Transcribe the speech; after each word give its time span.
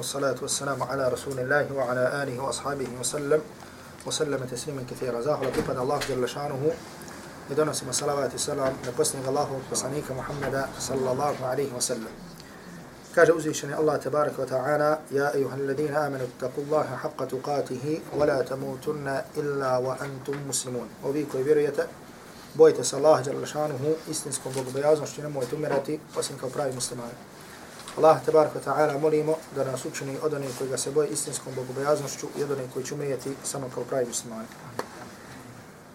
والصلاة 0.00 0.34
والسلام 0.42 0.82
على 0.82 1.08
رسول 1.08 1.40
الله 1.40 1.72
وعلى 1.76 2.22
آله 2.22 2.42
وأصحابه 2.42 2.88
وسلم. 3.00 3.40
وسلم 4.06 4.40
تسليما 4.44 4.82
كثيرا. 4.90 5.20
زاهر 5.20 5.44
لطفة 5.44 5.82
الله 5.82 6.00
جل 6.08 6.28
شأنه. 6.28 6.72
يدونس 7.50 7.84
مسلاوة 7.84 8.32
السلام. 8.34 8.72
نقصن 8.88 9.18
الله 9.28 9.60
وصنيك 9.72 10.08
محمد 10.10 10.66
صلى 10.80 11.12
الله 11.12 11.36
عليه 11.44 11.70
وسلم. 11.76 12.08
كاج 13.16 13.30
أزيشني 13.30 13.76
الله 13.76 13.96
تبارك 13.96 14.38
وتعالى. 14.38 14.98
يا 15.12 15.34
أيها 15.34 15.54
الذين 15.54 15.94
آمنوا 15.94 16.26
اتقوا 16.32 16.64
الله 16.64 16.96
حق 17.02 17.24
تقاته 17.24 18.00
ولا 18.16 18.42
تموتن 18.42 19.22
إلا 19.36 19.76
وأنتم 19.76 20.36
مسلمون. 20.48 20.88
وبيكو 21.04 21.44
برية 21.44 21.76
بويت 22.56 22.94
الله 22.94 23.20
جل 23.20 23.46
شأنه. 23.46 23.84
إستنسكم 24.10 24.50
بقبيازن 24.56 25.06
شنمو 25.06 25.42
يتمرتي 25.42 26.00
وسنكو 26.16 26.48
براي 26.48 26.72
مسلمان. 26.72 27.12
Allah 27.96 28.24
te 28.24 28.32
baraka 28.32 28.60
ta'ala 28.60 28.98
molimo 28.98 29.36
da 29.56 29.64
nas 29.64 29.84
učini 29.84 30.18
od 30.22 30.34
onih 30.34 30.50
koji 30.58 30.70
ga 30.70 30.76
se 30.76 30.90
boje 30.90 31.08
istinskom 31.08 31.54
bogobojaznošću 31.54 32.26
i 32.38 32.42
od 32.42 32.50
onih 32.50 32.72
koji 32.72 32.84
će 32.84 32.94
umrijeti 32.94 33.32
samo 33.44 33.70
kao 33.74 33.84
pravi 33.84 34.06
muslimani. 34.06 34.48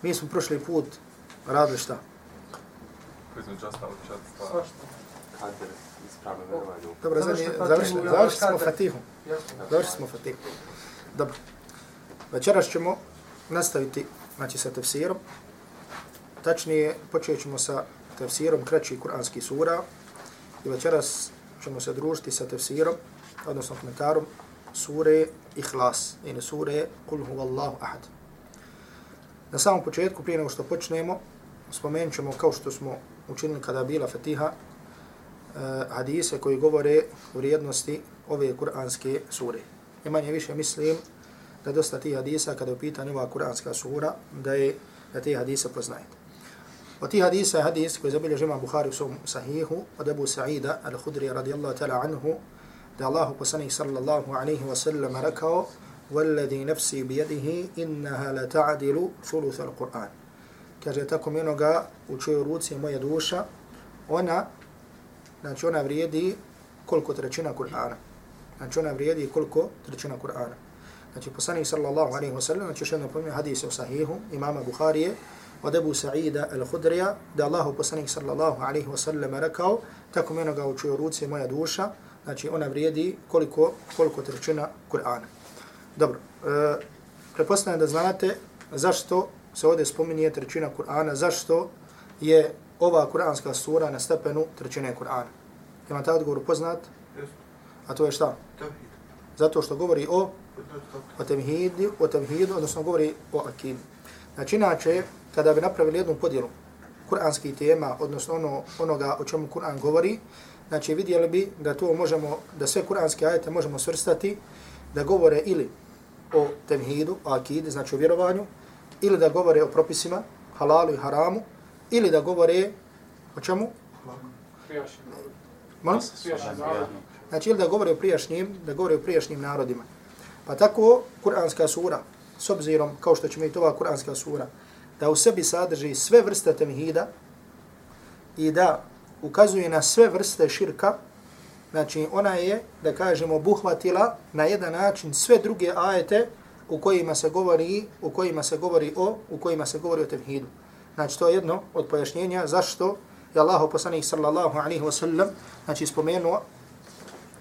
Mi 0.02 0.14
smo 0.14 0.30
prošli 0.30 0.60
put 0.60 0.86
radili 1.48 1.78
šta? 1.78 1.98
Dobro, 7.04 7.22
završili 7.22 7.52
smo 8.38 8.58
Fatihom. 8.58 9.00
Završili 9.70 9.98
smo 9.98 10.08
Fatihom. 10.08 10.40
Dobro. 11.18 11.36
Večeras 12.32 12.66
ćemo 12.66 12.98
nastaviti 13.50 14.06
znači, 14.38 14.58
sa 14.58 14.70
tefsirom. 14.70 15.18
Tačnije, 16.44 16.96
počet 17.12 17.42
ćemo 17.42 17.58
sa 17.58 17.84
tefsirom 18.18 18.66
kraćih 18.66 19.00
kuranskih 19.00 19.44
sura 19.44 19.82
i 20.66 20.70
večeras 20.70 21.32
ćemo 21.66 21.80
se 21.82 21.94
družiti 21.94 22.32
sa 22.32 22.46
tefsirom, 22.46 22.96
odnosno 23.48 23.76
komentarom 23.82 24.26
sure 24.74 25.28
Ihlas, 25.56 26.16
ili 26.26 26.42
sure 26.42 26.86
Kul 27.10 27.26
huvallahu 27.26 27.78
ahad. 27.82 28.06
Na 29.52 29.60
samom 29.60 29.84
početku, 29.84 30.24
prije 30.24 30.38
nego 30.38 30.50
što 30.50 30.64
počnemo, 30.64 31.20
spomenut 31.72 32.14
ćemo 32.14 32.32
kao 32.38 32.52
što 32.52 32.72
smo 32.72 32.98
učinili 33.28 33.62
kada 33.62 33.84
bila 33.84 34.08
Fatiha, 34.08 34.52
uh, 34.52 35.62
hadise 35.90 36.38
koji 36.38 36.60
govore 36.60 37.02
o 37.34 37.38
vrijednosti 37.38 38.02
ove 38.30 38.58
kuranske 38.58 39.22
sure. 39.30 39.60
I 40.06 40.10
manje 40.10 40.32
više 40.32 40.56
mislim 40.56 40.98
da 41.66 41.72
dosta 41.72 42.00
tih 42.00 42.16
hadisa 42.16 42.54
kada 42.54 42.72
je 42.72 42.76
u 42.76 42.80
pitanju 42.80 43.12
ova 43.12 43.30
kuranska 43.30 43.74
sura, 43.74 44.14
da 44.44 44.54
je 44.54 44.76
da 45.14 45.22
te 45.22 45.36
hadise 45.36 45.70
poznajete. 45.74 46.25
Od 47.05 47.11
tih 47.11 47.23
hadisa 47.23 47.59
je 47.59 47.65
hadis 47.65 47.99
koji 47.99 48.11
zabilje 48.11 48.37
žima 48.37 48.59
Bukhari 48.59 48.89
u 48.89 48.93
svom 48.93 49.17
sahihu 49.25 49.85
od 49.99 50.09
Abu 50.09 50.27
Sa'ida 50.27 50.81
al-Khudri 50.85 51.33
radijallahu 51.33 51.79
ta'ala 51.79 52.05
anhu 52.05 52.35
da 52.99 53.07
Allahu 53.07 53.35
poslanih 53.35 53.73
sallallahu 53.73 54.33
alaihi 54.33 54.65
wa 54.65 54.77
sallam 54.77 55.17
rekao 55.23 55.67
والذي 56.11 56.65
نفسي 56.65 57.03
بيده 57.03 57.71
إنها 57.79 58.33
لتعدل 58.33 59.09
ثلث 59.25 59.61
القرآن 59.61 60.11
kaže 60.85 61.07
tako 61.07 61.31
mi 61.31 61.41
onoga 61.41 61.87
u 62.09 62.17
čojoj 62.17 62.45
ruci 62.45 62.79
moja 62.79 62.99
duša, 62.99 63.45
ona, 64.09 64.47
znači 65.41 65.67
ona 65.67 65.81
vrijedi 65.81 66.37
koliko 66.87 67.15
trećina 67.15 67.55
Kur'ana. 67.55 67.95
Znači 68.59 68.79
ona 68.79 68.93
vrijedi 68.93 69.29
koliko 69.35 69.69
trećina 69.87 70.15
Kur'ana. 70.23 70.57
Znači 71.13 71.31
poslanik 71.31 71.67
sallallahu 71.67 72.15
alaihi 72.15 72.35
wa 72.35 72.41
sallam, 72.41 72.67
znači 72.67 72.83
još 72.83 72.93
jedno 72.93 73.09
pomije 73.09 73.33
hadise 73.33 73.67
u 73.67 73.71
sahihu 73.71 74.17
imama 74.33 74.63
Bukharije, 74.63 75.15
od 75.66 75.76
Ebu 75.76 75.94
Sa'ida 75.94 76.48
al-Hudrija, 76.54 77.16
da 77.36 77.46
Allahu 77.46 77.74
poslanik 77.74 78.10
sallallahu 78.10 78.62
alaihi 78.62 78.88
wa 78.88 78.98
sallam 78.98 79.36
rekao, 79.36 79.80
tako 80.14 80.34
mi 80.34 80.42
onoga 80.42 80.66
u 80.68 80.78
čujoj 80.78 80.98
ruci 80.98 81.28
moja 81.28 81.48
duša, 81.48 81.90
znači 82.24 82.50
ona 82.50 82.68
vrijedi 82.68 83.18
koliko, 83.28 83.72
koliko 83.98 84.22
trećina 84.22 84.68
Kur'ana. 84.92 85.26
Dobro, 85.96 86.20
e, 86.20 86.76
prepostavljam 87.36 87.80
da 87.80 87.88
znate 87.88 88.36
zašto 88.72 89.30
se 89.54 89.68
ovdje 89.68 89.86
spominje 89.86 90.30
trećina 90.30 90.70
Kur'ana, 90.78 91.14
zašto 91.14 91.70
je 92.22 92.54
ova 92.80 93.10
kur'anska 93.14 93.54
sura 93.54 93.90
na 93.90 94.00
stepenu 94.00 94.46
trećine 94.58 94.96
Kur'ana. 95.00 95.32
Ima 95.90 96.04
taj 96.04 96.16
odgovor 96.16 96.46
poznat? 96.46 96.80
A 97.88 97.94
to 97.94 98.06
je 98.06 98.12
šta? 98.12 98.36
Zato 99.38 99.62
što 99.62 99.76
govori 99.76 100.08
o 100.10 100.30
o 101.20 101.24
temhidu, 101.24 101.92
o 102.00 102.08
temhidu, 102.08 102.56
odnosno 102.56 102.84
govori 102.84 103.14
o 103.34 103.44
akidu. 103.48 103.80
Znači, 104.36 104.56
inače, 104.56 105.04
kada 105.36 105.54
bi 105.54 105.62
napravili 105.62 105.98
jednu 105.98 106.16
podjelu 106.16 106.48
kuranskih 107.10 107.56
tema, 107.56 107.96
odnosno 108.00 108.34
ono, 108.34 108.64
onoga 108.80 109.18
o 109.20 109.24
čemu 109.24 109.48
Kur'an 109.54 109.80
govori, 109.80 110.20
znači 110.70 110.96
vidjeli 110.96 111.30
bi 111.30 111.52
da 111.60 111.74
to 111.74 111.94
možemo, 111.94 112.38
da 112.60 112.68
sve 112.68 112.86
kuranske 112.86 113.26
ajete 113.26 113.52
možemo 113.52 113.80
svrstati, 113.80 114.38
da 114.94 115.04
govore 115.04 115.42
ili 115.46 115.70
o 116.34 116.48
temhidu, 116.68 117.18
o 117.26 117.34
akidi, 117.34 117.72
znači 117.72 117.96
o 117.96 117.98
vjerovanju, 117.98 118.46
ili 119.02 119.18
da 119.18 119.30
govore 119.30 119.64
o 119.64 119.68
propisima, 119.68 120.24
halalu 120.58 120.94
i 120.94 120.98
haramu, 120.98 121.42
ili 121.92 122.12
da 122.12 122.22
govore 122.22 122.72
o 123.38 123.42
čemu? 123.42 123.70
Znači, 127.30 127.50
ili 127.50 127.60
da 127.60 127.68
govore 127.68 127.92
o 127.92 127.96
prijašnjim, 127.96 128.58
da 128.66 128.74
govore 128.74 128.96
o 128.96 129.02
prijašnjim 129.02 129.42
narodima. 129.42 129.84
Pa 130.48 130.56
tako, 130.56 131.04
kuranska 131.24 131.68
sura, 131.68 132.00
s 132.38 132.50
obzirom, 132.50 132.90
kao 133.00 133.16
što 133.16 133.28
ćemo 133.28 133.46
i 133.46 133.52
to 133.52 133.60
ova 133.60 133.76
kuranska 133.76 134.16
sura, 134.16 134.48
da 135.00 135.10
u 135.10 135.16
sebi 135.16 135.44
sadrži 135.44 135.96
sve 135.96 136.22
vrste 136.22 136.54
temhida 136.54 137.08
i 138.38 138.52
da 138.52 138.84
ukazuje 139.22 139.70
na 139.70 139.82
sve 139.82 140.08
vrste 140.08 140.50
širka, 140.50 140.98
znači 141.72 142.08
ona 142.12 142.36
je, 142.36 142.62
da 142.84 142.96
kažemo, 142.96 143.40
buhvatila 143.40 144.18
na 144.34 144.44
jedan 144.44 144.74
način 144.74 145.14
sve 145.14 145.38
druge 145.38 145.72
ajete 145.76 146.28
u 146.70 146.80
kojima 146.80 147.16
se 147.16 147.30
govori, 147.30 147.86
u 148.02 148.10
kojima 148.10 148.44
se 148.44 148.58
govori 148.58 148.94
o, 148.96 149.18
u 149.30 149.38
kojima 149.38 149.66
se 149.66 149.80
govori 149.80 150.02
o 150.02 150.06
tevhidu. 150.06 150.46
Znači 150.96 151.20
to 151.20 151.28
je 151.28 151.36
jedno 151.36 151.62
od 151.74 151.88
pojašnjenja 151.88 152.48
zašto 152.48 152.98
je 153.36 153.42
Allah 153.42 153.62
poslanih 153.72 154.06
sallallahu 154.06 154.60
alaihi 154.60 154.84
wa 154.84 154.92
sallam 154.92 155.28
znači 155.66 155.86
spomenuo 155.86 156.42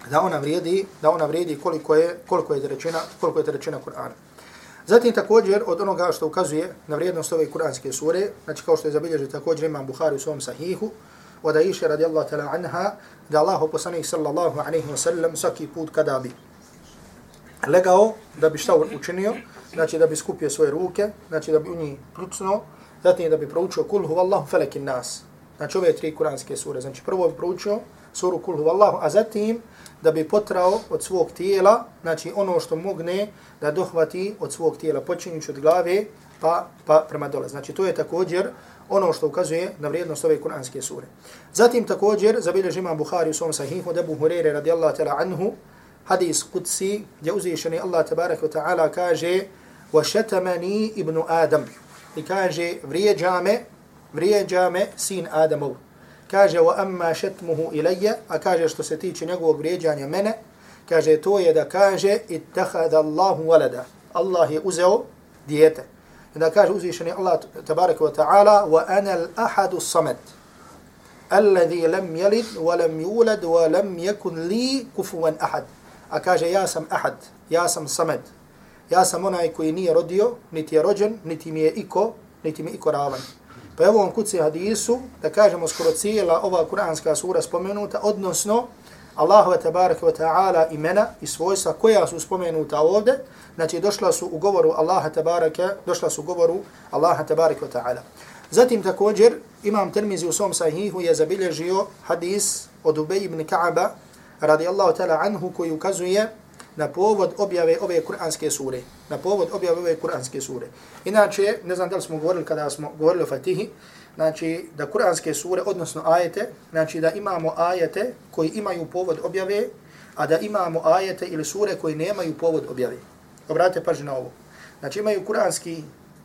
da 0.09 0.21
ona 0.21 0.37
vrijedi, 0.37 0.85
da 1.01 1.09
ona 1.09 1.25
vrijedi 1.25 1.59
koliko 1.63 1.95
je, 1.95 2.19
koliko 2.27 2.53
je 2.53 2.67
rečena, 2.67 2.99
koliko 3.21 3.39
je 3.39 3.51
rečena 3.51 3.79
Kur'ana. 3.85 4.24
Zatim 4.87 5.13
također 5.13 5.63
od 5.65 5.81
onoga 5.81 6.11
što 6.11 6.27
ukazuje 6.27 6.73
na 6.87 6.95
vrijednost 6.95 7.33
ove 7.33 7.51
kuranske 7.51 7.93
sure, 7.93 8.27
znači 8.45 8.63
kao 8.65 8.77
što 8.77 8.87
je 8.87 8.91
zabilježio 8.91 9.27
također 9.27 9.65
imam 9.65 9.85
Buhari 9.85 10.15
u 10.15 10.19
svom 10.19 10.41
sahihu, 10.41 10.89
od 11.43 11.55
Aisha 11.55 11.87
radijallahu 11.87 12.29
ta'la 12.29 12.53
anha, 12.53 12.91
da 13.29 13.39
Allah 13.39 13.61
poslanih 13.71 14.07
sallallahu 14.07 14.59
alaihi 14.59 14.87
wa 14.87 14.97
sallam 14.97 15.35
svaki 15.35 15.67
put 15.67 15.89
kada 15.89 16.19
bi 16.19 16.31
legao 17.67 18.13
da 18.41 18.49
bi 18.49 18.57
šta 18.57 18.75
učinio, 18.75 19.33
znači 19.73 19.99
da 19.99 20.07
bi 20.07 20.15
skupio 20.15 20.49
svoje 20.49 20.71
ruke, 20.71 21.09
znači 21.29 21.51
da 21.51 21.59
bi 21.59 21.69
u 21.69 21.75
njih 21.75 21.97
kljucno, 22.15 22.61
zatim 23.03 23.29
da 23.29 23.37
bi 23.37 23.49
proučio 23.49 23.83
kul 23.83 24.07
huvallahu 24.07 24.47
felekin 24.47 24.83
nas. 24.83 25.21
Znači 25.57 25.77
ove 25.77 25.93
tri 25.93 26.15
kuranske 26.15 26.57
sure. 26.57 26.81
Znači 26.81 27.01
prvo 27.05 27.27
bi 27.27 27.37
proučio 27.37 27.79
suru 28.13 28.39
kul 28.39 28.57
huvallahu, 28.57 28.97
a 29.01 29.09
zatim 29.09 29.61
da 30.04 30.12
bi 30.12 30.28
potrao 30.28 30.80
od 30.90 31.02
svog 31.02 31.30
tijela, 31.32 31.84
znači 32.02 32.32
ono 32.36 32.60
što 32.60 32.76
mogne 32.76 33.28
da 33.60 33.70
dohvati 33.70 34.34
od 34.40 34.52
svog 34.52 34.76
tijela, 34.76 35.00
počinjući 35.00 35.50
od 35.50 35.60
glave 35.60 36.04
pa, 36.40 36.68
pa 36.86 37.06
prema 37.08 37.28
dole. 37.28 37.48
Znači 37.48 37.72
to 37.72 37.86
je 37.86 37.94
također 37.94 38.50
ono 38.88 39.12
što 39.12 39.26
ukazuje 39.26 39.72
na 39.78 39.88
vrijednost 39.88 40.24
ove 40.24 40.40
kuranske 40.40 40.82
sure. 40.82 41.06
Zatim 41.52 41.86
također 41.86 42.36
zabilježi 42.40 42.78
imam 42.78 42.98
Bukhari 42.98 43.30
u 43.30 43.34
svom 43.34 43.52
sahihu 43.52 43.92
da 43.92 44.00
Abu 44.00 44.14
Hurere 44.14 44.52
radijallahu 44.52 44.96
ta'ala 44.96 45.14
anhu 45.18 45.52
hadis 46.04 46.42
kudsi 46.42 47.02
gdje 47.20 47.32
uzvišeni 47.32 47.78
Allah 47.78 48.08
tabaraka 48.08 48.46
wa 48.46 48.52
ta'ala 48.52 48.90
kaže 48.90 49.42
وَشَتَمَنِي 49.92 50.92
ibn 50.96 51.22
Adam 51.28 51.64
i 52.16 52.22
kaže 52.22 52.74
vrijeđa 52.82 53.40
me, 53.40 53.60
vrijeđa 54.12 54.70
me 54.70 54.86
sin 54.96 55.26
Adamov 55.30 55.74
kaže 56.31 56.59
wa 56.59 56.73
amma 56.77 57.13
shatmuhu 57.13 57.71
ilayya 57.71 58.15
a 58.27 58.39
kaže 58.39 58.69
što 58.69 58.83
se 58.83 58.99
tiče 58.99 59.25
njegovog 59.25 59.57
vrijeđanja 59.57 60.07
mene 60.07 60.33
kaže 60.89 61.21
to 61.21 61.39
je 61.39 61.53
da 61.53 61.69
kaže 61.69 62.17
ittakhadha 62.29 62.97
Allahu 62.97 63.43
walada 63.43 63.83
Allah 64.13 64.51
je 64.51 64.61
uzeo 64.63 65.03
dijete. 65.47 65.83
Da 66.35 66.49
kaže 66.51 66.71
uzvišeni 66.71 67.11
Allah 67.11 67.39
tabaraka 67.65 68.03
wa 68.03 68.13
ta'ala 68.15 68.65
wa 68.67 68.83
ana 68.87 69.11
al-ahad 69.11 69.73
as-samad 69.73 70.15
alladhi 71.29 71.87
lam 71.87 72.15
yalid 72.15 72.45
wa 72.59 72.75
lam 72.75 72.99
yulad 72.99 73.43
wa 73.43 73.71
lam 73.71 73.97
yakun 73.97 74.47
li 74.47 74.87
kufuwan 74.95 75.35
ahad 75.39 75.63
a 76.09 76.19
kaže 76.19 76.51
ja 76.51 76.67
sam 76.67 76.85
ahad 76.89 77.15
ja 77.49 77.67
sam 77.67 77.87
samad. 77.87 78.19
Ja 78.89 79.05
sam 79.05 79.25
onaj 79.25 79.47
koji 79.47 79.71
nije 79.71 79.93
rodio 79.93 80.35
niti 80.51 80.75
je 80.75 80.81
rođen 80.81 81.19
niti 81.23 81.51
mi 81.51 81.59
je 81.59 81.71
iko 81.71 82.13
niti 82.43 82.63
mi 82.63 82.71
iko 82.71 82.91
ravan 82.91 83.21
Pa 83.77 83.83
evo 83.83 84.01
on 84.01 84.11
kuci 84.11 84.37
hadisu, 84.37 84.99
da 85.21 85.29
kažemo 85.29 85.67
skoro 85.67 85.91
cijela 85.91 86.39
ova 86.43 86.65
kuranska 86.65 87.15
sura 87.15 87.41
spomenuta, 87.41 87.99
odnosno 88.03 88.67
Allahove 89.15 89.57
tabaraka 89.57 90.05
wa 90.05 90.11
ta'ala 90.11 90.67
imena 90.71 91.07
i 91.21 91.27
svojstva 91.27 91.73
koja 91.73 92.07
su 92.07 92.19
spomenuta 92.19 92.79
ovde, 92.79 93.19
znači 93.55 93.79
došla 93.79 94.11
su 94.11 94.29
u 94.31 94.37
govoru 94.37 94.71
Allaha 94.71 95.09
tabaraka, 95.09 95.69
došla 95.85 96.09
su 96.09 96.21
u 96.21 96.23
govoru 96.23 96.57
Allaha 96.91 97.23
tabaraka 97.23 97.65
wa 97.65 97.71
ta'ala. 97.71 97.99
Zatim 98.51 98.83
također 98.83 99.33
imam 99.63 99.91
termizi 99.91 100.27
u 100.27 100.31
svom 100.31 100.53
sahihu 100.53 101.01
je 101.01 101.15
zabilježio 101.15 101.85
hadis 102.03 102.67
od 102.83 102.97
Ubej 102.97 103.23
ibn 103.23 103.39
Ka'aba 103.39 103.89
radijallahu 104.39 104.97
ta'ala 104.97 105.19
anhu 105.21 105.51
koji 105.57 105.71
ukazuje 105.71 106.29
na 106.75 106.87
povod 106.87 107.33
objave 107.37 107.77
ove 107.81 108.01
kuranske 108.01 108.51
sure. 108.51 108.81
Na 109.09 109.17
povod 109.17 109.47
objave 109.51 109.77
ove 109.77 109.95
kuranske 109.95 110.41
sure. 110.41 110.67
Inače, 111.05 111.57
ne 111.63 111.75
znam 111.75 111.89
da 111.89 111.95
li 111.95 112.01
smo 112.01 112.17
govorili 112.17 112.45
kada 112.45 112.69
smo 112.69 112.91
govorili 112.99 113.23
o 113.23 113.27
Fatihi, 113.27 113.69
znači 114.15 114.69
da 114.77 114.91
kuranske 114.91 115.33
sure, 115.33 115.61
odnosno 115.65 116.01
ajete, 116.05 116.49
znači 116.71 117.01
da 117.01 117.11
imamo 117.11 117.53
ajete 117.57 118.13
koji 118.31 118.49
imaju 118.49 118.85
povod 118.85 119.19
objave, 119.23 119.67
a 120.15 120.27
da 120.27 120.39
imamo 120.39 120.81
ajete 120.83 121.25
ili 121.25 121.45
sure 121.45 121.75
koji 121.75 121.95
nemaju 121.95 122.33
povod 122.37 122.65
objave. 122.69 122.95
Obratite 123.49 123.83
pažnju 123.83 124.05
na 124.05 124.17
ovo. 124.17 124.31
Znači 124.79 124.99
imaju 124.99 125.25
kuranski 125.25 125.83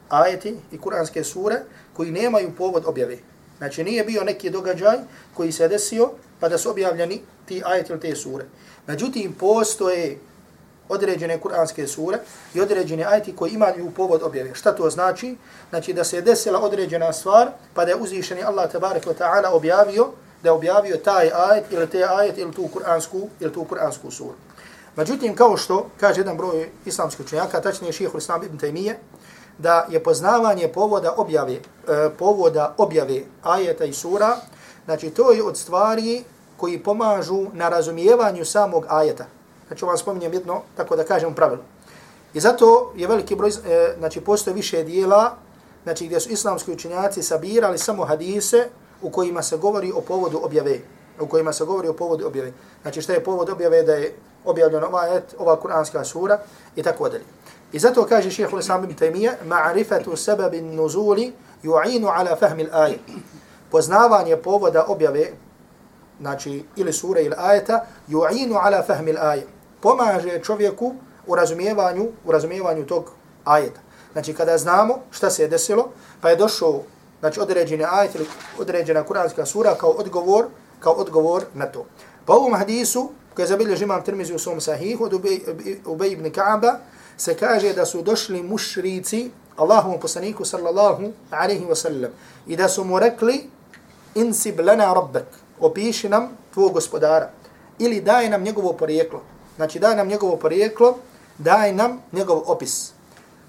ajeti 0.08 0.56
i 0.72 0.78
kuranske 0.78 1.24
sure 1.24 1.60
koji 1.92 2.10
nemaju 2.10 2.52
povod 2.58 2.84
objave. 2.86 3.18
Znači 3.58 3.84
nije 3.84 4.04
bio 4.04 4.24
neki 4.24 4.50
događaj 4.50 4.98
koji 5.34 5.52
se 5.52 5.68
desio 5.68 6.10
pa 6.40 6.48
da 6.48 6.58
su 6.58 6.70
objavljeni 6.70 7.20
ti 7.46 7.62
ajeti 7.64 7.92
ili 7.92 8.00
te 8.00 8.16
sure. 8.16 8.44
Međutim, 8.86 9.32
postoje 9.32 10.18
određene 10.90 11.38
kuranske 11.40 11.86
sure 11.86 12.18
i 12.54 12.60
određene 12.60 13.04
ajeti 13.04 13.36
koji 13.36 13.50
imaju 13.50 13.90
povod 13.90 14.22
objave. 14.22 14.54
Šta 14.54 14.72
to 14.72 14.90
znači? 14.90 15.36
Znači 15.70 15.92
da 15.92 16.04
se 16.04 16.16
je 16.16 16.22
desila 16.22 16.60
određena 16.60 17.12
stvar, 17.12 17.50
pa 17.74 17.84
da 17.84 17.90
je 17.90 17.96
uzvišeni 17.96 18.42
Allah 18.42 18.72
tabarak 18.72 19.04
wa 19.04 19.14
ta'ala 19.14 19.52
objavio, 19.52 20.08
da 20.42 20.48
je 20.48 20.52
objavio 20.52 20.96
taj 20.96 21.30
ajet 21.34 21.64
ili 21.70 21.90
te 21.90 22.04
ajet 22.04 22.38
ili 22.38 22.52
tu 22.52 22.68
kuransku, 22.68 23.28
ili 23.40 23.52
tu 23.52 23.64
kuransku 23.64 24.10
suru. 24.10 24.34
Međutim, 24.96 25.34
kao 25.34 25.56
što 25.56 25.90
kaže 26.00 26.20
jedan 26.20 26.36
broj 26.36 26.70
islamskih 26.84 27.26
učenjaka, 27.26 27.60
tačnije 27.60 27.92
šihul 27.92 28.18
islam 28.18 28.42
ibn 28.42 28.58
Taymiye, 28.58 28.94
da 29.58 29.86
je 29.90 30.02
poznavanje 30.02 30.68
povoda 30.68 31.14
objave, 31.16 31.54
e, 31.54 31.60
povoda 32.18 32.74
objave 32.78 33.22
ajeta 33.42 33.84
i 33.84 33.92
sura, 33.92 34.36
znači 34.84 35.10
to 35.10 35.32
je 35.32 35.42
od 35.42 35.56
stvari 35.56 36.24
koji 36.56 36.82
pomažu 36.82 37.46
na 37.52 37.68
razumijevanju 37.68 38.44
samog 38.44 38.86
ajeta. 38.88 39.26
Znači 39.70 39.84
vam 39.84 39.98
spominjem 39.98 40.32
jedno, 40.32 40.62
tako 40.76 40.96
da 40.96 41.04
kažem 41.04 41.34
pravilo. 41.34 41.62
I 42.34 42.40
zato 42.40 42.92
je 42.96 43.06
veliki 43.06 43.36
broj, 43.36 43.50
e, 43.50 43.94
znači 43.98 44.20
postoje 44.20 44.54
više 44.54 44.82
dijela, 44.82 45.36
znači 45.82 46.06
gdje 46.06 46.20
su 46.20 46.30
islamski 46.30 46.72
učenjaci 46.72 47.22
sabirali 47.22 47.78
samo 47.78 48.04
hadise 48.04 48.68
u 49.02 49.10
kojima 49.10 49.42
se 49.42 49.56
govori 49.56 49.92
o 49.92 50.00
povodu 50.00 50.40
objave. 50.42 50.78
U 51.20 51.26
kojima 51.26 51.52
se 51.52 51.64
govori 51.64 51.88
o 51.88 51.92
povodu 51.92 52.26
objave. 52.26 52.52
Znači 52.82 53.02
šta 53.02 53.12
je 53.12 53.24
povod 53.24 53.48
objave 53.48 53.82
da 53.82 53.94
je 53.94 54.14
objavljena 54.44 54.86
ova 54.86 55.00
ajet, 55.00 55.34
ova 55.38 55.60
kuranska 55.60 56.04
sura 56.04 56.38
i 56.76 56.82
tako 56.82 57.08
dalje. 57.08 57.24
I 57.72 57.78
zato 57.78 58.06
kaže 58.06 58.30
šeheh 58.30 58.52
l-Islam 58.52 58.84
ibn 58.84 58.96
Taymiyyah, 58.96 59.34
ma'rifatu 59.46 60.16
sebebi 60.16 60.60
nuzuli 60.60 61.32
ju'inu 61.62 62.08
ala 62.14 62.36
fahmi 62.36 62.64
l'aje. 62.64 62.98
Poznavanje 63.70 64.36
povoda 64.36 64.84
objave, 64.88 65.26
znači 66.20 66.64
ili 66.76 66.92
sure 66.92 67.22
ili 67.22 67.34
ajeta, 67.38 67.86
ju'inu 68.08 68.58
ala 68.62 68.82
fahmi 68.82 69.12
l'aje 69.12 69.46
pomaže 69.80 70.40
čovjeku 70.42 70.94
u 71.26 71.34
razumijevanju, 71.34 72.08
u 72.24 72.32
razumijevanju 72.32 72.86
tog 72.86 73.10
ajeta. 73.44 73.80
Znači 74.12 74.34
kada 74.34 74.58
znamo 74.58 74.98
šta 75.10 75.30
se 75.30 75.42
je 75.42 75.48
desilo, 75.48 75.88
pa 76.20 76.30
je 76.30 76.36
došao 76.36 76.82
znači 77.20 77.40
određeni 77.40 77.84
ajet 77.90 78.14
ili 78.14 78.26
određena 78.58 79.02
kuranska 79.02 79.46
sura 79.46 79.74
kao 79.74 79.90
odgovor, 79.90 80.46
kao 80.80 80.92
odgovor 80.92 81.44
na 81.54 81.66
to. 81.66 81.86
Pa 82.26 82.32
u 82.32 82.36
ovom 82.36 82.54
hadisu, 82.54 83.10
koji 83.34 83.44
je 83.44 83.48
zabilježi 83.48 83.84
imam 83.84 84.04
Tirmizi 84.04 84.34
u 84.34 84.38
svom 84.38 84.60
sahihu 84.60 85.04
od 85.04 85.12
Ubej 85.86 86.12
ibn 86.12 86.24
Ka'aba, 86.24 86.74
se 87.16 87.34
kaže 87.34 87.72
da 87.72 87.86
su 87.86 88.02
došli 88.02 88.42
mušrici 88.42 89.30
Allahovom 89.56 90.00
poslaniku 90.00 90.44
sallallahu 90.44 91.12
alaihi 91.30 91.64
wa 91.64 91.74
sallam 91.74 92.10
i 92.46 92.56
da 92.56 92.68
su 92.68 92.84
mu 92.84 92.98
rekli 92.98 93.50
insib 94.14 94.60
lana 94.60 94.94
rabbek, 94.94 95.26
opiši 95.60 96.08
nam 96.08 96.28
tvoj 96.54 96.70
gospodara 96.72 97.30
ili 97.78 98.00
daj 98.00 98.28
nam 98.30 98.42
njegovo 98.42 98.72
porijeklo. 98.72 99.22
Znači 99.60 99.78
daj 99.78 99.96
nam 99.96 100.08
njegovo 100.08 100.36
porijeklo, 100.36 100.96
daj 101.38 101.72
nam 101.72 102.00
njegov 102.12 102.42
opis. 102.46 102.92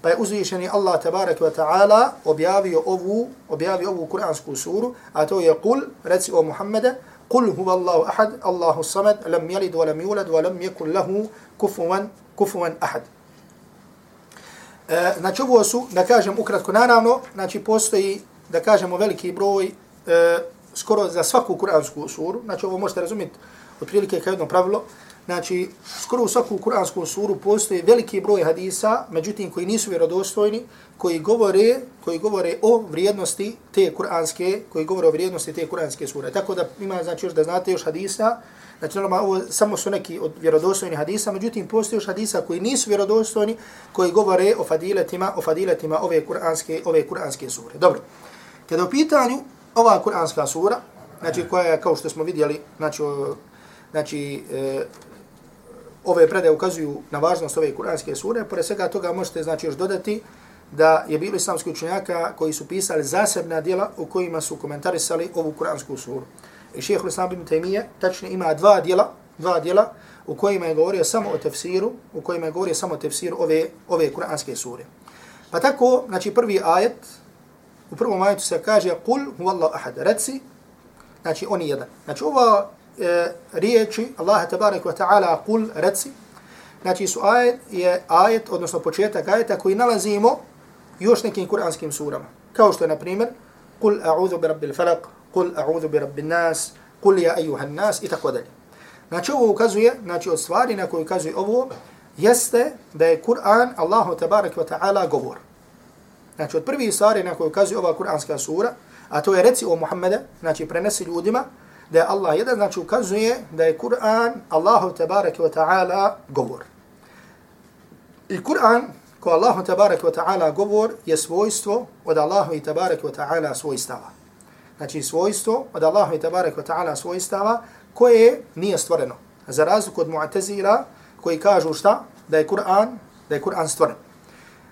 Pa 0.02 0.08
je 0.08 0.16
uzvišeni 0.18 0.68
Allah 0.68 1.02
tabarak 1.02 1.40
wa 1.40 1.50
ta'ala 1.56 2.08
objavio 2.24 2.82
ovu, 2.86 3.28
objavio 3.48 3.90
ovu 3.90 4.06
kuransku 4.06 4.56
suru, 4.56 4.94
a 5.12 5.26
to 5.26 5.40
je 5.40 5.54
kul, 5.62 5.80
reci 6.04 6.32
o 6.32 6.42
Muhammede, 6.42 6.94
kul 7.28 7.48
huwa 7.56 7.72
Allahu 7.72 8.04
ahad, 8.08 8.32
Allahu 8.42 8.82
samad, 8.82 9.24
lam 9.26 9.48
yalid 9.48 9.72
wa 9.72 9.86
lam 9.86 10.00
yulad 10.00 10.28
wa 10.28 10.42
lam 10.42 10.58
yakul 10.60 10.92
lahu 10.92 11.28
kufuwan, 11.56 12.08
kufuvan 12.36 12.74
ahad. 12.80 13.02
E, 14.88 15.12
znači 15.18 15.42
ovo 15.42 15.64
su, 15.64 15.86
da 15.90 16.04
kažem 16.04 16.38
ukratko, 16.38 16.72
naravno, 16.72 17.20
znači 17.34 17.64
postoji, 17.64 18.20
da 18.48 18.60
kažemo, 18.60 18.96
veliki 18.96 19.32
broj, 19.32 19.70
e, 20.06 20.38
skoro 20.74 21.08
za 21.08 21.22
svaku 21.22 21.56
kuransku 21.56 22.08
suru, 22.08 22.40
znači 22.44 22.66
ovo 22.66 22.78
možete 22.78 23.00
razumjeti, 23.00 23.38
otprilike 23.80 24.20
kao 24.20 24.30
jedno 24.30 24.46
pravilo, 24.48 24.84
Znači, 25.26 25.68
skoro 26.00 26.22
u 26.22 26.28
svaku 26.28 26.58
kuransku 26.58 27.06
suru 27.06 27.36
postoji 27.36 27.82
veliki 27.82 28.20
broj 28.20 28.44
hadisa, 28.44 29.06
međutim 29.10 29.50
koji 29.50 29.66
nisu 29.66 29.90
vjerodostojni, 29.90 30.62
koji 30.98 31.18
govore, 31.18 31.80
koji 32.04 32.18
govore 32.18 32.58
o 32.62 32.84
vrijednosti 32.90 33.56
te 33.74 33.94
kuranske, 33.94 34.62
koji 34.72 34.84
govore 34.84 35.08
o 35.08 35.10
vrijednosti 35.10 35.52
te 35.52 35.66
kuranske 35.66 36.06
sure. 36.06 36.32
Tako 36.32 36.54
da 36.54 36.68
ima, 36.80 37.02
znači, 37.02 37.26
još 37.26 37.34
da 37.34 37.44
znate 37.44 37.72
još 37.72 37.84
hadisa, 37.84 38.40
znači, 38.78 38.98
normalno, 38.98 39.26
ovo 39.26 39.40
samo 39.50 39.76
su 39.76 39.90
neki 39.90 40.18
od 40.18 40.32
vjerodostojnih 40.40 40.98
hadisa, 40.98 41.32
međutim, 41.32 41.68
postoji 41.68 41.96
još 41.96 42.06
hadisa 42.06 42.40
koji 42.40 42.60
nisu 42.60 42.90
vjerodostojni, 42.90 43.56
koji 43.92 44.12
govore 44.12 44.54
o 44.58 44.64
fadiletima, 44.64 45.32
o 45.36 45.42
fadiletima 45.42 45.98
ove 46.02 46.26
kuranske, 46.26 46.82
ove 46.84 47.06
kuranske 47.08 47.50
sure. 47.50 47.74
Dobro, 47.78 48.00
kada 48.68 48.84
u 48.84 48.90
pitanju 48.90 49.38
ova 49.74 50.02
kuranska 50.02 50.46
sura, 50.46 50.80
znači, 51.20 51.48
koja 51.50 51.64
je, 51.64 51.80
kao 51.80 51.96
što 51.96 52.08
smo 52.08 52.24
vidjeli, 52.24 52.60
znači, 52.78 53.02
znači, 53.92 54.42
e, 54.52 54.84
ove 56.04 56.28
predaje 56.28 56.50
ukazuju 56.50 57.02
na 57.10 57.18
važnost 57.18 57.56
ove 57.56 57.74
kuranske 57.74 58.14
sure, 58.14 58.44
pored 58.44 58.64
svega 58.64 58.88
toga 58.88 59.12
možete 59.12 59.42
znači 59.42 59.66
još 59.66 59.74
dodati 59.74 60.22
da 60.72 61.04
je 61.08 61.18
bilo 61.18 61.36
islamski 61.36 61.70
učenjaka 61.70 62.32
koji 62.36 62.52
su 62.52 62.68
pisali 62.68 63.04
zasebna 63.04 63.60
djela 63.60 63.90
u 63.96 64.06
kojima 64.06 64.40
su 64.40 64.56
komentarisali 64.56 65.30
ovu 65.34 65.52
kuransku 65.52 65.96
suru. 65.96 66.22
I 66.74 66.82
šehehu 66.82 67.08
Islam 67.08 67.32
ibn 67.32 67.44
Taymiye 67.44 67.82
tačno 68.00 68.28
ima 68.28 68.54
dva 68.54 68.80
djela, 68.80 69.12
dva 69.38 69.60
djela 69.60 69.92
u 70.26 70.34
kojima 70.34 70.66
je 70.66 70.74
govorio 70.74 71.04
samo 71.04 71.30
o 71.30 71.38
tefsiru, 71.38 71.92
u 72.14 72.20
kojima 72.20 72.46
je 72.46 72.52
govorio 72.52 72.74
samo 72.74 72.94
o 72.94 72.96
tefsiru 72.96 73.36
ove, 73.40 73.66
ove 73.88 74.12
kuranske 74.12 74.56
sure. 74.56 74.84
Pa 75.50 75.60
tako, 75.60 76.04
znači 76.08 76.34
prvi 76.34 76.60
ajet, 76.64 76.96
u 77.90 77.96
prvom 77.96 78.22
ajetu 78.22 78.42
se 78.42 78.62
kaže 78.62 78.94
Kul 79.04 79.20
huvallahu 79.36 79.74
ahad, 79.74 79.94
reci, 79.96 80.40
znači 81.22 81.46
on 81.48 81.62
je 81.62 81.68
jedan. 81.68 81.88
Znači 82.04 82.24
ova 82.24 82.70
e, 82.98 83.32
riječi 83.52 84.08
Allaha 84.16 84.46
tabarak 84.46 84.84
wa 84.84 84.96
ta'ala 84.96 85.36
kul 85.46 85.68
reci, 85.74 86.10
znači 86.82 87.06
su 87.06 87.20
ajet, 87.22 87.60
je 87.70 88.02
ajet, 88.08 88.48
odnosno 88.50 88.78
početak 88.78 89.28
ajeta 89.28 89.58
koji 89.58 89.74
nalazimo 89.74 90.38
još 91.00 91.22
nekim 91.22 91.48
kuranskim 91.48 91.92
surama. 91.92 92.24
Kao 92.52 92.72
što 92.72 92.84
je, 92.84 92.88
na 92.88 92.96
primjer, 92.96 93.28
kul 93.80 93.94
a'udhu 94.04 94.40
bi 94.40 94.46
rabbil 94.46 94.74
falak, 94.74 95.08
kul 95.34 95.50
a'udhu 95.56 95.88
bi 95.88 95.98
rabbin 95.98 96.28
nas, 96.28 96.72
kul 97.00 97.18
ja 97.18 97.34
ejuhan 97.38 97.74
nas 97.74 98.02
i 98.02 98.08
tako 98.08 98.32
dalje. 98.32 98.46
Znači 99.08 99.32
ovo 99.32 99.50
ukazuje, 99.50 99.92
znači 100.02 100.30
od 100.30 100.40
stvari 100.40 100.76
na 100.76 100.86
koju 100.86 101.02
ukazuje 101.02 101.36
ovo, 101.36 101.68
jeste 102.16 102.72
da 102.92 103.06
je 103.06 103.22
Kur'an 103.22 103.68
Allahu 103.76 104.14
tabarak 104.14 104.56
wa 104.56 104.64
ta'ala 104.68 105.08
govor. 105.08 105.36
Znači 106.36 106.56
od 106.56 106.64
prvih 106.64 106.94
stvari 106.94 107.22
na 107.22 107.34
koju 107.34 107.48
ukazuje 107.48 107.78
ova 107.78 107.96
kuranska 107.96 108.38
sura, 108.38 108.74
a 109.08 109.20
to 109.20 109.34
je 109.34 109.42
reci 109.42 109.64
o 109.64 109.76
Muhammeda, 109.76 110.18
znači 110.40 110.68
prenesi 110.68 111.04
ljudima, 111.04 111.44
da 111.92 111.98
je 111.98 112.06
Allah 112.08 112.38
jedan, 112.38 112.56
znači 112.56 112.80
ukazuje 112.80 113.36
da 113.50 113.64
je 113.64 113.78
Kur'an 113.78 114.32
Allahu 114.48 114.94
tabaraka 114.94 115.42
wa 115.42 115.50
ta'ala 115.52 116.14
govor. 116.28 116.64
I 118.28 118.42
Kur'an 118.42 118.82
ko 119.20 119.30
Allahu 119.30 119.64
tabaraka 119.64 120.06
wa 120.06 120.14
ta'ala 120.14 120.54
govor 120.54 120.90
je 121.06 121.16
svojstvo 121.16 121.86
od 122.04 122.18
Allahu 122.18 122.60
tabaraka 122.64 123.02
wa 123.02 123.12
ta'ala 123.12 123.54
svojstava. 123.54 124.10
Znači 124.76 125.02
svojstvo 125.02 125.66
od 125.72 125.82
Allahu 125.82 126.18
tabaraka 126.18 126.62
wa 126.62 126.66
ta'ala 126.66 126.96
svojstava 126.96 127.62
koje 127.94 128.42
nije 128.54 128.78
stvoreno. 128.78 129.14
Za 129.46 129.64
razliku 129.64 130.00
od 130.00 130.08
Mu'tazila 130.08 130.82
koji 131.20 131.40
kažu 131.40 131.74
šta? 131.74 132.04
Da 132.28 132.38
je 132.38 132.46
Kur'an, 132.46 132.98
da 133.28 133.34
je 133.34 133.42
Kur'an 133.42 133.68
stvoren. 133.68 133.96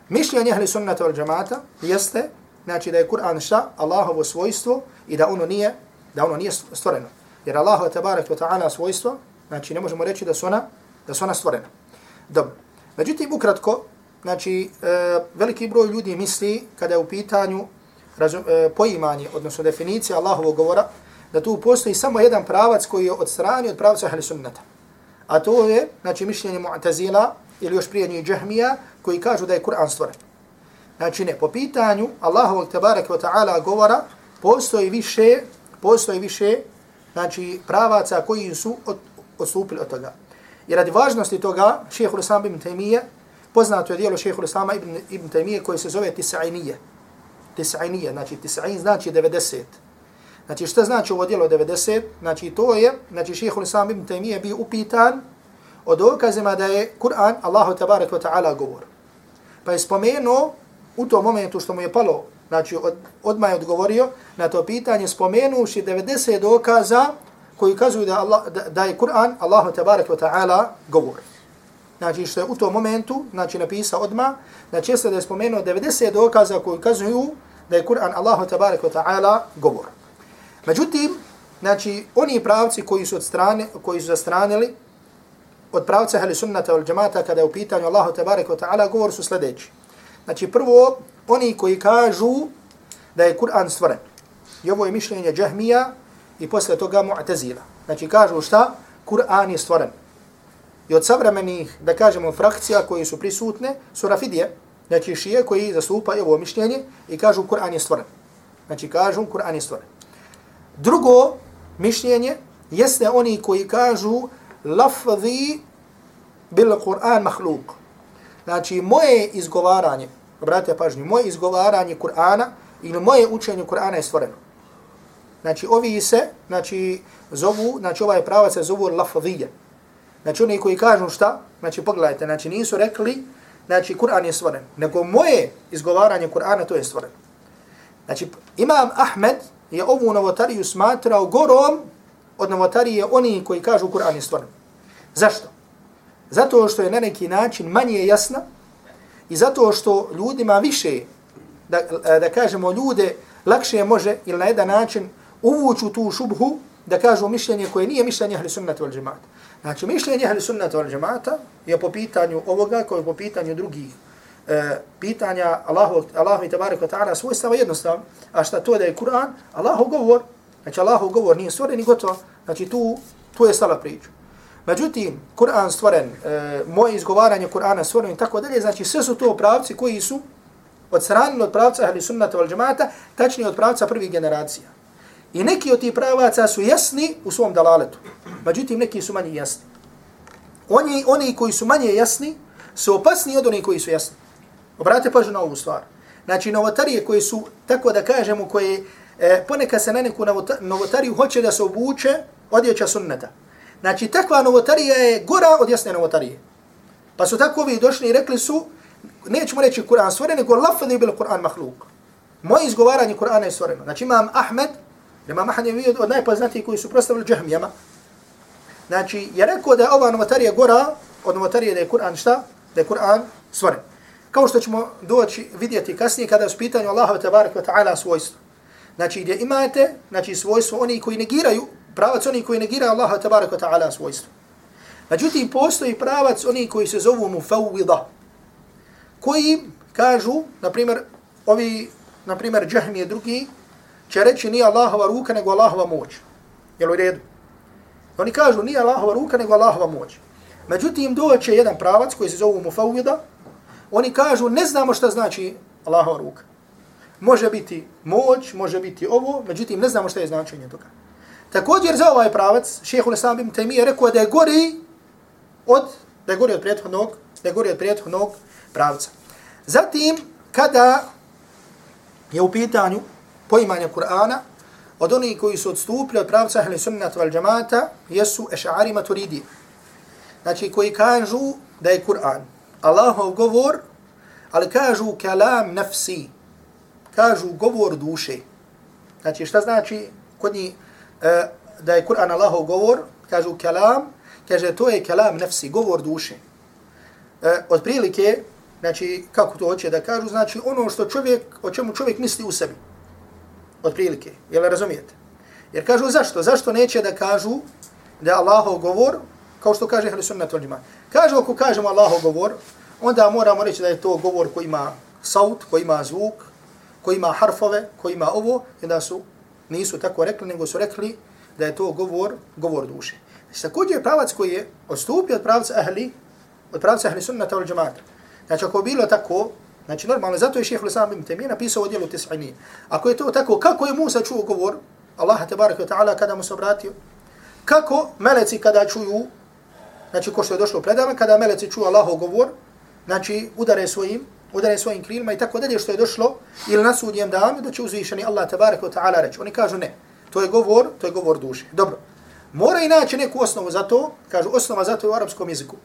Mišljenje 0.09 0.53
ahli 0.53 0.67
sunnata 0.67 1.05
wal 1.05 1.15
džamata 1.15 1.61
jeste 1.83 2.31
znači 2.65 2.93
da 2.93 2.99
je 2.99 3.09
Kur'an 3.09 3.41
šta? 3.41 3.71
Allahovo 3.77 4.25
svojstvo 4.25 4.83
i 5.09 5.17
da 5.17 5.29
ono 5.29 5.47
nije 5.47 5.75
da 6.15 6.25
ono 6.25 6.37
nije 6.37 6.53
stvoreno. 6.53 7.07
Jer 7.45 7.57
Allah 7.57 7.93
te 7.93 8.01
barek 8.01 8.31
ve 8.31 8.37
ta'ala 8.37 8.71
svojstvo, 8.71 9.17
znači 9.49 9.75
ne 9.75 9.81
možemo 9.81 10.05
reći 10.05 10.25
da 10.25 10.35
su 10.35 10.47
ona, 10.47 10.63
da 11.07 11.15
su 11.15 11.25
ona 11.25 11.35
stvorena. 11.35 11.67
Dobro. 12.29 12.53
Međutim, 12.97 13.33
ukratko, 13.33 13.83
znači, 14.23 14.71
e, 14.83 15.21
veliki 15.35 15.69
broj 15.69 15.87
ljudi 15.87 16.17
misli 16.17 16.67
kada 16.79 16.95
je 16.95 16.99
u 16.99 17.09
pitanju 17.09 17.67
razum, 18.17 18.45
e, 18.49 18.69
poimanje, 18.77 19.29
odnosno 19.35 19.65
definicija 19.65 20.19
Allahovog 20.19 20.57
govora, 20.57 20.89
da 21.33 21.41
tu 21.41 21.61
postoji 21.61 21.95
samo 21.95 22.21
jedan 22.21 22.45
pravac 22.45 22.87
koji 22.87 23.05
je 23.05 23.13
od 23.13 23.29
strani 23.29 23.69
od 23.69 23.77
pravca 23.77 24.07
ahli 24.07 24.23
sunnata. 24.23 24.61
A 25.27 25.39
to 25.41 25.69
je, 25.69 25.89
znači, 26.03 26.27
mišljenje 26.27 26.59
Mu'tazila 26.59 27.31
ili 27.61 27.77
još 27.77 27.89
prije 27.89 28.09
njih 28.09 28.25
Džahmija, 28.25 28.77
koji 29.03 29.21
kažu 29.21 29.47
da 29.47 29.55
je 29.55 29.63
Kur'an 29.63 29.89
stvoren. 29.89 30.15
Znači, 30.97 31.25
ne, 31.25 31.39
po 31.39 31.49
pitanju 31.49 32.09
Allahovog 32.21 32.69
tabaraka 32.69 33.15
wa 33.15 33.21
ta'ala 33.21 33.65
govora, 33.65 34.05
postoji 34.43 34.91
više 34.91 35.43
postoji 35.83 36.19
više 36.19 36.59
znači 37.13 37.61
pravaca 37.67 38.23
koji 38.27 38.55
su 38.55 38.77
od, 38.87 38.97
odstupili 39.39 39.81
od 39.81 39.89
toga. 39.89 40.13
I 40.69 40.75
radi 40.75 40.91
važnosti 40.91 41.41
toga, 41.41 41.85
šehehu 41.91 42.17
l-Islam 42.17 42.47
ibn 42.47 42.61
Taymiye, 42.61 43.01
poznato 43.55 43.93
je 43.93 43.97
dijelo 43.97 44.17
šehehu 44.17 44.43
l-Islam 44.43 44.71
ibn, 44.77 44.97
ibn 45.11 45.29
Taymiye 45.29 45.63
koje 45.63 45.79
se 45.79 45.89
zove 45.89 46.15
Tisa'inije. 46.17 46.75
Tisa'inije, 47.57 48.13
znači 48.13 48.37
Tisa'in 48.37 48.79
znači 48.79 49.11
90. 49.11 49.63
Znači 50.47 50.67
šta 50.67 50.85
znači 50.85 51.13
ovo 51.13 51.27
dijelo 51.27 51.49
90? 51.49 52.03
Znači 52.21 52.51
to 52.51 52.75
je, 52.75 52.93
znači 53.11 53.35
šehehu 53.35 53.61
l-Islam 53.61 53.91
ibn 53.91 54.07
Taymiye 54.07 54.43
bio 54.43 54.57
upitan 54.57 55.21
o 55.85 55.97
dokazima 55.97 56.55
da 56.55 56.67
je 56.67 56.93
Kur'an 56.99 57.35
Allahu 57.43 57.75
tabarak 57.75 58.11
wa 58.11 58.21
ta'ala 58.21 58.57
govor. 58.57 58.85
Pa 59.65 59.73
je 59.73 59.79
spomenuo 59.79 60.55
u 60.97 61.07
tom 61.07 61.25
momentu 61.25 61.61
što 61.61 61.75
mu 61.75 61.81
je 61.81 61.93
palo, 61.93 62.25
znači 62.51 62.77
od, 62.77 62.95
odmah 63.23 63.51
je 63.51 63.57
odgovorio 63.57 64.09
na 64.37 64.49
to 64.49 64.63
pitanje, 64.63 65.09
spomenuši 65.09 65.83
90 65.83 66.41
dokaza 66.41 67.07
koji 67.57 67.77
kazuju 67.77 68.07
da, 68.07 68.19
Allah, 68.19 68.49
da, 68.49 68.69
da 68.69 68.85
je 68.85 68.99
Kur'an 68.99 69.35
Allahu 69.41 69.73
tabarak 69.73 70.09
wa 70.09 70.19
ta'ala 70.19 70.65
govor. 70.89 71.21
Znači 71.99 72.27
što 72.27 72.41
je 72.41 72.47
u 72.49 72.57
tom 72.57 72.73
momentu, 72.73 73.25
znači 73.31 73.59
napisao 73.59 74.01
odmah, 74.01 74.35
znači 74.71 74.93
jeste 74.93 75.11
da 75.11 75.17
je 75.17 75.23
spomenuo 75.23 75.63
90 75.63 76.13
dokaza 76.13 76.59
koji 76.59 76.81
kazuju 76.81 77.27
da 77.71 77.77
je 77.77 77.87
Kur'an 77.87 78.13
Allahu 78.15 78.47
tabarak 78.47 78.83
wa 78.83 78.93
ta'ala 78.93 79.39
govor. 79.57 79.87
Međutim, 80.67 81.15
znači 81.61 82.07
oni 82.15 82.41
pravci 82.41 82.83
koji 82.83 83.07
su 83.07 83.17
od 83.17 83.25
strane, 83.25 83.67
koji 83.83 84.01
su 84.01 84.07
zastranili, 84.07 84.75
od 85.73 85.85
pravca 85.87 86.19
ahli 86.19 86.35
sunnata 86.35 86.73
wal 86.73 86.85
džamata 86.85 87.23
kada 87.23 87.41
je 87.41 87.45
u 87.45 87.53
pitanju 87.53 87.87
Allahu 87.87 88.13
tabarak 88.13 88.49
wa 88.49 88.59
ta'ala 88.59 88.91
govor 88.91 89.13
su 89.13 89.23
sljedeći. 89.23 89.71
Znači 90.25 90.47
prvo, 90.47 90.99
oni 91.31 91.57
koji 91.57 91.79
kažu 91.79 92.35
da 93.15 93.25
je 93.25 93.39
Kur'an 93.39 93.69
stvoren. 93.69 93.99
I 94.65 94.71
ovo 94.71 94.87
je 94.87 94.93
mišljenje 94.93 95.33
Džahmija 95.33 95.93
i 96.39 96.49
posle 96.49 96.77
toga 96.77 97.03
Mu'tazila. 97.03 97.63
Znači 97.87 98.09
kažu 98.09 98.41
šta? 98.41 98.75
Kur'an 99.07 99.51
je 99.51 99.59
stvoren. 99.59 99.91
I 100.89 100.95
od 100.95 101.07
savremenih, 101.07 101.77
da 101.81 101.97
kažemo, 101.97 102.33
frakcija 102.33 102.87
koje 102.87 103.05
su 103.05 103.17
prisutne, 103.17 103.75
su 103.95 104.09
Rafidije, 104.09 104.57
znači 104.89 105.15
šije 105.15 105.45
koji 105.47 105.73
zastupaju 105.73 106.25
ovo 106.25 106.39
mišljenje 106.39 106.83
i 107.09 107.19
kažu 107.19 107.43
Kur'an 107.43 107.73
je 107.73 107.81
stvoren. 107.81 108.05
Znači 108.67 108.89
kažu 108.89 109.27
Kur'an 109.33 109.55
je 109.55 109.61
stvoren. 109.61 109.87
Drugo 110.77 111.37
mišljenje 111.79 112.37
jeste 112.71 113.11
oni 113.11 113.43
koji 113.43 113.69
kažu 113.69 114.29
lafzi 114.65 115.59
bil 116.51 116.71
Kur'an 116.85 117.23
mahluk. 117.23 117.73
Znači, 118.45 118.81
moje 118.81 119.27
izgovaranje, 119.27 120.09
obratite 120.41 120.77
pažnju, 120.77 121.05
moje 121.05 121.29
izgovaranje 121.29 121.97
Kur'ana 121.97 122.47
ili 122.83 123.01
moje 123.01 123.29
učenje 123.29 123.65
Kur'ana 123.65 123.95
je 123.95 124.03
stvoreno. 124.03 124.35
Znači, 125.43 125.67
ovi 125.67 126.01
se, 126.01 126.29
znači, 126.49 127.03
zovu, 127.31 127.79
znači, 127.79 128.03
ovaj 128.03 128.25
pravac 128.25 128.53
se 128.53 128.63
zovu 128.63 128.89
lafadije. 128.89 129.51
Znači, 130.23 130.43
oni 130.43 130.59
koji 130.59 130.77
kažu 130.77 131.09
šta, 131.09 131.41
znači, 131.61 131.85
pogledajte, 131.85 132.25
znači, 132.25 132.49
nisu 132.49 132.77
rekli, 132.77 133.25
znači, 133.67 133.95
Kur'an 133.95 134.25
je 134.25 134.33
stvoren, 134.33 134.63
nego 134.77 135.05
moje 135.05 135.53
izgovaranje 135.71 136.29
Kur'ana, 136.29 136.67
to 136.67 136.75
je 136.75 136.85
stvoreno. 136.85 137.15
Znači, 138.07 138.29
Imam 138.57 138.89
Ahmed 138.97 139.37
je 139.71 139.85
ovu 139.85 140.13
novotariju 140.13 140.65
smatrao 140.65 141.27
gorom 141.27 141.81
od 142.39 142.51
novotarije 142.51 143.05
oni 143.11 143.45
koji 143.45 143.63
kažu 143.63 143.89
Kur'an 143.89 144.15
je 144.15 144.21
stvoren. 144.21 144.49
Zašto? 145.15 145.49
Zato 146.31 146.69
što 146.69 146.83
je 146.83 146.91
na 146.91 147.01
neki 147.01 147.29
način 147.29 147.67
manje 147.67 148.07
jasna 148.07 148.43
i 149.31 149.37
zato 149.37 149.73
što 149.73 150.11
ljudima 150.17 150.59
više, 150.59 151.01
da, 151.69 151.79
da 152.21 152.31
kažemo 152.31 152.73
ljude, 152.73 153.15
lakše 153.47 153.85
može 153.85 154.17
ili 154.27 154.39
na 154.39 154.45
jedan 154.45 154.69
način 154.69 155.09
uvuću 155.43 155.91
tu 155.91 156.11
šubhu 156.11 156.59
da 156.87 156.99
kažu 156.99 157.29
mišljenje 157.29 157.67
koje 157.73 157.87
nije 157.87 158.05
mišljenje 158.05 158.37
ahli 158.37 158.49
sunnata 158.49 158.85
wal 158.85 158.93
džemata. 158.93 159.27
Znači 159.63 159.87
mišljenje 159.87 160.27
ahli 160.27 160.41
sunnata 160.41 160.79
wal 160.79 160.91
džemata 160.91 161.39
je 161.67 161.79
po 161.79 161.91
pitanju 161.91 162.43
ovoga 162.47 162.83
koje 162.89 163.01
je 163.01 163.05
po 163.05 163.15
pitanju 163.15 163.55
drugih 163.55 163.91
e, 164.49 164.77
pitanja 165.01 165.59
Allahu, 165.67 166.05
Allahu 166.17 166.45
i 166.45 166.49
tabarika 166.49 166.87
ta'ala 166.87 167.15
svojstava 167.15 167.55
jednostavno. 167.55 168.03
A 168.33 168.45
šta 168.45 168.61
to 168.61 168.79
da 168.79 168.85
je 168.85 168.97
Kur'an? 168.97 169.29
Allahu 169.53 169.85
govor. 169.85 170.23
Znači 170.63 170.81
Allahu 170.81 171.09
govor 171.09 171.37
nije 171.37 171.51
stvoren 171.51 171.77
ni 171.77 171.85
gotovo. 171.85 172.17
Znači 172.45 172.67
tu, 172.67 172.99
tu 173.37 173.47
je 173.47 173.55
stala 173.55 173.79
priča. 173.79 174.09
Međutim, 174.71 175.21
Kur'an 175.37 175.71
stvoren, 175.71 176.05
e, 176.25 176.63
moje 176.67 176.95
izgovaranje 176.95 177.49
Kur'ana 177.49 177.85
stvoren 177.85 178.11
i 178.11 178.17
tako 178.17 178.41
dalje, 178.41 178.61
znači 178.61 178.85
sve 178.85 179.03
su 179.03 179.15
to 179.15 179.37
pravci 179.37 179.75
koji 179.77 180.01
su 180.01 180.21
odstranili 180.91 181.43
od 181.43 181.53
pravca 181.53 181.85
ahli 181.85 182.01
sunnata 182.01 182.39
wal 182.39 182.49
džemata, 182.49 182.91
tačnije 183.15 183.49
od 183.49 183.57
pravca 183.57 183.87
prvih 183.87 184.11
generacija. 184.11 184.69
I 185.33 185.45
neki 185.45 185.73
od 185.73 185.81
tih 185.81 185.93
pravaca 185.93 186.47
su 186.47 186.63
jasni 186.63 187.15
u 187.25 187.31
svom 187.31 187.53
dalaletu. 187.53 187.99
Međutim, 188.45 188.79
neki 188.79 189.03
su 189.03 189.13
manje 189.13 189.35
jasni. 189.35 189.63
Oni, 190.69 191.05
oni 191.07 191.35
koji 191.37 191.53
su 191.53 191.67
manje 191.67 191.95
jasni 191.95 192.35
su 192.75 192.95
opasni 192.95 193.37
od 193.37 193.47
onih 193.47 193.65
koji 193.65 193.79
su 193.79 193.91
jasni. 193.91 194.17
Obratite 194.79 195.11
pažnju 195.11 195.33
na 195.33 195.41
ovu 195.41 195.57
stvar. 195.57 195.83
Znači, 196.25 196.53
novotarije 196.53 197.05
koji 197.05 197.21
su, 197.21 197.43
tako 197.67 197.93
da 197.93 198.05
kažemo, 198.05 198.49
koje 198.49 198.85
e, 199.19 199.45
ponekad 199.49 199.83
se 199.83 199.93
na 199.93 200.03
neku 200.03 200.27
novotariju 200.61 201.15
hoće 201.15 201.43
da 201.43 201.53
se 201.53 201.63
obuče 201.63 202.19
odjeća 202.51 202.87
sunnata. 202.87 203.29
Znači, 203.81 204.09
takva 204.09 204.43
novotarija 204.43 204.95
je 204.95 205.25
gora 205.25 205.47
od 205.61 205.71
jasne 205.71 205.93
novotarije. 205.93 206.39
Pa 207.17 207.27
su 207.27 207.39
tako 207.39 207.61
ovi 207.61 207.79
došli 207.81 208.09
i 208.09 208.13
rekli 208.13 208.39
su, 208.39 208.67
nećemo 209.27 209.63
reći 209.63 209.83
Kur'an 209.83 210.11
stvoren, 210.11 210.37
nego 210.37 210.55
lafadi 210.55 210.99
bil 210.99 211.13
Kur'an 211.19 211.41
mahluk. 211.41 211.85
Moje 212.43 212.67
izgovaranje 212.67 213.17
Kur'ana 213.17 213.45
je 213.45 213.51
stvoreno. 213.51 213.85
Znači, 213.85 214.05
imam 214.05 214.29
Ahmed, 214.33 214.71
imam 215.29 215.49
Ahmed 215.49 215.67
je 215.67 215.73
vidio 215.73 215.95
od 215.99 216.09
najpoznatijih 216.09 216.65
koji 216.65 216.79
su 216.79 216.91
prostavili 216.91 217.25
džahmijama. 217.25 217.71
Znači, 218.89 219.29
je 219.35 219.47
rekao 219.47 219.77
da 219.77 219.83
je 219.83 219.91
ova 219.91 220.11
novotarija 220.11 220.53
gora 220.53 220.95
od 221.25 221.35
novotarije 221.35 221.75
da 221.75 221.81
je 221.81 221.89
Kur'an 221.89 222.17
šta? 222.17 222.43
Da 222.75 222.81
je 222.81 222.89
Kur'an 222.89 223.21
stvoren. 223.53 223.79
Kao 224.31 224.49
što 224.49 224.61
ćemo 224.61 224.89
doći 225.03 225.49
vidjeti 225.61 225.97
kasnije 225.97 226.29
kada 226.29 226.45
je 226.45 226.51
u 226.55 226.59
pitanju 226.59 226.89
Allahove 226.89 227.21
tabarak 227.21 227.55
wa 227.55 227.65
ta'ala 227.65 227.97
svojstvo. 227.97 228.39
Znači, 228.97 229.21
gdje 229.21 229.37
imate 229.37 229.95
znači, 230.11 230.35
svojstvo 230.35 230.79
oni 230.79 231.01
koji 231.01 231.17
negiraju 231.17 231.67
pravac 231.95 232.27
oni 232.27 232.43
koji 232.43 232.61
negira 232.61 232.87
Allaha 232.87 233.19
tabaraka 233.19 233.57
ta'ala 233.57 233.91
svojstvo. 233.91 234.29
Međutim, 235.11 235.49
postoji 235.49 235.99
pravac 235.99 236.45
oni 236.45 236.69
koji 236.69 236.87
se 236.87 236.99
zovu 236.99 237.29
mufawwida, 237.29 238.05
koji 239.21 239.61
kažu, 239.93 240.43
na 240.61 240.71
primjer, 240.71 241.03
ovi, 241.47 241.91
na 242.27 242.37
primjer, 242.37 242.67
džahmije 242.67 243.07
drugi, 243.07 243.47
će 244.09 244.25
reći 244.25 244.51
nije 244.51 244.65
Allahova 244.65 245.07
ruka, 245.07 245.33
nego 245.33 245.51
Allahova 245.51 245.87
moć. 245.87 246.17
Jel 246.79 246.93
u 246.93 246.97
redu? 246.97 247.21
Oni 248.19 248.31
kažu 248.31 248.63
nije 248.63 248.79
Allahova 248.79 249.15
ruka, 249.15 249.37
nego 249.37 249.55
Allahova 249.55 249.87
moć. 249.87 250.19
Međutim, 250.69 251.15
doće 251.15 251.53
jedan 251.55 251.79
pravac 251.79 252.15
koji 252.15 252.31
se 252.31 252.37
zovu 252.37 252.63
mufawwida, 252.65 253.17
oni 253.91 254.13
kažu 254.13 254.49
ne 254.49 254.67
znamo 254.67 254.95
šta 254.95 255.11
znači 255.11 255.55
Allahova 255.85 256.19
ruka. 256.19 256.43
Može 257.21 257.51
biti 257.51 257.87
moć, 258.05 258.55
može 258.55 258.81
biti 258.81 259.07
ovo, 259.07 259.43
međutim 259.49 259.81
ne 259.81 259.89
znamo 259.89 260.09
šta 260.09 260.21
je 260.21 260.27
značenje 260.27 260.69
toga. 260.69 260.85
Također 261.53 261.97
za 261.97 262.11
ovaj 262.13 262.33
pravac, 262.33 262.81
šeheh 262.83 263.07
Islam 263.13 263.41
ibn 263.41 263.51
Taymiyyah 263.51 263.85
rekao 263.85 264.11
da 264.11 264.21
je 264.21 264.27
gori 264.27 264.81
od, 265.67 265.85
da 266.27 266.33
je 266.33 266.39
gori 266.39 266.53
od 266.53 266.61
prethodnog, 266.61 267.11
da 267.43 267.49
je 267.49 267.53
gori 267.53 267.71
od 267.71 267.79
prethodnog 267.79 268.33
pravca. 268.73 269.11
Zatim, 269.67 270.17
kada 270.53 271.05
je 272.33 272.41
u 272.41 272.51
pitanju 272.51 273.01
poimanja 273.49 273.89
Kur'ana, 273.95 274.39
od 274.99 275.13
onih 275.13 275.39
koji 275.41 275.57
su 275.57 275.71
odstupili 275.71 276.21
od 276.21 276.27
pravca 276.27 276.59
ahli 276.59 276.79
sunnata 276.79 277.19
val 277.19 277.31
džamata, 277.31 277.89
jesu 278.09 278.49
eša'ari 278.53 278.93
maturidi. 278.93 279.43
Znači, 280.43 280.71
koji 280.71 280.93
kažu 280.93 281.41
da 281.81 281.91
je 281.91 282.05
Kur'an 282.07 282.41
Allahov 282.81 283.31
govor, 283.31 283.79
ali 284.53 284.71
kažu 284.71 285.13
kalam 285.23 285.75
nafsi, 285.75 286.29
kažu 287.15 287.47
govor 287.53 287.97
duše. 287.97 288.39
Znači, 289.23 289.47
šta 289.47 289.61
znači 289.61 290.09
kod 290.39 290.55
njih, 290.55 290.75
E, 291.23 291.49
da 291.83 291.95
je 291.95 292.07
Kur'an 292.07 292.31
Allahov 292.31 292.63
govor, 292.63 292.99
kažu 293.31 293.57
kelam, 293.59 294.13
kaže 294.49 294.77
to 294.77 294.89
je 294.89 295.05
kelam 295.05 295.37
nefsi, 295.37 295.69
govor 295.69 296.03
duše. 296.03 296.35
E, 297.43 297.65
od 297.69 297.83
prilike, 297.83 298.43
znači 298.81 299.25
kako 299.33 299.59
to 299.59 299.65
hoće 299.65 299.91
da 299.91 300.01
kažu, 300.01 300.29
znači 300.29 300.61
ono 300.65 300.91
što 300.91 301.05
čovjek, 301.05 301.43
o 301.63 301.71
čemu 301.71 301.95
čovjek 301.95 302.19
misli 302.19 302.45
u 302.45 302.53
sebi. 302.53 302.75
Od 303.83 303.95
prilike, 303.95 304.33
jel 304.51 304.63
razumijete? 304.63 305.15
Jer 305.73 305.87
kažu 305.87 306.11
zašto? 306.11 306.43
Zašto 306.43 306.73
neće 306.73 307.03
da 307.03 307.15
kažu 307.15 307.61
da 308.21 308.31
je 308.31 308.37
Allahov 308.37 308.79
govor, 308.79 309.17
kao 309.61 309.75
što 309.75 309.87
kaže 309.87 310.09
Ahli 310.09 310.23
Sunnat 310.23 310.55
al 310.55 310.61
Kažu 311.13 311.37
ako 311.37 311.55
kažemo 311.55 311.89
Allahov 311.89 312.21
govor, 312.23 312.53
onda 313.01 313.31
moramo 313.31 313.65
reći 313.65 313.83
da 313.83 313.89
je 313.89 314.01
to 314.01 314.17
govor 314.17 314.49
koji 314.55 314.65
ima 314.65 314.93
saut, 315.23 315.65
koji 315.71 315.83
ima 315.83 316.05
zvuk, 316.05 316.35
koji 317.03 317.17
ima 317.17 317.33
harfove, 317.33 317.89
koji 318.03 318.15
ima 318.15 318.31
ovo, 318.33 318.65
i 318.83 318.87
da 318.87 319.01
su 319.01 319.21
nisu 319.71 319.99
tako 319.99 320.25
rekli, 320.25 320.49
nego 320.49 320.67
su 320.67 320.79
rekli 320.79 321.17
da 321.59 321.67
je 321.67 321.75
to 321.75 321.93
govor, 321.93 322.35
govor 322.57 322.87
duše. 322.87 323.17
Znači, 323.47 323.63
također 323.63 323.97
je 323.97 324.03
pravac 324.03 324.33
koji 324.33 324.51
je 324.51 324.67
odstupio 324.89 325.37
od 325.37 325.43
pravca 325.43 325.75
ahli, 325.77 326.13
od 326.73 326.81
pravca 326.81 327.09
ahli 327.09 327.23
sunnata 327.23 327.57
ili 327.57 327.67
džemata. 327.67 328.01
Znači, 328.47 328.65
ako 328.65 328.83
bilo 328.83 329.07
tako, 329.07 329.51
znači 329.87 330.09
normalno, 330.09 330.39
zato 330.39 330.59
je 330.59 330.65
šehr 330.65 330.85
Lusam 330.85 331.13
ibn 331.13 331.23
Temije 331.23 331.49
napisao 331.49 331.83
odjelu 331.83 332.07
tis'ini. 332.07 332.53
Ako 332.89 333.09
je 333.09 333.17
to 333.17 333.31
tako, 333.31 333.59
kako 333.59 333.87
je 333.87 333.95
Musa 333.95 334.21
čuo 334.21 334.43
govor 334.43 334.77
Allaha 335.17 335.47
tabaraka 335.47 335.87
ta'ala 335.87 336.19
kada 336.19 336.35
mu 336.35 336.43
se 336.43 336.55
obratio? 336.55 336.93
kako 337.71 338.11
meleci 338.19 338.59
kada 338.59 338.87
čuju, 338.89 339.27
znači 340.11 340.33
ko 340.33 340.43
što 340.43 340.55
je 340.55 340.59
došlo 340.59 340.79
u 340.79 340.83
predama, 340.83 341.15
kada 341.15 341.39
meleci 341.39 341.71
čuju 341.71 341.87
Allahov 341.87 342.17
govor, 342.17 342.49
znači 343.07 343.51
udare 343.57 343.87
svojim, 343.87 344.27
udare 344.53 344.79
svojim 344.79 345.03
krilima 345.05 345.33
i 345.33 345.39
tako 345.39 345.61
dalje 345.61 345.79
što 345.79 345.93
je 345.93 345.99
došlo, 345.99 346.39
ili 346.69 346.85
na 346.85 346.95
sudjem 346.95 347.31
danu 347.31 347.61
da 347.61 347.71
će 347.71 347.83
uzvišeni 347.83 348.25
Allah 348.25 348.51
tabaraka 348.51 348.87
wa 348.87 348.93
ta'ala 348.93 349.23
reći. 349.23 349.41
Oni 349.41 349.51
kažu 349.51 349.79
ne, 349.79 349.95
to 350.31 350.43
je 350.43 350.49
govor, 350.49 350.87
to 351.01 351.07
je 351.07 351.13
govor 351.13 351.39
duše. 351.39 351.65
Dobro, 351.73 351.99
mora 352.53 352.81
i 352.81 352.89
naći 352.89 353.17
neku 353.17 353.43
osnovu 353.43 353.71
za 353.71 353.83
to, 353.83 354.13
kažu 354.29 354.51
osnova 354.53 354.85
za 354.85 354.97
to 354.97 355.07
je 355.07 355.11
u 355.11 355.15
arapskom 355.15 355.49
jeziku. 355.49 355.77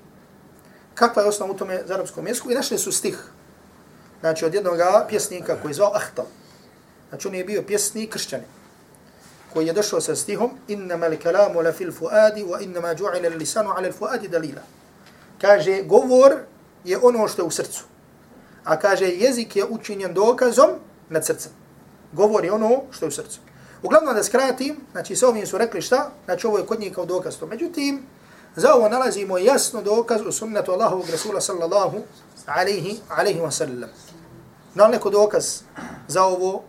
Kakva 0.94 1.22
je 1.22 1.28
osnova 1.28 1.52
u 1.52 1.58
tome 1.58 1.84
za 1.86 1.94
arapskom 1.94 2.28
jeziku? 2.28 2.52
I 2.52 2.56
našli 2.56 2.78
su 2.78 2.92
stih, 2.92 3.20
znači 4.20 4.46
od 4.46 4.54
jednog 4.54 4.78
pjesnika 5.10 5.56
koji 5.62 5.70
je 5.70 5.76
zvao 5.76 5.96
Ahtal. 5.96 6.26
Znači 7.10 7.28
on 7.28 7.36
je 7.36 7.44
bio 7.44 7.64
pjesnik 7.68 8.12
kršćanin 8.12 8.48
koji 9.56 9.68
je 9.68 9.74
došao 9.74 10.02
sa 10.02 10.16
stihom 10.16 10.50
innama 10.68 11.06
l-kalamu 11.06 11.62
la 11.64 11.72
fil 11.72 11.92
fuadi 11.92 12.44
wa 12.44 12.60
innama 12.64 12.96
ju'ila 12.96 13.26
l-lisanu 13.26 13.70
ala 13.70 13.88
al-fuadi 13.88 14.28
dalila. 14.28 14.62
Kaže, 15.42 15.84
govor 15.84 16.36
je 16.84 16.98
ono 17.02 17.28
što 17.28 17.42
je 17.42 17.46
u 17.46 17.52
srcu. 17.52 17.84
A 18.66 18.80
kaže, 18.80 19.06
jezik 19.06 19.56
je 19.56 19.66
učinjen 19.66 20.14
dokazom 20.14 20.70
nad 21.10 21.26
srcem. 21.26 21.52
Govori 22.12 22.50
ono 22.50 22.82
što 22.92 23.06
je 23.06 23.10
u 23.10 23.12
srcu. 23.12 23.40
Uglavnom 23.84 24.16
da 24.16 24.24
skratim, 24.24 24.76
znači 24.92 25.16
sa 25.16 25.28
ovim 25.28 25.48
su 25.48 25.58
rekli 25.58 25.82
šta? 25.82 26.10
Znači 26.26 26.48
ovo 26.48 26.58
je 26.58 26.66
kod 26.66 26.80
njih 26.80 26.94
kao 26.94 27.06
dokaz 27.06 27.38
to. 27.38 27.46
Međutim, 27.48 28.06
za 28.56 28.74
ovo 28.74 28.90
nalazimo 28.90 29.38
jasno 29.38 29.82
dokaz 29.82 30.22
u 30.28 30.32
sunnetu 30.32 30.72
Allahovog 30.72 31.10
Rasula 31.10 31.42
sallallahu 31.42 31.98
alaihi, 32.46 33.00
alaihi 33.10 33.40
wa 33.40 33.52
sallam. 33.52 33.90
Da 34.76 34.86
li 34.86 34.92
neko 34.92 35.10
dokaz 35.10 35.62
za 36.08 36.24
ovo 36.24 36.64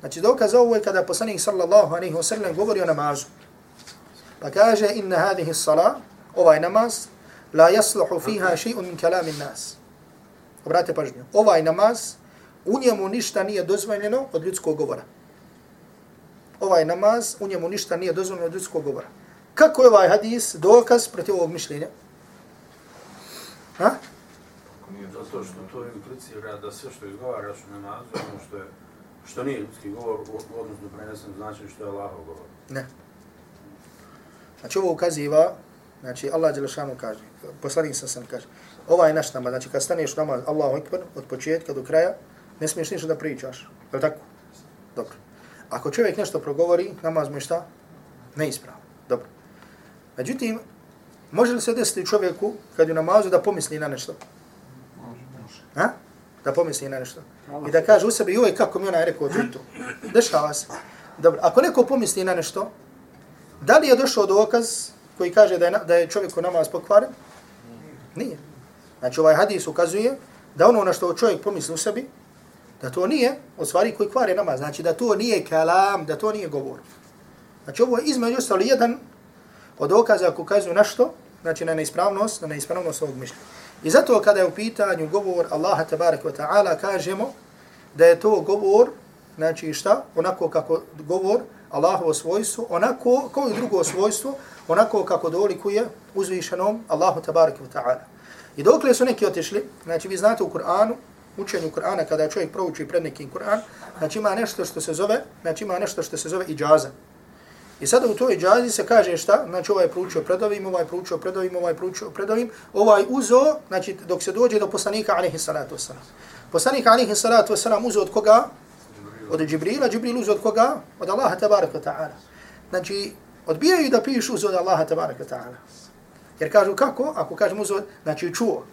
Znači 0.00 0.20
dokaz 0.20 0.50
za 0.50 0.60
ovo 0.60 0.74
je 0.74 0.82
kada 0.82 1.02
poslanik 1.02 1.40
sallallahu 1.40 1.94
alaihi 1.94 2.14
wa 2.14 2.22
sallam 2.22 2.56
govori 2.56 2.80
o 2.80 2.84
namazu. 2.84 3.26
Pa 4.40 4.50
kaže 4.50 4.88
inna 4.94 5.18
hadihi 5.18 5.54
sala, 5.54 6.00
ovaj 6.36 6.60
namaz, 6.60 7.06
la 7.52 7.70
yasluhu 7.70 8.20
fiha 8.20 8.56
še'un 8.56 8.82
min 8.82 8.96
kalamin 8.96 9.38
nas. 9.38 9.79
Obrate 10.64 10.94
pažnju. 10.94 11.24
Ovaj 11.32 11.62
namaz, 11.62 12.14
u 12.64 12.78
njemu 12.80 13.08
ništa 13.08 13.42
nije 13.42 13.64
dozvoljeno 13.64 14.26
od 14.32 14.44
ljudskog 14.44 14.76
govora. 14.76 15.02
Ovaj 16.60 16.84
namaz, 16.84 17.36
u 17.40 17.48
njemu 17.48 17.68
ništa 17.68 17.96
nije 17.96 18.12
dozvoljeno 18.12 18.46
od 18.46 18.54
ljudskog 18.54 18.84
govora. 18.84 19.06
Kako 19.54 19.82
je 19.82 19.88
ovaj 19.88 20.08
hadis 20.08 20.54
dokaz 20.54 21.08
protiv 21.08 21.34
ovog 21.34 21.52
mišljenja? 21.52 21.88
Ha? 23.78 23.90
Zato 25.12 25.44
što 25.44 25.54
to 25.72 25.84
implicira 25.94 26.56
da 26.56 26.72
sve 26.72 26.90
što 26.96 27.06
izgovaraš 27.06 27.56
u 27.68 27.72
namazu, 27.72 28.08
ono 28.14 28.40
što 28.48 28.56
je 28.56 28.64
Što 29.26 29.44
nije 29.44 29.60
ljudski 29.60 29.90
govor, 29.90 30.20
odnosno 30.60 30.88
prenesem 30.96 31.32
znači 31.36 31.68
što 31.74 31.84
je 31.84 31.90
Allahov 31.90 32.24
govor. 32.26 32.42
Ne. 32.68 32.86
Znači 34.60 34.78
ovo 34.78 34.92
ukaziva, 34.92 35.54
znači 36.00 36.30
Allah 36.30 36.54
Đelešanu 36.54 36.96
kaže, 37.00 37.20
poslanik 37.62 37.96
sam 37.96 38.08
sam 38.08 38.26
kaže, 38.26 38.46
ova 38.88 39.06
je 39.06 39.14
naš 39.14 39.34
namaz, 39.34 39.50
znači 39.50 39.68
kad 39.68 39.82
staneš 39.82 40.16
namaz, 40.16 40.40
Allahu 40.46 40.76
Ekber, 40.76 41.00
od 41.16 41.24
početka 41.24 41.72
do 41.72 41.82
kraja, 41.82 42.14
ne 42.60 42.68
smiješ 42.68 42.90
ništa 42.90 43.06
da 43.06 43.16
pričaš. 43.16 43.68
Je 43.92 43.96
li 43.96 44.00
tako? 44.00 44.20
Dobro. 44.96 45.14
Ako 45.70 45.90
čovjek 45.90 46.16
nešto 46.16 46.38
progovori, 46.38 46.92
namaz 47.02 47.28
mu 47.28 47.36
je 47.36 47.40
šta? 47.40 47.66
Neispravno. 48.36 48.80
Dobro. 49.08 49.26
Međutim, 50.16 50.58
može 51.32 51.52
li 51.52 51.60
se 51.60 51.74
desiti 51.74 52.06
čovjeku 52.06 52.52
kad 52.76 52.88
je 52.88 52.94
namazu 52.94 53.30
da 53.30 53.42
pomisli 53.42 53.78
na 53.78 53.88
nešto? 53.88 54.14
Može, 54.96 55.20
može. 55.42 55.62
Ha? 55.74 55.92
Da 56.44 56.52
pomisli 56.52 56.88
na 56.88 56.98
nešto? 56.98 57.20
I 57.68 57.70
da 57.70 57.82
kaže 57.84 58.06
u 58.06 58.10
sebi, 58.10 58.34
joj, 58.34 58.54
kako 58.54 58.78
mi 58.78 58.88
onaj 58.88 59.04
rekao 59.04 59.28
to. 59.28 59.60
Dešava 60.14 60.54
se. 60.54 60.66
Dobro, 61.18 61.40
ako 61.42 61.60
neko 61.60 61.86
pomisli 61.86 62.24
na 62.24 62.34
nešto, 62.34 62.70
da 63.60 63.78
li 63.78 63.88
je 63.88 63.96
došao 63.96 64.26
dokaz 64.26 64.90
koji 65.18 65.32
kaže 65.32 65.58
da 65.58 65.66
je, 65.66 65.72
da 65.86 65.94
je 65.94 66.06
čovjek 66.06 66.36
u 66.36 66.42
namaz 66.42 66.68
pokvaren? 66.68 67.10
Nije. 68.14 68.38
Znači 69.00 69.20
ovaj 69.20 69.34
hadis 69.34 69.66
ukazuje 69.66 70.16
da 70.54 70.68
ono 70.68 70.84
na 70.84 70.92
što 70.92 71.14
čovjek 71.14 71.42
pomisli 71.42 71.74
u 71.74 71.76
sebi, 71.76 72.06
da 72.82 72.90
to 72.90 73.06
nije 73.06 73.38
od 73.58 73.68
stvari 73.68 73.92
koji 73.92 74.10
kvare 74.10 74.34
namaz. 74.34 74.58
Znači 74.58 74.82
da 74.82 74.92
to 74.92 75.14
nije 75.14 75.44
kalam, 75.44 76.06
da 76.06 76.16
to 76.16 76.32
nije 76.32 76.48
govor. 76.48 76.78
Znači 77.64 77.82
ovo 77.82 77.98
je 77.98 78.04
između 78.04 78.36
ostalo 78.38 78.62
jedan 78.64 78.98
od 79.78 79.90
dokaza 79.90 80.30
koji 80.30 80.42
ukazuju 80.42 80.74
na 80.74 80.84
što, 80.84 81.12
znači 81.42 81.64
na 81.64 81.74
neispravnost, 81.74 82.42
na 82.42 82.48
neispravnost 82.48 83.02
ovog 83.02 83.16
mišljenja. 83.16 83.42
I 83.82 83.90
zato 83.90 84.20
kada 84.20 84.40
je 84.40 84.46
u 84.46 84.50
pitanju 84.50 85.08
govor 85.08 85.46
Allaha 85.50 85.84
tabaraka 85.84 86.28
wa 86.28 86.36
ta'ala, 86.36 86.80
kažemo 86.80 87.32
da 87.94 88.06
je 88.06 88.20
to 88.20 88.40
govor, 88.40 88.90
znači 89.36 89.72
šta, 89.72 90.04
onako 90.16 90.48
kako 90.48 90.82
govor 91.08 91.40
Allahovo 91.70 92.14
svojstvo, 92.14 92.66
onako 92.70 93.30
kao 93.34 93.48
i 93.48 93.54
drugo 93.54 93.84
svojstvo, 93.84 94.34
onako 94.68 95.04
kako 95.04 95.30
dolikuje 95.30 95.86
uzvišenom 96.14 96.84
Allahu 96.88 97.20
tabaraka 97.20 97.58
wa 97.64 97.78
ta'ala. 97.78 98.19
I 98.60 98.62
dokle 98.62 98.94
su 98.94 99.04
neki 99.04 99.26
otišli, 99.26 99.64
znači 99.84 100.08
vi 100.08 100.16
znate 100.16 100.42
u 100.42 100.50
Kur'anu, 100.50 100.94
učenju 101.36 101.70
Kur'ana, 101.70 102.04
kada 102.08 102.28
čovjek 102.28 102.52
prouči 102.52 102.88
pred 102.88 103.02
nekim 103.02 103.30
Kur'an, 103.30 103.60
znači 103.98 104.18
ima 104.18 104.34
nešto 104.34 104.64
što 104.64 104.80
se 104.80 104.94
zove, 104.94 105.22
znači 105.42 105.64
ima 105.64 105.78
nešto 105.78 106.02
što 106.02 106.16
se 106.16 106.28
zove 106.28 106.44
iđaza. 106.48 106.90
I 107.80 107.86
sada 107.86 108.06
u 108.06 108.14
toj 108.14 108.36
džazi 108.36 108.70
se 108.70 108.86
kaže 108.86 109.16
šta, 109.16 109.44
znači 109.48 109.72
ovaj 109.72 109.88
proučio 109.88 110.22
pred 110.22 110.42
ovim, 110.42 110.66
ovaj 110.66 110.84
proučio 110.84 111.18
pred 111.18 111.36
ovim, 111.36 111.56
ovaj 111.56 111.74
proučio 111.74 112.10
pred 112.10 112.30
ovim, 112.30 112.50
ovaj 112.72 113.04
uzo, 113.08 113.56
znači 113.68 113.96
dok 114.08 114.22
se 114.22 114.32
dođe 114.32 114.58
do 114.58 114.70
poslanika 114.70 115.14
alaihi 115.16 115.38
salatu 115.38 115.74
wasalam. 115.74 116.04
Poslanik 116.52 116.86
alaihi 116.86 117.14
salatu 117.14 117.52
wasalam 117.52 117.86
uzo 117.86 118.00
od 118.00 118.10
koga? 118.10 118.48
Od 119.30 119.40
Džibrila, 119.40 119.88
Džibril 119.88 120.18
uzo 120.18 120.32
od 120.32 120.42
koga? 120.42 120.76
Od 121.00 121.08
Allaha 121.08 121.36
tabaraka 121.36 121.80
ta'ala. 121.80 122.16
Znači, 122.70 123.12
odbijaju 123.46 123.90
da 123.90 124.02
pišu 124.02 124.34
uzo 124.34 124.48
od 124.48 124.54
Allaha 124.54 124.84
tabaraka 124.84 125.24
ta'ala. 125.24 125.56
Jer 126.40 126.52
kažu 126.52 126.76
kako? 126.76 127.12
Ako 127.16 127.36
kažemo 127.36 127.62
uzo, 127.62 127.82
znači 128.02 128.34
čuo. 128.34 128.64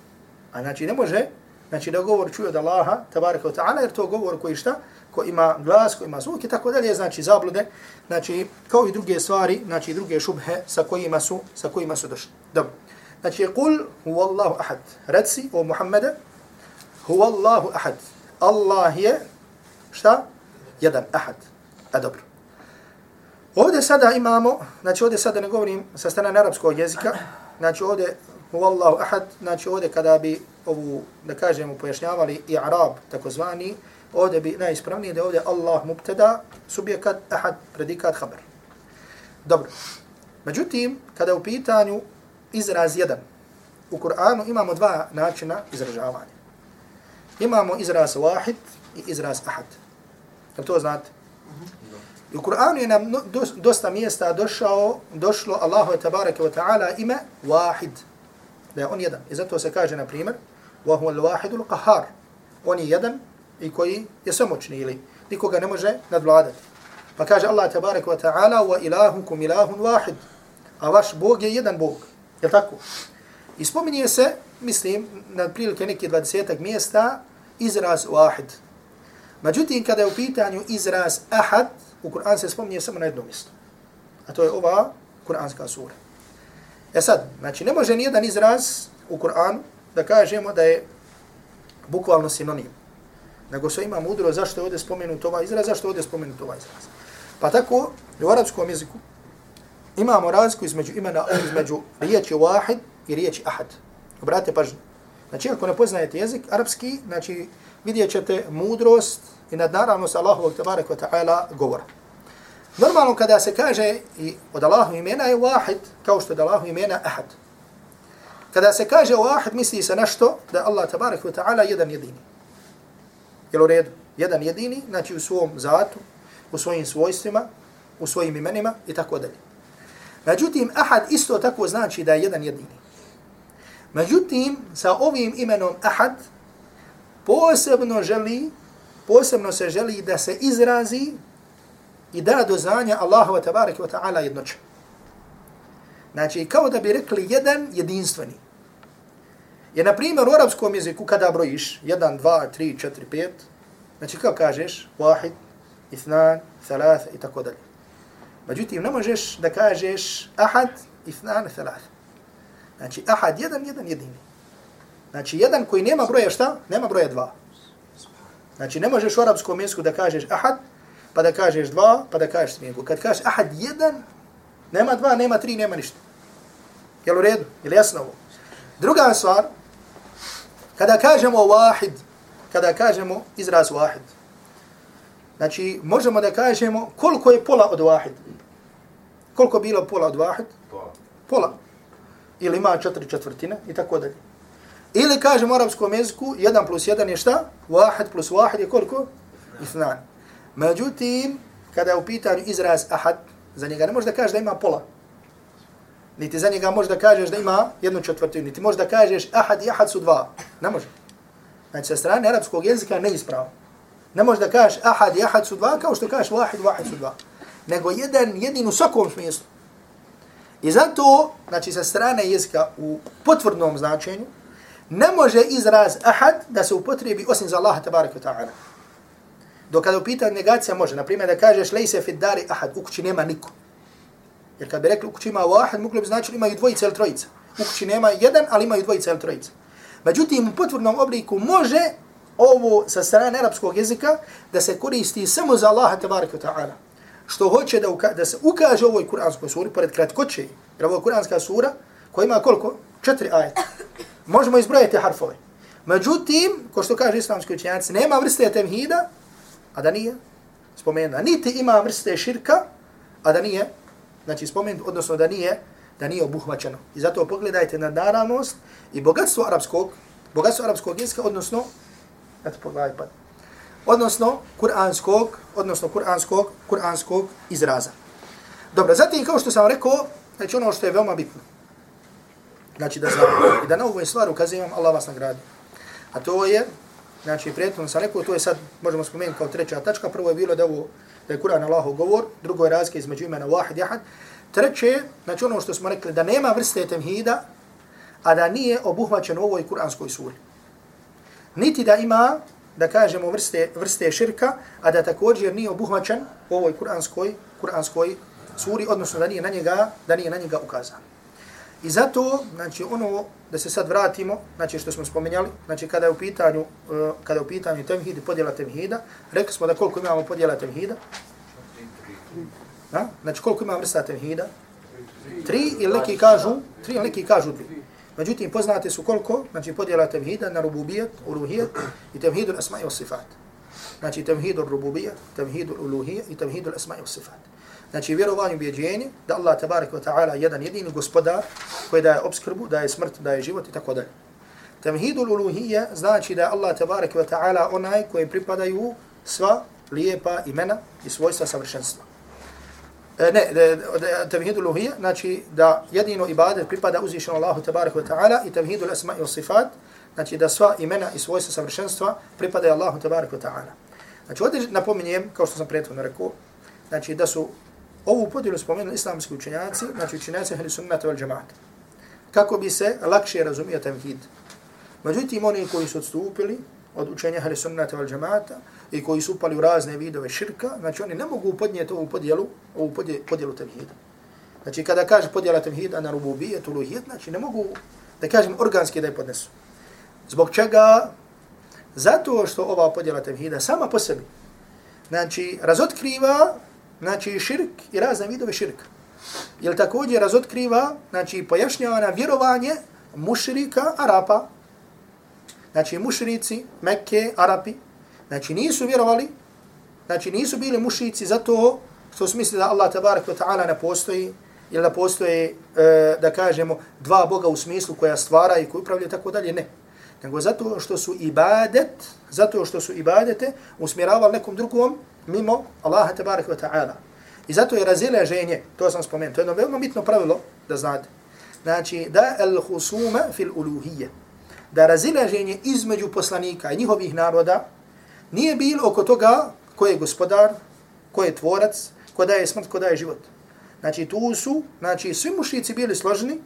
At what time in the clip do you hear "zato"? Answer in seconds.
59.36-59.60, 220.72-221.32, 267.00-267.28, 311.90-312.44, 391.96-392.48, 411.26-411.80, 420.42-420.80, 422.30-422.66, 427.54-427.76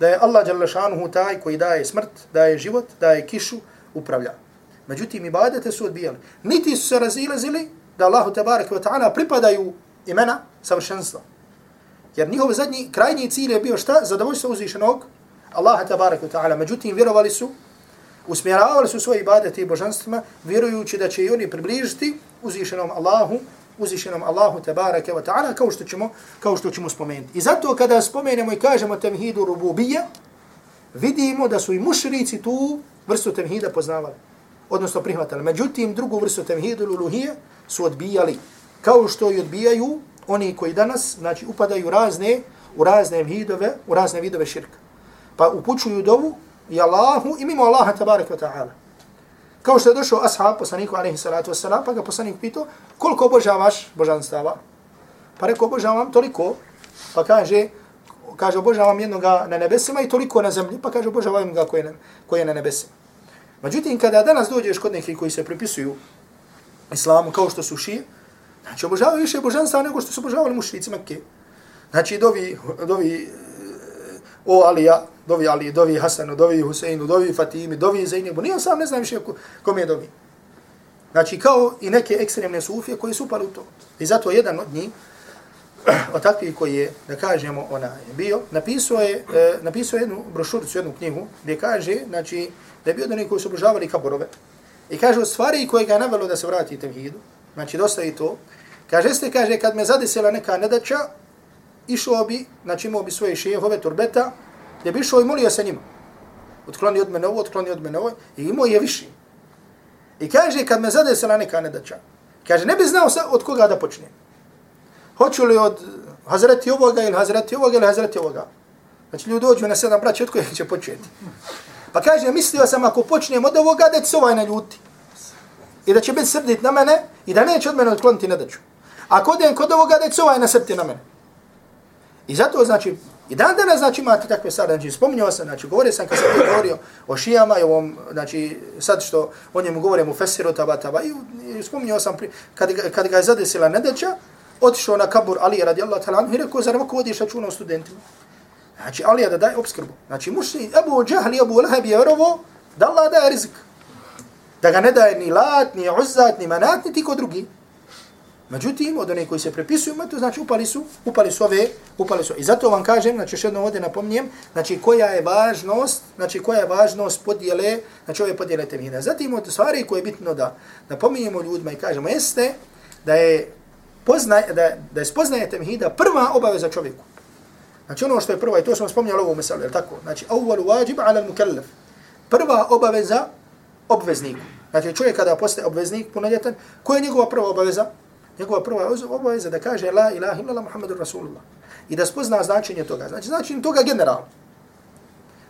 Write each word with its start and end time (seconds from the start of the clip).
da 0.00 0.08
je 0.08 0.18
Allah 0.20 0.46
Đalešanuhu 0.46 1.08
taj 1.10 1.40
koji 1.40 1.56
daje 1.56 1.84
smrt, 1.84 2.10
daje 2.32 2.58
život, 2.58 2.84
daje 3.00 3.26
kišu, 3.26 3.56
upravlja. 3.94 4.34
Međutim, 4.86 5.24
ibadete 5.24 5.72
su 5.72 5.84
odbijali. 5.84 6.16
Niti 6.42 6.76
su 6.76 6.88
se 6.88 6.98
razilazili 6.98 7.68
da 7.98 8.06
Allahu 8.06 8.32
tabarak 8.32 8.70
wa 8.70 8.82
ta'ala 8.82 9.14
pripadaju 9.14 9.72
imena 10.06 10.40
savršenstva. 10.62 11.20
Jer 12.16 12.28
njihov 12.28 12.52
zadnji, 12.52 12.88
krajnji 12.92 13.30
cilj 13.30 13.52
je 13.52 13.60
bio 13.60 13.76
šta? 13.76 14.00
Zadovoljstvo 14.04 14.50
uzvišenog 14.50 15.04
Allaha 15.52 15.84
tabarak 15.84 16.22
wa 16.22 16.28
ta'ala. 16.28 16.56
Međutim, 16.56 16.96
vjerovali 16.96 17.30
su, 17.30 17.50
usmjeravali 18.26 18.88
su 18.88 19.00
svoje 19.00 19.20
ibadete 19.20 19.60
i 19.60 19.66
božanstvima, 19.66 20.22
vjerujući 20.44 20.98
da 20.98 21.08
će 21.08 21.24
i 21.24 21.30
oni 21.30 21.50
približiti 21.50 22.18
uzvišenom 22.42 22.90
Allahu, 22.90 23.38
uzvišenom 23.78 24.22
Allahu 24.22 24.60
tabaraka 24.60 25.12
wa 25.12 25.24
ta'ala, 25.24 25.54
kao 25.54 25.70
što 25.70 25.84
ćemo, 25.84 26.10
kao 26.40 26.56
što 26.56 26.70
ćemo 26.70 26.88
spomenuti. 26.88 27.38
I 27.38 27.40
zato 27.40 27.76
kada 27.76 28.02
spomenemo 28.02 28.52
i 28.52 28.58
kažemo 28.58 28.96
temhidu 28.96 29.44
rububija, 29.44 30.06
vidimo 30.94 31.48
da 31.48 31.58
su 31.58 31.72
i 31.72 31.78
mušrici 31.78 32.42
tu 32.42 32.78
vrstu 33.06 33.32
temhida 33.32 33.70
poznavali, 33.70 34.14
odnosno 34.70 35.00
prihvatali. 35.00 35.42
Međutim, 35.42 35.94
drugu 35.94 36.18
vrstu 36.18 36.44
temhidu 36.44 36.86
luluhije 36.86 37.34
su 37.68 37.84
odbijali 37.84 38.38
kao 38.82 39.08
što 39.08 39.32
i 39.32 39.40
odbijaju 39.40 40.00
oni 40.26 40.56
koji 40.56 40.72
danas 40.72 41.16
znači 41.18 41.46
upadaju 41.46 41.90
razne 41.90 42.40
u 42.76 42.84
razne 42.84 43.22
vidove 43.22 43.74
u 43.86 43.94
razne 43.94 44.20
vidove 44.20 44.46
širka. 44.46 44.78
Pa 45.36 45.48
upućuju 45.48 46.02
dovu 46.02 46.34
i 46.70 46.80
Allahu 46.80 47.36
i 47.38 47.44
mimo 47.44 47.64
Allaha 47.64 47.92
tabarak 47.92 48.30
wa 48.30 48.38
ta'ala. 48.38 48.70
Kao 49.62 49.78
što 49.78 49.90
je 49.90 49.94
došao 49.94 50.24
ashab 50.24 50.58
poslaniku 50.58 50.96
alaihi 50.96 51.16
salatu 51.16 51.50
wasalam, 51.50 51.84
pa 51.84 51.92
ga 51.92 52.02
poslanik 52.02 52.36
pitao 52.40 52.66
koliko 52.98 53.26
obožavaš 53.26 53.88
božanstava? 53.94 54.56
Pa 55.38 55.46
rekao 55.46 55.66
obožavam 55.66 56.12
toliko. 56.12 56.54
Pa 57.14 57.24
kaže 57.24 57.68
kaže 58.36 58.58
obožavam 58.58 59.00
jednog 59.00 59.22
na 59.22 59.58
nebesima 59.58 60.00
i 60.00 60.08
toliko 60.08 60.42
na 60.42 60.50
zemlji. 60.50 60.78
Pa 60.82 60.90
kaže 60.90 61.08
obožavam 61.08 61.54
ga 61.54 61.64
koji 61.64 61.80
je 61.80 61.84
na, 61.84 61.92
koji 62.26 62.40
je 62.40 62.44
na 62.44 62.52
nebesima. 62.52 62.92
Međutim 63.62 63.98
kada 63.98 64.22
danas 64.22 64.48
dođeš 64.48 64.78
kod 64.78 64.92
nekih 64.92 65.18
koji 65.18 65.30
se 65.30 65.44
pripisuju 65.44 65.94
islamu 66.92 67.30
kao 67.30 67.50
što 67.50 67.62
su 67.62 67.76
šije 67.76 68.02
Znači, 68.66 68.86
obožavaju 68.86 69.22
više 69.22 69.40
božanstva 69.40 69.82
nego 69.82 70.00
što 70.00 70.12
su 70.12 70.20
obožavali 70.20 70.54
mušrici 70.54 70.90
Mekke. 70.90 71.20
Znači, 71.90 72.18
dovi, 72.18 72.58
dovi 72.86 73.28
o 74.46 74.62
Alija, 74.64 75.06
dovi 75.26 75.48
Ali, 75.48 75.72
dovi 75.72 75.98
Hasanu, 75.98 76.36
dovi 76.36 76.60
Huseinu, 76.60 77.06
dovi 77.06 77.32
Fatimi, 77.32 77.76
dovi 77.76 78.06
Zainebu, 78.06 78.42
nije 78.42 78.60
sam, 78.60 78.78
ne 78.78 78.86
znam 78.86 79.00
više 79.00 79.18
kom 79.62 79.78
je 79.78 79.86
dovi. 79.86 80.08
Znači, 81.12 81.38
kao 81.38 81.74
i 81.80 81.90
neke 81.90 82.16
ekstremne 82.20 82.60
sufije 82.60 82.96
koji 82.96 83.14
su 83.14 83.24
upali 83.24 83.46
u 83.46 83.50
to. 83.50 83.64
I 83.98 84.06
zato 84.06 84.30
jedan 84.30 84.60
od 84.60 84.74
njih, 84.74 84.88
od 86.14 86.22
takvih 86.22 86.54
koji 86.54 86.74
je, 86.74 86.92
da 87.08 87.16
kažemo, 87.16 87.66
ona 87.70 87.86
je 87.86 88.14
bio, 88.16 88.40
napisao 88.50 89.00
je, 89.00 89.24
e, 89.34 89.58
napisao 89.62 89.98
jednu 89.98 90.24
brošuricu, 90.34 90.78
jednu 90.78 90.92
knjigu, 90.98 91.26
gdje 91.42 91.58
kaže, 91.58 91.96
znači, 92.08 92.50
da 92.84 92.90
je 92.90 92.94
bio 92.94 93.06
da 93.06 93.16
neki 93.16 93.28
koji 93.28 93.40
su 93.40 93.48
obožavali 93.48 93.88
kaborove. 93.88 94.26
I 94.90 94.98
kaže, 94.98 95.20
u 95.20 95.24
stvari 95.24 95.66
koje 95.66 95.86
ga 95.86 95.92
je 95.92 96.00
navelo 96.00 96.26
da 96.26 96.36
se 96.36 96.46
vrati 96.46 96.78
tevhidu, 96.78 97.18
znači, 97.54 97.76
dosta 97.76 98.02
i 98.02 98.14
to, 98.14 98.36
Kaže 98.90 99.14
ste, 99.14 99.30
kaže, 99.30 99.58
kad 99.58 99.76
me 99.76 99.84
zadesila 99.84 100.30
neka 100.30 100.56
nedaća, 100.56 100.98
išao 101.88 102.24
bi, 102.24 102.46
znači 102.64 102.88
imao 102.88 103.02
bi 103.02 103.10
svoje 103.10 103.36
šehove, 103.36 103.80
turbeta, 103.80 104.32
gdje 104.80 104.92
bi 104.92 105.00
išao 105.00 105.20
i 105.20 105.24
molio 105.24 105.50
se 105.50 105.64
njima. 105.64 105.80
Otkloni 106.68 107.00
od 107.00 107.10
mene 107.10 107.26
ovo, 107.26 107.40
otkloni 107.40 107.70
od 107.70 107.82
mene 107.82 107.98
ovo, 107.98 108.10
i 108.36 108.44
imao 108.44 108.66
je 108.66 108.80
više. 108.80 109.06
I 110.20 110.30
kaže, 110.30 110.66
kad 110.66 110.80
me 110.80 110.90
zadesila 110.90 111.36
neka 111.36 111.60
nedaća, 111.60 111.96
kaže, 112.48 112.66
ne 112.66 112.76
bi 112.76 112.84
znao 112.84 113.10
sa, 113.10 113.26
od 113.30 113.44
koga 113.44 113.66
da 113.68 113.78
počnem. 113.78 114.10
Hoću 115.16 115.44
li 115.44 115.56
od 115.56 115.80
Hazreti 116.26 116.70
ovoga 116.70 117.02
ili 117.02 117.12
Hazreti 117.12 117.56
ovoga 117.56 117.76
ili 117.76 117.86
Hazreti 117.86 118.18
ovoga. 118.18 118.46
Znači 119.10 119.30
ljudi 119.30 119.46
dođu 119.46 119.68
na 119.68 119.76
sedam 119.76 120.00
braća, 120.00 120.24
od 120.24 120.30
kojeg 120.30 120.54
će 120.54 120.64
početi. 120.64 121.08
Pa 121.96 122.02
kaže, 122.02 122.32
mislio 122.32 122.66
sam 122.66 122.84
ako 122.84 123.02
počnem 123.02 123.44
od 123.44 123.56
ovoga, 123.56 123.84
da 123.92 124.00
će 124.00 124.06
se 124.06 124.16
ovaj 124.16 124.34
naljuti. 124.34 124.78
I 125.86 125.94
da 125.94 126.00
će 126.00 126.12
biti 126.12 126.26
srdit 126.26 126.62
na 126.62 126.70
mene 126.70 127.02
i 127.26 127.34
da 127.34 127.44
neće 127.44 127.70
od 127.70 127.76
mene 127.76 127.90
otkloniti 127.90 128.28
nedaću. 128.28 128.58
Ako 129.08 129.30
odem 129.30 129.54
kod 129.54 129.72
ovoga 129.72 129.96
da 130.04 130.10
će 130.10 130.22
ovaj 130.22 130.38
nasrti 130.38 130.74
na 130.74 130.84
mene. 130.84 131.00
I 132.28 132.34
zato, 132.34 132.64
znači, 132.64 132.96
i 133.28 133.34
dan 133.34 133.56
danas, 133.56 133.78
znači, 133.78 134.00
imate 134.00 134.28
takve 134.28 134.50
stvari. 134.50 134.72
znači, 134.72 134.90
spominjao 134.90 135.32
sam, 135.32 135.46
znači, 135.46 135.66
govorio 135.66 135.92
sam 135.92 136.06
kad 136.06 136.18
sam 136.18 136.26
govorio 136.50 136.78
o 137.06 137.16
šijama 137.16 137.58
i 137.58 137.62
ovom, 137.62 137.96
znači, 138.12 138.60
sad 138.80 139.02
što 139.02 139.30
o 139.54 139.62
njemu 139.62 139.80
govorim 139.80 140.08
u 140.08 140.14
Fesiru, 140.14 140.52
taba, 140.52 140.76
taba, 140.76 141.02
i, 141.02 141.14
i 141.58 141.62
spominjao 141.62 142.00
sam, 142.00 142.16
pri, 142.16 142.30
kad, 142.54 142.90
kad 142.90 143.08
ga 143.08 143.16
je 143.16 143.22
zadesila 143.22 143.68
nedeća, 143.68 144.16
otišao 144.60 144.96
na 144.96 145.06
kabur 145.06 145.38
Ali 145.40 145.62
radijallahu 145.64 146.04
ta'ala 146.04 146.34
i 146.34 146.36
rekao, 146.36 146.62
zar 146.62 146.76
ovako 146.76 146.96
vodiš 146.96 147.18
računa 147.18 147.48
o 147.48 147.50
studentima? 147.50 148.00
Znači, 148.82 149.02
Ali 149.06 149.26
da 149.30 149.38
daje 149.38 149.56
obskrbu. 149.56 149.92
Znači, 150.06 150.30
mušli, 150.30 150.70
Abu 150.74 151.04
Džahl 151.04 151.34
i 151.34 151.40
Abu 151.40 151.60
Lahab 151.60 151.84
je 151.84 151.96
vjerovo 151.96 152.38
da 152.76 152.86
Allah 152.86 153.12
daje 153.12 153.30
rizik. 153.30 153.50
Da 154.62 154.70
ga 154.70 154.80
ne 154.80 154.92
daje 154.92 155.18
ni 155.18 155.30
lat, 155.30 155.74
ni 155.74 155.88
uzat, 156.00 156.38
ni 156.38 156.46
manat, 156.46 156.84
ni 156.84 156.92
tiko 156.92 157.14
drugi. 157.14 157.46
Međutim, 158.48 158.98
od 158.98 159.10
onih 159.10 159.28
koji 159.28 159.40
se 159.40 159.52
prepisuju, 159.52 159.94
to 160.10 160.18
znači 160.18 160.40
upali 160.40 160.66
su, 160.66 160.84
upali 161.04 161.30
su 161.30 161.44
ove, 161.44 161.68
upali 161.98 162.24
su. 162.24 162.34
I 162.38 162.44
zato 162.44 162.70
vam 162.70 162.82
kažem, 162.82 163.16
znači 163.16 163.34
još 163.34 163.44
jednom 163.44 163.64
ovdje 163.64 163.80
napomnijem, 163.80 164.28
znači 164.52 164.78
koja 164.82 165.06
je 165.06 165.22
važnost, 165.22 166.02
znači 166.16 166.38
koja 166.38 166.58
je 166.58 166.66
važnost 166.66 167.24
podjele, 167.24 167.78
znači 168.04 168.22
ove 168.22 168.36
podjele 168.36 168.66
temhida. 168.66 169.00
Zatim 169.00 169.34
od 169.34 169.52
stvari 169.52 169.86
koje 169.86 169.98
je 169.98 170.04
bitno 170.04 170.34
da 170.34 170.56
napominjemo 170.88 171.42
ljudima 171.42 171.72
i 171.72 171.76
kažemo 171.76 172.08
jeste 172.08 172.54
da 173.04 173.14
je 173.14 173.52
poznaj, 174.04 174.42
da, 174.54 174.68
da 174.92 175.00
je 175.00 175.04
spoznaje 175.04 175.50
temhida 175.50 175.90
prva 175.90 176.30
obaveza 176.34 176.68
čovjeku. 176.68 177.04
Znači 177.86 178.04
ono 178.04 178.20
što 178.20 178.32
je 178.32 178.40
prva, 178.40 178.58
i 178.58 178.64
to 178.64 178.76
smo 178.76 178.88
spominjali 178.88 179.22
ovu 179.22 179.34
mesalu, 179.34 179.62
je 179.62 179.70
tako? 179.72 179.94
Znači, 180.02 180.26
awwalu 180.28 180.64
wajib 180.64 181.00
ala 181.00 181.22
al-mukallaf. 181.22 181.64
Prva 182.28 182.66
obaveza 182.70 183.26
obvezniku. 183.88 184.40
Znači 184.70 184.96
čovjek 184.96 185.16
kada 185.16 185.36
postaje 185.36 185.66
obveznik 185.66 186.06
punoljetan, 186.14 186.54
koja 186.82 186.96
je 186.96 187.02
njegova 187.02 187.28
prva 187.28 187.48
obaveza? 187.48 187.86
njegova 188.38 188.62
prva 188.62 188.90
obaveza 189.10 189.50
da 189.50 189.58
kaže 189.58 189.90
la 189.90 190.10
ilaha 190.12 190.40
illallah 190.40 190.64
Muhammedur 190.64 190.98
Rasulullah. 190.98 191.42
I 191.88 191.96
da 191.96 192.06
spozna 192.06 192.42
značenje 192.42 192.84
toga. 192.84 193.08
Znači, 193.08 193.28
značenje 193.28 193.62
toga 193.62 193.82
general. 193.82 194.22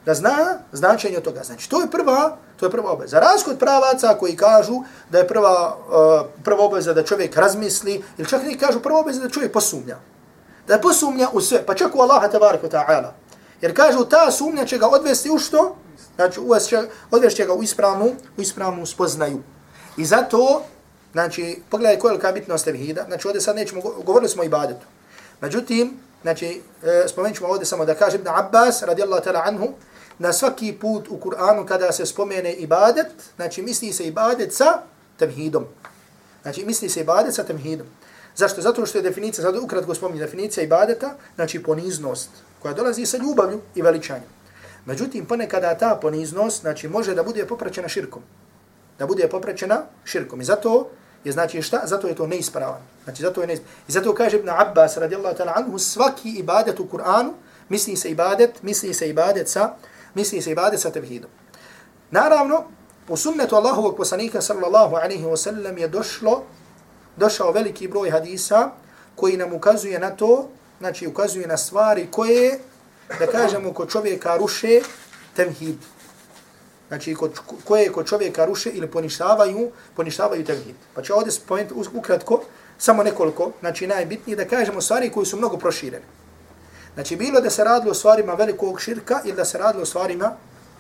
Da 0.07 0.15
zna 0.15 0.59
značenje 0.73 1.21
toga. 1.21 1.43
Znači, 1.43 1.71
to 1.71 1.81
je 1.81 1.91
prva, 1.91 2.37
to 2.57 2.67
je 2.67 2.71
prva 2.71 2.93
obaveza. 2.93 3.21
Razkod 3.21 3.59
pravaca 3.59 4.15
koji 4.19 4.37
kažu 4.37 4.83
da 5.11 5.19
je 5.19 5.29
prva, 5.29 5.77
uh, 5.77 6.27
prva 6.45 6.65
obaveza 6.65 6.93
da 6.93 7.05
čovjek 7.05 7.37
razmisli, 7.37 8.03
ili 8.19 8.29
čak 8.29 8.43
neki 8.43 8.59
kažu 8.59 8.81
prva 8.81 9.01
obaveza 9.01 9.21
da 9.21 9.31
čovjek 9.31 9.53
posumnja. 9.53 9.97
Da 10.67 10.79
posumnja 10.79 11.29
u 11.33 11.41
sve, 11.41 11.67
pa 11.67 11.75
čak 11.75 11.95
u 11.95 12.01
Allaha 12.01 12.29
tabaraka 12.29 12.69
ta'ala. 12.69 13.11
Jer 13.61 13.77
kažu 13.77 14.05
ta 14.05 14.31
sumnja 14.31 14.65
će 14.65 14.79
ga 14.79 14.87
odvesti 14.89 15.31
u 15.31 15.39
što? 15.39 15.77
Znači, 16.17 16.41
odvesti 17.11 17.37
će 17.37 17.47
ga 17.47 17.55
u 17.55 17.63
ispravnu, 17.63 18.07
u 18.37 18.41
ispravnu 18.41 18.87
spoznaju. 18.87 19.43
I 19.97 20.05
zato 20.05 20.63
Znači, 21.17 21.63
pogledaj 21.71 21.99
koja 21.99 22.29
je 22.29 22.33
bitnost 22.33 22.65
tevhida. 22.65 23.05
Znači, 23.09 23.29
ovdje 23.29 23.41
sad 23.41 23.57
nećemo, 23.57 23.81
govorili 24.05 24.29
smo 24.29 24.43
o 24.43 24.45
ibadetu. 24.45 24.87
Međutim, 25.41 25.97
znači, 26.23 26.63
e, 26.83 27.09
spomenut 27.09 27.37
ćemo 27.37 27.49
ovdje 27.49 27.67
samo 27.67 27.85
da 27.85 27.95
kaže 27.95 28.17
Ibn 28.17 28.29
Abbas, 28.29 28.83
radijallahu 28.83 29.25
ta'ala 29.25 29.43
anhu, 29.45 29.69
na 30.19 30.33
svaki 30.33 30.73
put 30.73 31.09
u 31.09 31.17
Kur'anu 31.19 31.67
kada 31.67 31.93
se 31.93 32.07
spomene 32.07 32.53
ibadet, 32.53 33.07
znači 33.37 33.63
misli 33.63 33.93
se 33.93 34.05
ibadet 34.05 34.55
sa 34.55 34.83
tevhidom. 35.19 35.65
Znači, 36.43 36.65
misli 36.65 36.89
se 36.89 37.01
ibadet 37.01 37.35
sa 37.35 37.45
tevhidom. 37.45 37.87
Zašto? 38.37 38.61
Zato 38.61 38.87
što 38.87 38.99
je 38.99 39.03
definicija, 39.03 39.45
sad 39.45 39.57
ukratko 39.57 39.95
spominje 39.95 40.21
definicija 40.21 40.65
ibadeta, 40.65 41.15
znači 41.35 41.63
poniznost, 41.63 42.31
koja 42.63 42.75
dolazi 42.75 43.07
sa 43.07 43.17
ljubavlju 43.17 43.61
i 43.75 43.83
veličanjem. 43.83 44.29
Međutim, 44.85 45.27
ponekada 45.27 45.75
ta 45.79 45.99
poniznost, 46.03 46.61
znači, 46.61 46.89
može 46.89 47.15
da 47.15 47.23
bude 47.23 47.47
popraćena 47.47 47.89
širkom. 47.89 48.23
Da 48.99 49.07
bude 49.07 49.29
popraćena 49.29 49.83
širkom. 50.05 50.41
I 50.41 50.45
zato 50.45 50.91
je 51.25 51.33
znači 51.33 51.63
šta? 51.63 51.81
Zato 51.85 52.09
je 52.09 52.15
to 52.15 52.27
neispravan. 52.27 52.81
Znači 53.05 53.23
zato 53.23 53.41
je 53.41 53.47
neispravan. 53.47 53.75
I 53.89 53.93
zato 53.93 54.15
kaže 54.15 54.37
Ibn 54.37 54.49
Abbas 54.49 54.97
radijallahu 54.97 55.37
ta'ala 55.37 55.53
anhu 55.57 55.79
svaki 55.79 56.31
ibadet 56.39 56.81
u 56.81 56.87
Kur'anu 56.93 57.33
misli 57.69 57.97
se 57.97 58.11
ibadet, 58.11 58.63
misli 58.63 58.95
se 58.95 59.09
ibadet 59.09 59.49
sa, 59.49 59.75
misli 60.15 60.43
se 60.43 60.51
ibadet 60.51 60.81
sa 60.81 60.91
tevhidom. 60.91 61.31
Naravno, 62.11 62.65
u 63.09 63.17
sunnetu 63.17 63.57
Allahovog 63.57 63.97
poslanika 63.97 64.41
sallallahu 64.41 64.95
alaihi 64.95 65.25
wa 65.25 65.37
sallam 65.37 65.79
je 65.79 65.89
došlo, 65.89 66.43
došao 67.17 67.53
veliki 67.53 67.89
broj 67.89 68.11
hadisa 68.11 68.71
koji 69.15 69.37
nam 69.37 69.53
ukazuje 69.53 69.99
na 69.99 70.11
to, 70.11 70.49
znači 70.79 71.07
ukazuje 71.07 71.47
na 71.47 71.57
stvari 71.57 72.09
koje, 72.11 72.59
da 73.19 73.27
kažemo, 73.27 73.73
kod 73.73 73.91
čovjeka 73.91 74.37
ruše 74.37 74.81
temhid. 75.37 75.77
Znači, 76.89 77.15
kod, 77.15 77.41
koje 77.65 77.93
kod 77.93 78.07
čovjeka 78.07 78.45
ruše 78.45 78.71
ili 78.71 78.91
poništavaju, 78.91 79.71
poništavaju 79.97 80.45
temhid. 80.45 80.75
Pa 80.95 81.03
ću 81.03 81.15
ovdje 81.15 81.33
spomenuti 81.33 81.75
ukratko, 81.95 82.43
samo 82.79 83.03
nekoliko, 83.03 83.53
znači 83.61 83.87
najbitnije, 83.87 84.37
da 84.37 84.45
kažemo 84.45 84.81
stvari 84.81 85.11
koji 85.11 85.27
su 85.27 85.37
mnogo 85.37 85.57
proširene. 85.57 86.05
Znači, 86.95 87.17
bilo 87.17 87.41
da 87.41 87.51
se 87.51 87.65
radilo 87.65 87.91
o 87.91 87.95
stvarima 87.95 88.35
velikog 88.35 88.81
širka 88.81 89.21
ili 89.25 89.37
da 89.37 89.45
se 89.45 89.59
radilo 89.59 89.83
o 89.83 89.87
stvarima 89.87 90.37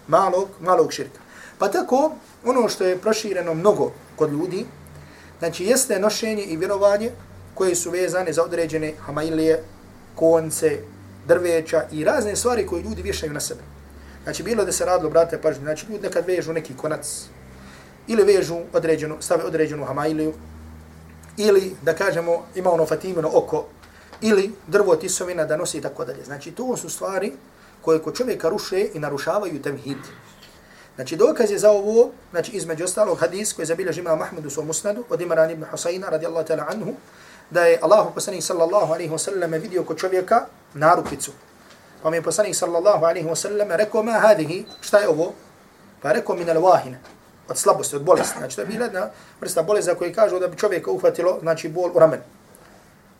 malog, 0.06 0.48
malog 0.60 0.92
širka. 0.92 1.20
Pa 1.58 1.70
tako, 1.70 2.12
ono 2.44 2.68
što 2.68 2.84
je 2.84 2.98
prošireno 2.98 3.54
mnogo 3.54 3.92
kod 4.16 4.32
ljudi, 4.32 4.66
znači 5.38 5.64
jeste 5.64 6.00
nošenje 6.00 6.42
i 6.42 6.56
vjerovanje 6.56 7.10
koje 7.54 7.74
su 7.74 7.90
vezane 7.90 8.32
za 8.32 8.42
određene 8.42 8.92
hamailije, 9.06 9.62
konce, 10.14 10.78
drveća 11.26 11.84
i 11.92 12.04
razne 12.04 12.36
stvari 12.36 12.66
koje 12.66 12.82
ljudi 12.82 13.02
vješaju 13.02 13.32
na 13.32 13.40
sebe. 13.40 13.60
Znači, 14.24 14.42
bilo 14.42 14.64
da 14.64 14.72
se 14.72 14.84
radilo, 14.84 15.10
brate, 15.10 15.40
pažnje, 15.42 15.62
znači 15.62 15.86
ljudi 15.86 16.02
nekad 16.02 16.26
vežu 16.26 16.52
neki 16.52 16.74
konac 16.76 17.26
ili 18.06 18.24
vežu 18.24 18.56
određenu, 18.72 19.16
stave 19.20 19.44
određenu 19.44 19.84
hamailiju 19.84 20.32
ili, 21.36 21.76
da 21.82 21.94
kažemo, 21.94 22.46
ima 22.54 22.72
ono 22.72 22.86
fatimino 22.86 23.30
oko 23.34 23.64
ili 24.20 24.52
drvo 24.66 24.96
tisovina 24.96 25.44
da 25.44 25.56
nosi 25.56 25.78
i 25.78 25.80
tako 25.80 26.04
dalje. 26.04 26.24
Znači, 26.24 26.50
to 26.50 26.76
su 26.76 26.90
stvari 26.90 27.32
koje 27.80 28.02
kod 28.02 28.16
čovjeka 28.16 28.48
ruše 28.48 28.88
i 28.94 28.98
narušavaju 28.98 29.62
temhid. 29.62 29.98
Znači, 30.96 31.16
dokaz 31.16 31.50
je 31.50 31.58
za 31.58 31.70
ovo, 31.70 32.10
znači, 32.30 32.52
između 32.52 32.84
ostalog 32.84 33.18
hadis 33.20 33.52
koji 33.52 33.66
zabilježi 33.66 34.00
imam 34.00 34.18
Mahmudu 34.18 34.50
svom 34.50 34.66
musnadu 34.66 35.04
od 35.10 35.20
Imran 35.20 35.50
ibn 35.50 35.64
Husayna 35.72 36.10
radijallahu 36.10 36.48
ta'ala 36.48 36.64
anhu, 36.68 36.94
da 37.50 37.64
je 37.64 37.78
Allahu 37.82 38.14
poslanik 38.14 38.42
sallallahu 38.42 38.92
alaihi 38.92 39.12
wa 39.12 39.18
sallam 39.18 39.52
vidio 39.52 39.84
kod 39.84 39.98
čovjeka 39.98 40.46
narupicu. 40.74 41.32
Pa 42.02 42.10
mi 42.10 42.16
je 42.16 42.22
poslanik 42.22 42.54
sallallahu 42.54 43.04
alaihi 43.04 43.28
wa 43.28 43.36
sallam 43.36 43.68
rekao, 43.70 44.02
ma 44.02 44.12
hadihi, 44.12 44.64
šta 44.80 44.98
je 44.98 45.08
ovo? 45.08 45.32
Pa 46.02 46.12
rekao 46.12 46.36
min 46.36 46.50
al 46.50 46.56
wahina, 46.56 46.96
od 47.48 47.58
slabosti, 47.58 47.96
od 47.96 48.02
bolesti. 48.02 48.38
Znači, 48.38 48.56
to 48.56 48.62
je 48.62 48.66
bila 48.66 48.84
jedna 48.84 49.10
vrsta 49.40 49.62
bolest 49.62 49.86
za 49.86 49.94
koju 49.94 50.14
kažu 50.14 50.38
da 50.38 50.48
bi 50.48 50.56
čovjeka 50.56 50.90
uhvatilo, 50.90 51.38
znači, 51.40 51.68
bol 51.68 51.90
u 51.94 51.98
ramenu. 51.98 52.22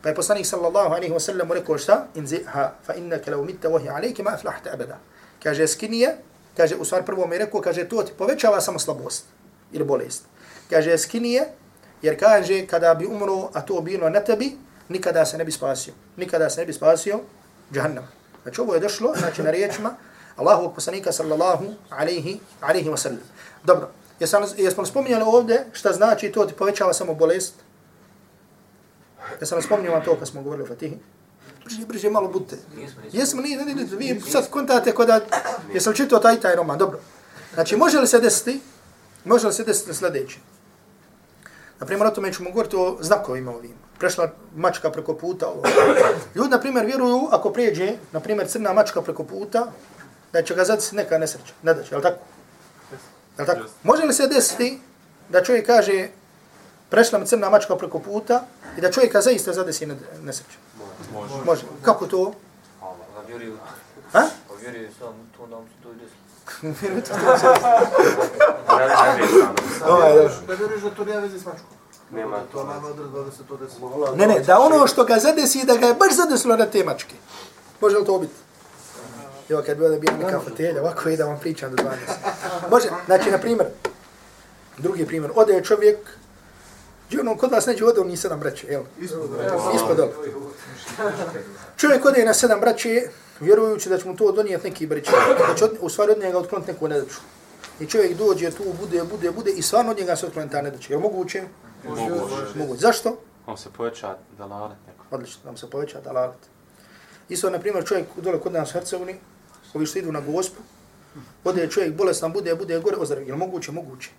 Pa 0.01 0.09
je 0.09 0.15
poslanik 0.15 0.45
sallallahu 0.45 0.93
alaihi 0.93 1.13
wa 1.13 1.19
sallam 1.19 1.51
rekao 1.51 1.77
šta? 1.77 2.05
Inziha, 2.15 2.71
fa 2.85 2.93
innaka 2.93 3.31
law 3.31 3.45
mitta 3.45 3.69
wahi 3.69 3.89
alayka 3.89 4.23
ma 4.23 4.31
aflahta 4.31 4.69
abada. 4.73 4.97
Kaže 5.43 5.67
skinije, 5.67 6.17
kaže 6.57 6.75
u 6.75 6.85
stvari 6.85 7.05
prvo 7.05 7.27
mi 7.27 7.37
rekao, 7.37 7.61
kaže 7.61 7.89
to 7.89 8.03
ti 8.03 8.11
povećava 8.17 8.61
samo 8.61 8.79
slabost 8.79 9.25
ili 9.71 9.85
bolest. 9.85 10.23
Kaže 10.69 10.97
skinije, 10.97 11.47
jer 12.01 12.19
kaže 12.19 12.67
kada 12.67 12.93
bi 12.93 13.05
umro, 13.05 13.49
a 13.53 13.61
to 13.61 13.81
bilo 13.81 14.09
na 14.09 14.19
tebi, 14.19 14.57
nikada 14.89 15.25
se 15.25 15.37
ne 15.37 15.45
bi 15.45 15.51
spasio. 15.51 15.93
Nikada 16.17 16.49
se 16.49 16.59
ne 16.59 16.65
bi 16.65 16.73
spasio 16.73 17.19
džahannam. 17.73 18.07
Znači 18.43 18.61
ovo 18.61 18.73
je 18.73 18.79
došlo, 18.79 19.13
znači 19.17 19.43
na 19.43 19.51
riječima 19.51 19.95
Allahovog 20.35 20.75
poslanika 20.75 21.11
sallallahu 21.11 21.65
alaihi, 21.89 22.39
alaihi 22.61 22.89
wa 22.89 22.97
sallam. 22.97 23.21
Dobro, 23.63 23.89
jesmo, 24.19 24.39
jesmo 24.57 24.85
spominjali 24.85 25.23
ovdje 25.27 25.65
šta 25.73 25.93
znači 25.93 26.31
to 26.31 26.45
ti 26.45 26.53
povećava 26.53 26.93
samo 26.93 27.13
bolest? 27.13 27.53
Ja 29.41 29.45
sam 29.45 29.61
spomnio 29.61 30.01
to 30.05 30.15
kad 30.19 30.27
smo 30.27 30.41
govorili 30.41 30.63
o 30.63 30.67
Fatihi. 30.67 30.97
Brže, 31.67 31.85
brže, 31.85 32.09
malo 32.09 32.27
budite. 32.27 32.57
Jesmo, 33.11 33.41
nije, 33.41 33.65
nije, 33.65 33.75
nije, 33.75 34.13
vi 34.13 34.21
sad 34.21 34.49
kontate 34.49 34.91
kod 34.91 35.07
da... 35.07 35.19
Jesam 35.73 35.93
čitao 35.93 36.19
taj 36.19 36.39
taj 36.39 36.55
roman, 36.55 36.77
dobro. 36.77 36.99
Znači, 37.53 37.75
može 37.75 37.99
li 37.99 38.07
se 38.07 38.19
desiti, 38.19 38.61
može 39.25 39.47
li 39.47 39.53
se 39.53 39.63
desiti 39.63 39.93
sljedeći? 39.93 40.39
Naprimjer, 41.79 42.07
o 42.07 42.11
tome 42.11 42.33
ćemo 42.33 42.49
govoriti 42.49 42.75
o 42.75 42.97
znakovima 43.01 43.51
ovim. 43.51 43.73
Prešla 43.99 44.31
mačka 44.55 44.91
preko 44.91 45.13
puta. 45.13 45.47
Ovo. 45.47 45.63
Ljudi, 46.35 46.49
na 46.49 46.59
primjer, 46.59 46.85
vjeruju, 46.85 47.27
ako 47.31 47.49
prijeđe, 47.49 47.93
na 48.11 48.19
primjer, 48.19 48.47
crna 48.47 48.73
mačka 48.73 49.01
preko 49.01 49.23
puta, 49.23 49.71
da 50.33 50.41
će 50.41 50.55
ga 50.55 50.63
zadesiti 50.63 50.95
neka 50.95 51.17
nesreća. 51.17 51.53
Ne 51.63 51.73
da 51.73 51.83
će, 51.83 51.95
je 51.95 51.97
li 51.97 52.03
tako? 52.03 52.19
Je 53.37 53.41
li 53.41 53.45
tako? 53.45 53.67
Može 53.83 54.03
li 54.03 54.13
se 54.13 54.27
desiti 54.27 54.79
da 55.29 55.43
čovjek 55.43 55.65
kaže, 55.65 56.07
prešla 56.89 57.19
mi 57.19 57.27
crna 57.27 57.49
mačka 57.49 57.75
preko 57.75 57.99
puta 57.99 58.43
i 58.77 58.81
da 58.81 58.91
čovjeka 58.91 59.21
zaista 59.21 59.53
zadesi 59.53 59.87
nesreća. 60.21 60.57
Može. 61.13 61.33
Može. 61.45 61.63
Kako 61.81 62.07
to? 62.07 62.33
Pa 62.79 63.21
vjeruju. 63.27 63.57
Ha? 64.11 64.23
Vjeruju 64.61 64.89
sam 64.99 65.13
to 65.37 65.47
da 65.47 65.55
mu 65.55 65.65
se 65.67 65.73
to 65.83 65.91
ide. 65.91 66.05
Vjeruju 66.81 67.01
to 67.01 67.13
da 67.25 67.37
se 67.37 67.47
Da 70.47 70.53
vjeruješ 70.53 70.81
da 70.81 70.89
to 70.89 71.05
nema 71.05 71.19
veze 71.19 71.39
s 71.39 71.45
mačkom. 71.45 71.77
Nema 72.11 72.39
To 72.51 72.63
nama 72.63 72.87
odredba 72.87 73.21
da 73.21 73.31
se 73.31 73.43
to 73.47 73.57
desi. 73.57 73.75
Ne, 74.15 74.27
ne, 74.27 74.39
da 74.39 74.59
ono 74.59 74.87
što 74.87 75.05
ga 75.05 75.19
zadesi, 75.19 75.65
da 75.65 75.75
ga 75.75 75.87
je 75.87 75.93
baš 75.93 76.15
zadesilo 76.15 76.55
na 76.55 76.65
te 76.65 76.83
mačke. 76.83 77.15
Može 77.81 77.97
li 77.97 78.05
to 78.05 78.19
biti? 78.19 78.33
Evo, 79.49 79.63
kad 79.65 79.77
bi 79.77 79.83
da 79.83 79.99
bio 79.99 80.11
neka 80.17 80.39
fotelja, 80.39 80.81
ovako 80.81 81.09
je 81.09 81.17
da 81.17 81.25
vam 81.25 81.39
pričam 81.39 81.75
do 81.75 81.83
12. 81.83 81.89
Može, 82.71 82.87
znači, 83.05 83.31
na 83.31 83.37
primjer, 83.37 83.67
drugi 84.77 85.05
primjer, 85.05 85.31
ode 85.35 85.61
čovjek, 85.63 85.97
Gdje 87.07 87.19
ono, 87.19 87.37
kod 87.37 87.51
vas 87.51 87.65
neđe 87.65 87.85
ode, 87.85 87.99
on 88.01 88.07
nije 88.07 88.17
sedam 88.17 88.39
braće, 88.39 88.67
jel? 88.67 88.83
Ispod 89.75 89.97
dole. 89.97 90.11
Čovjek 91.77 92.05
ode 92.05 92.25
na 92.25 92.33
sedam 92.33 92.59
braće, 92.59 93.09
vjerujući 93.39 93.89
da 93.89 93.97
će 93.97 94.07
mu 94.07 94.15
to 94.15 94.31
donijeti 94.31 94.69
neki 94.69 94.87
braće, 94.87 95.11
da 95.47 95.55
će 95.55 95.65
od, 95.65 95.77
u 95.81 95.89
stvari 95.89 96.11
od 96.11 96.19
njega 96.19 96.37
otkloniti 96.37 96.71
neku 96.71 96.87
nedaču. 96.87 97.19
I 97.79 97.85
čovjek 97.85 98.17
dođe 98.17 98.51
tu, 98.51 98.63
bude, 98.79 99.03
bude, 99.03 99.31
bude 99.31 99.51
i 99.51 99.61
stvarno 99.61 99.91
od 99.91 99.97
njega 99.97 100.15
se 100.15 100.25
otkloniti 100.25 100.51
ta 100.51 100.61
nedača. 100.61 100.93
Je 100.93 100.99
moguće? 100.99 101.43
Moguće. 102.55 102.79
Zašto? 102.79 103.17
On 103.45 103.57
se 103.57 103.69
poveća 103.77 104.17
dalalet 104.37 104.77
neko. 104.87 105.05
Odlično, 105.11 105.51
da 105.51 105.57
se 105.57 105.69
poveća 105.69 106.01
dalalet. 106.01 106.37
Isto, 107.29 107.49
na 107.49 107.59
primjer, 107.59 107.85
čovjek 107.85 108.05
dole 108.15 108.39
kod 108.39 108.53
nas 108.53 108.69
u 108.69 108.73
Hercegovini, 108.73 109.19
ovi 109.73 109.85
što 109.85 109.99
idu 109.99 110.11
na 110.11 110.21
gospu, 110.21 110.61
ode 111.43 111.67
čovjek 111.67 111.93
bolestan, 111.93 112.33
bude, 112.33 112.55
bude 112.55 112.79
gore, 112.79 112.97
ozdravi. 112.97 113.27
Je 113.27 113.35
moguće? 113.35 113.71
Moguće. 113.71 114.09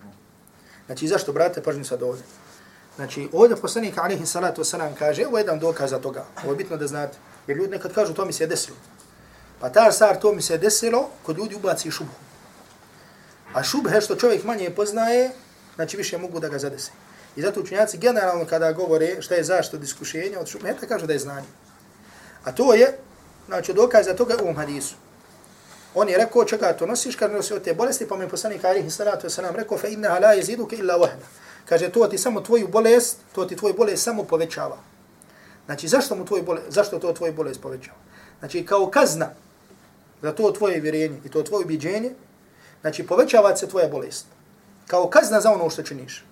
Znači, 0.86 1.08
zašto, 1.08 1.32
brate, 1.32 1.62
pažnji 1.62 1.84
sad 1.84 2.02
ovdje. 2.02 2.24
Znači, 2.98 3.28
ovdje 3.32 3.56
poslanik 3.56 3.98
alaihi 3.98 4.26
salatu 4.26 4.62
wasalam 4.62 4.94
kaže, 4.98 5.26
ovo 5.26 5.38
je 5.38 5.42
jedan 5.42 5.58
dokaz 5.58 5.90
za 5.90 5.98
toga. 5.98 6.24
Ovo 6.42 6.52
je 6.52 6.56
bitno 6.56 6.76
da 6.76 6.86
znate. 6.86 7.18
Jer 7.46 7.56
ljudi 7.56 7.70
nekad 7.70 7.94
kažu, 7.94 8.14
to 8.14 8.24
mi 8.24 8.32
se 8.32 8.46
desilo. 8.46 8.76
Pa 9.60 9.70
ta 9.70 9.92
stvar, 9.92 10.18
to 10.18 10.32
mi 10.32 10.42
se 10.42 10.58
desilo, 10.58 11.10
kod 11.22 11.38
ljudi 11.38 11.54
ubaci 11.54 11.90
šubhu. 11.90 12.14
A 13.54 13.62
šubhe 13.62 14.00
što 14.00 14.16
čovjek 14.16 14.44
manje 14.44 14.70
poznaje, 14.70 15.30
znači 15.74 15.96
više 15.96 16.18
mogu 16.18 16.40
da 16.40 16.48
ga 16.48 16.58
zadese. 16.58 16.90
I 17.36 17.42
zato 17.42 17.60
učenjaci 17.60 17.98
generalno 17.98 18.46
kada 18.46 18.72
govore 18.72 19.22
šta 19.22 19.34
je 19.34 19.44
zašto 19.44 19.78
diskušenja 19.78 20.40
od 20.40 20.48
šubhe, 20.48 20.74
kažu 20.88 21.06
da 21.06 21.12
je 21.12 21.18
znanje. 21.18 21.46
A 22.44 22.52
to 22.52 22.74
je, 22.74 22.98
znači, 23.46 23.72
dokaz 23.72 24.06
za 24.06 24.14
toga 24.14 24.34
u 24.38 24.42
ovom 24.42 24.56
hadisu. 24.56 24.94
On 25.94 26.08
je 26.08 26.18
rekao, 26.18 26.44
čega 26.44 26.72
to 26.72 26.86
nosiš, 26.86 27.16
kad 27.16 27.32
nosi 27.32 27.54
od 27.54 27.62
te 27.62 27.74
bolesti, 27.74 28.08
pa 28.08 28.16
mi 28.16 28.28
poslanik 28.28 28.64
alaihi 28.64 28.90
salatu 28.90 29.26
wasalam 29.26 29.54
rekao, 29.54 29.78
fe 29.78 29.92
inna 29.92 30.18
la 30.18 30.32
jeziduke 30.32 30.76
illa 30.76 30.98
wahda. 30.98 31.47
Kaže, 31.68 31.92
to 31.92 32.06
ti 32.06 32.18
samo 32.18 32.40
tvoju 32.40 32.68
bolest, 32.68 33.16
to 33.34 33.44
ti 33.44 33.56
tvoj 33.56 33.72
bolest 33.72 34.04
samo 34.04 34.24
povećava. 34.24 34.78
Znači, 35.66 35.88
zašto 35.88 36.16
mu 36.16 36.24
tvoj 36.24 36.42
bolest, 36.42 36.66
zašto 36.70 36.98
to 36.98 37.12
tvoj 37.12 37.32
bolest 37.32 37.60
povećava? 37.60 37.98
Znači, 38.38 38.64
kao 38.66 38.90
kazna 38.90 39.28
za 40.22 40.32
to 40.32 40.52
tvoje 40.52 40.80
vjerenje 40.80 41.20
i 41.24 41.28
to 41.28 41.42
tvoje 41.42 41.64
ubiđenje, 41.64 42.10
znači, 42.80 43.06
povećava 43.06 43.56
se 43.56 43.68
tvoja 43.68 43.88
bolest. 43.88 44.26
Kao 44.86 45.08
kazna 45.08 45.40
za 45.40 45.52
ono 45.52 45.70
što 45.70 45.82
činiš. 45.82 46.24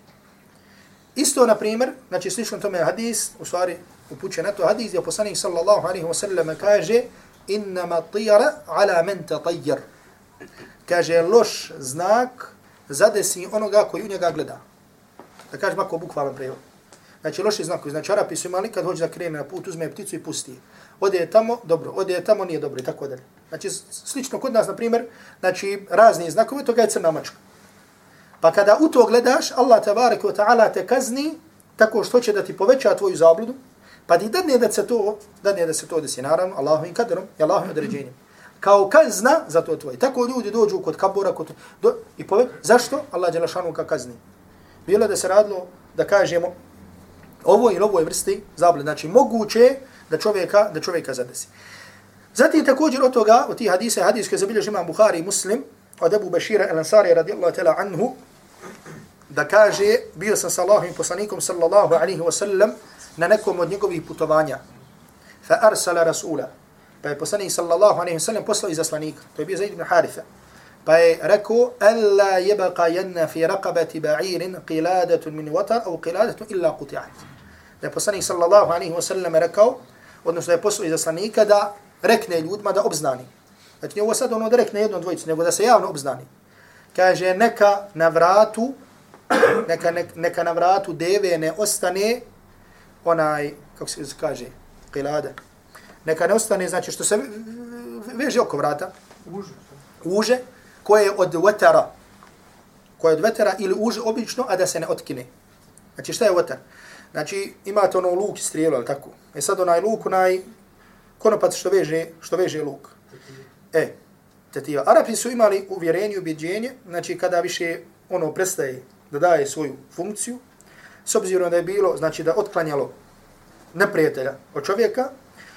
Isto, 1.14 1.47
na 1.47 1.55
primjer, 1.55 1.93
znači, 2.09 2.30
slično 2.30 2.59
tome 2.59 2.78
hadis, 2.78 3.30
u 3.41 3.45
stvari, 3.45 3.76
upuće 4.11 4.43
na 4.43 4.53
to 4.53 4.66
hadis, 4.66 4.95
je 4.95 5.03
poslanik 5.03 5.37
sallallahu 5.37 5.87
alaihi 5.87 6.07
wa 6.07 6.14
sallam 6.14 6.57
kaže, 6.61 7.03
innama 7.49 8.01
tijara 8.01 8.53
ala 8.66 9.03
men 9.03 9.26
tatajjar. 9.26 9.80
Kaže, 10.89 11.22
loš 11.22 11.72
znak 11.78 12.53
zadesi 12.89 13.49
onoga 13.53 13.84
koji 13.91 14.05
u 14.05 14.09
njega 14.09 14.30
gleda 14.30 14.61
da 15.57 15.61
kažem 15.61 15.81
ako 15.81 15.99
bukvalan 15.99 16.35
prevod. 16.35 16.59
Znači 17.21 17.43
loši 17.43 17.65
znakovi, 17.65 17.91
znači 17.91 18.13
Arapi 18.13 18.37
su 18.37 18.49
imali 18.49 18.73
kad 18.73 18.85
hoće 18.85 19.01
da 19.01 19.09
krene 19.09 19.39
na 19.39 19.45
put, 19.45 19.69
uzme 19.69 19.91
pticu 19.91 20.17
i 20.17 20.23
pusti 20.23 20.51
je. 20.51 20.57
Ode 21.01 21.19
je 21.19 21.31
tamo, 21.31 21.59
dobro, 21.65 21.91
ode 21.91 22.13
je 22.13 22.25
tamo, 22.25 22.45
nije 22.45 22.61
dobro 22.61 22.81
i 22.81 22.85
tako 22.85 23.09
dalje. 23.09 23.23
Znači 23.49 23.71
slično 23.91 24.39
kod 24.39 24.53
nas, 24.53 24.67
na 24.67 24.77
primjer, 24.77 25.07
znači 25.41 25.87
razni 25.91 26.31
znakovi, 26.31 26.65
toga 26.65 26.83
je 26.83 26.91
crna 26.91 27.11
mačka. 27.11 27.37
Pa 28.41 28.53
kada 28.53 28.79
u 28.81 28.89
to 28.89 29.07
gledaš, 29.07 29.53
Allah 29.57 29.85
tabarak 29.85 30.23
wa 30.23 30.37
ta'ala 30.37 30.73
te 30.73 30.87
kazni 30.87 31.35
tako 31.77 32.05
što 32.05 32.21
će 32.21 32.33
da 32.33 32.45
ti 32.45 32.57
poveća 32.57 32.95
tvoju 32.97 33.17
zabludu, 33.17 33.55
pa 34.07 34.19
ti 34.19 34.29
dadne 34.29 34.59
da 34.59 34.73
se 34.73 34.87
to, 34.87 35.19
dadne 35.43 35.67
da 35.67 35.75
se 35.75 35.87
to 35.87 36.01
desi, 36.01 36.23
naravno, 36.23 36.57
Allahovim 36.57 36.95
kaderom 36.95 37.25
i 37.39 37.43
Allahovim 37.43 37.71
određenjem. 37.71 38.15
Kao 38.61 38.89
kazna 38.89 39.41
za 39.49 39.61
to 39.61 39.77
tvoje. 39.77 39.99
Tako 39.99 40.27
ljudi 40.27 40.51
dođu 40.51 40.79
kod 40.79 40.97
kabura, 40.97 41.33
kod, 41.35 41.51
do, 41.83 41.95
i 42.19 42.27
pove, 42.27 42.47
zašto? 42.63 43.03
Allah 43.11 43.35
je 43.35 43.41
lašanu 43.41 43.73
ka 43.73 43.87
kazni 43.87 44.15
bilo 44.87 45.09
da 45.09 45.16
se 45.16 45.28
radilo 45.28 45.66
da 45.95 46.05
kažemo 46.05 46.55
ovo 47.45 47.70
ili 47.70 47.80
ovoj 47.80 48.05
vrsti 48.05 48.43
zablude. 48.57 48.82
Znači 48.82 49.09
moguće 49.09 49.76
da 50.11 50.18
čovjeka 50.18 50.70
da 50.74 50.80
čovjeka 50.80 51.14
zadesi. 51.14 51.49
Zatim 52.34 52.64
također 52.64 53.03
od 53.03 53.12
toga, 53.12 53.47
od 53.49 53.57
tih 53.57 53.70
hadisa, 53.70 54.05
hadis 54.05 54.28
koji 54.28 54.39
zabilježi 54.39 54.68
imam 54.68 54.87
Bukhari 54.87 55.18
i 55.18 55.22
Muslim, 55.22 55.64
od 56.01 56.14
Abu 56.14 56.30
Bashira 56.30 56.68
al-Ansari 56.72 57.14
radijallahu 57.14 57.57
ta'ala 57.57 57.74
anhu, 57.78 58.14
da 59.28 59.49
kaže, 59.49 59.97
bio 60.14 60.37
sam 60.37 60.51
sa 60.51 60.62
Allahovim 60.62 60.95
poslanikom 60.95 61.41
sallallahu 61.41 61.95
alaihi 61.95 62.20
wa 62.20 62.32
sallam 62.32 62.72
na 63.16 63.28
nekom 63.28 63.61
od 63.61 63.70
njegovih 63.70 64.03
putovanja. 64.09 64.59
Fa 65.47 65.59
arsala 65.62 66.05
rasula. 66.05 66.49
Pa 67.03 67.09
je 67.09 67.18
poslanik 67.18 67.53
sallallahu 67.53 68.01
alaihi 68.01 68.18
wa 68.18 68.24
sallam 68.24 68.45
poslao 68.45 68.70
izaslanika. 68.70 69.22
To 69.37 69.43
je 69.43 69.47
bio 69.47 69.57
Zaid 69.57 69.72
ibn 69.72 69.84
Haritha. 69.84 70.22
Pa 70.87 70.97
je 70.97 71.18
rekao, 71.22 71.72
Alla 71.80 72.39
jebaka 72.39 72.87
jedna 72.87 73.26
fi 73.26 73.41
raqabati 73.47 74.01
ba'irin 74.01 74.57
qiladatun 74.66 75.34
min 75.34 75.51
watar 75.51 75.80
au 75.87 75.99
qiladatun 75.99 76.47
illa 76.49 76.76
quti'at. 76.80 77.24
Da 77.80 77.87
je 77.87 77.91
poslanik 77.91 78.22
sallallahu 78.22 78.72
alaihi 78.72 78.95
wa 78.95 79.03
sallam 79.03 79.34
rekao, 79.34 79.78
odnosno 80.24 80.51
da 80.51 80.53
je 80.53 80.62
poslao 80.62 80.87
izaslanika 80.87 81.45
da 81.45 81.74
rekne 82.03 82.41
ljudima 82.41 82.72
da 82.72 82.82
obznani. 82.82 83.26
Znači, 83.80 84.01
ovo 84.01 84.14
sad 84.14 84.32
ono 84.32 84.49
da 84.49 84.57
rekne 84.57 84.80
jednom 84.80 85.01
dvojicu, 85.03 85.28
nego 85.28 85.45
da 85.45 85.53
se 85.53 85.64
javno 85.64 85.89
obznani. 85.89 86.24
Kaže, 86.97 87.34
neka 87.34 87.89
na 87.95 88.09
vratu, 88.09 88.72
neka, 89.68 89.91
neka, 89.91 90.12
neka 90.14 90.43
na 90.43 90.53
vratu 90.53 90.93
deve 90.93 91.39
ne 91.39 91.53
ostane 91.53 92.20
onaj, 93.05 93.55
kako 93.78 93.91
se 93.91 94.03
kaže, 94.20 94.47
qilada. 94.93 95.34
Neka 96.05 96.26
ne 96.26 96.34
ostane, 96.34 96.68
znači, 96.68 96.93
što 96.93 97.05
se 97.05 97.18
veže 98.14 98.41
oko 98.41 98.57
vrata. 98.57 98.93
Uže. 99.32 99.53
Uže, 100.05 100.39
koje 100.87 101.05
je 101.05 101.12
od 101.16 101.34
vetera. 101.45 101.91
Koje 102.99 103.12
je 103.12 103.16
od 103.16 103.22
vetera 103.22 103.55
ili 103.59 103.74
uže 103.78 104.01
obično, 104.01 104.45
a 104.49 104.57
da 104.57 104.66
se 104.66 104.80
ne 104.80 104.87
otkine. 104.89 105.26
Znači, 105.95 106.12
šta 106.12 106.24
je 106.24 106.34
vetar? 106.37 106.59
Znači, 107.12 107.55
imate 107.64 107.99
ono 107.99 108.14
luk 108.14 108.39
i 108.39 108.43
strijelo, 108.43 108.76
ali 108.76 108.87
tako? 108.87 109.11
E 109.34 109.41
sad 109.41 109.61
onaj 109.61 109.80
luk, 109.80 110.07
onaj 110.07 110.39
konopac 111.18 111.55
što 111.55 111.70
veže, 111.70 112.07
što 112.20 112.37
veže 112.37 112.62
luk. 112.62 112.89
E, 113.72 113.95
tetiva. 114.53 114.84
Arapi 114.87 115.16
su 115.16 115.30
imali 115.30 115.66
uvjerenje 115.68 116.18
ubjeđenje, 116.18 116.72
znači 116.87 117.18
kada 117.18 117.41
više 117.41 117.80
ono 118.11 118.32
prestaje 118.34 118.82
da 119.11 119.18
daje 119.18 119.47
svoju 119.47 119.76
funkciju, 119.91 120.39
s 121.05 121.14
obzirom 121.14 121.51
da 121.51 121.57
je 121.57 121.62
bilo, 121.62 121.97
znači 121.97 122.22
da 122.22 122.34
otklanjalo 122.37 122.93
neprijatelja 123.74 124.37
od 124.55 124.64
čovjeka, 124.64 125.11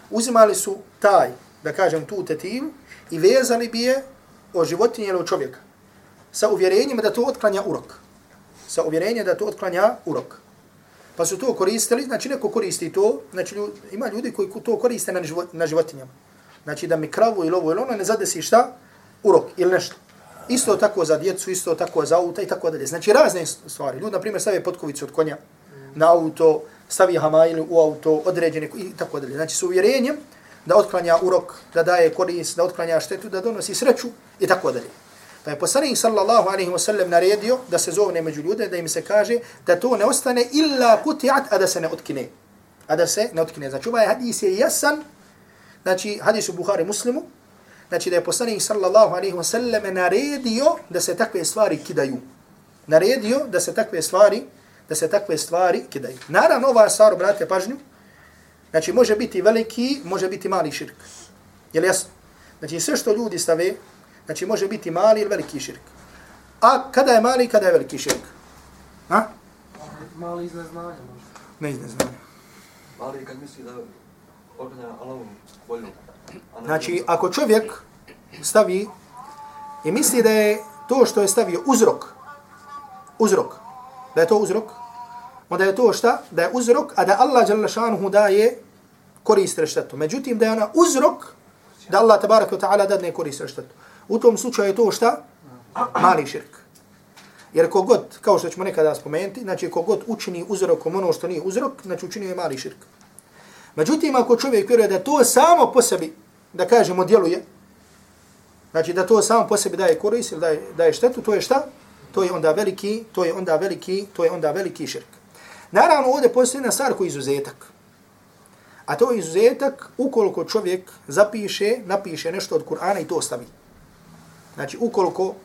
uzimali 0.09 0.55
su 0.55 0.77
taj, 0.99 1.29
da 1.63 1.73
kažem, 1.73 2.05
tu 2.05 2.25
tetivu 2.25 2.73
i 3.11 3.19
vezali 3.19 3.67
bi 3.67 3.81
je 3.81 4.03
o 4.53 4.65
životinje 4.65 5.07
ili 5.07 5.19
o 5.19 5.23
čovjeka. 5.23 5.59
Sa 6.31 6.49
uvjerenjem 6.49 6.97
da 6.97 7.13
to 7.13 7.21
otklanja 7.21 7.63
urok. 7.65 7.93
Sa 8.67 8.83
uvjerenjem 8.83 9.25
da 9.25 9.37
to 9.37 9.45
otklanja 9.45 9.95
urok. 10.05 10.39
Pa 11.15 11.25
su 11.25 11.37
to 11.37 11.53
koristili, 11.53 12.03
znači 12.03 12.29
neko 12.29 12.49
koristi 12.49 12.91
to, 12.91 13.21
znači 13.31 13.55
ima 13.91 14.07
ljudi 14.07 14.31
koji 14.31 14.49
to 14.63 14.79
koriste 14.79 15.11
na, 15.11 15.23
život, 15.23 15.53
na 15.53 15.67
životinjama. 15.67 16.11
Znači 16.63 16.87
da 16.87 16.97
mi 16.97 17.11
kravu 17.11 17.45
ili 17.45 17.55
ovo 17.55 17.71
ili 17.71 17.81
ono 17.81 17.97
ne 17.97 18.03
zadesi 18.03 18.41
šta? 18.41 18.73
Urok 19.23 19.45
ili 19.57 19.71
nešto. 19.71 19.95
Isto 20.47 20.75
tako 20.75 21.05
za 21.05 21.17
djecu, 21.17 21.51
isto 21.51 21.75
tako 21.75 22.05
za 22.05 22.17
auta 22.17 22.41
i 22.41 22.47
tako 22.47 22.71
dalje. 22.71 22.85
Znači 22.85 23.13
razne 23.13 23.45
stvari. 23.45 23.99
Ljudi, 23.99 24.11
na 24.11 24.19
primjer, 24.19 24.41
stave 24.41 24.63
potkovicu 24.63 25.05
od 25.05 25.11
konja 25.11 25.37
na 25.95 26.11
auto, 26.11 26.61
stavi 26.89 27.17
hamajlu 27.17 27.67
u 27.69 27.79
auto, 27.79 28.21
određene 28.25 28.69
i 28.77 28.97
tako 28.97 29.19
dalje. 29.19 29.33
Znači 29.33 29.55
s 29.55 29.63
uvjerenjem 29.63 30.17
da 30.69 30.77
otklanja 30.77 31.17
urok, 31.21 31.53
da 31.73 31.83
daje 31.83 32.13
korist, 32.13 32.57
da 32.57 32.63
otklanja 32.63 32.99
štetu, 32.99 33.29
da 33.29 33.41
donosi 33.41 33.75
sreću 33.75 34.07
i 34.39 34.47
tako 34.47 34.71
dalje. 34.71 34.89
Pa 35.45 35.51
je 35.51 35.59
poslanik 35.59 35.97
sallallahu 35.97 36.49
alaihi 36.49 36.69
wa 36.69 36.77
sallam 36.77 37.09
naredio 37.09 37.57
da 37.67 37.77
se 37.77 37.91
zovne 37.91 38.21
među 38.21 38.41
ljude, 38.41 38.67
da 38.67 38.77
im 38.77 38.89
se 38.89 39.01
kaže 39.01 39.39
da 39.65 39.79
to 39.79 39.97
ne 39.97 40.05
ostane 40.05 40.45
illa 40.51 40.91
kutiat, 41.03 41.53
a 41.53 41.57
da 41.57 41.67
se 41.67 41.81
ne 41.81 41.89
otkine. 41.89 42.27
A 42.87 42.95
da 42.95 43.07
se 43.07 43.29
ne 43.33 43.41
otkine. 43.41 43.69
Znači 43.69 43.89
ovaj 43.89 44.05
hadis 44.05 44.43
je 44.43 44.57
jasan, 44.57 45.01
znači 45.83 46.19
hadis 46.21 46.49
u 46.49 46.53
Buhari 46.53 46.85
muslimu, 46.85 47.23
znači 47.89 48.09
da 48.09 48.15
je 48.15 48.23
poslanik 48.23 48.61
sallallahu 48.61 49.15
alaihi 49.15 49.35
wa 49.35 49.43
sallam 49.43 49.93
naredio 49.93 50.75
da 50.89 51.01
se 51.01 51.17
takve 51.17 51.45
stvari 51.45 51.77
kidaju. 51.77 52.17
Naredio 52.87 53.45
da 53.47 53.59
se 53.59 53.73
takve 53.73 54.01
stvari 54.01 54.43
da 54.89 54.95
se 54.95 55.09
takve 55.09 55.37
stvari 55.37 55.83
kidaju. 55.89 56.17
Naravno, 56.27 56.67
ova 56.67 56.89
stvar, 56.89 57.15
brate, 57.15 57.47
pažnju, 57.47 57.77
znači 58.71 58.93
može 58.93 59.15
biti 59.15 59.41
veliki, 59.41 60.01
može 60.03 60.29
biti 60.29 60.49
mali 60.49 60.71
širk. 60.71 60.95
Je 61.73 61.81
li 61.81 61.87
jasno? 61.87 62.09
Znači 62.59 62.79
sve 62.79 62.97
što 62.97 63.13
ljudi 63.13 63.39
stave, 63.39 63.73
znači 64.25 64.45
može 64.45 64.67
biti 64.67 64.91
mali 64.91 65.21
ili 65.21 65.29
veliki 65.29 65.59
širk. 65.59 65.81
A 66.61 66.91
kada 66.91 67.11
je 67.11 67.21
mali, 67.21 67.47
kada 67.47 67.65
je 67.65 67.71
veliki 67.71 67.97
širk? 67.97 68.23
A? 69.09 69.21
Mali 70.15 70.45
iz 70.45 70.53
neznanja 70.53 70.87
možda. 70.87 71.29
Ne 71.59 71.69
iz 71.69 71.81
neznanja. 71.81 72.17
Mali 72.99 73.25
kad 73.25 73.41
misli 73.41 73.63
da 73.63 73.71
ognja 74.57 74.87
Allahom 75.01 75.27
volju. 75.67 75.87
Znači, 76.65 77.03
ako 77.07 77.29
čovjek 77.29 77.73
stavi 78.41 78.87
i 79.83 79.91
misli 79.91 80.23
da 80.23 80.29
je 80.29 80.59
to 80.89 81.05
što 81.05 81.21
je 81.21 81.27
stavio 81.27 81.63
uzrok, 81.65 82.05
uzrok, 83.19 83.53
da 84.15 84.21
je 84.21 84.27
to 84.27 84.37
uzrok, 84.37 84.63
onda 85.49 85.65
je 85.65 85.75
to 85.75 85.93
šta? 85.93 86.21
Da 86.31 86.41
je 86.41 86.49
uzrok, 86.53 86.93
a 86.95 87.05
da 87.05 87.17
Allah 87.19 87.47
Đalešanuhu 87.47 88.09
daje 88.09 88.57
korist 89.23 89.59
reštetu. 89.59 89.97
Međutim, 89.97 90.37
da 90.37 90.45
je 90.45 90.51
ona 90.51 90.69
uzrok 90.73 91.25
da 91.89 91.99
Allah 91.99 92.21
tabaraka 92.21 92.55
wa 92.55 92.61
ta'ala 92.61 92.87
dadne 92.87 93.11
korist 93.13 93.41
reštetu. 93.41 93.75
U 94.07 94.19
tom 94.19 94.37
slučaju 94.37 94.67
je 94.67 94.75
to 94.75 94.91
šta? 94.91 95.23
Mali 96.01 96.27
širk. 96.27 96.57
Jer 97.53 97.69
kogod, 97.69 98.17
kao 98.21 98.39
što 98.39 98.49
ćemo 98.49 98.63
nekada 98.63 98.95
spomenuti, 98.95 99.41
znači 99.41 99.69
kogod 99.69 100.03
učini 100.07 100.45
uzrokom 100.47 100.95
ono 100.95 101.13
što 101.13 101.27
nije 101.27 101.41
uzrok, 101.41 101.81
znači 101.83 102.05
učinio 102.05 102.29
je 102.29 102.35
mali 102.35 102.57
širk. 102.57 102.77
Međutim, 103.75 104.15
ako 104.15 104.35
čovjek 104.35 104.67
vjeruje 104.67 104.87
da 104.87 104.99
to 104.99 105.23
samo 105.23 105.71
po 105.71 105.81
sebi, 105.81 106.13
da 106.53 106.67
kažemo, 106.67 107.05
djeluje, 107.05 107.43
znači 108.71 108.93
da 108.93 109.05
to 109.05 109.21
samo 109.21 109.47
po 109.47 109.57
sebi 109.57 109.77
daje 109.77 109.99
korist 109.99 110.31
ili 110.31 110.41
daje, 110.41 110.61
daje 110.77 110.93
štetu, 110.93 111.21
to 111.21 111.33
je 111.33 111.41
šta? 111.41 111.65
To 112.11 112.23
je 112.23 112.31
onda 112.31 112.51
veliki, 112.51 113.03
to 113.11 113.25
je 113.25 113.33
onda 113.33 113.55
veliki, 113.55 114.05
to 114.13 114.23
je 114.23 114.31
onda 114.31 114.51
veliki 114.51 114.87
širk. 114.87 115.18
Naravno, 115.71 116.11
ovdje 116.11 116.33
postoji 116.33 116.59
jedna 116.59 116.71
stvar 116.71 116.93
koji 116.93 117.07
je 117.07 117.09
izuzetak. 117.09 117.65
A 118.85 118.95
to 118.95 119.11
je 119.11 119.19
izuzetak 119.19 119.89
ukoliko 119.97 120.45
čovjek 120.45 120.91
zapiše, 121.07 121.77
napiše 121.85 122.31
nešto 122.31 122.55
od 122.55 122.65
Kur'ana 122.65 123.01
i 123.01 123.07
to 123.07 123.21
stavi. 123.21 123.45
Znači, 124.55 124.77
ukoliko 124.81 125.35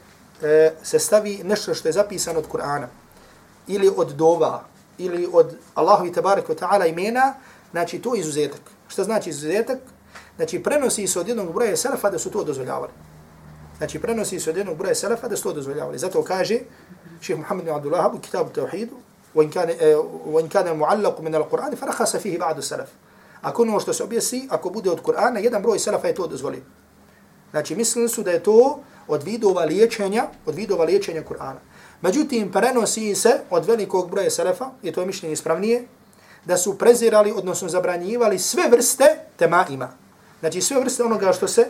e, 0.43 0.73
se 0.83 0.99
stavi 0.99 1.41
nešto 1.45 1.75
što 1.75 1.89
je 1.89 1.93
zapisano 1.93 2.39
od 2.39 2.49
Kur'ana, 2.49 2.87
ili 3.67 3.91
od 3.97 4.13
dova, 4.13 4.65
ili 4.99 5.29
od 5.33 5.57
Allahovi 5.75 6.13
tabarak 6.13 6.49
wa 6.49 6.55
ta'ala 6.55 6.89
imena, 6.89 7.35
znači 7.71 7.99
to 7.99 8.15
je 8.15 8.21
izuzetak. 8.21 8.61
Šta 8.89 9.05
znači 9.05 9.31
izuzetak? 9.31 9.79
Znači, 10.37 10.63
prenosi 10.63 11.07
se 11.07 11.21
od 11.21 11.29
jednog 11.29 11.53
broja 11.53 11.77
selefa 11.77 12.11
da 12.11 12.19
su 12.19 12.31
to 12.31 12.45
dozvoljavali. 12.45 12.93
Znači, 13.79 13.99
prenosi 13.99 14.41
se 14.41 14.51
od 14.51 14.57
jednog 14.57 14.77
broja 14.77 14.95
selefa 14.95 15.29
da 15.29 15.37
su 15.37 15.43
to 15.43 15.53
dozvoljavali. 15.53 15.99
Zato 15.99 16.25
kaže 16.25 16.59
ših 17.21 17.37
Muhammed 17.37 17.67
ibn 17.67 17.77
Abdullah 17.77 18.15
u 18.15 18.19
kitabu 18.19 18.51
Tauhidu, 18.51 18.97
وإن 19.36 19.50
كان 19.50 19.70
وإن 20.26 20.48
كان 20.48 20.78
معلق 20.78 21.22
من 21.22 21.36
القرآن 21.36 21.76
فرخص 21.76 22.16
فيه 22.16 22.38
بعض 22.38 22.58
السلف. 22.58 22.90
Ako 23.42 23.62
ono 23.62 23.80
što 23.80 23.94
se 23.94 24.04
objesi, 24.04 24.48
ako 24.50 24.70
bude 24.70 24.92
od 24.92 25.02
Kur'ana, 25.02 25.40
jedan 25.40 25.62
broj 25.62 25.80
selefa 25.80 26.08
je 26.08 26.16
to 26.16 26.28
dozvolio. 26.28 26.62
Znači, 27.52 27.76
mislili 27.76 28.10
su 28.10 28.24
da 28.24 28.32
je 28.32 28.44
to 28.44 28.80
od 29.08 29.24
vidova 29.24 29.66
liječenja, 29.66 30.28
od 30.46 30.56
vidova 30.56 30.86
liječenja 30.86 31.24
Kur'ana. 31.30 31.60
Međutim, 32.02 32.52
prenosi 32.52 33.16
se 33.16 33.40
od 33.50 33.66
velikog 33.66 34.10
broja 34.12 34.30
selefa, 34.30 34.66
i 34.84 34.92
to 34.92 35.02
je 35.02 35.08
mišljenje 35.08 35.34
ispravnije, 35.34 35.88
da 36.46 36.58
su 36.58 36.78
prezirali, 36.78 37.32
odnosno 37.32 37.70
zabranjivali 37.70 38.40
sve 38.40 38.70
vrste 38.70 39.20
tema 39.38 39.66
ima. 39.70 39.90
Znači, 40.40 40.62
sve 40.62 40.80
vrste 40.80 41.04
onoga 41.04 41.34
što 41.34 41.48
se, 41.48 41.68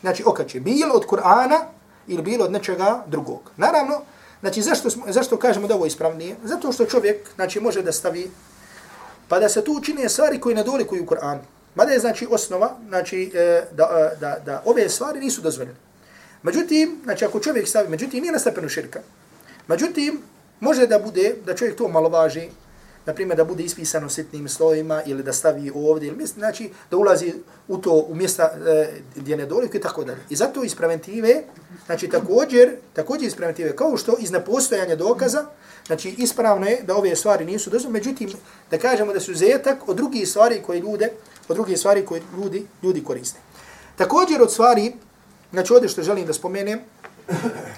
znači, 0.00 0.22
okače. 0.26 0.60
Bilo 0.60 0.94
od 0.94 1.06
Kur'ana 1.06 1.60
ili 2.06 2.22
bilo 2.22 2.44
od 2.44 2.52
nečega 2.52 3.04
drugog. 3.06 3.50
Naravno, 3.56 4.00
znači, 4.39 4.61
zašto, 4.61 4.89
zašto 5.07 5.37
kažemo 5.37 5.67
da 5.67 5.75
ovo 5.75 5.85
je 5.85 5.87
ispravnije? 5.87 6.35
Zato 6.43 6.71
što 6.71 6.85
čovjek, 6.85 7.29
znači, 7.35 7.59
može 7.59 7.81
da 7.81 7.91
stavi 7.91 8.31
pa 9.27 9.39
da 9.39 9.49
se 9.49 9.63
tu 9.63 9.73
učine 9.73 10.09
stvari 10.09 10.39
koje 10.39 10.55
ne 10.55 10.63
dolikuju 10.63 11.03
u 11.03 11.05
Kur'anu. 11.05 11.39
Mada 11.75 11.91
je 11.91 11.99
znači 11.99 12.27
osnova 12.29 12.75
znači, 12.87 13.31
e, 13.33 13.63
da, 13.71 14.11
e, 14.13 14.19
da, 14.19 14.37
da 14.45 14.61
ove 14.65 14.89
stvari 14.89 15.19
nisu 15.19 15.41
dozvoljene. 15.41 15.75
Međutim, 16.43 17.01
znači 17.03 17.25
ako 17.25 17.39
čovjek 17.39 17.67
stavi, 17.67 17.89
međutim 17.89 18.21
nije 18.21 18.31
na 18.31 18.39
stepenu 18.39 18.69
širka. 18.69 18.99
Međutim, 19.67 20.21
može 20.59 20.87
da 20.87 20.99
bude, 20.99 21.35
da 21.45 21.55
čovjek 21.55 21.77
to 21.77 21.87
malo 21.87 22.09
važi, 22.09 22.49
na 23.07 23.13
primjer 23.13 23.37
da 23.37 23.43
bude 23.43 23.63
ispisano 23.63 24.09
sitnim 24.09 24.49
slovima 24.49 25.01
ili 25.05 25.23
da 25.23 25.33
stavi 25.33 25.71
ovdje, 25.75 26.07
ili 26.07 26.17
mjesto, 26.17 26.39
znači 26.39 26.69
da 26.91 26.97
ulazi 26.97 27.33
u 27.67 27.77
to 27.77 28.05
u 28.09 28.15
mjesta 28.15 28.43
e, 28.43 28.87
gdje 29.15 29.37
ne 29.37 29.45
doliku 29.45 29.77
i 29.77 29.81
tako 29.81 30.03
dalje. 30.03 30.19
I 30.29 30.35
zato 30.35 30.63
iz 30.63 30.75
preventive, 30.75 31.43
znači 31.85 32.07
također, 32.07 32.75
također 32.93 33.27
iz 33.27 33.35
preventive, 33.35 33.75
kao 33.75 33.97
što 33.97 34.15
iz 34.19 34.31
nepostojanja 34.31 34.95
dokaza, 34.95 35.45
Znači, 35.87 36.09
ispravno 36.17 36.67
je 36.67 36.81
da 36.83 36.95
ove 36.95 37.15
stvari 37.15 37.45
nisu 37.45 37.69
dozvoljene, 37.69 37.99
međutim, 37.99 38.29
da 38.71 38.77
kažemo 38.77 39.13
da 39.13 39.19
su 39.19 39.33
zetak 39.33 39.89
od 39.89 39.95
drugih 39.95 40.29
stvari 40.29 40.61
koje 40.65 40.79
ljude, 40.79 41.11
od 41.47 41.55
drugih 41.55 41.77
stvari 41.77 42.05
koje 42.05 42.21
ljudi, 42.37 42.65
ljudi 42.83 43.03
koriste. 43.03 43.39
Također 43.95 44.41
od 44.41 44.51
stvari, 44.51 44.93
znači 45.51 45.73
ovdje 45.73 45.89
što 45.89 46.03
želim 46.03 46.25
da 46.25 46.33
spomenem, 46.33 46.79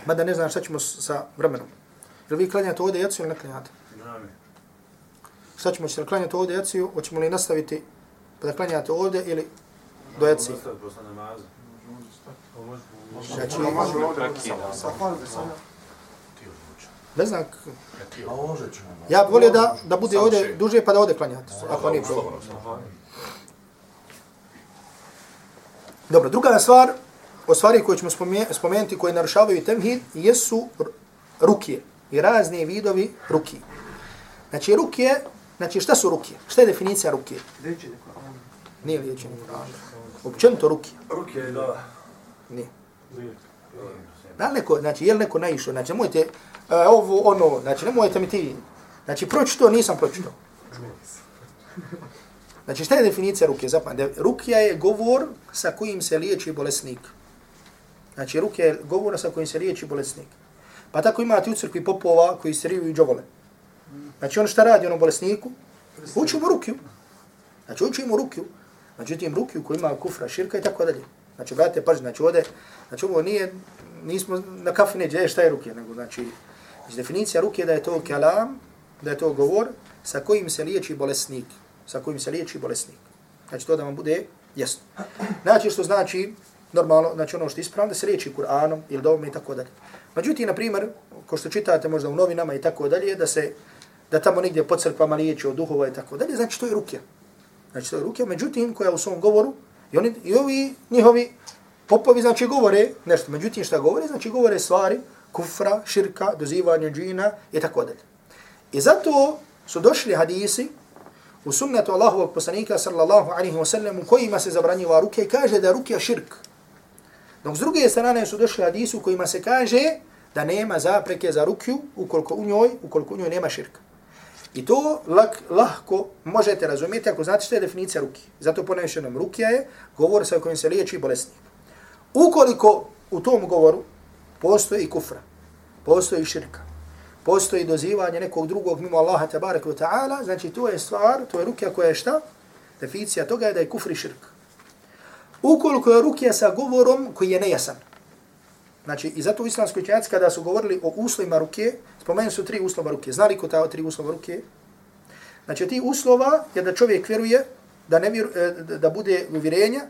mada 0.06 0.24
ne 0.24 0.34
znam 0.34 0.50
šta 0.50 0.62
ćemo 0.62 0.80
sa 0.80 1.26
vremenom. 1.38 1.68
Jel 2.30 2.40
vi 2.40 2.50
klanjate 2.50 2.84
ovdje 2.84 3.02
jacu 3.02 3.22
ili 3.22 3.30
ne 3.30 3.36
klanjate? 3.36 3.70
Šta 5.60 5.72
ćemo 5.72 5.90
se 5.90 6.06
klanjati 6.06 6.36
ovdje 6.36 6.56
jaciju, 6.56 6.92
hoćemo 6.94 7.20
li 7.20 7.30
nastaviti 7.30 7.82
da 8.42 8.54
klanjate 8.54 8.92
ovdje 8.92 9.24
ili 9.26 9.48
do 10.20 10.28
jacije? 10.28 10.58
Znači, 17.98 18.26
može 18.26 18.72
ćemo. 18.72 18.90
Ja 19.10 19.24
bih 19.24 19.34
volio 19.34 19.50
da, 19.50 19.76
da 19.86 19.98
bude 19.98 20.20
ovdje 20.20 20.56
duže 20.56 20.86
pa 20.86 20.94
da 20.94 21.00
ovdje 21.00 21.18
klanjate, 21.18 21.54
ako 21.70 21.90
nije 21.90 22.04
problem. 22.04 22.34
Dobro, 26.10 26.30
druga 26.30 26.60
stvar, 26.60 26.90
o 27.48 27.56
stvari 27.56 27.84
koje 27.84 27.98
ćemo 27.98 28.10
spomenuti 28.52 28.98
koje 28.98 29.14
narušavaju 29.14 29.66
temhid, 29.66 30.00
jesu 30.14 30.68
rukije 31.40 31.82
i 32.12 32.22
razni 32.22 32.66
vidovi 32.66 33.14
rukije. 33.30 33.62
Znači, 34.50 34.76
rukije, 34.76 35.24
znači 35.60 35.82
šta 35.82 35.96
su 35.96 36.10
rukije? 36.10 36.40
Šta 36.48 36.62
je 36.62 36.68
definicija 36.68 37.12
rukije? 37.12 37.40
Liječenje 37.64 37.94
Kur'ana. 37.94 38.34
Nije 38.86 39.00
liječenje 39.00 39.36
Kur'ana. 39.48 40.00
Općenito 40.24 40.68
rukije. 40.68 40.94
Ruke 41.10 41.40
je 41.40 41.52
da... 41.52 41.84
Nije. 42.50 42.68
Da 44.38 44.48
li 44.48 44.54
neko, 44.54 44.80
znači, 44.80 45.06
je 45.06 45.14
li 45.14 45.20
neko 45.20 45.40
naišao? 45.40 45.72
Znači, 45.74 45.92
nemojte, 45.92 46.20
uh, 46.20 46.76
ovo, 46.88 47.20
ono, 47.20 47.60
znači, 47.62 47.86
nemojte 47.86 48.20
mi 48.20 48.30
ti, 48.30 48.56
znači, 49.06 49.26
pročito, 49.26 49.70
nisam 49.70 49.98
pročito. 49.98 50.34
Znači, 52.66 52.86
šta 52.86 52.96
je 52.96 53.04
definicija 53.04 53.48
ruke? 53.48 53.70
Zapamte, 53.70 54.14
rukija 54.18 54.60
je 54.60 54.76
govor 54.76 55.28
sa 55.52 55.72
kojim 55.72 56.02
se 56.02 56.18
liječi 56.18 56.52
bolesnik. 56.52 57.00
Znači, 58.14 58.40
ruke 58.40 58.64
je 58.64 58.80
govor 58.90 59.20
sa 59.20 59.30
kojim 59.30 59.48
se 59.48 59.60
liječi 59.60 59.86
bolesnik. 59.86 60.28
Pa 60.92 61.02
tako 61.02 61.22
imate 61.22 61.50
u 61.50 61.56
crkvi 61.56 61.84
popova 61.84 62.38
koji 62.42 62.54
se 62.54 62.68
riju 62.68 62.90
i 62.90 62.94
džovole. 62.94 63.24
Znači, 64.20 64.40
on 64.40 64.48
šta 64.48 64.64
radi 64.64 64.88
onom 64.88 65.00
bolesniku? 65.00 65.52
Uči 66.16 66.38
mu 66.40 66.50
rukiju. 66.50 66.76
Znači, 67.66 67.84
uči 67.84 68.06
mu 68.06 68.18
rukiju. 68.18 68.46
Međutim, 68.98 69.36
rukiju 69.36 69.64
koji 69.64 69.78
ima 69.78 69.96
kufra, 69.96 70.28
širka 70.28 70.58
i 70.58 70.62
tako 70.62 70.86
dalje. 70.86 71.04
Znači, 71.36 71.56
brate, 71.56 71.82
pažnje, 71.82 72.02
znači, 72.02 72.24
ovdje, 72.24 72.44
znači, 72.90 73.06
ovo 73.06 73.22
nije, 73.22 73.54
nismo 74.04 74.44
na 74.48 74.74
kafi 74.74 74.98
neđe, 74.98 75.18
e, 75.18 75.28
šta 75.28 75.42
je 75.42 75.50
ruke, 75.50 75.74
nego, 75.74 75.94
znači, 75.94 76.26
znači, 76.82 76.96
definicija 76.96 77.42
rukije 77.42 77.66
da 77.66 77.74
je 77.74 77.84
to 77.84 78.02
kalam, 78.08 78.60
da 79.02 79.12
je 79.12 79.18
to 79.18 79.34
govor 79.34 79.68
sa 80.04 80.20
kojim 80.20 80.50
se 80.50 80.64
liječi 80.64 80.96
bolesnik, 80.96 81.46
sa 81.88 82.00
kojim 82.00 82.20
se 82.20 82.32
liječi 82.32 82.60
bolesnik. 82.60 82.98
Znači, 83.50 83.68
to 83.68 83.76
da 83.76 83.84
vam 83.84 83.96
bude 83.96 84.26
jasno. 84.56 84.82
Znači, 85.44 85.70
što 85.70 85.84
znači, 85.84 86.34
normalno, 86.74 87.12
znači, 87.16 87.36
ono 87.36 87.50
što 87.50 87.60
je 87.60 87.62
ispravno, 87.62 87.90
da 87.90 87.96
se 87.96 88.06
liječi 88.06 88.34
Kur'anom 88.38 88.82
ili 88.90 89.02
dovom 89.02 89.26
i 89.26 89.32
tako 89.32 89.56
dalje. 89.56 89.70
Međutim, 90.16 90.48
na 90.48 90.56
primjer, 90.56 90.90
ko 91.26 91.38
što 91.38 91.50
čitate 91.50 91.88
možda 91.88 92.10
u 92.10 92.16
novinama 92.16 92.54
i 92.54 92.62
tako 92.62 92.90
dalje, 92.90 93.16
da 93.16 93.28
se, 93.28 93.54
da 94.12 94.20
tamo 94.20 94.42
negdje 94.42 94.68
po 94.68 94.78
crkvama 94.78 95.16
liječi 95.16 95.48
od 95.48 95.56
duhova 95.56 95.88
i 95.88 95.94
tako 95.94 96.18
dalje, 96.18 96.36
znači, 96.36 96.60
to 96.60 96.66
je 96.66 96.74
ruke. 96.74 97.00
Znači, 97.72 97.90
to 97.90 97.96
je 97.96 98.04
ruke, 98.04 98.26
međutim, 98.26 98.74
koja 98.74 98.92
u 98.92 98.98
svom 98.98 99.20
govoru, 99.20 99.54
i, 99.92 99.98
oni, 99.98 100.14
i 100.24 100.36
ovi 100.36 100.76
njihovi 100.90 101.32
popovi, 101.88 102.22
znači, 102.22 102.48
govore 102.48 102.90
nešto. 103.06 103.32
Međutim, 103.32 103.64
šta 103.64 103.80
govore? 103.80 104.08
Znači, 104.08 104.30
govore 104.30 104.60
stvari, 104.60 105.00
kufra, 105.32 105.82
širka, 105.86 106.34
dozivanje 106.40 106.92
džina 106.92 107.32
i 107.52 107.60
tako 107.60 107.86
dalje. 107.86 108.00
I 108.72 108.82
zato 108.82 109.38
su 109.68 109.80
došli 109.80 110.16
hadisi 110.16 110.68
u 111.46 111.52
sunnetu 111.52 111.92
Allahovog 111.92 112.34
poslanika 112.34 112.78
sallallahu 112.78 113.32
alaihi 113.32 113.58
wa 113.58 113.66
sallam 113.66 114.00
u 114.00 114.06
kojima 114.06 114.40
se 114.40 114.52
zabranjiva 114.52 115.00
ruke 115.00 115.24
i 115.24 115.28
kaže 115.28 115.60
da 115.60 115.74
je 115.88 116.00
širk. 116.00 116.36
Dok 117.44 117.56
s 117.56 117.60
druge 117.60 117.90
strane 117.90 118.26
su 118.26 118.38
došli 118.38 118.64
hadisi 118.64 118.98
u 118.98 119.00
kojima 119.00 119.28
se 119.28 119.42
kaže 119.42 120.00
da 120.36 120.44
nema 120.44 120.80
zapreke 120.80 121.32
za 121.32 121.44
rukju 121.44 121.78
ukoliko 121.96 122.34
u 122.36 122.46
njoj, 122.46 122.70
ukoliko 122.84 123.14
u 123.14 123.18
njoj 123.18 123.30
nema 123.30 123.50
širka. 123.50 123.80
I 124.54 124.66
to 124.66 125.02
lak, 125.08 125.42
lahko 125.50 126.08
možete 126.24 126.68
razumjeti 126.68 127.10
ako 127.10 127.24
znate 127.24 127.46
što 127.46 127.56
je 127.56 127.62
definicija 127.62 128.02
ruki. 128.02 128.22
Zato 128.40 128.66
ponavljam 128.66 129.06
još 129.06 129.14
rukija 129.16 129.50
je 129.50 129.68
govor 129.98 130.26
sa 130.26 130.40
kojim 130.40 130.58
se 130.58 130.70
liječi 130.70 130.98
bolesnik. 130.98 131.38
Ukoliko 132.14 132.88
u 133.12 133.20
tom 133.20 133.48
govoru 133.48 133.84
postoji 134.42 134.90
kufra, 134.90 135.22
postoji 135.86 136.26
širka, 136.26 136.60
postoji 137.24 137.64
dozivanje 137.64 138.20
nekog 138.20 138.48
drugog 138.48 138.82
mimo 138.82 138.98
Allaha 138.98 139.28
tabaraka 139.28 139.70
wa 139.70 139.78
ta'ala, 139.78 140.24
znači 140.24 140.50
to 140.50 140.68
je 140.68 140.80
stvar, 140.80 141.26
to 141.32 141.40
je 141.40 141.46
rukija 141.46 141.74
koja 141.74 141.88
je 141.88 141.96
šta? 141.96 142.22
Definicija 142.82 143.28
toga 143.28 143.46
je 143.46 143.54
da 143.54 143.60
je 143.60 143.70
kufri 143.70 143.96
širk. 143.96 144.26
Ukoliko 145.42 145.92
je 145.92 146.02
rukija 146.02 146.34
sa 146.34 146.50
govorom 146.56 147.14
koji 147.14 147.30
je 147.30 147.40
nejasan, 147.40 147.76
Znači, 148.90 149.08
i 149.08 149.22
zato 149.22 149.46
islamski 149.46 149.80
učenjaci 149.80 150.10
kada 150.10 150.30
su 150.30 150.44
govorili 150.44 150.80
o 150.84 150.94
uslovima 150.96 151.38
ruke, 151.38 151.74
spomenuli 152.02 152.32
su 152.32 152.46
tri 152.46 152.60
uslova 152.60 152.92
ruke. 152.92 153.12
Znali 153.12 153.38
ko 153.38 153.48
ta 153.48 153.68
tri 153.70 153.82
uslova 153.82 154.12
ruke? 154.12 154.42
Znači, 155.46 155.68
ti 155.68 155.82
uslova 155.84 156.46
je 156.56 156.62
da 156.62 156.74
čovjek 156.74 157.10
vjeruje, 157.10 157.46
da, 157.88 158.00
ne 158.00 158.10
vjeru, 158.10 158.30
e, 158.36 158.50
da 158.78 158.90
bude 158.90 159.28
uvjerenja, 159.36 159.82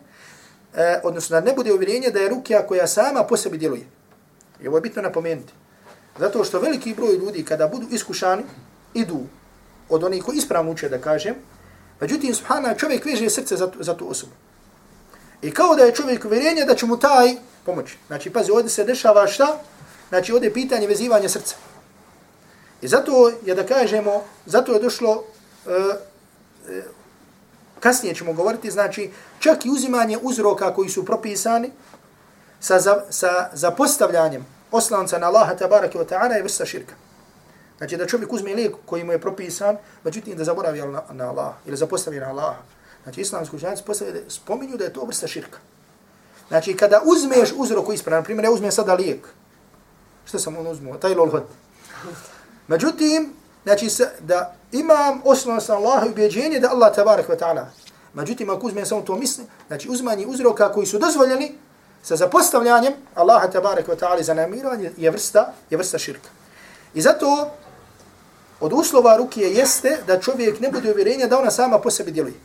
eh, 0.75 0.99
odnosno 1.03 1.39
da 1.39 1.45
ne 1.45 1.53
bude 1.53 1.73
uvjerenje 1.73 2.09
da 2.09 2.19
je 2.19 2.29
ruke 2.29 2.59
koja 2.67 2.87
sama 2.87 3.23
po 3.23 3.37
sebi 3.37 3.57
djeluje. 3.57 3.85
I 4.61 4.67
ovo 4.67 4.77
je 4.77 4.81
bitno 4.81 5.01
napomenuti. 5.01 5.53
Zato 6.19 6.43
što 6.43 6.59
veliki 6.59 6.93
broj 6.93 7.15
ljudi 7.15 7.45
kada 7.45 7.67
budu 7.67 7.87
iskušani, 7.91 8.43
idu 8.93 9.23
od 9.89 10.03
onih 10.03 10.23
koji 10.23 10.37
ispravno 10.37 10.71
uče 10.71 10.89
da 10.89 10.97
kažem, 10.97 11.35
međutim, 12.01 12.35
subhana, 12.35 12.75
čovjek 12.75 13.05
veže 13.05 13.29
srce 13.29 13.55
za, 13.55 13.71
tu- 13.71 13.83
za 13.83 13.97
tu 13.97 14.09
osobu. 14.09 14.33
I 15.41 15.51
kao 15.51 15.75
da 15.75 15.83
je 15.83 15.95
čovjek 15.95 16.25
uvjerenje 16.25 16.65
da 16.65 16.75
će 16.75 16.85
mu 16.85 16.99
taj 16.99 17.35
pomoći. 17.69 17.97
Znači, 18.07 18.29
pazi, 18.29 18.51
ovdje 18.51 18.69
se 18.69 18.83
dešava 18.83 19.27
šta? 19.27 19.57
Znači, 20.09 20.33
ovdje 20.33 20.47
je 20.47 20.53
pitanje 20.53 20.87
vezivanja 20.87 21.29
srca. 21.29 21.55
I 22.81 22.87
zato 22.87 23.31
je 23.45 23.55
da 23.55 23.65
kažemo, 23.65 24.23
zato 24.45 24.73
je 24.73 24.79
došlo, 24.79 25.23
e, 25.67 25.71
e, 26.73 26.83
kasnije 27.79 28.15
ćemo 28.15 28.33
govoriti, 28.33 28.71
znači, 28.71 29.11
čak 29.39 29.65
i 29.65 29.69
uzimanje 29.69 30.17
uzroka 30.21 30.73
koji 30.73 30.89
su 30.89 31.05
propisani 31.05 31.71
sa, 32.59 32.79
za, 32.79 33.03
sa 33.09 33.49
zapostavljanjem 33.53 34.45
oslanca 34.71 35.17
na 35.17 35.27
Allaha 35.27 35.55
tabaraka 35.55 35.99
wa 35.99 36.05
ta'ala 36.05 36.35
je 36.35 36.43
vrsta 36.43 36.65
širka. 36.65 36.95
Znači, 37.77 37.97
da 37.97 38.07
čovjek 38.07 38.33
uzme 38.33 38.53
lijek 38.53 38.75
koji 38.85 39.03
mu 39.03 39.11
je 39.11 39.21
propisan, 39.21 39.77
međutim 40.03 40.37
da 40.37 40.43
zaboravi 40.43 40.81
na, 40.81 41.03
na 41.11 41.29
Allah 41.29 41.53
ili 41.65 41.77
zapostavi 41.77 42.19
na 42.19 42.29
Allaha. 42.29 42.61
Znači, 43.03 43.21
islamski 43.21 43.55
učenjaci 43.55 43.83
spominju 44.27 44.77
da 44.77 44.83
je 44.83 44.93
to 44.93 45.05
vrsta 45.05 45.27
širka. 45.27 45.59
Znači, 46.49 46.75
kada 46.75 47.01
uzmeš 47.05 47.53
uzrok 47.55 47.85
koji 47.85 47.95
ispravlja, 47.95 48.19
na 48.19 48.23
primjer, 48.23 48.45
ja 48.45 48.51
uzmem 48.51 48.71
sada 48.71 48.93
lijek. 48.93 49.27
Što 50.25 50.39
sam 50.39 50.57
on 50.57 50.67
uzmuo? 50.67 50.97
Taj 50.97 51.13
lolhot. 51.13 51.43
Međutim, 52.67 53.33
znači, 53.63 53.89
da 54.19 54.55
imam 54.71 55.21
osnovan 55.25 55.61
sa 55.61 55.75
Allaha 55.75 56.05
i 56.05 56.09
ubjeđenje 56.09 56.59
da 56.59 56.69
Allah 56.69 56.95
tabarak 56.95 57.29
wa 57.29 57.39
ta'ala. 57.39 57.65
Međutim, 58.13 58.49
ako 58.49 58.67
uzmem 58.67 58.85
samo 58.85 59.01
to 59.01 59.15
misli, 59.15 59.43
znači 59.67 59.89
uzmanje 59.89 60.27
uzroka 60.27 60.71
koji 60.71 60.87
su 60.87 60.99
dozvoljeni 60.99 61.55
sa 62.03 62.15
zapostavljanjem 62.15 62.93
Allaha 63.15 63.47
tabarak 63.47 63.87
wa 63.87 63.95
ta'ala 63.99 64.21
za 64.21 64.33
namiranje 64.33 64.91
je 64.97 65.11
vrsta, 65.11 65.53
je 65.69 65.77
vrsta 65.77 65.97
širka. 65.97 66.29
I 66.93 67.01
zato 67.01 67.51
od 68.59 68.73
uslova 68.73 69.17
rukije 69.17 69.53
jeste 69.53 69.97
da 70.07 70.19
čovjek 70.19 70.59
ne 70.59 70.71
bude 70.71 70.91
uvjerenja 70.91 71.27
da 71.27 71.39
ona 71.39 71.51
sama 71.51 71.79
po 71.79 71.91
sebi 71.91 72.11
djeluje. 72.11 72.35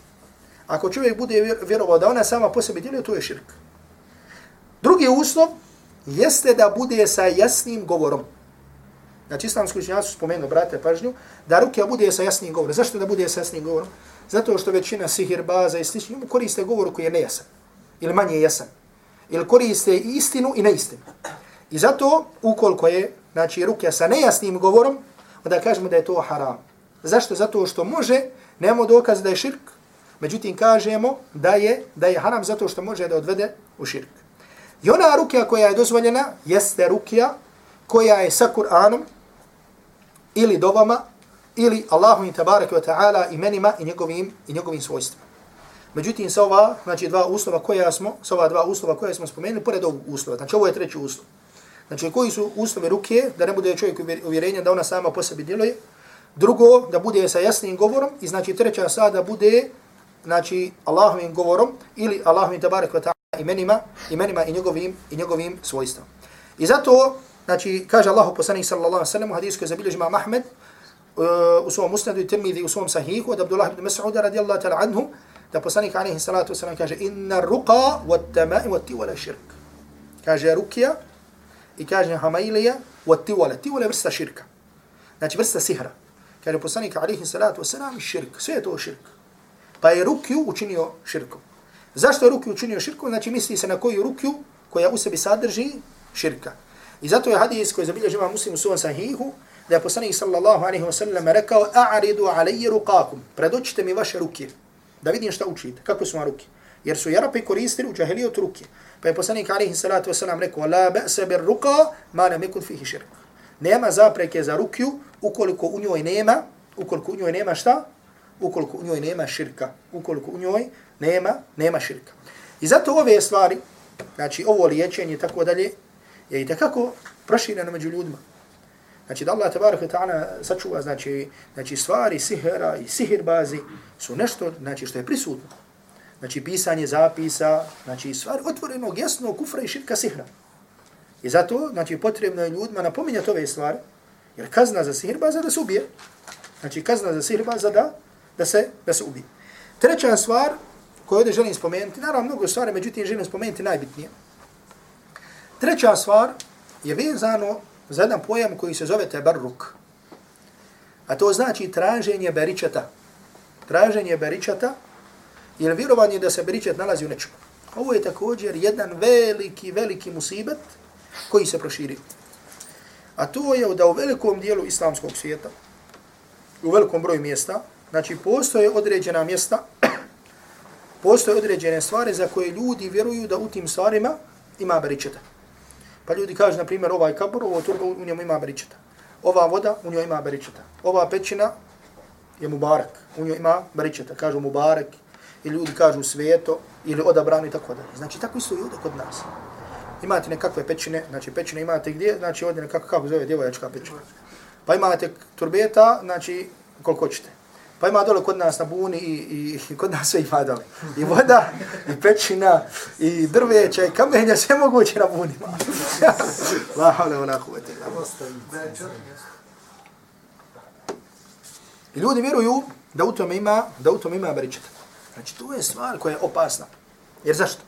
Ako 0.66 0.90
čovjek 0.90 1.18
bude 1.18 1.59
vjerovao 1.66 1.98
da 1.98 2.09
ona 2.09 2.24
sama 2.24 2.48
po 2.52 2.62
sebi 2.62 2.80
djeluje, 2.80 3.02
to 3.02 3.14
je 3.14 3.22
širk. 3.22 3.64
Drugi 4.85 5.09
uslov 5.09 5.49
jeste 6.07 6.55
da 6.55 6.74
bude 6.76 7.07
sa 7.07 7.24
jasnim 7.26 7.87
govorom. 7.87 8.20
Znači, 9.28 9.47
islamski 9.47 9.78
učenjaci 9.78 10.09
su 10.09 10.14
spomenuli, 10.14 10.49
brate, 10.49 10.78
pažnju, 10.82 11.12
da 11.47 11.61
rukija 11.61 11.87
bude 11.87 12.12
sa 12.12 12.22
jasnim 12.22 12.53
govorom. 12.53 12.74
Zašto 12.74 12.99
da 12.99 13.07
bude 13.07 13.28
sa 13.28 13.41
jasnim 13.41 13.64
govorom? 13.64 13.89
Zato 14.30 14.59
što 14.59 14.70
većina 14.70 15.09
sihirbaza 15.09 15.78
i 15.78 15.85
sličnih 15.85 16.18
koriste 16.28 16.64
govor 16.64 16.93
koji 16.93 17.05
je 17.05 17.11
nejasan. 17.11 17.47
Ili 18.01 18.14
manje 18.14 18.41
jasan. 18.41 18.66
Ili 19.30 19.49
koriste 19.49 19.97
i 19.97 20.16
istinu 20.16 20.53
i 20.57 20.62
neistinu. 20.62 21.03
I 21.70 21.78
zato, 21.78 22.26
ukoliko 22.43 22.89
je, 22.89 23.12
znači, 23.32 23.64
rukija 23.64 23.93
sa 23.93 24.09
nejasnim 24.09 24.59
govorom, 24.59 24.99
onda 25.45 25.61
kažemo 25.61 25.89
da 25.89 25.97
je 25.97 26.05
to 26.05 26.20
haram. 26.20 26.59
Zašto? 27.03 27.35
Zato 27.35 27.66
što 27.66 27.85
može, 27.85 28.20
nemamo 28.59 28.87
dokaz 28.87 29.22
da 29.22 29.28
je 29.28 29.37
širk, 29.37 29.70
međutim 30.20 30.57
kažemo 30.57 31.16
da 31.35 31.55
je, 31.55 31.85
da 31.95 32.07
je 32.07 32.18
haram 32.18 32.45
zato 32.45 32.68
što 32.68 32.82
može 32.82 33.09
da 33.09 33.16
odvede 33.16 33.55
u 33.78 33.87
širk. 33.87 34.24
I 34.85 34.91
ona 34.91 35.16
rukija 35.16 35.49
koja 35.49 35.68
je 35.68 35.74
dozvoljena 35.74 36.24
jeste 36.45 36.89
rukija 36.89 37.35
koja 37.87 38.14
je 38.14 38.30
sa 38.30 38.53
Kur'anom 38.57 39.01
ili 40.35 40.59
dovama 40.59 41.01
ili 41.57 41.87
Allahom 41.91 42.24
i 42.26 42.32
tabaraka 42.32 42.76
wa 42.76 42.85
ta'ala 42.87 43.35
imenima 43.35 43.72
i 43.78 43.85
njegovim, 43.85 44.32
i 44.49 44.53
njegovim 44.53 44.80
svojstvima. 44.80 45.24
Međutim, 45.95 46.30
sa 46.30 46.43
ova, 46.43 46.76
znači 46.85 47.09
dva 47.09 47.26
uslova 47.26 47.59
koja 47.59 47.93
smo, 47.93 48.16
sa 48.22 48.35
ova 48.35 48.49
dva 48.49 48.64
uslova 48.64 48.97
koja 48.97 49.14
smo 49.14 49.26
spomenuli, 49.26 49.64
pored 49.64 49.85
ovog 49.85 50.01
uslova, 50.09 50.37
znači 50.37 50.57
ovo 50.57 50.66
je 50.66 50.72
treći 50.72 50.99
uslov. 50.99 51.26
Znači, 51.89 52.11
koji 52.11 52.30
su 52.30 52.51
uslovi 52.57 52.89
ruke, 52.89 53.30
da 53.39 53.47
ne 53.47 53.53
bude 53.53 53.76
čovjek 53.76 54.01
uvjerenja 54.24 54.62
da 54.62 54.72
ona 54.72 54.85
sama 54.85 55.11
po 55.11 55.22
sebi 55.22 55.45
djeluje. 55.45 55.76
Drugo, 56.37 56.89
da 56.93 56.99
bude 56.99 57.28
sa 57.28 57.39
jasnim 57.39 57.76
govorom. 57.76 58.11
I 58.20 58.28
znači, 58.28 58.55
treća 58.57 58.89
sad 58.89 59.12
da 59.12 59.22
bude, 59.22 59.70
znači, 60.24 60.72
Allahovim 60.85 61.35
govorom 61.35 61.72
ili 61.97 62.22
Allahovim 62.24 62.61
tabarak 62.61 62.93
wa 62.93 63.01
ta'ala 63.01 63.14
imenima, 63.39 63.80
imenima 64.11 64.45
i 64.45 64.53
njegovim, 64.53 64.97
i 65.11 65.16
njegovim 65.16 65.59
svojstvom. 65.62 66.07
I 66.59 66.66
zato, 66.66 67.16
znači, 67.45 67.87
kaže 67.91 68.11
Allahu 68.11 68.35
poslanik 68.35 68.64
sallallahu 68.64 68.95
alaihi 68.95 69.11
sallam 69.11 69.30
u 69.30 69.35
hadisu 69.35 69.59
koji 69.59 69.68
zabilježi 69.68 69.97
imam 69.97 70.14
Ahmed, 70.14 70.43
uh, 70.43 71.24
u 71.66 71.70
svom 71.70 71.91
musnadu 71.91 72.20
i 72.20 72.26
tirmidhi 72.26 72.62
u 72.62 72.68
svom 72.68 72.89
sahihu 72.89 73.32
od 73.32 73.41
Abdullah 73.41 73.72
ibn 73.72 73.87
Mas'uda 73.87 74.22
radijallahu 74.22 74.62
ta'ala 74.62 74.82
anhu, 74.82 75.09
da 75.53 75.61
poslanik 75.61 75.95
alaihi 75.95 76.20
salatu 76.20 76.53
wasalam 76.53 76.76
kaže, 76.76 76.97
inna 77.01 77.41
ruqa 77.41 78.01
wa 78.07 78.18
tamai 78.35 78.68
wa 78.68 78.80
tiwala 78.89 79.16
širk. 79.16 79.55
Kaže, 80.24 80.55
rukija, 80.55 80.95
i 81.78 81.87
kaže 81.87 82.16
Hamailija, 82.16 82.74
wa 83.07 83.16
tiwala, 83.26 83.82
je 83.82 83.89
vrsta 83.89 84.11
širka. 84.11 84.45
znači 85.18 85.39
vrsta 85.39 85.61
sihra. 85.61 85.91
Kaže 86.45 86.59
poslanik 86.59 86.97
alihi 86.97 87.26
salatu 87.26 87.62
wasalam, 87.62 88.01
širk, 88.01 88.41
sve 88.41 88.55
je 88.55 88.62
to 88.62 88.78
širk. 88.78 89.01
Pa 89.80 89.91
je 89.91 90.05
rukju 90.05 90.45
učinio 90.47 90.91
širkom. 91.05 91.41
Zašto 91.95 92.26
je 92.26 92.30
rukju 92.30 92.53
učinio 92.53 92.80
širkom? 92.80 93.09
Znači 93.09 93.30
misli 93.30 93.57
se 93.57 93.66
na 93.66 93.80
koju 93.80 94.03
rukju 94.03 94.34
koja 94.70 94.88
u 94.88 94.99
sebi 94.99 95.16
sadrži 95.16 95.72
širka. 96.14 96.53
I 97.03 97.09
zato 97.09 97.30
je 97.30 97.38
hadis 97.38 97.72
koji 97.72 97.86
zabilježi 97.86 98.16
ima 98.16 98.28
muslim 98.28 98.55
u 98.55 98.59
suvan 98.59 98.78
sahihu, 98.78 99.32
da 99.68 99.74
je 99.74 99.82
poslanik 99.82 100.14
sallallahu 100.14 100.64
alaihi 100.64 100.84
wa 100.84 100.92
sallam 100.92 101.28
rekao, 101.28 101.66
a'ridu 101.74 102.26
alaihi 102.26 102.68
rukakum, 102.68 103.22
predočite 103.36 103.84
mi 103.84 103.92
vaše 103.92 104.18
ruke, 104.18 104.49
da 105.03 105.11
vidim 105.11 105.32
šta 105.32 105.47
učite, 105.47 105.82
kako 105.84 106.05
su 106.05 106.16
vam 106.16 106.26
ruke. 106.26 106.45
Jer 106.84 106.99
su 106.99 107.11
jarape 107.11 107.40
koristili 107.40 107.88
u 107.88 107.95
džahilijotu 107.95 108.40
ruke. 108.40 108.64
Pa 109.01 109.09
je 109.09 109.14
poslanik 109.14 109.51
alaihi 109.51 109.74
salatu 109.74 110.11
wa 110.11 110.14
sallam 110.14 110.40
rekao, 110.40 110.66
la 110.66 110.90
ba'sa 110.90 111.26
bir 111.28 111.40
ruka, 111.40 111.74
ma 112.12 112.28
nam 112.28 112.42
yakun 112.42 112.62
fihi 112.62 112.84
širk. 112.84 113.07
Nema 113.61 113.90
zapreke 113.90 114.42
za 114.42 114.57
rukju, 114.57 114.92
ukoliko 115.20 115.66
u 115.66 115.80
njoj 115.80 116.03
nema, 116.03 116.42
ukoliko 116.76 117.12
u 117.12 117.16
njoj 117.16 117.32
nema 117.32 117.55
šta? 117.55 117.84
Ukoliko 118.41 118.76
u 118.76 118.85
njoj 118.85 119.01
nema 119.01 119.26
širka. 119.26 119.72
Ukoliko 119.93 120.30
u 120.30 120.39
njoj 120.39 120.66
nema, 120.99 121.35
nema 121.57 121.80
širka. 121.80 122.12
I 122.61 122.66
zato 122.66 122.95
ove 122.95 123.20
stvari, 123.20 123.57
znači 124.14 124.45
ovo 124.49 124.66
liječenje 124.66 125.14
i 125.14 125.18
tako 125.18 125.45
dalje, 125.45 125.70
je 126.30 126.43
i 126.43 126.47
takako 126.47 126.93
prošireno 127.26 127.72
među 127.72 127.89
ljudima. 127.89 128.18
Znači 129.07 129.24
da 129.24 129.32
Allah 129.32 129.53
tabarak 129.53 129.80
wa 129.80 129.89
ta'ala 129.89 130.43
sačuva, 130.43 130.82
znači, 130.82 131.28
znači 131.55 131.76
stvari 131.76 132.18
sihera 132.18 132.76
i 132.76 132.89
sihirbazi 132.89 133.59
su 133.99 134.16
nešto 134.16 134.53
znači, 134.61 134.87
što 134.87 134.99
je 134.99 135.07
prisutno. 135.07 135.49
Znači 136.18 136.45
pisanje 136.45 136.87
zapisa, 136.87 137.64
znači 137.85 138.14
stvari 138.14 138.43
otvorenog 138.47 138.99
jasnog 138.99 139.37
kufra 139.39 139.62
i 139.62 139.68
širka 139.68 139.97
sihra. 139.97 140.24
I 141.22 141.28
zato, 141.28 141.68
znači, 141.72 141.97
potrebno 141.97 142.43
je 142.43 142.51
ljudima 142.51 142.82
napominjati 142.82 143.30
ove 143.30 143.47
stvari, 143.47 143.78
jer 144.37 144.51
kazna 144.51 144.85
za 144.85 144.95
sihirbaza 144.95 145.41
da 145.41 145.51
se 145.51 145.61
ubije. 145.61 145.87
Znači, 146.61 146.82
kazna 146.82 147.12
za 147.12 147.22
sihirbaza 147.22 147.70
da, 147.70 147.95
da, 148.39 148.47
se, 148.47 148.68
da 148.87 148.93
se 148.93 149.05
ubije. 149.05 149.24
Treća 149.78 150.16
stvar 150.16 150.53
koju 151.07 151.18
ovdje 151.18 151.32
želim 151.32 151.55
spomenuti, 151.55 152.01
naravno 152.01 152.28
mnogo 152.28 152.49
stvari, 152.49 152.72
međutim 152.72 153.07
želim 153.07 153.24
spomenuti 153.24 153.62
najbitnije. 153.62 154.09
Treća 155.61 155.97
stvar 155.97 156.30
je 156.85 156.95
vezano 156.95 157.61
za 157.89 158.03
jedan 158.03 158.20
pojam 158.26 158.57
koji 158.57 158.74
se 158.74 158.87
zove 158.87 159.09
tebarruk. 159.09 159.74
A 161.07 161.16
to 161.16 161.32
znači 161.32 161.70
traženje 161.70 162.32
beričata. 162.32 162.91
Traženje 163.68 164.16
beričata 164.16 164.74
ili 165.59 165.74
vjerovanje 165.74 166.18
da 166.18 166.30
se 166.30 166.43
beričat 166.43 166.76
nalazi 166.76 167.07
u 167.07 167.09
nečemu. 167.09 167.35
Ovo 167.76 167.93
je 167.93 168.03
također 168.03 168.57
jedan 168.57 168.91
veliki, 168.93 169.72
veliki 169.72 170.11
musibet 170.11 170.59
koji 171.30 171.47
se 171.47 171.59
proširio. 171.59 171.99
A 173.16 173.26
to 173.26 173.55
je 173.55 173.74
da 173.74 173.87
u 173.87 173.93
velikom 173.93 174.41
dijelu 174.41 174.64
islamskog 174.64 175.16
svijeta, 175.16 175.49
u 176.62 176.70
velikom 176.70 177.03
broju 177.03 177.20
mjesta, 177.20 177.62
znači 177.95 178.16
postoje 178.24 178.70
određena 178.70 179.24
mjesta, 179.24 179.59
postoje 181.03 181.36
određene 181.38 181.80
stvari 181.80 182.14
za 182.14 182.26
koje 182.26 182.51
ljudi 182.51 182.88
vjeruju 182.88 183.28
da 183.28 183.36
u 183.38 183.49
tim 183.49 183.68
stvarima 183.68 184.16
ima 184.59 184.80
beričeta. 184.80 185.18
Pa 186.05 186.14
ljudi 186.14 186.34
kažu, 186.34 186.59
na 186.59 186.64
primjer, 186.64 186.92
ovaj 186.92 187.14
kabur, 187.14 187.45
ovo 187.45 187.61
turbo, 187.62 187.84
u 187.84 188.05
njemu 188.05 188.22
ima 188.22 188.38
beričeta. 188.38 188.76
Ova 189.22 189.47
voda, 189.47 189.76
u 189.84 189.90
njoj 189.90 190.05
ima 190.05 190.18
beričeta. 190.22 190.62
Ova 190.82 191.09
pećina 191.09 191.53
je 192.40 192.49
mubarak, 192.49 192.99
u 193.16 193.24
njoj 193.24 193.36
ima 193.36 193.62
beričeta. 193.74 194.14
Kažu 194.14 194.40
mubarak, 194.40 194.86
i 195.45 195.49
ljudi 195.49 195.72
kažu 195.78 196.03
sveto, 196.03 196.59
ili 196.84 197.03
odabrano 197.05 197.47
i 197.47 197.51
tako 197.51 197.74
dalje. 197.74 197.97
Znači, 197.97 198.20
tako 198.20 198.38
isto 198.38 198.55
i 198.55 198.62
ovdje 198.62 198.78
kod 198.82 198.97
nas. 198.97 199.22
Imate 200.03 200.30
nekakve 200.30 200.66
pećine, 200.66 201.05
znači 201.11 201.30
pećine 201.30 201.61
imate 201.61 201.92
gdje, 201.92 202.18
znači 202.18 202.45
ovdje 202.45 202.62
nekako, 202.62 202.88
kako 202.88 203.09
zove 203.09 203.24
djevojačka 203.24 203.70
pećina. 203.70 203.99
Pa 204.66 204.74
imate 204.74 205.12
turbeta, 205.36 206.01
znači 206.03 206.49
koliko 206.82 207.09
ćete. 207.09 207.43
Pa 207.85 207.89
ima 207.89 208.05
dole 208.05 208.22
kod 208.24 208.39
nas 208.39 208.59
na 208.59 208.64
buni 208.64 208.99
i, 208.99 209.14
i, 209.14 209.61
i 209.70 209.76
kod 209.76 209.91
nas 209.91 210.11
sve 210.11 210.20
ima 210.20 210.45
dole. 210.45 210.64
I 210.97 211.05
voda, 211.05 211.51
i 211.89 212.01
pećina, 212.01 212.61
i 212.99 213.26
drveća, 213.26 213.85
i 213.85 213.91
kamenja, 213.91 214.37
sve 214.37 214.59
moguće 214.59 214.99
na 214.99 215.07
bunima. 215.07 215.59
La 216.76 216.93
havle 216.93 217.16
wa 217.16 217.26
la 217.26 217.39
huvete. 217.39 217.72
I 221.95 221.99
ljudi 221.99 222.22
vjeruju 222.22 222.62
da 222.95 223.05
u 223.05 223.12
tome 223.12 223.37
ima, 223.37 223.62
da 223.78 223.91
u 223.91 223.99
tome 223.99 224.16
ima 224.16 224.32
beričeta. 224.32 224.68
Znači, 225.14 225.39
to 225.39 225.53
je 225.53 225.62
stvar 225.62 225.99
koja 225.99 226.12
je 226.12 226.18
opasna. 226.20 226.66
Jer 227.24 227.37
zašto? 227.37 227.62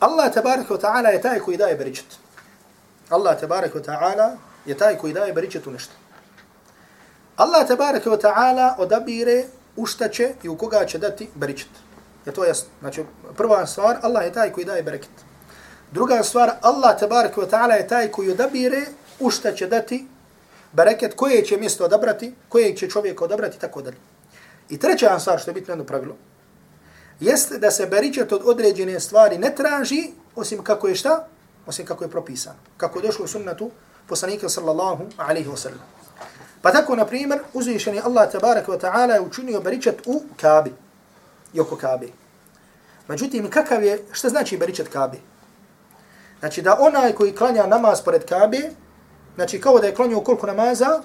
Allah 0.00 0.34
tabaraka 0.34 0.74
wa 0.74 0.80
ta'ala 0.80 1.08
je 1.08 1.22
taj 1.22 1.38
koji 1.38 1.56
daje 1.56 1.76
beričet. 1.76 2.06
Allah 3.08 3.40
tabaraka 3.40 3.78
wa 3.78 3.84
ta'ala 3.84 4.36
je 4.66 4.78
taj 4.78 4.98
koji 4.98 5.12
daje 5.12 5.32
beričet 5.32 5.66
u 5.66 5.70
nešto. 5.70 5.92
Allah 7.38 7.62
tabaraka 7.62 8.10
wa 8.10 8.18
ta'ala 8.18 8.74
odabire 8.78 9.44
u 9.76 9.86
šta 9.86 10.08
će 10.08 10.32
i 10.42 10.48
u 10.48 10.56
koga 10.56 10.84
će 10.86 10.98
dati 10.98 11.28
beričet. 11.34 11.70
Je 12.26 12.32
to 12.32 12.44
jasno? 12.44 12.68
Znači, 12.80 13.04
prva 13.36 13.66
stvar, 13.66 13.98
Allah 14.02 14.24
je 14.24 14.32
taj 14.32 14.52
koji 14.52 14.64
daje 14.64 14.82
bereket. 14.82 15.10
Druga 15.92 16.22
stvar, 16.22 16.50
Allah 16.62 16.98
tabaraka 16.98 17.40
wa 17.40 17.50
ta'ala 17.50 17.72
je 17.72 17.88
taj 17.88 18.10
koji 18.10 18.30
odabire 18.30 18.80
u 19.20 19.30
šta 19.30 19.52
će 19.52 19.66
dati 19.66 20.06
bereket, 20.72 21.14
koje 21.14 21.44
će 21.44 21.56
mjesto 21.56 21.84
odabrati, 21.84 22.34
koje 22.48 22.76
će 22.76 22.90
čovjek 22.90 23.22
odabrati, 23.22 23.58
tako 23.58 23.82
dalje. 23.82 23.96
I 24.68 24.78
treća 24.78 25.18
stvar, 25.18 25.38
što 25.38 25.50
je 25.50 25.54
bitno 25.54 25.72
jedno 25.72 25.84
pravilo, 25.84 26.16
jeste 27.20 27.58
da 27.58 27.70
se 27.70 27.86
beričet 27.86 28.32
od 28.32 28.42
određene 28.44 29.00
stvari 29.00 29.38
ne 29.38 29.54
traži, 29.54 30.10
osim 30.36 30.64
kako 30.64 30.88
je 30.88 30.94
šta? 30.94 31.26
Osim 31.66 31.86
kako 31.86 32.04
je 32.04 32.10
propisano. 32.10 32.58
Kako 32.76 32.98
je 32.98 33.06
došlo 33.06 33.24
u 33.24 33.28
sunnatu 33.28 33.70
poslanika 34.08 34.48
sallallahu 34.48 35.06
alaihi 35.16 35.48
wa 35.48 35.56
sallam. 35.56 35.97
Pa 36.62 36.72
tako, 36.72 36.96
na 36.96 37.06
primjer, 37.06 37.40
uzvišeni 37.54 38.00
Allah 38.00 38.32
tabaraka 38.32 38.72
wa 38.72 38.80
ta'ala 38.80 39.14
je 39.14 39.20
učinio 39.20 39.60
beričet 39.60 40.02
u 40.06 40.22
Kabi. 40.40 40.72
I 41.52 41.60
oko 41.60 41.76
Kabi. 41.76 42.12
Međutim, 43.08 43.50
kakav 43.50 43.84
je, 43.84 44.04
šta 44.12 44.28
znači 44.28 44.56
beričet 44.56 44.88
Kabi? 44.88 45.18
Znači 46.40 46.62
da 46.62 46.76
onaj 46.80 47.12
koji 47.12 47.34
klanja 47.34 47.66
namaz 47.66 48.02
pored 48.04 48.24
Kabe, 48.24 48.70
znači 49.34 49.60
kao 49.60 49.78
da 49.78 49.86
je 49.86 49.94
klanio 49.94 50.20
koliko 50.20 50.46
namaza? 50.46 51.02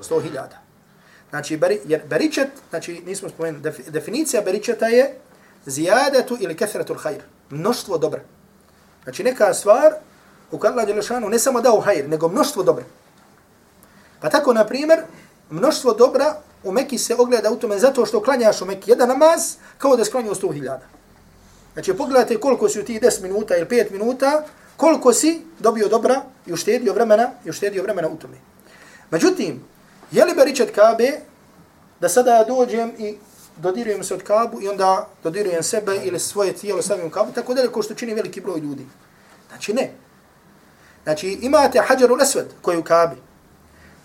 100.000. 0.00 0.46
Znači, 1.30 1.56
beri, 1.56 1.80
jer 1.84 2.02
beričet, 2.06 2.48
znači 2.70 3.02
nismo 3.06 3.28
spomenuli, 3.28 3.72
definicija 3.88 4.42
beričeta 4.42 4.86
je 4.86 5.18
zijadetu 5.66 6.36
ili 6.40 6.56
kefratul 6.56 6.96
hajr. 6.96 7.22
Mnoštvo 7.50 7.98
dobra. 7.98 8.20
Znači 9.04 9.24
neka 9.24 9.54
stvar 9.54 9.92
u 10.50 10.58
kojoj 10.58 10.72
Allah 10.72 10.86
Đelešanu 10.86 11.28
ne 11.28 11.38
samo 11.38 11.60
dao 11.60 11.80
hajr, 11.80 12.08
nego 12.08 12.28
mnoštvo 12.28 12.62
dobra. 12.62 12.84
Pa 14.20 14.30
tako, 14.30 14.52
na 14.52 14.66
primjer, 14.66 15.00
mnoštvo 15.50 15.92
dobra 15.92 16.36
u 16.64 16.72
Mekiji 16.72 16.98
se 16.98 17.14
ogleda 17.18 17.50
u 17.50 17.56
tome 17.56 17.78
zato 17.78 18.06
što 18.06 18.22
klanjaš 18.22 18.62
u 18.62 18.66
Mekiji 18.66 18.92
jedan 18.92 19.08
namaz 19.08 19.54
kao 19.78 19.96
da 19.96 20.04
sklanjao 20.04 20.34
sto 20.34 20.52
hiljada. 20.52 20.86
Znači 21.72 21.94
pogledajte 21.94 22.40
koliko 22.40 22.68
si 22.68 22.80
u 22.80 22.84
tih 22.84 23.00
10 23.00 23.22
minuta 23.22 23.56
ili 23.56 23.66
5 23.66 23.92
minuta, 23.92 24.44
koliko 24.76 25.12
si 25.12 25.42
dobio 25.58 25.88
dobra 25.88 26.22
i 26.46 26.52
uštedio 26.52 26.92
vremena 26.92 27.30
i 27.44 27.50
uštedio 27.50 27.82
vremena 27.82 28.08
u 28.08 28.16
tome. 28.16 28.36
Međutim, 29.10 29.64
je 30.12 30.24
li 30.24 30.34
beričet 30.34 30.74
Kabe 30.74 31.12
da 32.00 32.08
sada 32.08 32.34
ja 32.34 32.44
dođem 32.44 32.92
i 32.98 33.14
dodirujem 33.56 34.04
se 34.04 34.14
od 34.14 34.22
kabu 34.22 34.62
i 34.62 34.68
onda 34.68 35.08
dodirujem 35.22 35.62
sebe 35.62 36.00
ili 36.04 36.20
svoje 36.20 36.52
tijelo 36.52 36.82
stavim 36.82 37.06
u 37.06 37.10
kabu, 37.10 37.32
tako 37.32 37.54
dalje 37.54 37.72
kao 37.72 37.82
što 37.82 37.94
čini 37.94 38.14
veliki 38.14 38.40
broj 38.40 38.60
ljudi. 38.60 38.86
Znači 39.48 39.72
ne. 39.72 39.92
Znači 41.02 41.38
imate 41.42 41.80
hađaru 41.80 42.14
lesved 42.14 42.46
koji 42.62 42.74
je 42.74 42.78
u 42.78 42.84
kabi. 42.84 43.16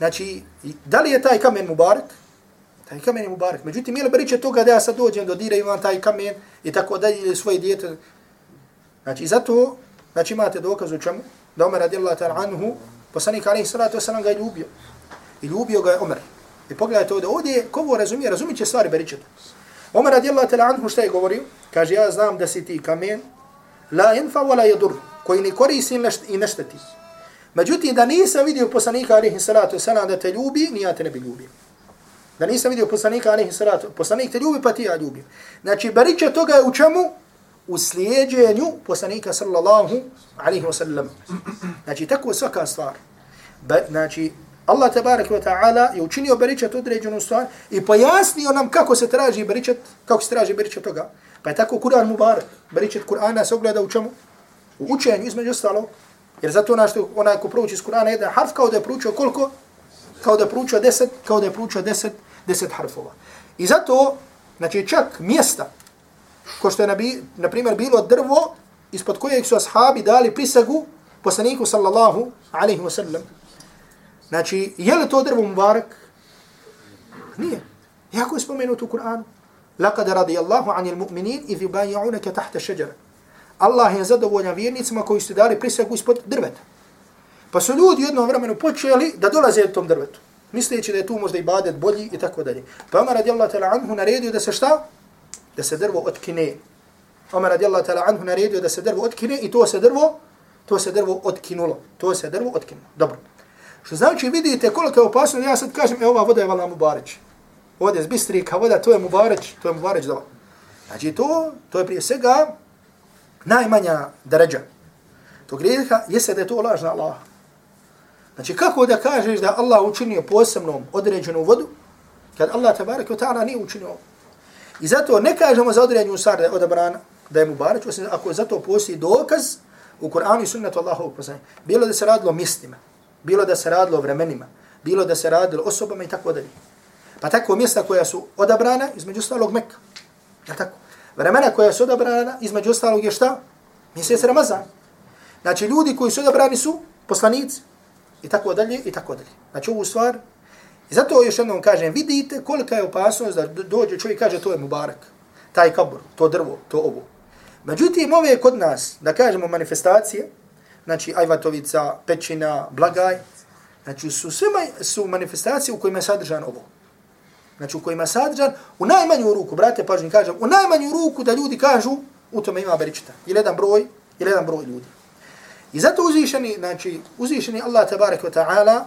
Znači, 0.02 0.42
da 0.86 1.02
li 1.02 1.12
je 1.12 1.22
taj 1.22 1.38
kamen 1.40 1.68
mubarak? 1.68 2.04
Taj 2.90 3.00
kamen 3.00 3.24
je 3.24 3.30
mubarak. 3.30 3.64
Međutim, 3.64 3.98
je 3.98 4.04
li 4.04 4.10
beriče 4.10 4.40
toga 4.42 4.64
da 4.64 4.72
ja 4.72 4.80
sad 4.80 4.96
dođem, 4.98 5.26
dodiram 5.26 5.68
vam 5.68 5.82
taj 5.82 6.02
kamen 6.02 6.34
i 6.64 6.72
tako 6.72 6.98
dalje 6.98 7.20
ili 7.20 7.36
svoje 7.36 7.60
dijete? 7.60 7.98
Znači, 9.04 9.28
zato, 9.28 9.78
znači 10.14 10.34
imate 10.34 10.60
dokaz 10.60 10.92
u 10.92 10.98
čemu? 10.98 11.20
Da 11.56 11.68
Omer 11.68 11.82
radijallahu 11.82 12.18
ta'ala 12.20 12.44
anhu, 12.44 12.76
poslanik 13.14 13.48
alaihi 13.48 13.66
salatu 13.66 13.98
wasalam 13.98 14.24
ga 14.24 14.30
je 14.30 14.40
ljubio. 14.40 14.66
I 15.42 15.48
ljubio 15.48 15.82
ga 15.82 15.92
je 15.92 16.00
Omer. 16.00 16.18
I 16.70 16.76
pogledajte 16.76 17.14
ovdje, 17.14 17.30
ovdje 17.30 17.66
ko 17.72 17.80
ovo 17.80 17.98
razumije, 17.98 18.30
razumit 18.30 18.58
će 18.58 18.66
stvari 18.66 18.90
beričeta. 18.90 19.26
Omer 19.94 20.14
radijallahu 20.14 20.48
ta'ala 20.48 20.74
anhu 20.74 20.90
šta 20.90 21.02
je 21.02 21.10
govorio? 21.10 21.44
Kaže, 21.74 21.94
ja 21.94 22.12
znam 22.12 22.38
da 22.38 22.48
si 22.48 22.66
ti 22.66 22.82
kamen, 22.82 23.22
la 23.92 24.16
infa 24.16 24.40
wa 24.40 24.58
la 24.58 24.64
yadur, 24.64 24.94
koji 25.24 25.42
ne 25.42 25.52
koristi 25.52 25.96
i 26.28 26.38
ne 26.38 26.48
šteti. 26.48 26.78
Međutim, 27.54 27.96
da 27.96 28.06
nisam 28.06 28.46
vidio 28.46 28.68
poslanika 28.68 29.16
alihi 29.16 29.40
salatu 29.40 29.76
wasalam 29.76 30.08
da 30.08 30.20
te 30.20 30.32
ljubi, 30.32 30.70
ni 30.72 30.82
ja 30.82 30.96
te 30.96 31.04
ne 31.04 31.10
bi 31.10 31.20
ljubio. 31.20 31.50
Da 32.40 32.46
nisam 32.46 32.70
vidio 32.70 32.88
poslanika 32.88 33.32
alihi 33.32 33.52
salatu, 33.52 33.88
poslanik 33.98 34.32
te 34.32 34.40
ljubi, 34.40 34.62
pa 34.62 34.74
ti 34.74 34.84
ja 34.84 34.96
ljubim. 34.96 35.26
Znači, 35.62 35.92
bariče 35.92 36.34
toga 36.34 36.54
je 36.54 36.64
u 36.64 36.74
čemu? 36.74 37.12
U 37.68 37.78
slijedjenju 37.78 38.66
poslanika 38.86 39.34
sallallahu 39.34 40.02
alihi 40.38 40.66
wasallam. 40.66 41.08
Znači, 41.84 42.06
tako 42.06 42.34
svaka 42.34 42.66
stvar. 42.66 42.94
Ba, 43.62 43.76
znači, 43.90 44.32
Allah 44.66 44.94
tabarak 44.94 45.30
wa 45.30 45.44
ta'ala 45.44 45.96
je 45.96 46.02
učinio 46.02 46.36
beričat 46.36 46.76
određenu 46.76 47.22
stvar 47.22 47.46
i 47.70 47.86
pojasnio 47.86 48.52
nam 48.52 48.70
kako 48.70 48.96
se 48.96 49.08
traži 49.10 49.44
baričat, 49.44 49.78
kako 50.06 50.24
se 50.24 50.30
traži 50.30 50.54
beričat 50.54 50.84
toga. 50.84 51.12
Pa 51.44 51.50
je 51.50 51.56
tako 51.56 51.76
Kur'an 51.76 52.08
mubarak. 52.08 52.46
baričat 52.72 53.04
Kur'ana 53.08 53.46
se 53.46 53.56
ogleda 53.56 53.82
u 53.82 53.90
čemu? 53.90 54.10
U 54.80 54.94
učenju 54.94 55.26
između 55.26 55.52
ostalog. 55.52 55.86
Jer 56.42 56.52
zato 56.52 56.74
onaj, 56.74 56.88
što, 56.88 57.10
onaj 57.16 57.38
ko 57.38 57.48
prouči 57.48 57.74
iz 57.74 57.84
Kur'ana 57.84 58.08
jedan 58.08 58.32
harf 58.34 58.54
kao 58.54 58.70
da 58.70 58.78
je 58.78 58.84
proučio 58.84 59.12
koliko? 59.12 59.52
kao 60.22 60.38
da 60.38 60.44
je 60.44 60.50
proučio 60.50 60.80
10, 60.80 61.08
kao 61.28 61.40
da 61.40 61.46
je 61.46 61.54
proučio 61.54 61.82
10, 61.82 62.10
10 62.48 62.72
harfova. 62.72 63.12
I 63.58 63.68
zato, 63.68 64.18
znači 64.58 64.88
čak 64.88 65.20
mjesta, 65.20 65.72
ko 66.62 66.72
što 66.72 66.84
je 66.84 66.88
na, 66.88 66.96
bi, 66.96 67.24
na 67.38 67.50
primjer 67.50 67.76
bilo 67.76 68.02
drvo, 68.02 68.56
ispod 68.92 69.20
kojeg 69.20 69.46
su 69.46 69.56
ashabi 69.56 70.04
dali 70.04 70.36
prisagu 70.36 70.86
poslaniku 71.24 71.66
sallallahu 71.66 72.32
alaihi 72.52 72.82
wasallam. 72.82 73.22
Znači, 74.30 74.74
je 74.78 74.96
li 74.96 75.10
to 75.10 75.24
drvo 75.24 75.42
mubarak? 75.42 75.96
Nije. 77.38 77.62
Jako 78.12 78.36
je 78.36 78.40
spomenuto 78.40 78.86
u 78.86 78.88
Kur'anu. 78.88 79.24
Laqad 79.80 80.14
radijallahu 80.14 80.72
anil 80.72 80.96
mu'minin 80.96 81.44
idh 81.48 81.62
yubayyi'unaka 81.62 82.34
tahta 82.34 82.60
shajara. 82.60 82.94
Allah 83.62 83.98
je 83.98 84.04
zadovoljan 84.04 84.56
vjernicima 84.56 85.02
koji 85.02 85.22
su 85.22 85.34
dali 85.34 85.60
prisegu 85.60 85.96
ispod 85.96 86.20
drveta. 86.26 86.60
Pa 87.52 87.62
su 87.62 87.74
ljudi 87.74 88.04
u 88.04 88.06
jednom 88.06 88.28
vremenu 88.28 88.56
počeli 88.56 89.14
da 89.18 89.30
dolaze 89.30 89.64
u 89.64 89.74
tom 89.74 89.88
drvetu. 89.88 90.20
Misleći 90.52 90.92
da 90.92 90.98
je 90.98 91.06
tu 91.06 91.20
možda 91.20 91.38
i 91.38 91.44
badet 91.44 91.76
bolji 91.76 92.10
i 92.12 92.18
tako 92.18 92.44
dalje. 92.44 92.64
Pa 92.92 93.00
Omar 93.00 93.16
radijallahu 93.16 93.52
ta'ala 93.54 93.70
anhu 93.74 93.96
naredio 93.96 94.32
da 94.32 94.40
se 94.40 94.52
šta? 94.52 94.88
Da 95.58 95.64
se 95.64 95.78
drvo 95.78 96.04
otkine. 96.06 96.54
Omar 97.32 97.52
radijallahu 97.52 97.86
ta'ala 97.86 98.04
anhu 98.08 98.24
naredio 98.24 98.62
da 98.62 98.70
se 98.70 98.82
drvo 98.82 99.04
otkine 99.04 99.40
i 99.42 99.52
to 99.52 99.68
se 99.68 99.80
drvo, 99.80 100.20
to 100.66 100.80
se 100.80 100.92
drvo 100.92 101.22
otkinulo. 101.24 101.78
To 101.98 102.16
se 102.16 102.30
drvo 102.30 102.52
otkinulo. 102.56 102.88
Dobro. 102.96 103.18
Što 103.84 103.96
znači 103.96 104.30
vidite 104.30 104.70
koliko 104.70 105.00
je 105.00 105.06
opasno, 105.06 105.40
ja 105.40 105.56
sad 105.56 105.72
kažem, 105.72 106.04
e 106.04 106.08
ova 106.08 106.24
voda 106.24 106.42
je 106.42 106.48
vala 106.48 106.68
Mubareć. 106.68 107.16
Ovdje 107.80 108.00
je 108.00 108.04
zbistrika 108.04 108.58
voda, 108.58 108.82
to 108.82 108.92
je 108.92 109.00
Mubareć, 109.00 109.54
to 109.62 109.68
je 109.68 109.74
Mubareć 109.74 110.06
dova. 110.06 110.22
Znači 110.88 111.12
to, 111.12 111.52
to 111.70 111.80
je 111.80 111.86
prije 111.86 112.02
svega 112.02 112.56
najmanja 113.46 114.08
deređa. 114.24 114.60
To 115.48 115.58
grijeha 115.58 116.02
jeste 116.08 116.34
da 116.34 116.42
je 116.42 116.48
to 116.48 116.62
lažna 116.62 116.92
Allah. 116.92 117.16
Znači 118.36 118.56
kako 118.56 118.86
da 118.86 118.98
kažeš 118.98 119.40
da 119.40 119.56
Allah 119.58 119.82
učinio 119.84 120.22
posebnom 120.22 120.84
određenu 120.94 121.44
vodu, 121.44 121.68
kad 122.38 122.50
Allah 122.54 122.78
tabarak 122.78 123.10
wa 123.10 123.20
ta'ala 123.20 123.46
nije 123.46 123.58
učinio. 123.58 123.96
I 124.80 124.88
zato 124.88 125.20
ne 125.20 125.38
kažemo 125.38 125.74
za 125.74 125.84
određenu 125.84 126.18
stvar 126.18 126.38
da 126.38 126.44
je 126.44 126.52
odabrana, 126.52 127.00
da 127.30 127.40
je 127.40 127.46
Mubareć, 127.46 127.86
osim 127.86 128.08
ako 128.12 128.34
zato 128.34 128.60
postoji 128.60 128.98
dokaz 128.98 129.56
u 130.02 130.10
Kur'anu 130.10 130.44
i 130.44 130.48
sunnetu 130.48 130.80
Allahovog 130.80 131.14
poslanika. 131.16 131.46
Bilo 131.66 131.88
da 131.88 131.94
se 131.94 132.06
radilo 132.06 132.32
mjestima, 132.32 132.78
bilo 133.24 133.46
da 133.46 133.56
se 133.56 133.70
radilo 133.70 134.02
vremenima, 134.02 134.48
bilo 134.84 135.06
da 135.06 135.16
se 135.16 135.30
radilo 135.30 135.64
osobama 135.64 136.04
i 136.04 136.08
tako 136.08 136.34
dalje. 136.34 136.50
Pa 137.20 137.30
tako 137.30 137.56
mjesta 137.56 137.84
koja 137.84 138.06
su 138.06 138.28
odabrana, 138.38 138.90
između 138.96 139.22
stalog 139.22 139.52
Mekka. 139.52 139.76
Ja 140.48 140.56
tako? 140.56 140.78
Vremena 141.16 141.52
koja 141.52 141.74
su 141.74 141.84
odabrana, 141.84 142.38
između 142.42 142.72
ostalog 142.72 143.04
je 143.04 143.12
šta? 143.12 143.40
Mjesec 143.96 144.24
Ramazan. 144.24 144.64
Znači 145.42 145.66
ljudi 145.66 145.96
koji 145.96 146.12
su 146.12 146.22
odabrani 146.22 146.58
su 146.58 146.80
poslanici. 147.08 147.62
I 148.24 148.30
tako 148.30 148.54
dalje, 148.54 148.80
i 148.86 148.92
tako 148.92 149.16
dalje. 149.16 149.30
Znači 149.52 149.72
ovu 149.72 149.86
stvar. 149.86 150.18
I 150.92 150.94
zato 150.94 151.24
još 151.24 151.40
jednom 151.40 151.62
kažem, 151.62 151.94
vidite 151.94 152.44
kolika 152.44 152.76
je 152.76 152.84
opasnost 152.84 153.38
da 153.38 153.48
dođe 153.48 154.00
čovjek 154.00 154.20
kaže 154.20 154.42
to 154.42 154.52
je 154.52 154.58
Mubarak. 154.58 154.98
Taj 155.52 155.74
kabur, 155.74 156.00
to 156.16 156.30
drvo, 156.30 156.58
to 156.68 156.78
ovo. 156.78 157.04
Međutim, 157.64 158.14
ove 158.14 158.42
kod 158.42 158.58
nas, 158.58 158.96
da 159.02 159.14
kažemo 159.14 159.48
manifestacije, 159.48 160.30
znači 160.86 161.14
Ajvatovica, 161.16 161.96
Pećina, 162.06 162.68
Blagaj, 162.72 163.18
znači 163.84 164.12
su 164.12 164.32
sve 164.32 164.48
su 164.82 165.08
manifestacije 165.08 165.74
u 165.76 165.80
kojima 165.80 165.98
je 165.98 166.02
sadržan 166.02 166.44
ovo. 166.44 166.62
Znači 167.62 167.78
u 167.78 167.80
kojima 167.80 168.04
je 168.04 168.08
sadržan, 168.08 168.54
u 168.80 168.86
najmanju 168.86 169.34
ruku, 169.34 169.56
brate, 169.56 169.86
pažnji 169.86 170.10
kažem, 170.10 170.36
u 170.40 170.48
najmanju 170.48 170.92
ruku 170.92 171.24
da 171.24 171.34
ljudi 171.34 171.58
kažu, 171.58 171.98
u 172.32 172.42
tome 172.42 172.62
ima 172.62 172.78
beričita. 172.78 173.14
Ili 173.26 173.40
jedan 173.40 173.56
broj, 173.56 173.86
ili 174.20 174.30
jedan 174.30 174.46
broj 174.46 174.66
ljudi. 174.66 174.86
I 175.74 175.80
zato 175.80 176.02
uzvišeni, 176.02 176.56
znači, 176.58 177.02
uzvišeni 177.18 177.62
Allah 177.62 177.90
tabarek 177.90 178.24
wa 178.24 178.32
ta'ala 178.34 178.84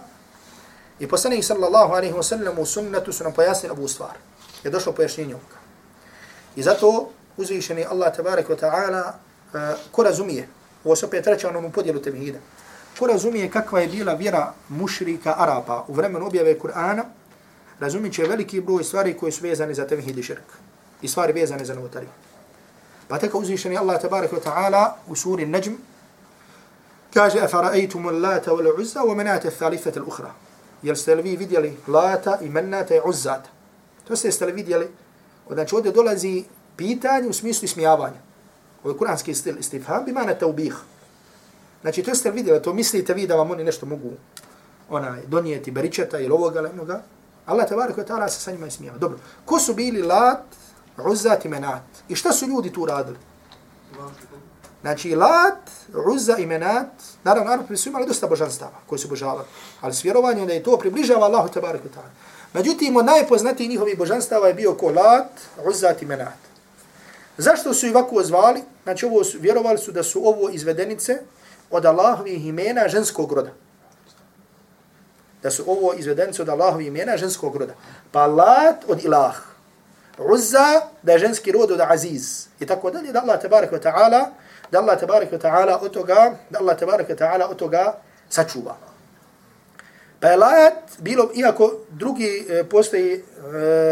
i 0.99 1.07
poslanih 1.07 1.45
sallallahu 1.45 1.93
alaihi 1.93 2.13
wa 2.13 2.23
sallam 2.23 2.59
u 2.59 2.65
sunnetu 2.65 3.13
su 3.13 3.23
nam 3.23 3.33
pojasnili 3.33 3.75
ovu 3.77 3.87
stvar. 3.87 4.17
Je 4.63 4.71
došlo 4.71 4.91
pojašnjenje 4.91 5.35
ovoga. 5.35 5.55
I 6.55 6.63
zato 6.63 7.09
uzvišeni 7.37 7.85
Allah 7.85 8.15
tabarek 8.15 8.49
wa 8.49 8.59
ta'ala 8.59 9.03
uh, 9.07 9.79
ko 9.91 10.03
razumije, 10.03 10.49
ovo 10.83 10.95
se 10.95 11.05
opet 11.05 11.27
reče 11.27 11.47
onom 11.47 11.71
podijelu 11.71 11.99
tevhida, 11.99 12.39
ko 12.99 13.07
razumije 13.07 13.51
kakva 13.51 13.79
je 13.79 13.87
bila 13.87 14.13
vjera 14.13 14.53
mušrika 14.69 15.35
Arapa 15.37 15.85
u 15.87 15.93
vremenu 15.93 16.27
objave 16.27 16.59
Kur'ana, 16.59 17.03
razumit 17.79 18.13
će 18.13 18.23
veliki 18.23 18.61
broj 18.61 18.83
stvari 18.83 19.17
koje 19.17 19.31
su 19.31 19.43
vezane 19.43 19.73
za 19.73 19.87
tevhid 19.87 20.17
i 20.17 20.23
širk. 20.23 20.53
I 21.01 21.07
stvari 21.07 21.33
vezane 21.33 21.65
za 21.65 21.75
novotari. 21.75 22.07
Pa 23.07 23.19
tako 23.19 23.39
uzvišeni 23.39 23.77
Allah 23.77 24.01
tabarak 24.01 24.31
wa 24.31 24.41
ta'ala 24.43 24.91
u 25.07 25.15
suri 25.15 25.45
Najm 25.45 25.77
kaže 27.13 27.39
أَفَرَأَيْتُمُ 27.39 28.09
اللَّاتَ 28.09 28.47
وَالْعُزَّ 28.47 28.99
wal-uzza 28.99 28.99
wa 28.99 29.39
ath-thalithata 29.39 29.99
al-ukhra. 29.99 30.31
Jel 30.83 30.95
ste 30.95 31.15
li 31.15 31.21
vi 31.21 31.35
vidjeli 31.35 31.77
lata 31.87 32.37
i 32.41 32.49
manata 32.49 32.95
i 32.95 32.99
uzzata? 33.05 33.49
To 34.07 34.15
ste 34.15 34.31
ste 34.31 34.45
li 34.45 34.51
vidjeli? 34.51 34.87
Znači 35.49 35.75
ovdje 35.75 35.91
dolazi 35.91 36.43
pitanje 36.75 37.27
u 37.27 37.33
smislu 37.33 37.65
ismijavanja. 37.65 38.19
Ovo 38.83 38.93
je 38.93 38.97
kuranski 38.97 39.33
stil 39.33 39.57
istifham, 39.59 40.05
bi 40.05 40.11
mana 40.11 40.33
taubih. 40.33 40.75
Znači 41.81 42.03
to 42.03 42.15
ste 42.15 42.29
li 42.29 42.35
vidjeli, 42.35 42.61
to 42.61 42.73
mislite 42.73 43.13
vi 43.13 43.27
da 43.27 43.35
vam 43.35 43.51
oni 43.51 43.63
nešto 43.63 43.85
mogu 43.85 44.11
onaj, 44.89 45.21
donijeti 45.27 45.71
beričeta 45.71 46.19
ili 46.19 46.31
ovoga 46.31 46.59
ili 46.59 46.69
onoga. 46.69 47.01
Allah 47.45 47.69
tabarik 47.69 47.97
wa 47.97 48.07
ta'ala 48.07 48.29
se 48.29 48.39
sa 48.39 48.51
njima 48.51 48.67
ismijava. 48.67 48.97
Dobro, 48.97 49.19
ko 49.45 49.59
su 49.59 49.73
bili 49.73 50.01
lat, 50.01 50.43
Uzat 50.97 51.45
i 51.45 51.49
menat? 51.49 51.83
I 52.09 52.15
šta 52.15 52.31
su 52.31 52.47
ljudi 52.47 52.73
tu 52.73 52.85
radili? 52.85 53.17
Znači, 54.81 55.15
Lat, 55.15 55.69
Uzza 56.13 56.37
i 56.37 56.45
Menat, 56.45 56.87
naravno, 57.23 57.51
Arapi 57.51 57.77
su 57.77 57.89
imali 57.89 58.05
dosta 58.05 58.27
božanstava 58.27 58.77
koji 58.85 58.99
su 58.99 59.07
božavali, 59.07 59.45
ali 59.81 59.93
s 59.93 60.03
vjerovanjem 60.03 60.47
da 60.47 60.53
je 60.53 60.63
to 60.63 60.77
približava 60.77 61.25
Allahu 61.25 61.49
tabarik 61.53 61.81
wa 61.81 61.89
ta'ala. 61.95 62.11
Međutim, 62.53 62.97
od 62.97 63.05
najpoznatijih 63.05 63.69
njihovih 63.69 63.97
božanstava 63.97 64.47
je 64.47 64.53
bio 64.53 64.73
ko 64.73 64.89
Lat, 64.89 65.31
Uzza 65.65 65.95
i 66.01 66.05
Menat. 66.05 66.37
Zašto 67.37 67.73
su 67.73 67.87
i 67.87 67.89
ovako 67.89 68.23
zvali? 68.23 68.61
Znači, 68.83 69.05
ovo 69.05 69.23
su, 69.23 69.37
vjerovali 69.41 69.77
su 69.77 69.91
da 69.91 70.03
su 70.03 70.27
ovo 70.27 70.49
izvedenice 70.49 71.21
od 71.71 71.85
Allahovih 71.85 72.45
imena 72.45 72.87
ženskog 72.87 73.33
roda. 73.33 73.51
Da 75.45 75.51
su 75.51 75.63
ovo 75.67 75.93
izvedenice 75.93 76.41
od 76.41 76.49
Allahovih 76.49 76.87
imena 76.87 77.17
ženskog 77.17 77.55
roda. 77.55 77.73
Pa 78.11 78.25
Lat 78.25 78.81
od 78.87 79.03
Ilah. 79.03 79.37
Uzza 80.17 80.81
da 81.03 81.11
je 81.11 81.19
ženski 81.19 81.51
rod 81.51 81.71
od 81.71 81.81
Aziz. 81.81 82.47
I 82.59 82.65
tako 82.65 82.91
dalje 82.91 83.11
da 83.13 83.21
Allah 83.21 83.37
tabarak 83.41 83.71
wa 83.71 83.81
ta'ala 83.81 84.25
da 84.71 84.79
Allah 84.79 84.97
tabarak 84.99 85.31
wa 85.31 85.37
ta'ala 85.37 85.79
od 85.81 85.93
toga, 85.93 86.35
da 86.49 86.59
Allah 86.59 86.77
tabarak 86.77 87.09
wa 87.09 87.15
ta'ala 87.15 87.49
od 87.49 87.57
toga 87.57 88.01
sačuva. 88.29 88.75
Pa 90.19 90.27
je 90.27 90.37
lajat 90.37 90.97
bilo, 90.99 91.29
iako 91.35 91.73
drugi 91.89 92.45
e, 92.49 92.63
postoji 92.63 93.13
e, 93.13 93.21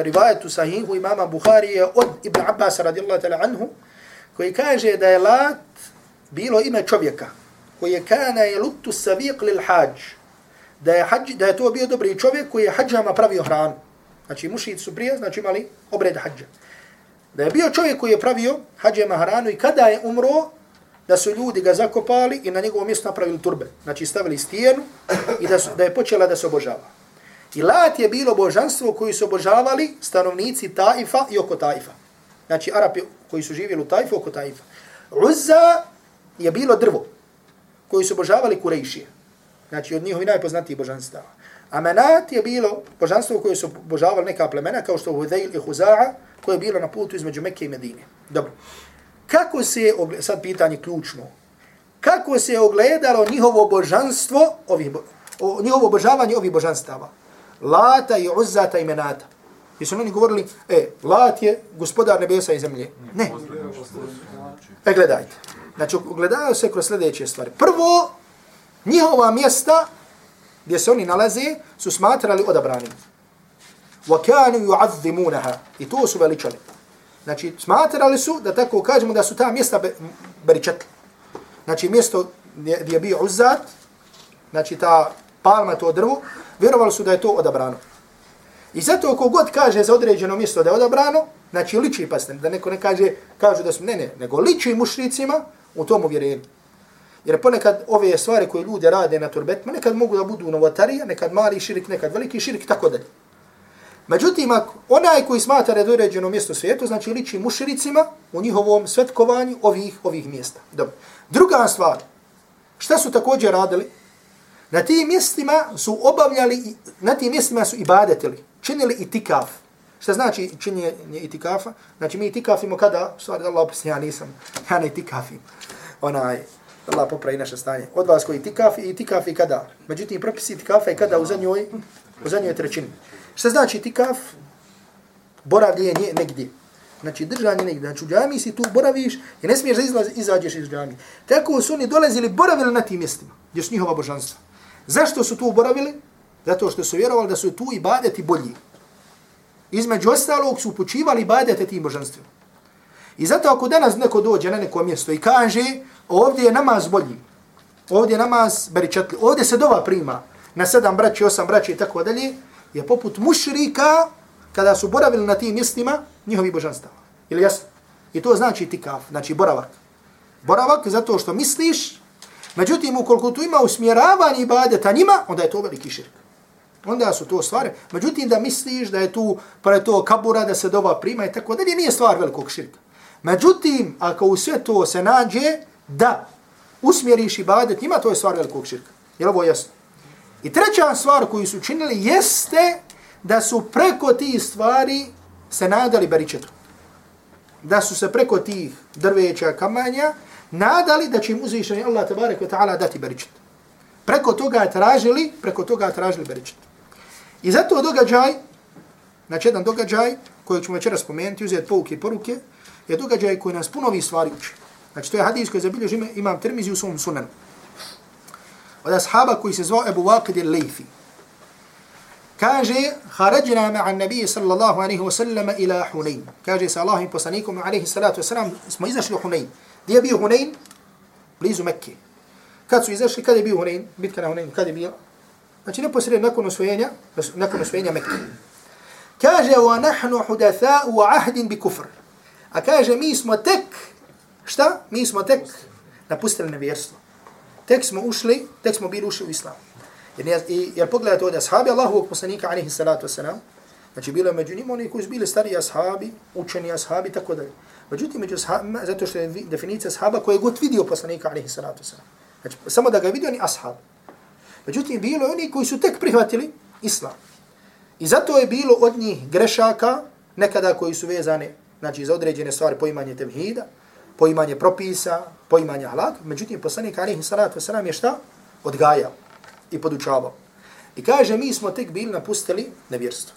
rivajet 0.04 0.46
u 0.46 0.50
sahihu 0.50 0.96
imama 0.96 1.28
Buharije 1.28 1.86
od 1.86 2.08
Ibn 2.24 2.42
Abbas 2.48 2.80
radijallahu 2.80 3.22
ta'ala 3.22 3.44
anhu, 3.44 3.70
koji 4.38 4.54
kaže 4.54 4.98
da 4.98 5.08
je 5.08 5.20
lat 5.20 5.62
bilo 6.32 6.62
ime 6.62 6.84
čovjeka, 6.88 7.28
koji 7.80 7.92
je 7.92 8.06
kana 8.06 8.42
je 8.42 8.60
lutu 8.60 8.92
sabiq 8.92 9.42
lil 9.42 9.62
hađ, 9.68 10.02
da 10.84 10.94
je, 10.94 11.04
hađ, 11.04 11.32
da 11.36 11.46
je 11.46 11.58
to 11.58 11.72
bio 11.72 11.88
dobri 11.88 12.20
čovjek 12.20 12.50
koji 12.52 12.64
je 12.64 12.72
hađama 12.72 13.14
pravio 13.14 13.44
hranu. 13.44 13.74
Znači 14.26 14.50
mušici 14.50 14.84
su 14.84 14.96
prije, 14.96 15.18
znači 15.18 15.40
imali 15.40 15.68
obred 15.92 16.18
hađa. 16.18 16.46
Da 17.34 17.44
je 17.44 17.52
bio 17.52 17.70
čovjek 17.70 18.00
koji 18.00 18.12
je 18.12 18.20
pravio 18.20 18.60
hađama 18.78 19.18
hranu 19.18 19.50
i 19.50 19.58
kada 19.58 19.82
je 19.82 20.00
umro, 20.04 20.50
da 21.08 21.18
su 21.18 21.32
ljudi 21.32 21.62
ga 21.62 21.74
zakopali 21.74 22.42
i 22.44 22.52
na 22.52 22.62
njegovom 22.62 22.88
mjestu 22.88 23.08
napravili 23.08 23.42
turbe. 23.42 23.68
Znači 23.84 24.06
stavili 24.06 24.38
stijenu 24.38 24.84
i 25.40 25.48
da, 25.48 25.60
su, 25.60 25.70
da 25.78 25.84
je 25.84 25.94
počela 25.94 26.28
da 26.28 26.36
se 26.36 26.48
obožava. 26.48 26.88
I 27.56 27.62
Lat 27.62 28.00
je 28.00 28.10
bilo 28.10 28.36
božanstvo 28.36 28.94
koji 28.94 29.14
su 29.14 29.26
obožavali 29.26 29.98
stanovnici 30.02 30.70
Taifa 30.70 31.26
i 31.32 31.38
oko 31.38 31.56
Taifa. 31.56 31.92
Znači 32.48 32.72
Arapi 32.76 33.02
koji 33.32 33.44
su 33.44 33.54
živjeli 33.54 33.82
u 33.82 33.86
Taifu 33.86 34.16
oko 34.16 34.30
Taifa. 34.30 34.64
Uzza 35.12 35.84
je 36.40 36.52
bilo 36.52 36.76
drvo 36.76 37.06
koji 37.88 38.06
su 38.06 38.14
obožavali 38.14 38.62
Kurejšije. 38.62 39.06
Znači 39.74 39.96
od 39.96 40.04
njihovi 40.04 40.26
najpoznatijih 40.26 40.78
božanstava. 40.78 41.32
A 41.72 41.82
Menat 41.82 42.32
je 42.32 42.42
bilo 42.42 42.84
božanstvo 43.00 43.40
koje 43.40 43.56
su 43.56 43.68
obožavali 43.68 44.26
neka 44.26 44.50
plemena 44.50 44.82
kao 44.82 44.98
što 44.98 45.14
Hudejl 45.14 45.56
i 45.56 45.60
Huza'a 45.60 46.14
koje 46.46 46.56
je 46.56 46.60
bilo 46.60 46.80
na 46.80 46.88
putu 46.88 47.16
između 47.16 47.42
Mekke 47.42 47.66
i 47.66 47.70
Medine. 47.70 48.02
Dobro 48.30 48.52
kako 49.34 49.64
se 49.64 49.82
je, 49.82 49.94
sad 50.20 50.42
pitanje 50.42 50.78
ključno, 50.78 51.24
kako 52.02 52.40
se 52.40 52.54
je 52.54 52.60
ogledalo 52.60 53.26
njihovo 53.30 53.68
božanstvo, 53.68 54.54
ovih, 54.68 54.92
o, 55.40 55.62
njihovo 55.62 55.88
obožavanje 55.88 56.38
ovih 56.38 56.52
božanstava? 56.52 57.10
Lata 57.62 58.18
i 58.18 58.30
Uzzata 58.36 58.80
i 58.80 58.86
Menata. 58.86 59.26
I 59.80 59.86
su 59.86 59.96
oni 59.96 60.12
govorili, 60.12 60.46
e, 60.70 60.88
Lat 61.04 61.44
je 61.44 61.62
gospodar 61.78 62.22
nebesa 62.22 62.54
i 62.54 62.60
zemlje. 62.60 62.92
Ne. 63.14 63.32
E, 64.86 64.94
gledajte. 64.94 65.36
Znači, 65.76 65.98
gledaju 66.16 66.56
se 66.56 66.72
kroz 66.72 66.88
sljedeće 66.88 67.28
stvari. 67.28 67.52
Prvo, 67.58 68.12
njihova 68.85 69.31
mjesta 69.31 69.87
gdje 70.67 70.79
se 70.79 70.91
oni 70.91 71.07
nalaze 71.07 71.55
su 71.79 71.91
smatrali 71.91 72.45
odabranim. 72.47 72.93
وَكَانُوا 74.09 74.67
يُعَذِّمُونَهَا 74.67 75.53
I 75.79 75.89
to 75.89 76.07
su 76.07 76.19
veličali. 76.19 76.59
Znači, 77.25 77.55
smatrali 77.59 78.19
su, 78.19 78.41
da 78.41 78.55
tako 78.55 78.83
kažemo, 78.83 79.15
da 79.15 79.23
su 79.23 79.37
ta 79.37 79.53
mjesta 79.53 79.79
be, 79.79 79.95
beričetla. 80.45 80.89
Znači, 81.65 81.89
mjesto 81.89 82.31
gdje, 82.57 82.79
gdje 82.81 82.97
je 82.97 83.01
bio 83.01 83.19
Uzzat, 83.21 83.61
znači 84.51 84.77
ta 84.77 85.13
palma 85.43 85.75
to 85.75 85.93
drvo, 85.93 86.21
vjerovali 86.59 86.93
su 86.93 87.03
da 87.03 87.13
je 87.13 87.21
to 87.21 87.29
odabrano. 87.29 87.77
I 88.75 88.81
zato 88.81 89.09
ako 89.09 89.29
god 89.29 89.51
kaže 89.51 89.85
za 89.85 89.95
određeno 89.95 90.37
mjesto 90.37 90.63
da 90.63 90.71
je 90.71 90.77
odabrano, 90.77 91.25
znači 91.51 91.79
liči, 91.79 92.09
pa 92.09 92.17
da 92.19 92.49
neko 92.49 92.71
ne 92.71 92.81
kaže, 92.81 93.13
kažu 93.39 93.63
da 93.63 93.73
su, 93.73 93.85
ne, 93.85 93.97
ne, 93.97 94.11
nego 94.19 94.41
liči 94.41 94.75
mušricima 94.75 95.45
u 95.75 95.85
tom 95.85 96.05
uvjerenju. 96.05 96.43
Jer 97.26 97.42
ponekad 97.42 97.84
ove 97.88 98.18
stvari 98.18 98.48
koje 98.48 98.64
ljudi 98.64 98.90
rade 98.90 99.20
na 99.20 99.30
turbetima, 99.30 99.74
nekad 99.74 99.96
mogu 99.96 100.18
da 100.18 100.24
budu 100.24 100.52
novotarija, 100.52 101.06
nekad 101.06 101.34
mali 101.34 101.60
širik, 101.60 101.88
nekad 101.88 102.14
veliki 102.14 102.40
širik, 102.40 102.68
tako 102.68 102.90
dalje. 102.90 103.06
Međutim, 104.08 104.52
onaj 104.90 105.26
koji 105.28 105.40
smatra 105.40 105.74
da 105.74 105.80
je 105.80 105.86
doređeno 105.86 106.30
mjesto 106.30 106.54
svijetu, 106.54 106.88
znači 106.88 107.14
liči 107.14 107.40
muširicima 107.40 108.06
u 108.34 108.42
njihovom 108.42 108.88
svetkovanju 108.88 109.58
ovih 109.62 110.00
ovih 110.04 110.28
mjesta. 110.28 110.60
Dobro. 110.72 110.94
Druga 111.30 111.68
stvar, 111.68 111.98
šta 112.78 112.98
su 112.98 113.12
također 113.12 113.52
radili? 113.52 113.90
Na 114.72 114.82
tim 114.82 115.08
mjestima 115.08 115.78
su 115.78 116.00
obavljali, 116.02 116.76
na 117.00 117.16
tim 117.16 117.32
mjestima 117.32 117.66
su 117.66 117.76
ibadetili, 117.76 118.44
činili 118.62 118.96
itikaf. 119.00 119.50
Šta 120.00 120.14
znači 120.14 120.52
činjenje 120.60 120.94
itikafa? 121.12 121.74
Znači 121.98 122.18
mi 122.18 122.28
itikafimo 122.28 122.78
kada? 122.78 123.16
Stvari 123.20 123.44
da 123.44 123.50
Allah 123.50 123.64
opisni, 123.64 123.90
ja 123.90 124.00
nisam, 124.00 124.36
ja 124.72 124.80
ne 124.80 124.88
itikafim. 124.88 125.40
Onaj, 126.02 126.44
Allah 126.88 127.08
popravi 127.10 127.38
naše 127.38 127.58
stanje. 127.58 127.88
Od 127.96 128.08
vas 128.08 128.26
koji 128.26 128.38
itikafi, 128.38 129.32
i 129.32 129.34
kada? 129.34 129.70
Međutim, 129.88 130.22
propisi 130.22 130.54
itikafa 130.54 130.92
i 130.92 130.96
kada 130.96 131.20
u 131.20 131.26
zadnjoj, 131.26 131.68
u 132.26 132.30
zadnjoj 132.30 132.56
trećini. 132.56 132.88
Šta 133.36 133.50
znači 133.50 133.78
itikaf? 133.78 134.18
Boravljenje 135.44 136.14
negdje. 136.18 136.50
Znači 137.02 137.26
držanje 137.26 137.66
negdje. 137.66 137.80
Znači 137.90 138.06
u 138.06 138.08
džami 138.08 138.40
si 138.40 138.52
tu 138.52 138.64
boraviš 138.74 139.16
i 139.42 139.48
ne 139.48 139.58
smiješ 139.58 139.78
da 139.78 139.84
izlaz, 139.84 140.08
izađeš 140.16 140.56
iz 140.56 140.70
džami. 140.70 140.98
Tako 141.26 141.62
su 141.62 141.74
oni 141.74 141.88
dolazili, 141.88 142.30
boravili 142.30 142.74
na 142.74 142.82
tim 142.82 143.00
mjestima 143.00 143.32
gdje 143.52 143.64
su 143.64 143.74
njihova 143.74 143.94
božanstva. 143.94 144.40
Zašto 144.88 145.24
su 145.24 145.38
tu 145.38 145.52
boravili? 145.52 145.94
Zato 146.46 146.72
što 146.72 146.84
su 146.84 146.98
vjerovali 146.98 147.30
da 147.30 147.36
su 147.36 147.52
tu 147.52 147.66
ibadeti 147.74 148.24
bolji. 148.24 148.56
Između 149.72 150.10
ostalog 150.10 150.62
su 150.62 150.70
upućivali 150.70 151.22
ibadete 151.22 151.66
tim 151.66 151.84
božanstvima. 151.84 152.28
I 153.18 153.26
zato 153.26 153.50
ako 153.50 153.68
danas 153.68 153.98
neko 153.98 154.22
dođe 154.22 154.52
na 154.52 154.58
neko 154.58 154.84
mjesto 154.84 155.12
i 155.12 155.18
kaže 155.18 155.64
ovdje 156.10 156.46
je 156.46 156.52
namaz 156.52 156.88
bolji, 156.88 157.16
ovdje 157.90 158.14
je 158.14 158.18
namaz 158.18 158.70
beričatli, 158.72 159.18
ovdje 159.22 159.46
se 159.46 159.58
dova 159.58 159.84
prima 159.84 160.22
na 160.56 160.66
sedam 160.66 160.98
braći, 160.98 161.24
osam 161.24 161.48
braći 161.48 161.72
i 161.72 161.78
tako 161.78 162.04
dalje, 162.04 162.34
je 162.74 162.88
poput 162.88 163.18
mušrika 163.18 164.08
kada 164.54 164.76
su 164.76 164.88
boravili 164.88 165.28
na 165.28 165.36
tim 165.36 165.56
mjestima 165.56 166.00
njihovi 166.26 166.52
božanstava. 166.52 166.94
Ili 167.30 167.42
jasno? 167.42 167.66
I 168.14 168.22
to 168.22 168.36
znači 168.36 168.66
tikaf, 168.66 169.02
znači 169.10 169.34
boravak. 169.34 169.70
Boravak 170.44 170.88
zato 170.88 171.20
što 171.20 171.34
misliš, 171.34 172.02
međutim 172.56 172.98
ukoliko 172.98 173.32
tu 173.32 173.44
ima 173.44 173.58
usmjeravanje 173.58 174.42
ibadeta 174.42 174.92
njima, 174.92 175.26
onda 175.28 175.44
je 175.44 175.50
to 175.50 175.62
veliki 175.62 175.90
širk. 175.90 176.12
Onda 176.86 177.14
su 177.14 177.26
to 177.26 177.42
stvari. 177.42 177.70
Međutim 177.92 178.30
da 178.30 178.40
misliš 178.40 178.90
da 178.90 179.00
je 179.00 179.12
tu 179.12 179.38
pa 179.62 179.74
je 179.74 179.84
to 179.84 180.04
kabura 180.04 180.46
da 180.46 180.56
se 180.56 180.70
dova 180.70 181.00
prima 181.00 181.26
i 181.26 181.32
tako 181.32 181.56
dalje, 181.56 181.76
nije 181.76 181.92
stvar 181.92 182.20
velikog 182.20 182.52
širka. 182.52 182.80
Međutim, 183.24 183.96
ako 184.00 184.26
u 184.26 184.38
sve 184.38 184.64
to 184.64 184.86
se 184.86 185.04
nađe 185.04 185.58
da 185.88 186.28
usmjeriš 186.82 187.40
ibadet 187.40 187.82
njima, 187.82 188.00
to 188.00 188.10
je 188.10 188.16
stvar 188.16 188.36
velikog 188.36 188.68
širka. 188.68 188.92
Je 189.20 189.30
ovo 189.30 189.44
jasno? 189.44 189.72
I 190.44 190.54
treća 190.54 190.96
stvar 190.96 191.26
koju 191.26 191.48
su 191.48 191.60
činili 191.60 192.06
jeste 192.06 192.80
da 193.24 193.42
su 193.42 193.62
preko 193.72 194.14
tih 194.14 194.44
stvari 194.44 195.06
se 195.50 195.70
nadali 195.70 196.08
beričetu. 196.08 196.48
Da 197.64 197.82
su 197.82 197.96
se 197.96 198.12
preko 198.12 198.38
tih 198.38 198.72
drveća 198.96 199.54
kamanja 199.54 200.14
nadali 200.52 201.08
da 201.08 201.20
će 201.20 201.32
im 201.32 201.40
uzvišeni 201.44 201.84
Allah 201.84 202.08
tabarek 202.08 202.42
ve 202.42 202.48
ta'ala 202.48 202.78
dati 202.80 203.00
beričet. 203.00 203.30
Preko 204.06 204.34
toga 204.34 204.66
tražili, 204.66 205.32
preko 205.42 205.64
toga 205.64 205.92
tražili 205.92 206.26
beričet. 206.26 206.56
I 207.44 207.52
zato 207.52 207.82
događaj, 207.82 208.34
znači 209.28 209.48
jedan 209.48 209.64
događaj 209.64 210.16
koji 210.46 210.64
ćemo 210.64 210.76
večera 210.76 210.98
spomenuti, 210.98 211.46
uzeti 211.46 211.68
pouke 211.68 211.96
i 211.96 212.00
poruke, 212.00 212.40
je 212.88 212.98
događaj 212.98 213.40
koji 213.40 213.56
nas 213.56 213.68
puno 213.68 213.88
ovih 213.88 214.06
stvari 214.06 214.32
uči. 214.38 214.54
Znači 214.94 215.12
to 215.12 215.18
je 215.18 215.24
hadis 215.24 215.50
koji 215.50 215.62
zabilježi 215.62 216.02
imam 216.16 216.40
termizi 216.40 216.72
u 216.72 216.76
svom 216.76 217.00
sunanu 217.00 217.28
od 218.84 218.94
ashaba 218.94 219.36
koji 219.36 219.54
se 219.54 219.64
zvao 219.64 219.88
Ebu 219.88 220.04
Waqid 220.04 220.44
al-Layfi. 220.44 220.84
Kaže, 222.40 222.76
harađena 223.10 223.72
ma'a 223.72 223.98
nabije 223.98 224.28
sallallahu 224.28 224.82
alaihi 224.82 225.00
wa 225.00 225.12
sallam 225.12 225.50
ila 225.58 225.88
Hunayn. 225.94 226.22
Kaže 226.46 226.70
sa 226.70 226.82
Allahim 226.82 227.10
poslanikom 227.10 227.62
alaihi 227.64 227.86
salatu 227.86 228.22
wa 228.22 228.24
sallam, 228.24 228.52
smo 228.70 228.88
izašli 228.88 229.16
u 229.16 229.20
Hunayn. 229.20 229.46
Gdje 229.86 229.96
je 229.96 230.02
bio 230.02 230.18
Hunayn? 230.18 230.54
Blizu 231.40 231.64
Mekke. 231.64 231.92
Kad 232.68 232.86
su 232.86 232.92
izašli, 232.92 233.24
kada 233.24 233.38
je 233.38 233.44
bio 233.44 233.56
Hunayn? 233.56 233.84
Bitka 233.98 234.22
na 234.22 234.28
Hunayn, 234.28 234.52
kada 234.52 234.70
je 234.70 234.74
bio? 234.74 234.92
Znači 235.64 235.82
neposredno 235.82 236.28
nakon 236.28 236.46
osvojenja, 236.46 236.90
nakon 237.36 237.62
osvojenja 237.62 237.92
Mekke. 237.92 238.12
Kaže, 239.22 239.52
wa 239.52 239.80
nahnu 239.80 240.20
hudatha'u 240.28 240.92
wa 240.92 241.16
ahdin 241.16 241.48
bi 241.48 241.60
kufr. 241.60 241.88
A 242.54 242.62
kaže, 242.62 242.96
mi 242.96 243.16
smo 243.16 243.38
tek, 243.38 243.66
šta? 244.46 244.82
Mi 244.90 245.06
smo 245.06 245.24
tek 245.24 245.42
napustili 246.10 246.50
nevjerstvo 246.50 247.04
tek 247.66 247.86
smo 247.86 248.02
ušli, 248.02 248.48
tek 248.64 248.76
smo 248.76 248.88
bili 248.88 249.08
ušli 249.08 249.28
u 249.28 249.30
islam. 249.30 249.56
Jer, 250.18 250.28
jer, 250.28 250.42
jer 250.76 250.90
pogledajte 250.90 251.26
ovdje, 251.26 251.38
ashabi 251.38 251.70
Allahovog 251.70 252.10
poslanika, 252.10 252.48
alaihi 252.48 252.70
salatu 252.70 253.08
wasalam, 253.08 253.38
znači 253.94 254.12
bilo 254.12 254.30
je 254.30 254.34
među 254.34 254.56
njima 254.56 254.74
oni 254.74 254.90
koji 254.90 255.04
su 255.04 255.10
bili 255.10 255.28
stari 255.28 255.58
ashabi, 255.58 256.12
učeni 256.36 256.72
ashabi, 256.72 257.10
tako 257.10 257.36
dalje. 257.36 257.52
Međutim, 257.90 258.22
među 258.22 258.36
ashabima, 258.36 258.80
zato 258.86 259.08
što 259.08 259.20
je 259.20 259.28
definicija 259.28 259.90
ashaba 259.90 260.20
koji 260.20 260.36
je 260.36 260.40
god 260.40 260.58
vidio 260.62 260.84
poslanika, 260.84 261.30
alaihi 261.30 261.50
salatu 261.50 261.84
wasalam. 261.84 262.08
Znači, 262.42 262.58
samo 262.68 262.90
da 262.90 263.00
ga 263.00 263.08
je 263.08 263.14
vidio, 263.14 263.30
je 263.30 263.40
ashab. 263.42 263.76
Međutim, 264.66 265.02
bilo 265.02 265.26
je 265.26 265.32
oni 265.32 265.52
koji 265.52 265.66
su 265.66 265.80
tek 265.80 266.00
prihvatili 266.00 266.52
islam. 266.82 267.14
I 268.00 268.08
zato 268.08 268.38
je 268.38 268.48
bilo 268.48 268.74
od 268.80 268.98
njih 268.98 269.30
grešaka, 269.30 270.02
nekada 270.36 270.74
koji 270.74 270.94
su 270.94 271.08
vezane, 271.08 271.56
znači, 271.84 272.06
za 272.06 272.14
određene 272.14 272.52
stvari 272.52 272.76
poimanje 272.80 273.16
tevhida, 273.16 273.66
poimanje 274.18 274.56
propisa, 274.56 275.22
poimanje 275.48 275.86
halak, 275.86 276.14
međutim 276.24 276.62
poslanik 276.62 276.98
alaihi 276.98 277.24
salatu 277.24 277.60
wasalam 277.60 277.86
je 277.86 277.94
šta? 277.94 278.18
Odgajao 278.64 279.12
i 279.72 279.82
podučavao. 279.82 280.34
I 280.96 281.04
kaže, 281.04 281.38
mi 281.38 281.54
smo 281.54 281.72
tek 281.72 281.92
bili 281.92 282.12
napustili 282.12 282.72
nevjerstvo. 282.90 283.36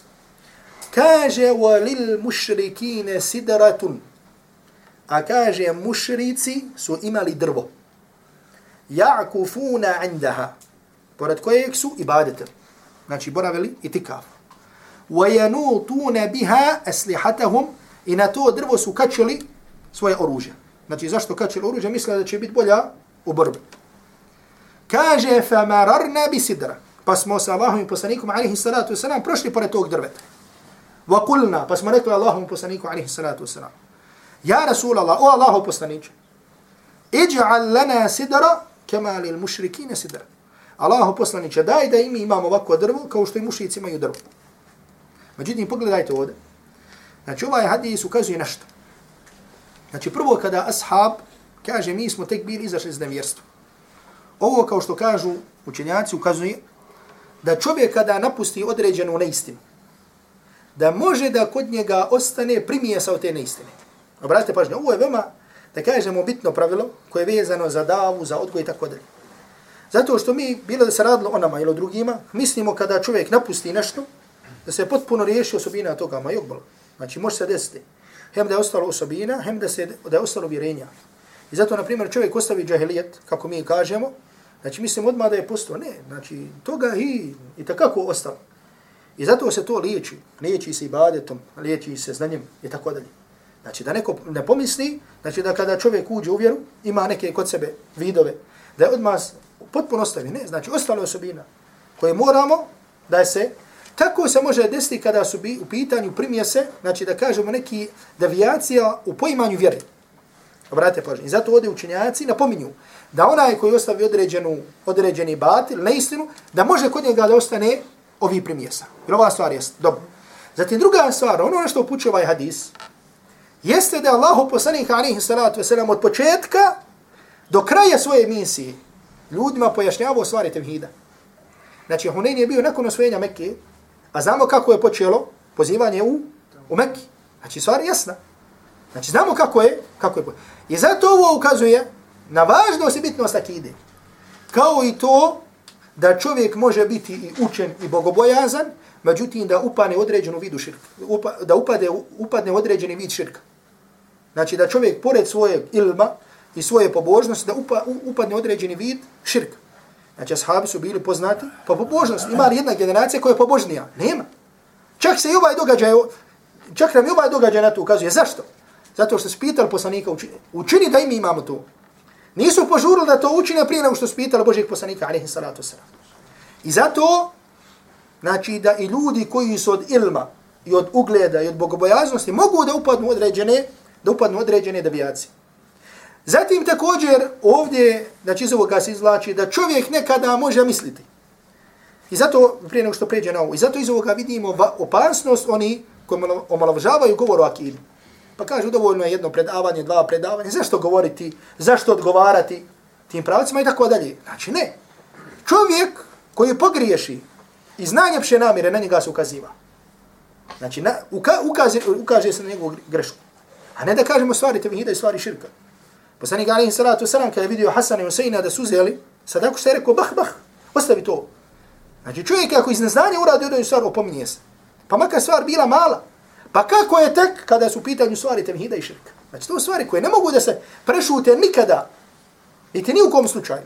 Kaže, 0.94 1.42
walil 1.42 2.22
mušrikine 2.22 3.20
sidaratun. 3.20 3.98
A 5.08 5.22
kaže, 5.22 5.72
mušrici 5.72 6.64
su 6.76 6.98
imali 7.02 7.34
drvo. 7.34 7.68
Ja'kufuna 8.90 10.06
indaha. 10.10 10.54
Pored 11.16 11.40
kojeg 11.40 11.76
su 11.76 11.94
ibadete. 11.98 12.44
Znači, 13.06 13.30
boravili 13.30 13.74
i 13.82 13.88
tikav. 13.88 14.22
Wajanutuna 15.10 16.32
biha 16.32 16.78
aslihatahum. 16.84 17.66
I 18.06 18.16
na 18.16 18.26
to 18.26 18.50
drvo 18.50 18.78
su 18.78 18.92
kačili 18.92 19.40
svoje 19.92 20.16
oružje. 20.18 20.54
Znači, 20.86 21.08
zašto 21.08 21.36
kačili 21.36 21.68
oružje? 21.68 21.90
Misle 21.90 22.18
da 22.18 22.24
će 22.24 22.38
biti 22.38 22.52
bolja 22.52 22.84
u 23.24 23.32
borbi. 23.32 23.58
Kaže, 24.90 25.42
famararna 25.48 26.28
bi. 26.30 26.40
Pa 27.04 27.16
smo 27.16 27.38
sa 27.38 27.52
Allahom 27.52 27.80
i 27.80 27.86
poslanikom, 27.86 28.30
alaihi 28.30 28.56
salatu 28.56 28.94
wasalam, 28.94 29.22
prošli 29.22 29.52
pored 29.52 29.70
tog 29.70 29.88
drveta. 29.88 30.20
Wa 31.06 31.26
kulna, 31.26 31.66
pa 31.66 31.76
smo 31.76 31.90
rekli 31.90 32.12
Allahom 32.12 32.44
i 32.44 32.48
poslaniku, 32.48 32.88
alaihi 32.88 33.08
salatu 33.08 33.44
wasalam. 33.44 33.70
Ja 34.44 34.64
Rasul 34.66 34.98
Allah, 34.98 35.20
o 35.20 35.28
Allaho 35.30 35.64
poslaniče, 35.64 36.10
iđa'al 37.12 37.72
lana 37.74 38.08
sidra, 38.08 38.66
kema 38.86 39.18
lil 39.18 39.38
mušrikine 39.38 39.96
sidra. 39.96 40.24
Allaho 40.76 41.14
poslaniče, 41.14 41.62
daj 41.62 41.88
da 41.88 41.96
i 41.96 42.10
mi 42.10 42.18
imamo 42.18 42.48
ovako 42.48 42.76
drvo, 42.76 43.06
kao 43.08 43.26
što 43.26 43.38
i 43.38 43.42
mušici 43.42 43.78
imaju 43.78 43.98
drvo. 43.98 44.14
Međutim, 45.36 45.68
pogledajte 45.68 46.12
ovdje. 46.12 46.34
Znači, 47.26 47.44
ovaj 47.44 47.66
hadis 47.66 48.04
ukazuje 48.04 48.38
nešto. 48.38 48.64
Znači 49.90 50.10
prvo 50.10 50.38
kada 50.42 50.64
ashab 50.68 51.12
kaže 51.66 51.94
mi 51.94 52.10
smo 52.10 52.26
tek 52.26 52.44
bili 52.44 52.64
izašli 52.64 52.90
iz 52.90 53.00
nevjerstva. 53.00 53.42
Ovo 54.40 54.66
kao 54.66 54.80
što 54.80 54.96
kažu 54.96 55.32
učenjaci 55.66 56.16
ukazuje 56.16 56.58
da 57.42 57.58
čovjek 57.58 57.94
kada 57.94 58.18
napusti 58.18 58.64
određenu 58.64 59.18
neistinu, 59.18 59.58
da 60.76 60.90
može 60.90 61.30
da 61.30 61.46
kod 61.46 61.70
njega 61.70 62.08
ostane 62.10 62.66
primijesa 62.66 63.12
od 63.12 63.20
te 63.20 63.32
neistine. 63.32 63.68
Obratite 64.22 64.54
pažnju, 64.54 64.76
ovo 64.76 64.92
je 64.92 64.98
veoma, 64.98 65.24
da 65.74 65.82
kažemo, 65.82 66.22
bitno 66.22 66.52
pravilo 66.52 66.90
koje 67.10 67.22
je 67.22 67.36
vezano 67.36 67.68
za 67.68 67.84
davu, 67.84 68.24
za 68.24 68.38
odgoj 68.38 68.62
i 68.62 68.64
tako 68.64 68.88
dalje. 68.88 69.02
Zato 69.92 70.18
što 70.18 70.34
mi, 70.34 70.58
bilo 70.66 70.84
da 70.84 70.90
se 70.90 71.02
radilo 71.02 71.30
o 71.30 71.38
nama 71.38 71.60
ili 71.60 71.70
o 71.70 71.74
drugima, 71.74 72.18
mislimo 72.32 72.74
kada 72.74 73.02
čovjek 73.02 73.30
napusti 73.30 73.72
nešto, 73.72 74.04
da 74.66 74.72
se 74.72 74.86
potpuno 74.86 75.24
riješi 75.24 75.56
osobina 75.56 75.94
toga, 75.94 76.20
ma 76.20 76.30
jokbala. 76.30 76.60
Znači, 76.96 77.18
može 77.18 77.36
se 77.36 77.46
desiti 77.46 77.80
hem 78.36 78.48
da 78.48 78.54
je 78.54 78.60
ostalo 78.60 78.86
osobina, 78.86 79.40
hem 79.42 79.58
da, 79.58 79.68
se, 79.68 79.88
da 80.04 80.16
je 80.16 80.22
ostalo 80.22 80.48
vjerenja. 80.48 80.86
I 81.52 81.56
zato, 81.56 81.76
na 81.76 81.84
primjer, 81.84 82.10
čovjek 82.12 82.36
ostavi 82.36 82.64
džahilijet, 82.64 83.18
kako 83.28 83.48
mi 83.48 83.64
kažemo, 83.64 84.12
znači 84.60 84.82
mislim 84.82 85.06
odmah 85.06 85.30
da 85.30 85.36
je 85.36 85.46
postao, 85.46 85.76
ne, 85.76 85.92
znači 86.08 86.46
toga 86.62 86.92
i, 86.96 87.34
i 87.56 87.64
takako 87.64 88.00
ostalo. 88.00 88.38
I 89.18 89.24
zato 89.24 89.50
se 89.50 89.64
to 89.64 89.78
liječi, 89.78 90.18
liječi 90.40 90.72
se 90.72 90.84
ibadetom, 90.84 91.38
liječi 91.56 91.96
se 91.96 92.12
znanjem 92.12 92.42
i 92.62 92.68
tako 92.68 92.92
dalje. 92.92 93.06
Znači 93.62 93.84
da 93.84 93.92
neko 93.92 94.16
ne 94.30 94.46
pomisli, 94.46 95.00
znači 95.22 95.42
da 95.42 95.54
kada 95.54 95.78
čovjek 95.78 96.10
uđe 96.10 96.30
u 96.30 96.36
vjeru, 96.36 96.58
ima 96.84 97.06
neke 97.08 97.32
kod 97.32 97.48
sebe 97.48 97.74
vidove, 97.96 98.34
da 98.78 98.84
je 98.84 98.90
odmah 98.90 99.20
potpuno 99.72 100.02
ostavi, 100.02 100.28
ne, 100.28 100.46
znači 100.46 100.70
ostalo 100.70 101.02
osobina. 101.02 101.44
koje 102.00 102.14
moramo 102.14 102.66
da 103.08 103.24
se 103.24 103.50
tako 103.96 104.28
se 104.28 104.42
može 104.42 104.68
desiti 104.68 105.00
kada 105.00 105.24
su 105.24 105.38
bi 105.38 105.58
u 105.62 105.66
pitanju 105.66 106.12
primjese, 106.12 106.66
znači 106.80 107.04
da 107.04 107.16
kažemo 107.16 107.52
neki 107.52 107.88
devijacija 108.18 109.00
u 109.04 109.14
poimanju 109.14 109.58
vjere. 109.58 109.78
Obratite 110.70 111.02
pažnje. 111.02 111.24
I 111.24 111.28
zato 111.28 111.52
ovdje 111.52 111.70
učenjaci 111.70 112.26
napominju 112.26 112.68
da 113.12 113.28
onaj 113.28 113.54
koji 113.54 113.74
ostavi 113.74 114.04
određenu, 114.04 114.56
određeni 114.86 115.36
batil, 115.36 115.82
neistinu, 115.82 116.28
da 116.52 116.64
može 116.64 116.90
kod 116.90 117.04
njega 117.04 117.26
da 117.26 117.36
ostane 117.36 117.78
ovi 118.20 118.44
primjesa. 118.44 118.84
Jer 119.06 119.14
ova 119.14 119.30
stvar 119.30 119.52
jest 119.52 119.74
dobro. 119.78 120.00
Zatim 120.56 120.78
druga 120.78 121.12
stvar, 121.12 121.42
ono 121.42 121.68
što 121.68 121.80
upućuje 121.80 122.10
ovaj 122.10 122.26
hadis, 122.26 122.68
jeste 123.62 124.00
da 124.00 124.12
Allah 124.12 124.48
poslanih 124.50 124.90
alihi 124.90 125.20
salatu 125.20 125.60
wasalam 125.60 125.90
od 125.90 126.00
početka 126.00 126.74
do 127.50 127.64
kraja 127.64 127.98
svoje 127.98 128.26
misije 128.26 128.74
ljudima 129.30 129.72
pojašnjavao 129.72 130.24
stvari 130.24 130.52
tevhida. 130.52 130.88
Znači, 131.86 132.08
Hunayn 132.08 132.38
je 132.38 132.46
bio 132.46 132.62
nakon 132.62 132.86
osvojenja 132.86 133.18
Mekke, 133.18 133.54
a 134.16 134.20
znamo 134.20 134.46
kako 134.46 134.72
je 134.72 134.80
počelo 134.80 135.28
pozivanje 135.56 136.02
u, 136.02 136.20
u 136.68 136.76
Mekki. 136.76 137.00
Znači, 137.40 137.60
stvar 137.60 137.80
je 137.80 137.86
jasna. 137.86 138.14
Znači, 138.92 139.10
znamo 139.10 139.34
kako 139.34 139.62
je, 139.62 139.80
kako 139.98 140.20
je 140.20 140.24
počelo. 140.24 140.42
I 140.68 140.76
zato 140.76 141.06
ovo 141.06 141.36
ukazuje 141.36 141.84
na 142.30 142.42
važnost 142.42 142.96
i 142.96 143.00
bitnost 143.00 143.34
akide. 143.34 143.72
Kao 144.50 144.84
i 144.84 144.92
to 144.92 145.40
da 145.96 146.18
čovjek 146.18 146.54
može 146.54 146.86
biti 146.86 147.12
i 147.12 147.42
učen 147.42 147.74
i 147.82 147.88
bogobojazan, 147.88 148.66
međutim 149.02 149.48
da 149.48 149.60
upane 149.60 149.96
određenu 149.96 150.38
vidu 150.38 150.58
širka. 150.58 150.86
Upa, 151.08 151.32
da 151.42 151.54
upade, 151.54 151.88
upadne 152.18 152.52
određeni 152.52 152.96
vid 152.96 153.10
širka. 153.10 153.40
Znači 154.32 154.56
da 154.56 154.68
čovjek 154.68 155.02
pored 155.02 155.28
svojeg 155.28 155.62
ilma 155.72 156.10
i 156.54 156.62
svoje 156.62 156.92
pobožnosti 156.92 157.46
da 157.46 157.54
upa, 157.54 157.84
upadne 158.04 158.34
određeni 158.36 158.74
vid 158.74 158.98
širka. 159.24 159.56
Znači 160.16 160.32
ashabi 160.32 160.66
su 160.66 160.78
bili 160.78 161.02
poznati 161.02 161.46
po 161.66 161.76
pobožnosti. 161.76 162.32
Ima 162.32 162.46
li 162.46 162.56
jedna 162.56 162.74
generacija 162.74 163.20
koja 163.20 163.32
je 163.32 163.38
pobožnija? 163.38 163.88
Nema. 163.96 164.24
Čak 164.98 165.20
se 165.20 165.30
i 165.30 165.36
ovaj 165.36 165.54
događaj, 165.54 165.92
čak 166.74 166.94
nam 166.94 167.06
i 167.06 167.10
ovaj 167.10 167.30
događaj 167.30 167.62
na 167.62 167.70
to 167.70 167.82
ukazuje. 167.82 168.10
Zašto? 168.10 168.42
Zato 168.96 169.18
što 169.18 169.28
su 169.28 169.38
pitali 169.38 169.70
poslanika 169.70 170.10
učini, 170.10 170.32
učini 170.52 170.90
da 170.90 170.98
i 170.98 171.06
mi 171.06 171.14
imamo 171.16 171.42
to. 171.42 171.64
Nisu 172.34 172.68
požurili 172.68 173.06
da 173.06 173.20
to 173.20 173.36
učine 173.38 173.66
prije 173.66 173.82
nego 173.82 173.94
što 173.94 174.06
su 174.06 174.16
pitali 174.16 174.44
Božih 174.44 174.66
poslanika, 174.68 175.06
alaihi 175.06 175.28
salatu 175.28 175.62
wasalam. 175.62 175.88
I 176.64 176.70
zato, 176.70 177.32
znači 178.20 178.58
da 178.58 178.76
i 178.76 178.86
ljudi 178.86 179.24
koji 179.24 179.58
su 179.58 179.72
od 179.72 179.90
ilma 179.90 180.26
i 180.64 180.74
od 180.74 180.88
ugleda 180.92 181.42
i 181.42 181.48
od 181.48 181.54
bogobojaznosti 181.54 182.32
mogu 182.32 182.64
da 182.64 182.74
upadnu 182.74 183.10
određene, 183.10 183.64
da 184.02 184.10
upadnu 184.10 184.38
određene 184.38 184.82
devijacije. 184.82 185.30
Zatim 186.26 186.64
također 186.64 187.28
ovdje, 187.42 188.10
znači 188.24 188.44
iz 188.44 188.52
ovoga 188.52 188.80
se 188.80 188.90
izvlači 188.90 189.34
da 189.34 189.50
čovjek 189.50 189.90
nekada 189.90 190.36
može 190.36 190.64
misliti. 190.64 191.02
I 192.10 192.16
zato, 192.16 192.60
prije 192.68 192.84
nego 192.84 192.94
što 192.94 193.06
pređe 193.06 193.32
na 193.32 193.40
ovo, 193.40 193.54
i 193.54 193.58
zato 193.58 193.78
iz 193.78 193.90
ovoga 193.90 194.12
vidimo 194.12 194.56
opasnost 194.78 195.48
oni 195.48 195.84
koji 196.06 196.22
omalovažavaju 196.48 197.16
govor 197.16 197.40
o 197.40 197.44
akidu. 197.44 197.78
Pa 198.36 198.46
kažu 198.46 198.70
dovoljno 198.70 199.04
je 199.04 199.12
jedno 199.12 199.30
predavanje, 199.30 199.82
dva 199.82 200.06
predavanja, 200.06 200.50
zašto 200.50 200.78
govoriti, 200.78 201.32
zašto 201.58 201.92
odgovarati 201.92 202.64
tim 203.08 203.22
pravcima 203.24 203.60
i 203.60 203.64
tako 203.64 203.88
dalje. 203.88 204.16
Znači 204.24 204.50
ne. 204.50 204.74
Čovjek 205.48 206.04
koji 206.34 206.58
pogriješi 206.58 207.20
i 207.78 207.86
znanje 207.86 208.12
njepše 208.12 208.38
namire, 208.38 208.70
na 208.70 208.78
njega 208.78 209.00
se 209.00 209.10
ukaziva. 209.10 209.48
Znači 210.58 210.82
na, 210.82 210.90
uka, 211.10 211.32
ukaže, 211.50 211.80
ukaže 212.02 212.32
se 212.32 212.42
na 212.42 212.48
njegovu 212.48 212.76
grešku. 212.88 213.18
A 213.76 213.84
ne 213.84 213.94
da 213.94 214.04
kažemo 214.04 214.34
stvari 214.34 214.60
tevhida 214.60 214.90
i 214.90 214.94
stvari 214.94 215.18
širka. 215.18 215.48
Poslanik 216.18 216.48
alaihi 216.48 216.72
salatu 216.72 217.04
wasalam 217.04 217.30
kada 217.30 217.42
je 217.42 217.48
vidio 217.48 217.70
Hasan 217.70 218.00
i 218.00 218.04
Huseina 218.04 218.42
da 218.42 218.50
su 218.50 218.62
uzeli, 218.62 219.00
sad 219.24 219.44
ako 219.44 219.58
što 219.58 219.68
je 219.68 219.74
rekao, 219.74 219.94
bah, 219.94 220.14
bah, 220.16 220.28
ostavi 220.74 221.04
to. 221.04 221.26
Znači 222.02 222.26
čovjek 222.26 222.52
ako 222.52 222.70
iz 222.70 222.80
neznanja 222.80 223.20
uradi 223.22 223.44
odaju 223.44 223.64
stvar, 223.64 223.84
opominje 223.84 224.26
se. 224.26 224.38
Pa 224.88 224.96
makar 224.96 225.20
stvar 225.20 225.44
bila 225.44 225.66
mala, 225.66 226.02
Pa 226.56 226.66
kako 226.66 226.98
je 226.98 227.14
tek 227.14 227.44
kada 227.46 227.70
su 227.70 227.78
u 227.78 227.82
pitanju 227.82 228.16
stvari 228.16 228.44
tevhida 228.44 228.76
i 228.76 228.82
širka? 228.82 229.10
Znači, 229.30 229.48
to 229.48 229.60
stvari 229.60 229.88
koje 229.88 230.02
ne 230.02 230.08
mogu 230.08 230.32
da 230.32 230.40
se 230.40 230.60
prešute 230.86 231.36
nikada, 231.36 231.88
niti 232.72 232.92
ni 232.92 233.02
u 233.02 233.10
kom 233.10 233.28
slučaju. 233.28 233.62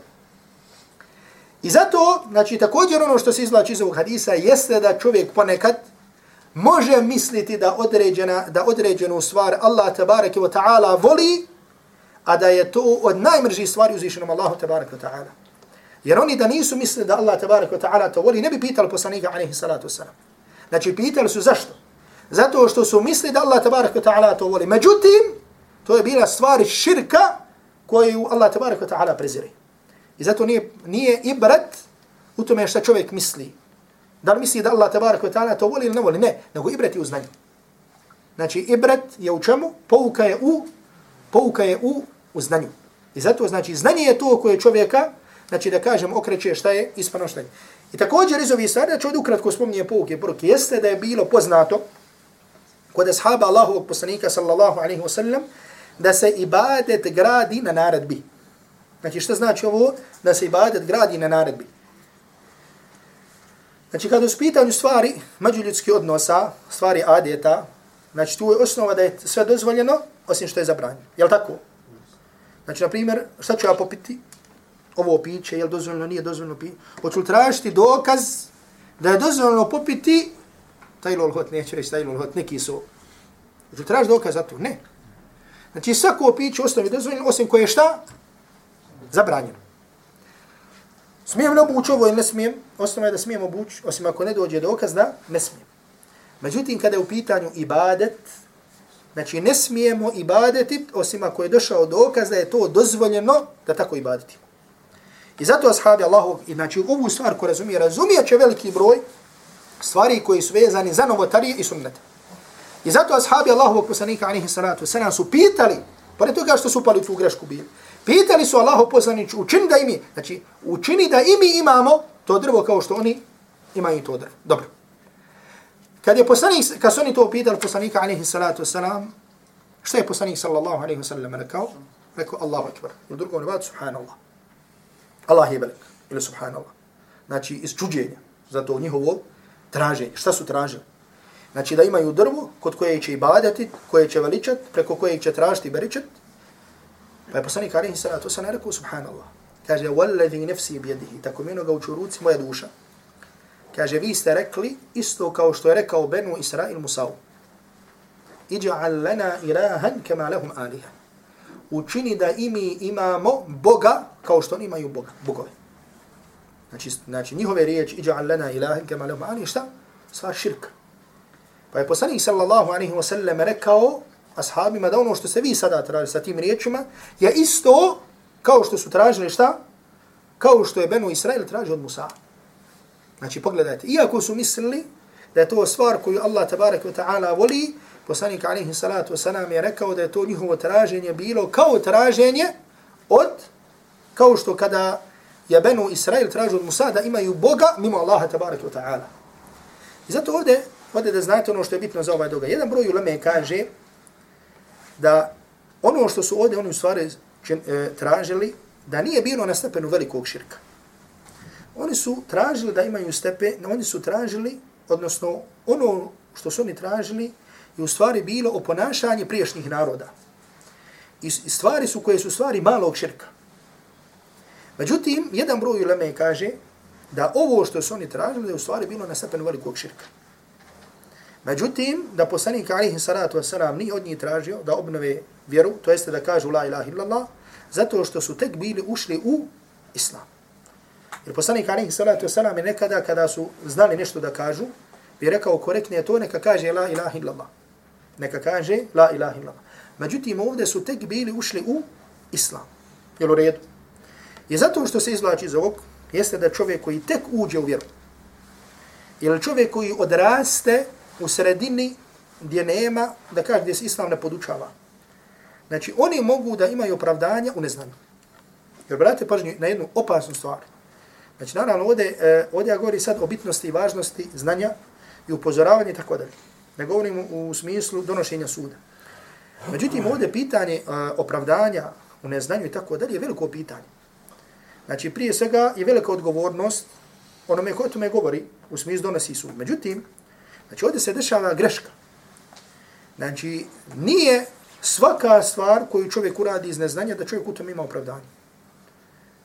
I 1.63 1.69
zato, 1.69 2.23
znači, 2.31 2.57
također 2.57 3.03
ono 3.03 3.17
što 3.17 3.33
se 3.33 3.43
izvlači 3.43 3.73
iz 3.73 3.81
ovog 3.81 3.95
hadisa 3.95 4.33
jeste 4.33 4.79
da 4.79 4.97
čovjek 4.99 5.31
ponekad 5.31 5.75
može 6.53 7.01
misliti 7.01 7.57
da 7.57 7.75
određena 7.77 8.45
da 8.49 8.65
određenu 8.65 9.21
stvar 9.21 9.57
Allah 9.61 9.95
tebareke 9.95 10.39
wa 10.39 10.51
ta'ala 10.51 11.01
voli, 11.01 11.47
a 12.25 12.37
da 12.37 12.47
je 12.47 12.71
to 12.71 12.99
od 13.03 13.17
najmržih 13.17 13.69
stvari 13.69 13.95
uzvišenom 13.95 14.29
Allahu 14.29 14.55
tabaraka 14.59 14.95
wa 14.95 15.01
ta'ala. 15.01 15.31
Jer 16.03 16.19
oni 16.19 16.35
da 16.35 16.47
nisu 16.47 16.75
mislili 16.75 17.07
da 17.07 17.17
Allah 17.17 17.39
tabaraka 17.39 17.75
wa 17.75 17.81
ta'ala 17.81 18.13
to 18.13 18.21
voli, 18.21 18.41
ne 18.41 18.49
bi 18.49 18.59
pitali 18.59 18.89
poslanika 18.89 19.29
alaihi 19.33 19.53
salatu 19.53 19.87
wasalam. 19.87 20.15
Znači, 20.69 20.95
pitali 20.95 21.29
su 21.29 21.41
zašto? 21.41 21.73
Zato 22.29 22.67
što 22.67 22.85
su 22.85 23.01
misli 23.01 23.31
da 23.31 23.41
Allah 23.41 23.63
tabaraka 23.63 23.99
wa 23.99 24.03
ta'ala 24.03 24.37
to 24.37 24.47
voli. 24.47 24.65
Međutim, 24.65 25.41
to 25.83 25.97
je 25.97 26.03
bila 26.03 26.27
stvar 26.27 26.65
širka 26.65 27.37
koju 27.85 28.27
Allah 28.29 28.53
tabaraka 28.53 28.85
wa 28.85 28.89
ta'ala 28.89 29.17
prezire. 29.17 29.49
I 30.17 30.23
zato 30.23 30.45
nije, 30.45 30.71
nije 30.85 31.21
ibrat 31.23 31.77
u 32.37 32.43
tome 32.43 32.67
što 32.67 32.79
čovjek 32.79 33.11
misli. 33.11 33.53
Da 34.21 34.33
li 34.33 34.39
misli 34.39 34.61
da 34.61 34.69
Allah 34.69 34.91
tabaraka 34.91 35.27
wa 35.27 35.33
ta'ala 35.33 35.57
to 35.57 35.67
voli 35.67 35.85
ili 35.85 35.95
ne 35.95 36.01
voli? 36.01 36.19
Ne, 36.19 36.41
nego 36.53 36.69
ibrat 36.69 36.95
je 36.95 37.01
u 37.01 37.05
znanju. 37.05 37.27
Znači, 38.35 38.59
ibrat 38.59 39.03
je 39.19 39.31
u 39.31 39.39
čemu? 39.39 39.73
Pouka 39.87 40.23
je 40.25 40.37
u, 40.41 40.67
pouka 41.31 41.63
je 41.63 41.77
u, 41.81 42.03
u 42.33 42.41
znanju. 42.41 42.67
I 43.15 43.21
zato, 43.21 43.47
znači, 43.47 43.75
znanje 43.75 44.03
je 44.03 44.17
to 44.17 44.41
koje 44.41 44.59
čovjeka, 44.59 45.11
znači 45.49 45.71
da 45.71 45.81
kažem, 45.81 46.13
okreće 46.13 46.55
šta 46.55 46.71
je 46.71 46.91
ispano 46.95 47.27
šta 47.27 47.39
je. 47.39 47.45
I 47.93 47.97
također 47.97 48.41
iz 48.41 48.51
ovih 48.51 48.69
stvari, 48.69 48.91
da 48.91 48.99
ću 48.99 49.07
ovdje 49.07 49.19
ukratko 49.19 49.51
spominje 49.51 49.83
pouke, 49.83 50.19
poruke, 50.19 50.47
jeste 50.47 50.77
da 50.77 50.87
je 50.87 50.95
bilo 50.95 51.25
poznato, 51.25 51.81
kod 52.93 53.09
ashaba 53.09 53.47
Allahovog 53.47 53.87
poslanika 53.87 54.29
sallallahu 54.29 54.79
alaihi 54.79 55.01
wasallam 55.01 55.41
da 55.99 56.13
se 56.13 56.29
ibadet 56.29 57.13
gradi 57.13 57.61
na 57.61 57.71
naredbi. 57.71 58.21
Znači 59.01 59.19
šta 59.19 59.35
znači 59.35 59.65
ovo? 59.65 59.93
Da 60.23 60.33
se 60.33 60.45
ibadet 60.45 60.85
gradi 60.85 61.17
na 61.17 61.27
naredbi. 61.27 61.65
Znači 63.89 64.09
kada 64.09 64.29
su 64.29 64.37
pitanju 64.37 64.71
stvari 64.71 65.13
međuljudskih 65.39 65.93
odnosa, 65.93 66.51
stvari 66.69 67.03
adeta, 67.07 67.65
znači 68.13 68.37
tu 68.37 68.51
je 68.51 68.57
osnova 68.57 68.93
da 68.93 69.01
je 69.01 69.17
sve 69.25 69.45
dozvoljeno 69.45 70.01
osim 70.27 70.47
što 70.47 70.59
je 70.59 70.65
zabranjeno. 70.65 71.07
Je 71.17 71.29
tako? 71.29 71.53
Znači, 72.65 72.83
na 72.83 72.89
primjer, 72.89 73.23
šta 73.39 73.55
ću 73.55 73.67
ja 73.67 73.73
popiti? 73.73 74.19
Ovo 74.95 75.17
piće, 75.17 75.57
je 75.57 75.63
li 75.63 75.69
dozvoljeno, 75.69 76.07
nije 76.07 76.21
dozvoljeno 76.21 76.59
piti? 76.59 76.77
Hoću 77.01 77.19
li 77.19 77.25
tražiti 77.25 77.71
dokaz 77.71 78.45
da 78.99 79.09
je 79.09 79.17
dozvoljeno 79.17 79.69
popiti 79.69 80.31
taj 80.99 81.15
lol 81.15 81.31
hot, 81.31 81.51
neću 81.51 81.75
reći 81.75 81.91
taj 81.91 82.03
lol 82.03 82.17
hot, 82.17 82.35
neki 82.35 82.59
su. 82.59 82.81
Hoću 83.69 83.81
li 83.81 83.87
tražiti 83.87 84.13
dokaz 84.13 84.33
za 84.33 84.43
to? 84.43 84.57
Ne. 84.57 84.79
Znači, 85.71 85.93
svako 85.93 86.33
piće 86.37 86.61
osnovi 86.61 86.89
dozvoljeno, 86.89 87.25
osim 87.27 87.47
koje 87.47 87.61
je 87.61 87.67
šta? 87.67 88.03
Zabranjeno. 89.11 89.59
Smijem 91.25 91.53
li 91.53 91.59
obući 91.59 91.91
ovo 91.91 92.07
ili 92.07 92.15
ne 92.15 92.23
smijem? 92.23 92.53
Osnova 92.77 93.07
je 93.07 93.11
da 93.11 93.17
smijem 93.17 93.43
obući, 93.43 93.81
osim 93.85 94.05
ako 94.05 94.25
ne 94.25 94.33
dođe 94.33 94.59
dokaz 94.59 94.93
da 94.93 95.13
ne 95.27 95.39
smijem. 95.39 95.67
Međutim, 96.41 96.79
kada 96.79 96.95
je 96.95 96.99
u 96.99 97.05
pitanju 97.05 97.49
ibadet, 97.55 98.17
znači 99.13 99.41
ne 99.41 99.55
smijemo 99.55 100.11
ibadeti, 100.15 100.85
osim 100.93 101.23
ako 101.23 101.43
je 101.43 101.49
došao 101.49 101.85
dokaz 101.85 102.29
da 102.29 102.35
je 102.35 102.49
to 102.49 102.67
dozvoljeno 102.67 103.45
da 103.67 103.73
tako 103.73 103.95
ibadetimo. 103.95 104.41
I 105.39 105.45
zato 105.45 105.67
ashabi 105.67 106.03
Allahu, 106.03 106.39
znači 106.47 106.83
ovu 106.87 107.09
stvar 107.09 107.37
ko 107.37 107.47
razumije, 107.47 107.79
razumije 107.79 108.27
će 108.27 108.37
veliki 108.37 108.71
broj, 108.71 108.99
stvari 109.81 110.21
koji 110.25 110.41
su 110.41 110.53
vezani 110.53 110.93
za 110.93 111.05
novotarije 111.05 111.55
i 111.57 111.63
sunnete. 111.63 111.99
I 112.85 112.91
zato 112.91 113.13
ashabi 113.13 113.51
Allahovog 113.51 113.87
poslanika 113.87 114.27
alaihi 114.27 114.47
salatu 114.47 114.85
wasalam 114.85 115.11
su 115.11 115.31
pitali, 115.31 115.75
pored 116.17 116.35
toga 116.35 116.57
što 116.57 116.69
su 116.69 116.83
pali 116.83 117.01
tu 117.01 117.15
grešku 117.15 117.45
bili, 117.45 117.69
pitali 118.05 118.45
su 118.45 118.57
Allahov 118.57 118.89
poslanić, 118.89 119.33
učini 119.33 119.67
da 119.69 119.77
imi, 119.77 120.01
znači 120.13 120.41
učini 120.65 121.09
da 121.09 121.21
imi 121.21 121.57
imamo 121.59 122.03
to 122.25 122.39
drvo 122.39 122.63
kao 122.63 122.81
što 122.81 122.95
oni 122.95 123.19
imaju 123.75 124.03
to 124.03 124.17
drvo. 124.17 124.31
Dobro. 124.43 124.80
Kad 126.05 126.17
je 126.17 126.25
poslanik, 126.25 126.65
kad 126.79 126.93
su 126.93 127.01
oni 127.01 127.13
to 127.13 127.29
pitali 127.31 127.59
poslanika 127.59 127.99
alaihi 128.01 128.25
salatu 128.25 128.63
wasalam, 128.63 129.07
šta 129.83 129.97
je 129.97 130.07
poslanik 130.07 130.37
sallallahu 130.37 130.83
alaihi 130.83 131.01
wasallam 131.01 131.39
rekao? 131.39 131.67
Rekao 132.15 132.39
Allahu 132.41 132.67
akbar. 132.67 132.91
U 133.09 133.15
drugom 133.15 133.41
nevadu 133.41 133.63
subhanallah. 133.63 134.13
Allah 135.27 135.51
je 135.51 135.59
velik. 135.59 135.77
Ili 136.09 136.21
subhanallah. 136.21 136.71
Znači, 137.27 137.55
iz 137.55 137.75
čuđenja. 137.75 138.17
Zato 138.49 138.79
njihovo 138.79 139.19
traženje. 139.69 140.11
Šta 140.15 140.33
su 140.33 140.45
tražili? 140.45 140.83
Znači 141.51 141.75
da 141.75 141.83
imaju 141.83 142.11
drvo 142.11 142.49
kod 142.59 142.75
koje 142.75 143.01
će 143.01 143.13
ibadati, 143.13 143.69
koje 143.91 144.09
će 144.09 144.19
veličat, 144.19 144.57
preko 144.73 144.95
koje 144.95 145.19
će 145.19 145.33
tražiti 145.33 145.69
beričat. 145.69 146.03
Pa 147.31 147.37
je 147.37 147.43
poslanik 147.43 147.75
alaihi 147.75 147.95
Salatu 147.95 148.29
wasalam 148.29 148.51
rekao, 148.51 148.71
subhanallah. 148.71 149.25
Kaže, 149.67 149.87
wallazi 149.87 150.45
nefsi 150.45 150.79
bijedihi, 150.79 151.21
tako 151.21 151.43
mi 151.43 151.55
ga 151.55 151.71
uču 151.71 151.95
ruci 151.95 152.23
moja 152.23 152.37
duša. 152.37 152.67
Kaže, 153.75 153.99
vi 153.99 154.15
ste 154.15 154.33
rekli 154.33 154.77
isto 154.93 155.33
kao 155.33 155.53
što 155.53 155.69
je 155.69 155.75
rekao 155.75 156.07
Benu 156.07 156.37
Israil 156.37 156.79
Musa'u. 156.79 157.11
Iđa'al 158.49 159.03
lana 159.03 159.31
ilahan 159.43 160.01
kema 160.03 160.29
lahum 160.29 160.51
aliha. 160.55 160.89
Učini 161.71 162.15
da 162.15 162.31
i 162.31 162.49
mi 162.49 162.77
imamo 162.81 163.43
Boga 163.47 164.03
kao 164.21 164.41
što 164.41 164.55
oni 164.55 164.65
imaju 164.65 164.89
Boga, 164.89 165.09
bogove. 165.25 165.49
Znači, 166.69 166.89
znači 166.89 167.35
njihove 167.35 167.65
riječi, 167.65 167.95
iđa'al 167.95 168.29
lana 168.29 168.51
ilahan 168.51 168.85
kema 168.87 169.05
lehum 169.05 169.23
aliha, 169.23 169.45
šta? 169.45 169.65
Sva 170.11 170.33
širka. 170.33 170.69
Pa 171.71 171.79
je 171.79 171.87
poslanik 171.87 172.21
sallallahu 172.21 172.71
alaihi 172.71 172.93
wa 172.93 173.03
sallam 173.03 173.41
rekao 173.41 174.01
ashabima 174.35 174.89
da 174.89 174.99
ono 174.99 175.15
što 175.15 175.27
se 175.27 175.41
vi 175.41 175.55
sada 175.55 175.83
tražili 175.83 176.07
sa 176.07 176.19
tim 176.19 176.39
riječima 176.39 176.83
je 177.19 177.31
isto 177.31 177.99
kao 178.41 178.63
što 178.63 178.77
su 178.77 178.89
tražili 178.89 179.29
šta? 179.29 179.59
Kao 180.37 180.65
što 180.65 180.81
je 180.81 180.87
Benu 180.87 181.09
Israil 181.09 181.45
tražio 181.45 181.73
od 181.73 181.81
Musa. 181.81 182.07
Znači, 183.21 183.41
pogledajte, 183.41 183.87
iako 183.87 184.21
su 184.21 184.35
mislili 184.35 184.83
da 185.35 185.41
je 185.41 185.49
to 185.49 185.65
stvar 185.65 185.97
koju 186.03 186.19
Allah 186.23 186.49
tabarak 186.49 186.83
wa 186.85 186.91
ta'ala 186.93 187.37
voli, 187.37 187.73
poslanik 188.07 188.45
alaihi 188.45 188.73
salatu 188.73 189.13
wasalam 189.13 189.51
je 189.51 189.61
rekao 189.61 189.95
da 189.95 190.01
je 190.01 190.11
to 190.11 190.25
njihovo 190.25 190.55
traženje 190.55 191.13
bilo 191.13 191.47
kao 191.47 191.79
traženje 191.79 192.45
od, 193.09 193.29
kao 194.13 194.37
što 194.37 194.55
kada 194.55 195.01
je 195.49 195.61
Benu 195.61 195.89
Israel 195.89 196.29
tražio 196.29 196.57
od 196.57 196.65
Musa 196.65 196.91
da 196.91 197.01
imaju 197.01 197.33
Boga 197.33 197.75
mimo 197.77 197.97
Allaha 197.97 198.27
tabarak 198.27 198.59
wa 198.63 198.79
ta'ala. 198.79 199.05
I 200.09 200.11
zato 200.11 200.33
ovdje, 200.33 200.61
ovdje 200.93 201.11
da 201.11 201.21
znate 201.21 201.51
ono 201.51 201.63
što 201.63 201.75
je 201.75 201.79
bitno 201.79 202.03
za 202.03 202.13
ovaj 202.13 202.29
doga. 202.29 202.47
Jedan 202.47 202.69
broj 202.69 202.89
uleme 202.89 203.21
kaže 203.21 203.65
da 204.97 205.35
ono 205.81 206.09
što 206.09 206.23
su 206.23 206.41
ovdje 206.41 206.57
oni 206.57 206.69
u 206.69 206.73
stvari 206.73 207.09
e, 207.49 207.89
tražili, 207.99 208.53
da 208.87 209.01
nije 209.01 209.21
bilo 209.21 209.45
na 209.45 209.55
stepenu 209.55 209.89
velikog 209.89 210.27
širka. 210.27 210.57
Oni 211.75 211.95
su 211.95 212.23
tražili 212.27 212.73
da 212.73 212.83
imaju 212.83 213.13
stepe, 213.13 213.53
oni 213.65 213.83
su 213.83 214.01
tražili, 214.01 214.59
odnosno 214.89 215.41
ono 215.65 216.11
što 216.35 216.51
su 216.51 216.61
oni 216.61 216.75
tražili, 216.75 217.31
je 217.77 217.83
u 217.83 217.87
stvari 217.87 218.23
bilo 218.23 218.51
oponašanje 218.51 219.25
priješnjih 219.25 219.69
naroda. 219.69 220.09
I 221.21 221.29
stvari 221.31 221.87
su 221.87 222.01
koje 222.01 222.19
su 222.19 222.31
stvari 222.31 222.61
malog 222.61 222.97
širka. 222.97 223.25
Međutim, 224.77 225.29
jedan 225.31 225.59
broj 225.59 225.83
uleme 225.83 226.15
kaže 226.15 226.49
da 227.11 227.31
ovo 227.35 227.65
što 227.65 227.81
su 227.81 227.93
oni 227.93 228.09
tražili 228.09 228.47
je 228.47 228.55
u 228.55 228.59
stvari 228.59 228.87
bilo 228.87 229.07
na 229.07 229.15
stepenu 229.15 229.45
velikog 229.45 229.77
širka. 229.77 230.05
Međutim, 231.43 232.07
da 232.13 232.25
poslanik 232.25 232.69
alihi 232.71 232.99
salatu 232.99 233.37
wasalam 233.37 233.77
nije 233.77 233.93
od 233.93 234.05
njih 234.05 234.17
tražio 234.17 234.63
da 234.63 234.75
obnove 234.75 235.21
vjeru, 235.47 235.73
to 235.81 235.91
jeste 235.91 236.11
da 236.11 236.23
kažu 236.23 236.49
la 236.49 236.65
ilaha 236.65 236.89
illallah, 236.89 237.27
zato 237.71 238.05
što 238.05 238.21
su 238.21 238.37
tek 238.37 238.55
bili 238.55 238.83
ušli 238.87 239.21
u 239.23 239.45
islam. 239.93 240.30
Jer 241.25 241.35
poslanik 241.35 241.69
alihi 241.69 241.91
salatu 241.91 242.25
wasalam 242.25 242.57
je 242.57 242.63
nekada 242.63 243.01
kada 243.01 243.27
su 243.27 243.49
znali 243.65 243.97
nešto 243.97 244.19
da 244.19 244.33
kažu, 244.33 244.65
bi 245.19 245.29
rekao 245.29 245.57
korektnije 245.57 246.05
to, 246.05 246.19
neka 246.19 246.39
kaže 246.39 246.71
la 246.71 246.89
ilaha 246.89 247.17
illallah. 247.17 247.47
Neka 248.17 248.39
kaže 248.41 248.79
la 248.93 249.11
ilaha 249.11 249.39
illallah. 249.39 249.63
Međutim, 249.97 250.39
ovdje 250.39 250.65
su 250.65 250.85
tek 250.85 251.05
bili 251.05 251.31
ušli 251.31 251.63
u 251.67 251.81
islam. 252.31 252.65
Jel 253.19 253.31
u 253.31 253.35
redu? 253.35 253.59
I 254.49 254.57
zato 254.57 254.85
što 254.85 254.99
se 254.99 255.11
izvlači 255.11 255.45
iz 255.45 255.55
ovog, 255.55 255.73
jeste 256.11 256.37
da 256.37 256.49
čovjek 256.49 256.81
koji 256.81 256.99
tek 256.99 257.21
uđe 257.31 257.59
u 257.59 257.65
vjeru, 257.65 257.85
ili 259.21 259.41
čovjek 259.41 259.71
koji 259.71 259.95
odraste 259.99 260.85
u 261.19 261.27
sredini 261.27 261.95
gdje 262.41 262.65
nema, 262.65 263.13
da 263.31 263.43
kaže 263.43 263.61
gdje 263.61 263.75
se 263.75 263.85
islam 263.85 264.09
ne 264.09 264.21
podučava. 264.21 264.67
Znači, 265.67 265.93
oni 265.97 266.21
mogu 266.21 266.55
da 266.55 266.67
imaju 266.67 266.95
opravdanja 266.95 267.53
u 267.55 267.61
neznanju. 267.61 267.93
Jer, 268.89 268.99
brate, 268.99 269.27
pažnju 269.27 269.53
na 269.59 269.67
jednu 269.67 269.87
opasnu 269.95 270.35
stvar. 270.35 270.57
Znači, 271.41 271.57
naravno, 271.57 271.85
ovdje, 271.85 272.15
eh, 272.19 272.47
ovdje 272.51 272.71
ja 272.71 272.77
govori 272.77 272.99
sad 272.99 273.17
o 273.21 273.27
bitnosti 273.27 273.67
i 273.67 273.71
važnosti 273.71 274.27
znanja 274.33 274.69
i 275.27 275.31
upozoravanja 275.31 275.89
i 275.89 275.93
tako 275.93 276.17
dalje. 276.17 276.31
Ne 276.77 276.85
govorim 276.85 277.25
u 277.31 277.53
smislu 277.53 278.01
donošenja 278.01 278.47
suda. 278.47 278.75
Međutim, 279.71 280.05
ovdje 280.05 280.31
pitanje 280.31 280.73
e, 280.73 280.81
opravdanja 281.17 281.89
u 282.23 282.27
neznanju 282.27 282.65
i 282.65 282.71
tako 282.71 282.97
dalje 282.97 283.13
je 283.13 283.19
veliko 283.19 283.47
pitanje. 283.47 283.89
Znači, 284.85 285.09
prije 285.09 285.33
svega 285.33 285.73
je 285.75 285.85
velika 285.85 286.11
odgovornost 286.11 286.85
onome 287.47 287.73
koje 287.73 287.89
tome 287.89 288.09
govori 288.09 288.43
u 288.69 288.77
smislu 288.77 289.03
donosi 289.03 289.35
sud. 289.35 289.57
Međutim, 289.57 290.05
znači, 290.67 290.85
ovdje 290.85 290.99
se 290.99 291.13
dešava 291.13 291.53
greška. 291.53 291.89
Znači, 293.17 293.65
nije 293.95 294.45
svaka 294.81 295.41
stvar 295.41 295.85
koju 295.91 296.11
čovjek 296.11 296.39
uradi 296.39 296.69
iz 296.69 296.77
neznanja 296.77 297.15
da 297.15 297.25
čovjek 297.25 297.47
u 297.47 297.53
tome 297.53 297.71
ima 297.71 297.83
opravdanje. 297.83 298.40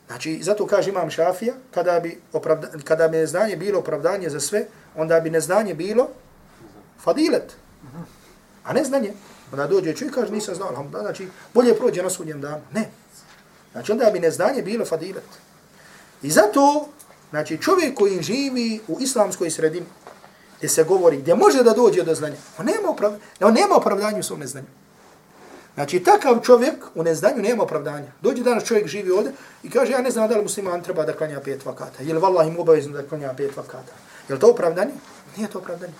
Znači, 0.07 0.43
zato 0.43 0.67
kaže 0.67 0.91
imam 0.91 1.11
šafija, 1.11 1.55
kada 1.75 2.01
bi, 2.01 2.21
opravda, 2.33 2.69
kada 2.85 3.09
bi 3.09 3.17
neznanje 3.17 3.57
bilo 3.57 3.79
opravdanje 3.79 4.31
za 4.31 4.41
sve, 4.41 4.67
onda 4.97 5.21
bi 5.21 5.31
neznanje 5.31 5.75
bilo 5.75 6.09
fadilet. 7.05 7.57
A 8.65 8.73
neznanje. 8.73 9.13
Onda 9.53 9.67
dođe 9.67 9.95
čovjek 9.95 10.15
kaže 10.15 10.33
nisam 10.33 10.55
znao, 10.55 10.69
alhamdulillah, 10.69 11.07
znači 11.07 11.29
bolje 11.55 11.75
prođe 11.75 12.03
na 12.03 12.11
sudnjem 12.11 12.41
danu. 12.41 12.63
Ne. 12.73 12.91
Znači 13.73 13.93
onda 13.93 14.11
bi 14.11 14.21
neznanje 14.21 14.63
bilo 14.63 14.85
fadilet. 14.85 15.25
I 16.23 16.31
zato, 16.31 16.89
znači 17.31 17.59
čovjek 17.63 17.95
koji 17.95 18.23
živi 18.23 18.81
u 18.89 19.01
islamskoj 19.01 19.51
sredini, 19.51 19.87
gdje 20.59 20.69
se 20.69 20.85
govori, 20.85 21.17
gdje 21.17 21.35
može 21.35 21.63
da 21.63 21.73
dođe 21.73 22.03
do 22.03 22.15
znanja, 22.15 22.37
on 22.59 22.67
nema, 22.67 22.91
opravda, 22.91 23.19
on 23.41 23.55
nema 23.55 23.77
opravdanja 23.77 24.19
u 24.19 24.23
svom 24.23 24.41
neznanju. 24.41 24.67
Znači, 25.77 26.01
takav 26.01 26.41
čovjek 26.43 26.85
u 26.95 27.03
neznanju 27.03 27.43
nema 27.43 27.63
opravdanja. 27.63 28.07
Dođe 28.21 28.43
danas 28.43 28.65
čovjek 28.65 28.87
živi 28.87 29.11
ovdje 29.11 29.33
i 29.63 29.71
kaže, 29.71 29.93
ja 29.93 30.01
ne 30.01 30.11
znam 30.11 30.29
da 30.29 30.37
li 30.37 30.43
musliman 30.43 30.83
treba 30.83 31.05
da 31.05 31.13
klanja 31.13 31.41
pet 31.41 31.67
vakata. 31.67 32.03
Je 32.03 32.15
li 32.15 32.21
vallaha 32.21 32.49
im 32.49 32.59
obavezno 32.59 32.93
da 32.93 33.09
klanja 33.09 33.35
pet 33.37 33.57
vakata? 33.57 33.93
Je 34.29 34.35
li 34.35 34.41
to 34.41 34.51
opravdanje? 34.51 34.93
Nije 35.37 35.49
to 35.49 35.59
opravdanje. 35.59 35.93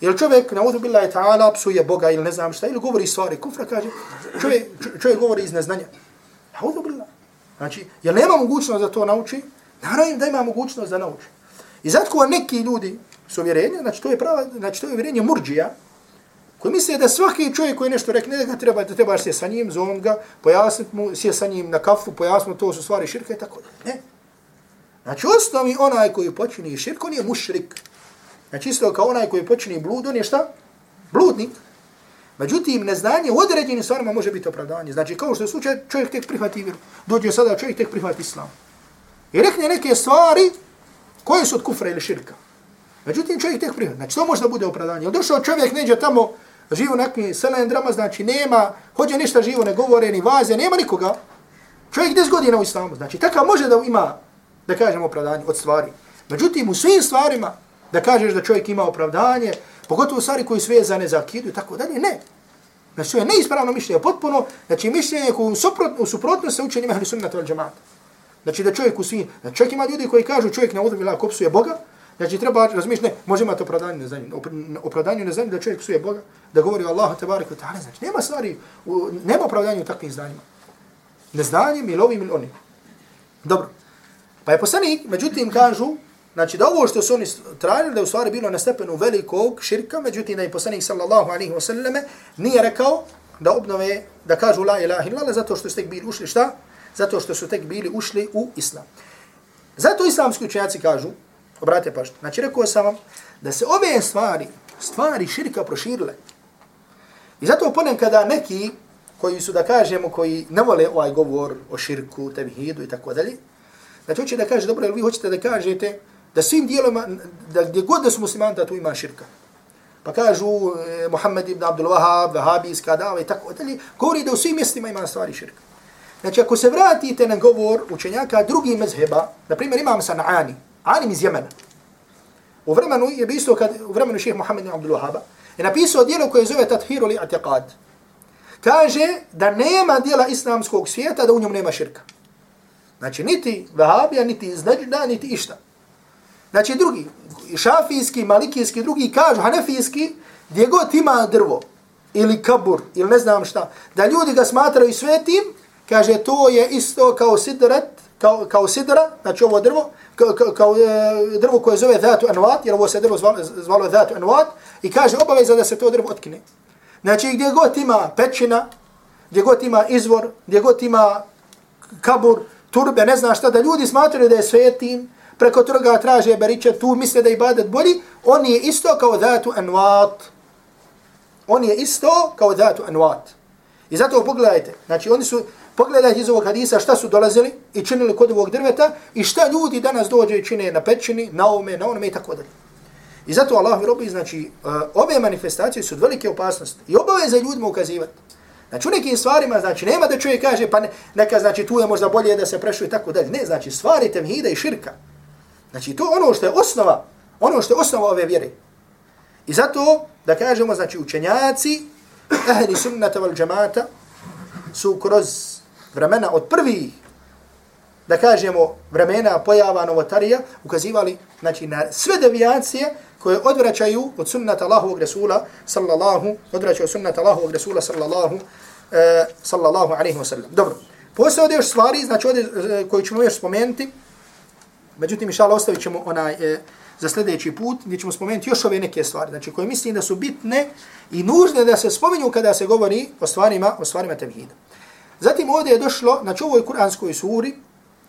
Jel 0.00 0.16
čovjek 0.16 0.52
na 0.52 0.62
uzu 0.62 0.78
billahi 0.78 1.12
ta'ala 1.12 1.52
psuje 1.54 1.84
Boga 1.84 2.10
ili 2.10 2.24
ne 2.24 2.32
znam 2.32 2.52
šta, 2.52 2.66
ili 2.66 2.80
govori 2.80 3.06
stvari 3.06 3.36
kufra, 3.36 3.64
kaže, 3.64 3.88
čovjek, 4.40 4.66
čovjek 5.00 5.20
govori 5.20 5.42
iz 5.42 5.52
neznanja. 5.52 5.84
Na 6.54 6.68
uzu 6.68 6.82
billahi. 6.82 7.10
Znači, 7.58 7.86
jel 8.02 8.14
nema 8.14 8.36
mogućnost 8.36 8.80
da 8.80 8.90
to 8.90 9.04
nauči? 9.04 9.42
Naravno 9.82 10.16
da 10.16 10.26
ima 10.26 10.42
mogućnost 10.42 10.90
da 10.90 10.98
nauči. 10.98 11.26
I 11.82 11.90
zato 11.90 12.26
neki 12.26 12.58
ljudi 12.58 12.98
su 13.28 13.42
vjerenje, 13.42 13.78
znači 13.80 14.02
to 14.02 14.10
je 14.10 14.18
prava, 14.18 14.44
znači 14.58 14.80
to 14.80 14.88
je 14.88 14.96
vjerenje 14.96 15.22
murđija, 15.22 15.70
koji 16.58 16.72
misle 16.72 16.98
da 16.98 17.08
svaki 17.08 17.54
čovjek 17.54 17.78
koji 17.78 17.90
nešto 17.90 18.12
rekne, 18.12 18.36
da 18.36 18.44
ga 18.44 18.58
treba, 18.58 18.84
da 18.84 18.94
trebaš 18.94 19.22
se 19.22 19.32
sa 19.32 19.46
njim, 19.48 19.72
zovem 19.72 20.00
ga, 20.00 20.22
pojasniti 20.42 20.96
mu, 20.96 21.14
sjeti 21.14 21.36
sa 21.36 21.46
njim 21.46 21.70
na 21.70 21.78
kafu, 21.78 22.12
pojasniti 22.12 22.60
to 22.60 22.72
su 22.72 22.82
stvari 22.82 23.06
širka 23.06 23.34
i 23.34 23.38
tako 23.38 23.60
da. 23.60 23.90
Ne. 23.90 24.00
Znači, 25.02 25.26
osnovi 25.26 25.76
onaj 25.78 26.12
koji 26.12 26.30
počini 26.30 26.76
širk, 26.76 27.04
on 27.04 27.14
je 27.14 27.22
mušrik. 27.22 27.74
Znači 28.50 28.68
isto 28.68 28.92
kao 28.92 29.06
onaj 29.06 29.28
koji 29.28 29.46
počini 29.46 29.80
blud, 29.80 30.06
on 30.06 30.16
je 30.16 30.24
šta? 30.24 30.48
Bludnik. 31.12 31.50
Međutim, 32.38 32.84
neznanje 32.84 33.30
u 33.30 33.38
određenim 33.38 33.82
stvarima 33.82 34.12
može 34.12 34.30
biti 34.30 34.48
opravdanje. 34.48 34.92
Znači, 34.92 35.16
kao 35.16 35.34
što 35.34 35.44
je 35.44 35.48
slučaj, 35.48 35.76
čovjek 35.88 36.10
tek 36.10 36.26
prihvati 36.26 36.62
vjeru. 36.62 36.78
Dođe 37.06 37.32
sada, 37.32 37.56
čovjek 37.56 37.76
tek 37.76 37.90
prihvati 37.90 38.22
islam. 38.22 38.50
I 39.32 39.42
rekne 39.42 39.68
neke 39.68 39.94
stvari 39.94 40.50
koje 41.24 41.46
su 41.46 41.56
od 41.56 41.62
kufra 41.62 41.90
ili 41.90 42.00
širka. 42.00 42.34
Međutim, 43.04 43.40
čovjek 43.40 43.60
tek 43.60 43.74
prihvati. 43.74 43.96
Znači, 43.96 44.14
to 44.14 44.26
može 44.26 44.42
da 44.42 44.48
bude 44.48 44.66
opravdanje. 44.66 45.04
Jel 45.04 45.12
došao 45.12 45.40
čovjek, 45.40 45.72
neđe 45.72 45.96
tamo, 45.96 46.32
živu 46.70 46.96
nekim 46.96 47.34
selendrama, 47.34 47.92
znači 47.92 48.24
nema, 48.24 48.70
hođe 48.96 49.18
ništa 49.18 49.42
živo, 49.42 49.64
ne 49.64 49.74
govore, 49.74 50.12
ni 50.12 50.20
vaze, 50.20 50.56
nema 50.56 50.76
nikoga. 50.76 51.14
Čovjek 51.94 52.16
10 52.16 52.30
godina 52.30 52.58
u 52.58 52.62
islamu. 52.62 52.96
Znači, 52.96 53.18
takav 53.18 53.46
može 53.46 53.68
da 53.68 53.82
ima, 53.86 54.16
da 54.66 54.76
kažemo, 54.76 55.06
opravdanje 55.06 55.44
od 55.46 55.56
stvari. 55.56 55.92
Međutim, 56.28 56.68
u 56.68 56.74
svim 56.74 57.02
stvarima, 57.02 57.52
da 57.92 58.02
kažeš 58.02 58.32
da 58.32 58.42
čovjek 58.42 58.68
ima 58.68 58.88
opravdanje, 58.88 59.52
pogotovo 59.88 60.20
stvari 60.20 60.44
koji 60.44 60.60
su 60.60 60.72
vezane 60.72 61.08
za 61.08 61.18
akidu 61.18 61.48
i 61.48 61.52
tako 61.52 61.76
dalje, 61.76 61.98
ne. 61.98 62.20
Znači, 62.94 63.12
to 63.12 63.18
je 63.18 63.24
neispravno 63.24 63.72
mišljenje, 63.72 64.02
potpuno, 64.02 64.46
znači 64.66 64.90
mišljenje 64.90 65.32
koje 65.32 65.46
u, 65.46 65.54
suprot, 65.54 65.92
u 65.98 66.06
suprotno 66.06 66.50
se 66.50 66.62
učenima 66.62 66.92
ahli 66.92 67.06
sunnata 67.06 67.38
al 67.38 67.44
džamata. 67.44 67.76
Znači 68.42 68.64
da 68.64 68.74
čovjek 68.74 68.98
u 68.98 69.04
svim, 69.04 69.28
znači 69.40 69.56
čovjek 69.56 69.72
ima 69.72 69.86
ljudi 69.90 70.08
koji 70.08 70.22
kažu 70.22 70.50
čovjek 70.50 70.72
na 70.72 70.82
udru 70.82 71.18
kopsuje 71.18 71.50
Boga, 71.50 71.78
znači 72.18 72.38
treba 72.38 72.66
razmišljati, 72.66 73.14
ne, 73.14 73.20
može 73.26 73.44
imati 73.44 73.62
opravdanje 73.62 73.98
na 73.98 74.08
zemlji. 74.08 74.32
opravdanje 74.82 75.24
na 75.24 75.32
zemlji 75.32 75.50
da 75.50 75.60
čovjek 75.60 75.82
suje 75.82 75.98
Boga, 75.98 76.20
da 76.52 76.62
govori 76.62 76.84
o 76.84 76.88
Allahu 76.88 77.20
tebareku 77.20 77.54
ta'ala, 77.54 77.82
znači 77.82 78.04
nema 78.04 78.22
stvari, 78.22 78.56
u, 78.86 79.10
nema 79.24 79.44
opravdanja 79.44 79.82
u 79.82 79.84
takvim 79.84 80.12
znanjima. 80.12 80.40
Neznanjem 81.32 81.88
ili 81.88 82.02
ovim 82.02 82.22
ili 82.22 82.30
onim. 82.30 82.50
Dobro. 83.44 83.68
Pa 84.44 84.52
je 84.52 84.58
poslanik, 84.58 85.00
međutim 85.08 85.50
kažu, 85.50 85.96
Znači 86.38 86.58
da 86.58 86.68
ovo 86.68 86.88
što 86.88 87.02
su 87.02 87.14
oni 87.14 87.26
tražili 87.58 87.94
da 87.94 88.00
je 88.00 88.04
u 88.04 88.06
stvari 88.06 88.30
bilo 88.30 88.50
na 88.50 88.58
stepenu 88.58 88.96
velikog 88.96 89.62
širka, 89.62 90.00
međutim 90.00 90.36
da 90.36 90.42
je 90.42 90.50
poslanik 90.50 90.82
sallallahu 90.82 91.30
alaihi 91.30 91.52
wa 91.52 91.60
sallame 91.60 92.02
nije 92.36 92.62
rekao 92.62 93.04
da 93.40 93.52
obnove, 93.52 94.02
da 94.24 94.36
kažu 94.36 94.62
la 94.62 94.78
ilaha 94.80 95.08
illallah 95.08 95.34
zato 95.34 95.56
što 95.56 95.68
su 95.68 95.76
tek 95.76 95.88
bili 95.88 96.06
ušli 96.06 96.26
šta? 96.26 96.56
Zato 96.96 97.20
što 97.20 97.34
su 97.34 97.48
tek 97.48 97.64
bili 97.64 97.90
ušli 97.94 98.28
u 98.32 98.48
islam. 98.56 98.84
Zato 99.76 100.06
islamski 100.06 100.44
učenjaci 100.44 100.78
kažu, 100.78 101.08
Obratite 101.60 101.94
pažnju, 101.94 102.14
znači 102.20 102.40
rekao 102.40 102.66
sam 102.66 102.84
vam 102.84 102.96
da 103.40 103.52
se 103.52 103.64
ove 103.66 104.02
stvari, 104.02 104.46
stvari 104.80 105.26
širka 105.26 105.64
proširile. 105.64 106.14
I 107.40 107.46
zato 107.46 107.72
ponem 107.72 107.96
kada 107.96 108.24
neki 108.24 108.70
koji 109.20 109.40
su 109.40 109.52
da 109.52 109.62
kažemo, 109.62 110.08
koji 110.08 110.46
ne 110.50 110.62
vole 110.62 110.88
ovaj 110.88 111.10
govor 111.10 111.54
o 111.70 111.78
širku, 111.78 112.32
tevhidu 112.32 112.82
i 112.82 112.88
tako 112.88 113.14
dalje, 113.14 113.36
znači 114.04 114.20
hoće 114.20 114.36
da 114.36 114.46
kaže, 114.46 114.66
dobro, 114.66 114.84
jel 114.84 114.94
vi 114.94 115.00
hoćete 115.00 115.28
da 115.28 115.40
kažete, 115.40 115.98
da 116.34 116.42
svim 116.42 116.66
dijelima, 116.66 117.06
da 117.54 117.62
gdje 117.62 117.82
god 117.82 118.02
da 118.04 118.10
su 118.10 118.20
muslimani, 118.20 118.56
da 118.56 118.66
tu 118.66 118.76
ima 118.76 118.94
širka. 118.94 119.24
Pa 120.02 120.12
kažu 120.12 120.46
eh, 120.46 121.08
Muhammed 121.10 121.48
ibn 121.48 121.64
Abdul 121.64 121.86
Wahab, 121.86 122.34
Vahabijska 122.34 122.96
dava 122.96 123.20
i 123.20 123.24
tako 123.24 123.52
dalje, 123.52 123.78
govori 123.98 124.24
da 124.24 124.32
u 124.32 124.36
svim 124.36 124.56
mjestima 124.56 124.88
ima 124.88 125.06
stvari 125.06 125.32
širka. 125.32 125.62
Znači, 126.20 126.40
ako 126.40 126.56
se 126.56 126.70
vratite 126.70 127.26
na 127.26 127.36
govor 127.36 127.80
učenjaka 127.90 128.42
drugih 128.42 128.78
mezheba, 128.78 129.32
na 129.48 129.56
primjer 129.56 129.80
imam 129.80 130.00
San'ani, 130.00 130.54
alim 130.88 131.10
iz 131.10 131.22
Jemena. 131.22 131.48
U 132.66 132.74
vremenu 132.74 133.06
je 133.10 133.26
bi 133.26 133.34
isto 133.34 133.54
kad 133.54 133.70
u 133.88 133.92
vremenu 133.92 134.18
šejh 134.18 134.36
Muhammed 134.36 134.64
ibn 134.64 134.74
Abdul 134.74 134.96
Wahhab 134.96 135.18
je 135.58 135.64
napisao 135.64 136.04
djelo 136.04 136.30
koje 136.30 136.44
zove 136.44 136.68
Tathiru 136.68 137.06
li 137.06 137.18
i'tiqad. 137.18 137.62
Kaže 138.60 139.06
da 139.32 139.50
nema 139.50 140.00
djela 140.00 140.26
islamskog 140.26 140.88
svijeta 140.88 141.26
da 141.26 141.32
u 141.32 141.40
njemu 141.40 141.54
nema 141.54 141.72
širka. 141.72 142.00
Znači 142.98 143.24
niti 143.24 143.68
Vahabija, 143.74 144.24
niti 144.24 144.56
Znađda, 144.56 145.06
niti 145.06 145.26
išta. 145.26 145.56
Znači 146.50 146.74
drugi, 146.74 147.06
šafijski, 147.56 148.24
malikijski, 148.24 148.82
drugi 148.82 149.12
kažu, 149.12 149.40
hanefijski, 149.40 150.14
gdje 150.50 150.66
god 150.66 150.94
ima 150.94 151.26
drvo, 151.32 151.60
ili 152.14 152.42
kabur, 152.42 152.80
ili 152.94 153.10
ne 153.10 153.18
znam 153.18 153.44
šta, 153.44 153.70
da 153.94 154.06
ljudi 154.06 154.32
ga 154.32 154.44
smatraju 154.44 154.92
svetim, 154.92 155.44
kaže 155.88 156.18
to 156.18 156.48
je 156.48 156.68
isto 156.68 157.14
kao 157.14 157.38
sidrat, 157.38 157.88
kao, 158.18 158.46
kao 158.48 158.68
sidra, 158.68 159.10
znači 159.22 159.44
ovo 159.44 159.60
drvo, 159.60 159.90
kao, 160.18 160.34
kao, 160.34 160.52
kao 160.52 160.74
drvo 161.40 161.58
koje 161.58 161.76
zove 161.76 161.98
dhatu 161.98 162.26
anuat, 162.30 162.66
jer 162.66 162.74
ovo 162.74 162.88
se 162.88 163.00
drvo 163.00 163.18
zvalo, 163.18 163.38
zvalo 163.42 163.88
dhatu 163.88 164.14
anuat, 164.14 164.46
i 164.82 164.90
kaže 164.92 165.16
obaveza 165.22 165.54
da 165.54 165.64
se 165.64 165.78
to 165.78 165.90
drvo 165.90 166.10
otkine. 166.10 166.40
Znači 167.02 167.30
gdje 167.34 167.50
god 167.50 167.76
ima 167.76 168.10
pećina, 168.16 168.66
gdje 169.30 169.42
god 169.42 169.62
ima 169.62 169.86
izvor, 169.88 170.28
gdje 170.46 170.60
god 170.60 170.82
ima 170.82 171.22
kabur, 172.00 172.40
turbe, 172.70 173.06
ne 173.06 173.16
znam 173.16 173.34
šta, 173.34 173.50
da 173.50 173.60
ljudi 173.60 173.86
smatraju 173.86 174.28
da 174.28 174.34
je 174.34 174.42
svetim, 174.42 175.10
preko 175.38 175.62
toga 175.62 175.98
traže 175.98 176.36
beriče, 176.36 176.78
tu 176.78 176.94
misle 176.94 177.22
da 177.22 177.28
je 177.28 177.34
ibadet 177.34 177.68
bolji, 177.68 178.02
on 178.24 178.46
je 178.46 178.58
isto 178.58 178.98
kao 179.00 179.16
dhatu 179.16 179.52
anuat. 179.56 180.22
On 181.46 181.64
je 181.64 181.74
isto 181.74 182.32
kao 182.36 182.54
dhatu 182.54 182.82
anuat. 182.88 183.37
I 183.90 183.96
zato 183.96 184.24
pogledajte, 184.24 184.74
znači 184.86 185.10
oni 185.10 185.24
su, 185.24 185.42
pogledajte 185.74 186.20
iz 186.20 186.28
ovog 186.28 186.44
hadisa 186.44 186.78
šta 186.78 186.96
su 186.96 187.08
dolazili 187.08 187.52
i 187.74 187.84
činili 187.84 188.16
kod 188.16 188.30
ovog 188.30 188.50
drveta 188.50 188.90
i 189.14 189.24
šta 189.24 189.48
ljudi 189.52 189.80
danas 189.80 190.08
dođe 190.08 190.38
i 190.38 190.44
čine 190.44 190.72
na 190.72 190.80
pećini, 190.80 191.28
na 191.32 191.46
ovome, 191.46 191.78
na 191.78 191.88
onome 191.88 192.06
i 192.06 192.10
tako 192.10 192.34
dalje. 192.34 192.48
I 193.26 193.32
zato 193.32 193.54
Allah 193.54 193.84
robi, 193.84 194.08
znači, 194.08 194.40
e, 194.40 194.68
ove 194.94 195.20
manifestacije 195.20 195.82
su 195.82 195.96
velike 195.96 196.28
opasnosti 196.28 196.80
i 196.88 196.96
obaveze 196.96 197.40
ljudima 197.40 197.66
ukazivati. 197.66 198.12
Znači 198.68 198.88
u 198.88 198.90
nekim 198.90 199.16
stvarima, 199.16 199.60
znači 199.60 199.86
nema 199.86 200.06
da 200.06 200.18
čovjek 200.18 200.42
kaže 200.42 200.70
pa 200.70 200.80
ne, 200.80 200.90
neka 201.14 201.38
znači 201.40 201.66
tu 201.66 201.80
je 201.80 201.86
možda 201.86 202.08
bolje 202.08 202.36
da 202.36 202.46
se 202.46 202.60
prešu 202.60 202.84
i 202.84 202.88
tako 202.88 203.12
dalje. 203.12 203.28
Ne, 203.28 203.46
znači 203.46 203.70
stvari 203.70 204.12
temhida 204.12 204.48
i 204.48 204.56
širka. 204.56 204.92
Znači 205.70 205.96
to 205.96 206.12
ono 206.16 206.34
što 206.34 206.46
je 206.46 206.52
osnova, 206.52 207.04
ono 207.40 207.62
što 207.62 207.74
je 207.74 207.80
osnova 207.80 208.10
ove 208.10 208.26
vjere. 208.26 208.48
I 209.46 209.52
zato 209.52 210.06
da 210.26 210.34
kažemo, 210.34 210.74
znači 210.74 210.98
učenjaci, 210.98 211.82
ehli 212.30 212.76
sunnata 212.76 213.20
val 213.20 213.32
džamata, 213.34 213.86
su 214.74 214.98
kroz 215.02 215.58
vremena 215.94 216.30
od 216.32 216.44
prvih, 216.48 216.92
da 218.08 218.16
kažemo, 218.16 218.76
vremena 218.90 219.38
pojava 219.38 219.84
novotarija, 219.84 220.40
ukazivali 220.64 221.18
znači, 221.40 221.66
na 221.66 221.82
sve 221.92 222.18
devijacije 222.20 222.94
koje 223.18 223.40
odvraćaju 223.44 224.12
od 224.16 224.28
sunnata 224.28 224.64
Allahovog 224.64 224.98
Rasula, 224.98 225.44
sallallahu, 225.66 226.36
odvraćaju 226.52 226.84
od 226.84 226.90
sunnata 226.90 227.20
Allahovog 227.20 227.52
Rasula, 227.52 227.80
sallallahu, 227.80 228.38
e, 228.92 229.24
sallallahu 229.42 229.92
alaihi 229.92 230.18
wa 230.18 230.24
sallam. 230.24 230.50
Dobro, 230.50 230.76
postoje 231.14 231.42
ovdje 231.42 231.56
još 231.56 231.68
stvari, 231.68 231.98
znači 231.98 232.26
ovdje 232.26 232.42
eh, 232.42 232.80
e, 232.80 232.88
koji 232.88 233.04
ćemo 233.04 233.22
još 233.22 233.36
spomenuti, 233.36 233.90
međutim, 234.98 235.28
inša 235.28 235.44
Allah, 235.44 235.56
ostavit 235.56 235.82
ćemo 235.82 236.02
onaj, 236.04 236.32
e, 236.32 236.60
za 237.00 237.08
sljedeći 237.08 237.54
put, 237.54 237.78
gdje 237.84 237.98
ćemo 237.98 238.12
spomenuti 238.12 238.50
još 238.50 238.64
ove 238.64 238.80
neke 238.80 239.04
stvari, 239.04 239.30
znači 239.30 239.52
koje 239.52 239.66
mislim 239.66 239.94
da 239.94 240.02
su 240.02 240.16
bitne 240.16 240.70
i 241.10 241.22
nužne 241.22 241.64
da 241.64 241.76
se 241.76 241.90
spominju 241.90 242.30
kada 242.30 242.54
se 242.54 242.66
govori 242.66 243.08
o 243.20 243.26
stvarima, 243.26 243.76
o 243.78 243.84
stvarima 243.84 244.14
tevhida. 244.14 244.54
Zatim 245.20 245.50
ovdje 245.50 245.72
je 245.72 245.78
došlo, 245.78 246.20
znači 246.22 246.44
ovoj 246.44 246.64
kuranskoj 246.64 247.14
suri, 247.14 247.54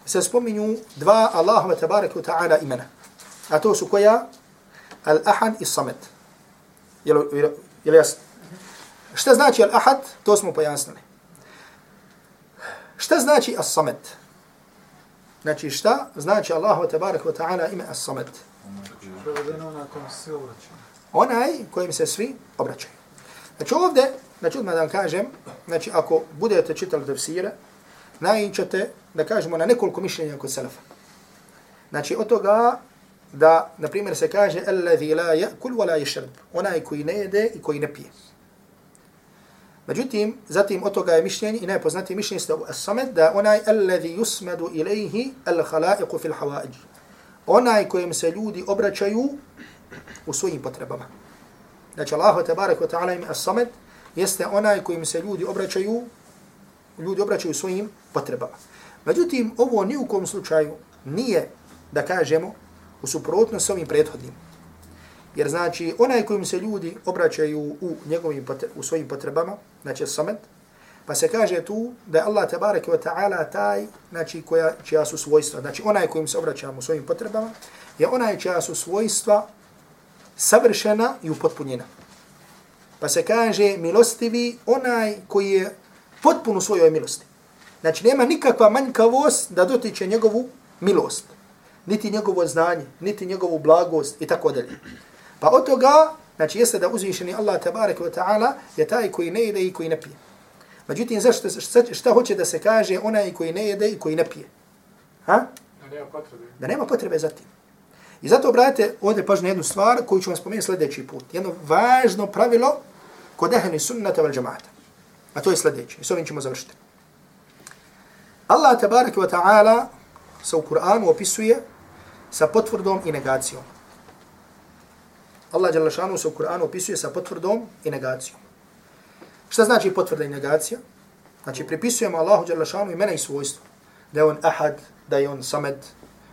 se 0.06 0.22
spominju 0.22 0.78
dva 0.95 1.30
Allahova 1.34 1.76
tabaraka 1.76 2.20
ta'ala 2.20 2.64
imena. 2.64 2.84
A 3.49 3.60
to 3.60 3.76
su 3.76 3.88
koja? 3.88 4.28
Al-Ahad 5.06 5.53
i 5.60 5.66
Samet. 5.66 5.95
Jel, 7.06 7.24
jel 7.84 7.95
jasno? 7.95 8.20
Šta 9.14 9.36
znači 9.36 9.61
Al-Ahad? 9.61 9.98
To 10.24 10.38
smo 10.38 10.53
pojasnili. 10.53 10.99
Šta 12.98 13.20
znači 13.20 13.56
As-Samet? 13.57 14.16
Znači 15.41 15.70
šta? 15.70 16.10
Znači 16.16 16.53
Allahu 16.53 16.88
tabaraka 16.88 17.30
ta'ala 17.30 17.74
ime 17.74 17.84
As-Samet. 17.91 18.28
Onaj 21.13 21.49
kojim 21.71 21.93
se 21.93 22.05
svi 22.05 22.35
obraćaju. 22.57 22.93
Znači 23.57 23.73
ovdje, 23.73 24.11
znači 24.39 24.57
odmah 24.57 24.73
da 24.73 24.81
vam 24.81 24.89
kažem, 24.89 25.25
znači 25.67 25.91
ako 25.93 26.21
budete 26.39 26.73
čitali 26.73 27.05
tefsire, 27.05 27.51
najićete 28.19 28.89
da 29.13 29.25
kažemo 29.25 29.57
na 29.57 29.65
nekoliko 29.65 30.01
mišljenja 30.01 30.37
kod 30.37 30.51
selefa. 30.51 30.81
Znači 31.89 32.15
od 32.15 32.27
toga 32.27 32.79
da, 33.33 33.71
na 33.77 33.87
primjer, 33.87 34.15
se 34.15 34.29
kaže 34.29 34.59
الَّذِي 34.59 35.15
la 35.15 35.33
يَأْكُلْ 35.33 35.73
وَلَا 35.73 35.95
يَشْرَبْ. 36.01 36.27
Onaj 36.53 36.83
koji 36.83 37.03
ne 37.03 37.13
jede 37.13 37.51
i 37.55 37.61
koji 37.61 37.79
ne 37.79 37.93
pije. 37.93 38.09
Međutim, 39.87 40.37
zatim 40.47 40.83
od 40.83 40.93
toga 40.93 41.13
je 41.13 41.23
mišljenje 41.23 41.59
i 41.61 41.67
najpoznatije 41.67 42.17
mišljenje 42.17 42.39
ste 42.39 42.53
as-samed 42.53 43.13
da 43.13 43.31
onaj 43.35 43.59
الَّذِي 43.65 44.17
yusmadu 44.19 44.69
إِلَيْهِ 44.69 45.31
al-khalaiqu 45.45 46.19
fil. 46.19 46.33
Onaj 47.51 47.89
kojem 47.89 48.13
se 48.13 48.31
ljudi 48.31 48.63
obraćaju 48.67 49.30
u 50.26 50.34
svojim 50.34 50.61
potrebama. 50.61 51.05
Znači 51.93 52.13
Allah 52.15 52.45
tabarak 52.45 52.80
wa 52.80 52.88
taala 52.88 53.13
ime 53.13 53.27
as-samed 53.27 53.67
jeste 54.15 54.47
onaj 54.47 54.84
kojim 54.84 55.05
se 55.05 55.21
ljudi 55.21 55.45
obraćaju 55.45 56.03
ljudi 56.99 57.21
obraćaju 57.21 57.53
svojim 57.53 57.89
potrebama. 58.13 58.53
Međutim, 59.05 59.51
ovo 59.57 59.84
ni 59.85 59.97
u 59.97 60.05
kom 60.05 60.27
slučaju 60.27 60.73
nije, 61.05 61.49
da 61.91 62.05
kažemo, 62.05 62.53
u 63.01 63.07
suprotnosti 63.07 63.65
s 63.65 63.69
ovim 63.69 63.88
prethodnim. 63.88 64.34
Jer 65.35 65.49
znači, 65.49 65.95
onaj 65.99 66.26
kojim 66.26 66.45
se 66.45 66.59
ljudi 66.59 66.97
obraćaju 67.05 67.59
u 67.59 67.95
njegovim 68.05 68.45
u 68.76 68.84
svojim 68.84 69.07
potrebama, 69.07 69.57
znači 69.84 70.07
samet, 70.07 70.38
pa 71.10 71.15
se 71.15 71.27
kaže 71.27 71.65
tu 71.65 71.94
da 72.06 72.18
je 72.18 72.23
Allah 72.23 72.45
tabarak 72.49 72.86
wa 72.86 72.98
ta'ala 73.02 73.52
taj, 73.52 73.88
znači 74.11 74.41
koja, 74.41 74.73
čija 74.84 75.06
su 75.06 75.18
svojstva, 75.18 75.61
znači 75.61 75.81
onaj 75.86 76.07
kojim 76.07 76.27
se 76.27 76.38
obraćamo 76.38 76.81
svojim 76.81 77.06
potrebama, 77.06 77.49
je 77.98 78.07
onaj 78.07 78.38
čija 78.38 78.61
su 78.61 78.76
svojstva 78.76 79.48
savršena 80.38 81.15
i 81.23 81.30
upotpunjena. 81.30 81.84
Pa 82.99 83.10
se 83.10 83.23
kaže 83.23 83.77
milostivi 83.77 84.57
onaj 84.65 85.15
koji 85.27 85.52
je 85.52 85.76
potpun 86.23 86.57
u 86.57 86.61
svojoj 86.61 86.91
milosti. 86.91 87.26
Znači 87.81 88.07
nema 88.07 88.26
nikakva 88.26 88.69
manjkavost 88.69 89.52
da 89.52 89.65
dotiče 89.65 90.07
njegovu 90.07 90.49
milost, 90.80 91.26
niti 91.86 92.11
njegovo 92.11 92.48
znanje, 92.48 92.86
niti 92.99 93.26
njegovu 93.26 93.60
blagost 93.60 94.22
i 94.22 94.27
tako 94.27 94.52
dalje. 94.52 94.80
Pa 95.40 95.49
od 95.49 95.65
toga, 95.65 96.14
znači 96.36 96.60
jeste 96.60 96.80
da 96.80 96.90
uzvišeni 96.90 97.34
Allah 97.34 97.61
tabaraka 97.61 98.03
wa 98.03 98.14
ta'ala 98.14 98.52
je 98.77 98.88
taj 98.88 99.11
koji 99.11 99.31
ne 99.31 99.44
ide 99.44 99.61
i 99.61 99.73
koji 99.73 99.90
ne 99.90 100.02
pije. 100.02 100.28
Međutim, 100.90 101.22
zašto, 101.22 101.49
šta, 101.49 101.94
šta 101.94 102.14
hoće 102.14 102.36
da 102.36 102.45
se 102.45 102.60
kaže 102.60 102.99
onaj 103.03 103.34
koji 103.34 103.53
ne 103.53 103.68
jede 103.68 103.90
i 103.90 103.99
koji 103.99 104.16
ne 104.16 104.26
pije? 104.26 104.45
Ha? 105.26 105.45
Da 105.82 105.88
nema 105.95 106.06
potrebe. 106.06 106.45
Da 106.60 106.68
nema 106.68 106.86
potrebe 106.86 107.20
za 107.20 107.30
tim. 107.30 107.45
I 108.22 108.30
zato 108.30 108.49
obratite 108.49 108.95
ovdje 109.02 109.26
pažnju 109.26 109.48
jednu 109.48 109.64
stvar 109.64 110.06
koju 110.06 110.22
ću 110.22 110.30
vam 110.30 110.38
spomenuti 110.38 110.66
sljedeći 110.66 111.07
put. 111.07 111.34
Jedno 111.34 111.53
važno 111.68 112.28
pravilo 112.28 112.78
kod 113.36 113.53
ehli 113.53 113.80
sunnata 113.80 114.22
val 114.22 114.32
džamata. 114.32 114.70
A 115.34 115.41
to 115.41 115.52
je 115.52 115.57
sljedeće. 115.57 115.98
I 116.02 116.03
s 116.03 116.11
ovim 116.11 116.26
ćemo 116.26 116.41
završiti. 116.41 116.74
Allah 118.48 118.80
tabarak 118.82 119.16
wa 119.16 119.30
ta'ala 119.30 119.86
sa 120.44 120.57
u 120.57 120.61
Kur'anu 120.61 121.10
opisuje 121.10 121.61
sa 122.32 122.48
potvrdom 122.48 123.02
i 123.06 123.11
negacijom. 123.11 123.64
Allah 125.52 125.76
jalla 125.76 125.90
šanu 125.90 126.18
se 126.18 126.28
u 126.28 126.32
Kur'anu 126.32 126.64
opisuje 126.64 126.98
sa 126.98 127.10
potvrdom 127.10 127.66
i 127.84 127.91
negacijom. 127.91 128.48
Šta 129.49 129.63
znači 129.63 129.93
potvrda 129.93 130.23
i 130.23 130.30
negacija? 130.30 130.80
Znači 131.43 131.67
pripisujemo 131.67 132.17
Allahu 132.17 132.45
jalla 132.49 132.65
šanu 132.65 132.91
imena 132.91 133.11
i 133.11 133.17
svojstvo. 133.17 133.63
Da 134.11 134.19
je 134.19 134.23
on 134.23 134.38
ahad, 134.41 134.81
da 135.07 135.17
je 135.17 135.30
on 135.30 135.43
samed, 135.43 135.76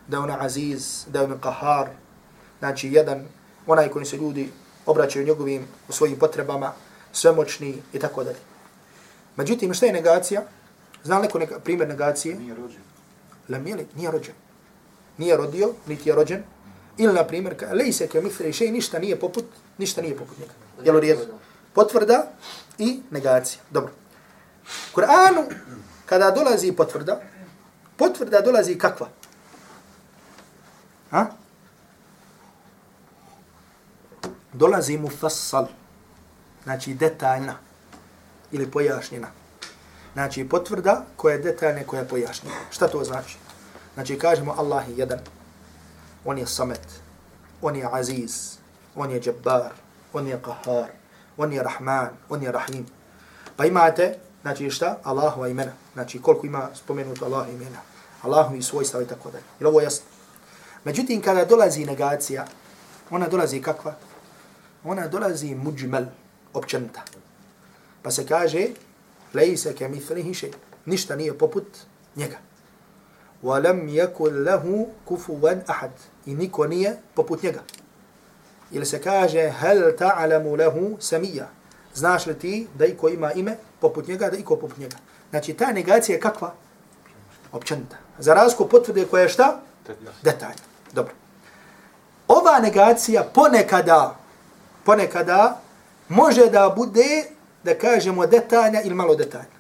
da 0.09 0.17
je 0.17 0.23
on 0.23 0.31
aziz, 0.41 1.05
da 1.09 1.19
je 1.19 1.25
on 1.25 1.39
kahar. 1.41 1.89
Znači 2.59 2.89
jedan, 2.89 3.25
onaj 3.67 3.89
koji 3.89 4.05
se 4.05 4.17
ljudi 4.17 4.51
obraćaju 4.87 5.27
njegovim 5.27 5.67
u 5.89 5.93
svojim 5.93 6.19
potrebama, 6.19 6.73
svemoćni 7.13 7.83
i 7.93 7.99
tako 7.99 8.25
dalje. 8.25 8.39
Međutim, 9.37 9.75
šta 9.75 9.87
je 9.87 9.93
negacija? 9.93 10.43
Zna 11.05 11.19
neko 11.19 11.39
neka, 11.39 11.61
primjer 11.61 11.89
negacije? 11.89 12.35
Nije 12.35 12.55
rođen. 12.55 12.83
Lamijeli, 13.49 13.87
nije 13.95 14.11
rođen. 14.11 14.35
Nije 15.19 15.37
rodio, 15.37 15.73
niti 15.87 16.09
je 16.09 16.15
rođen. 16.15 16.43
Ili, 16.99 17.13
na 17.15 17.25
primjer, 17.25 17.57
ka, 17.57 17.73
lej 17.73 17.93
se 17.93 18.09
ke 18.09 18.21
mifre 18.21 18.53
še, 18.53 18.71
ništa 18.71 18.99
nije 18.99 19.21
poput, 19.21 19.45
ništa 19.79 20.03
nije 20.03 20.17
poput 20.17 20.39
njega. 20.39 20.53
Jel 20.85 20.97
u 20.97 21.01
redu? 21.01 21.27
Potvrda 21.75 22.33
i 22.79 23.01
negacija. 23.11 23.63
Dobro. 23.71 23.93
Kur'anu, 24.95 25.45
kada 26.07 26.31
dolazi 26.31 26.73
potvrda, 26.73 27.21
potvrda 27.97 28.41
dolazi 28.41 28.79
kakva? 28.79 29.09
Ha? 31.11 31.27
Dolazi 34.53 34.99
mu 34.99 35.09
fassal. 35.09 35.67
Znači 36.65 36.95
detaljna 36.95 37.55
ili 38.53 38.71
pojašnjena. 38.71 39.29
Znači 40.13 40.49
potvrda 40.49 41.05
koja 41.17 41.33
je 41.33 41.43
detaljna 41.43 41.85
koja 41.87 42.01
je 42.01 42.09
pojašnjena. 42.09 42.57
Šta 42.71 42.89
to 42.89 43.05
znači? 43.05 43.37
Znači 43.95 44.19
kažemo 44.19 44.55
Allah 44.59 44.89
je 44.89 44.97
jedan. 44.97 45.19
on 46.27 46.39
je 46.39 46.47
samet, 46.47 47.01
on 47.63 47.77
je 47.77 47.89
aziz, 47.93 48.59
on 48.97 49.11
je 49.11 49.21
džabbar, 49.21 49.73
on 50.13 50.27
je 50.27 50.41
qahar, 50.43 50.87
on 51.38 51.54
je 51.54 51.64
rahman, 51.64 52.10
on 52.30 52.44
je 52.44 52.52
rahim. 52.52 52.86
Pa 53.56 53.66
imate, 53.66 54.18
znači 54.42 54.70
šta? 54.70 54.98
Allahova 55.04 55.48
imena. 55.48 55.72
Znači 55.94 56.22
koliko 56.22 56.46
ima 56.46 56.70
spomenuto 56.74 57.26
Allahova 57.26 57.50
imena. 57.50 57.78
Allahovi 58.22 58.62
svojstva 58.62 59.02
i 59.02 59.08
tako 59.08 59.32
dalje. 59.32 59.44
Jer 59.60 59.68
ovo 59.68 59.80
je 59.80 59.84
jasno. 59.84 60.06
Međutim, 60.84 61.22
kada 61.22 61.46
dolazi 61.46 61.86
negacija, 61.86 62.46
ona 63.10 63.28
dolazi 63.28 63.62
kakva? 63.62 63.96
Ona 64.84 65.08
dolazi 65.08 65.56
muđmel, 65.56 66.06
općenita. 66.54 67.02
Pa 68.02 68.12
se 68.12 68.28
kaže, 68.28 68.68
lejse 69.34 69.76
ke 69.76 69.88
mithlihi 69.88 70.34
še, 70.34 70.52
ništa 70.86 71.16
nije 71.16 71.38
poput 71.38 71.68
njega. 72.16 72.38
ولم 73.44 73.90
يكن 73.90 74.44
له 74.44 74.88
كفوا 75.10 75.70
أحد 75.70 75.92
i 76.26 76.36
niko 76.36 76.68
nije 76.68 76.98
poput 77.16 77.44
njega. 77.44 77.60
Ili 78.71 78.87
se 78.87 79.03
kaže, 79.03 79.51
hel 79.61 79.83
ta'alamu 79.99 80.57
lehu 80.59 80.97
samija. 81.01 81.49
Znaš 81.95 82.27
li 82.27 82.39
ti 82.39 82.67
da 82.75 82.87
iko 82.87 83.09
ima 83.09 83.33
ime 83.33 83.57
poput 83.81 84.09
njega, 84.09 84.31
da 84.31 84.37
iko 84.37 84.57
poput 84.57 84.79
njega. 84.79 84.97
Znači, 85.31 85.55
ta 85.55 85.73
negacija 85.73 86.17
je 86.17 86.21
kakva? 86.21 86.53
Općenita. 87.53 87.97
Za 88.19 88.35
razliku 88.35 88.69
potvrde 88.69 89.05
koja 89.05 89.23
je 89.23 89.29
šta? 89.29 89.61
Detaljna. 90.23 90.67
Dobro. 90.93 91.15
Ova 92.29 92.59
negacija 92.61 93.25
ponekada, 93.35 94.17
ponekada 94.85 95.61
može 96.09 96.47
da 96.51 96.73
bude, 96.77 97.25
da 97.65 97.79
kažemo, 97.79 98.27
detaljna 98.27 98.83
ili 98.83 98.95
malo 98.95 99.15
detaljna. 99.15 99.57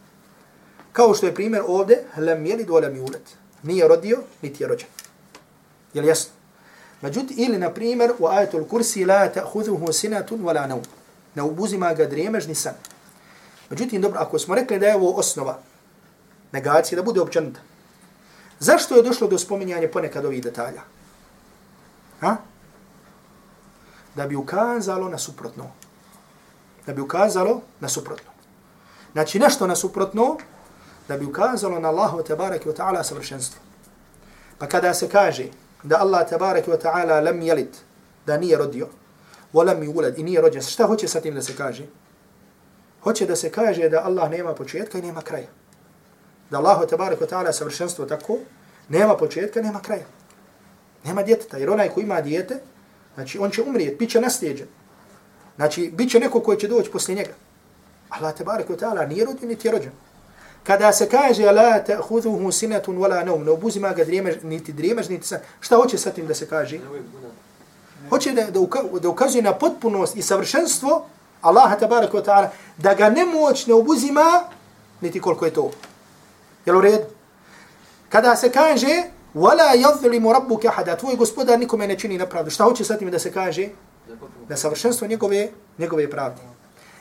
Kao 0.92 1.14
što 1.14 1.26
je 1.26 1.34
primjer 1.34 1.62
ovdje, 1.66 2.04
lem 2.16 2.46
jelid, 2.46 2.70
lem 2.70 2.96
julet 2.96 3.36
nije 3.66 3.88
rodio, 3.88 4.18
niti 4.42 4.62
je 4.62 4.68
rođen. 4.68 4.88
Je 5.94 6.02
li 6.02 6.08
jasno? 6.08 6.32
Međutim, 7.02 7.36
ili, 7.38 7.58
na 7.58 7.70
primjer, 7.70 8.12
u 8.18 8.26
ajetul 8.26 8.64
kursi, 8.64 9.04
la 9.04 9.32
ta'huduhu 9.32 9.92
sinatun 9.92 10.40
wala 10.40 10.66
naum. 10.68 10.82
Ne 11.34 11.42
obuzima 11.42 11.94
ga 11.94 12.06
dremež 12.06 12.46
ni 12.46 12.54
san. 12.54 12.74
Međutim, 13.70 14.02
dobro, 14.02 14.20
ako 14.20 14.38
smo 14.38 14.54
rekli 14.54 14.78
da 14.78 14.86
je 14.86 14.96
ovo 14.96 15.12
osnova 15.12 15.58
negacije, 16.52 16.96
da 16.96 17.02
bude 17.02 17.20
općenita, 17.20 17.60
zašto 18.58 18.96
je 18.96 19.02
došlo 19.02 19.28
do 19.28 19.38
spominjanja 19.38 19.88
ponekad 19.92 20.24
ovih 20.24 20.42
detalja? 20.42 20.80
Ha? 22.20 22.36
Da 24.14 24.26
bi 24.26 24.36
ukazalo 24.36 25.08
na 25.08 25.18
suprotno. 25.18 25.70
Da 26.86 26.92
bi 26.92 27.00
ukazalo 27.00 27.60
na 27.80 27.88
suprotno. 27.88 28.30
Znači, 29.12 29.38
nešto 29.38 29.66
na 29.66 29.76
suprotno, 29.76 30.36
da 31.08 31.16
bi 31.16 31.24
ukazalo 31.24 31.78
na 31.78 31.88
Allahu 31.88 32.22
tebareke 32.22 32.68
wa 32.68 32.76
ta'ala 32.76 33.02
savršenstvo. 33.02 33.60
Pa 34.58 34.66
kada 34.66 34.94
se 34.94 35.08
kaže 35.08 35.48
da 35.86 36.00
Allah 36.00 36.26
tabaraka 36.26 36.70
wa 36.70 36.78
ta'ala 36.78 37.20
lam 37.20 37.40
yalid, 37.40 37.74
da 38.26 38.36
nije 38.36 38.56
rodio, 38.58 38.88
wa 39.52 39.64
lam 39.64 39.80
yulad 39.80 40.18
i 40.18 40.22
nije 40.22 40.40
rođen, 40.40 40.62
šta 40.62 40.86
hoće 40.86 41.08
sa 41.08 41.20
tim 41.20 41.34
da 41.34 41.42
se 41.42 41.56
kaže? 41.56 41.86
Hoće 43.02 43.26
da 43.26 43.36
se 43.36 43.50
kaže 43.50 43.88
da 43.88 44.02
Allah 44.04 44.30
nema 44.30 44.54
početka 44.54 44.98
i 44.98 45.02
nema 45.02 45.22
kraja. 45.22 45.46
Da 46.50 46.58
Allah 46.58 46.88
tabaraka 46.88 47.24
wa 47.24 47.30
ta'ala 47.30 47.52
savršenstvo 47.52 48.06
tako, 48.06 48.38
nema 48.88 49.16
početka, 49.16 49.62
nema 49.62 49.80
kraja. 49.80 50.06
Nema 51.04 51.22
djeteta, 51.22 51.56
jer 51.56 51.70
onaj 51.70 51.88
ko 51.88 52.00
ima 52.00 52.20
djete, 52.20 52.58
znači 53.14 53.38
on 53.38 53.50
će 53.50 53.62
umrijeti, 53.62 53.96
bit 53.96 54.10
će 54.10 54.20
nasljeđen. 54.20 54.66
Znači, 55.56 55.90
bit 55.94 56.10
će 56.10 56.20
neko 56.20 56.40
koji 56.40 56.58
će 56.58 56.68
doći 56.68 56.90
poslije 56.90 57.16
njega. 57.16 57.34
Allah 58.08 58.34
tabaraka 58.34 58.72
wa 58.72 58.78
ta'ala 58.78 59.08
nije 59.08 59.24
rodio, 59.24 59.48
niti 59.48 59.68
je 59.68 59.72
rođen 59.72 59.92
kada 60.66 60.92
se 60.92 61.08
kaže 61.08 61.52
la 61.52 61.84
ta'khudhuhu 61.84 62.52
sinatun 62.52 62.98
wala 62.98 63.24
nawm, 63.24 63.44
ne 63.44 63.50
obuzima 63.50 63.92
ga 63.92 64.04
drijemeš, 64.04 64.34
niti 64.42 64.72
drijemeš, 64.72 65.08
niti 65.08 65.26
san. 65.26 65.38
Šta 65.60 65.76
hoće 65.76 65.98
sa 65.98 66.10
tim 66.10 66.26
da 66.26 66.34
se 66.34 66.48
kaže? 66.48 66.80
Hoće 68.10 68.32
da, 68.32 68.50
da, 68.50 68.60
uka, 68.60 68.82
da 69.02 69.08
ukazuje 69.08 69.42
na 69.42 69.52
potpunost 69.54 70.16
i 70.16 70.22
savršenstvo 70.22 71.06
Allaha 71.40 71.76
tabaraka 71.76 72.18
wa 72.18 72.24
ta'ala, 72.24 72.48
da 72.78 72.94
ga 72.94 73.10
nemoć 73.10 73.66
ne 73.66 73.74
obuzima, 73.74 74.42
niti 75.00 75.20
koliko 75.20 75.44
je 75.44 75.54
to. 75.54 75.70
Jel 76.66 76.76
u 76.76 76.80
red? 76.80 77.00
Kada 78.08 78.36
se 78.36 78.50
kaže, 78.50 79.02
wala 79.34 79.76
yadhlimu 79.76 80.32
rabbuka 80.32 80.68
ahada, 80.68 80.96
tvoj 80.96 81.16
gospodar 81.16 81.58
nikome 81.58 81.86
ne 81.86 81.98
čini 81.98 82.18
nepravdu. 82.18 82.50
Šta 82.50 82.64
hoće 82.64 82.84
sa 82.84 82.98
tim 82.98 83.10
da 83.10 83.18
se 83.18 83.32
kaže? 83.32 83.68
Da 84.48 84.56
savršenstvo 84.56 85.06
njegove, 85.06 85.48
njegove 85.78 86.10
pravde. 86.10 86.55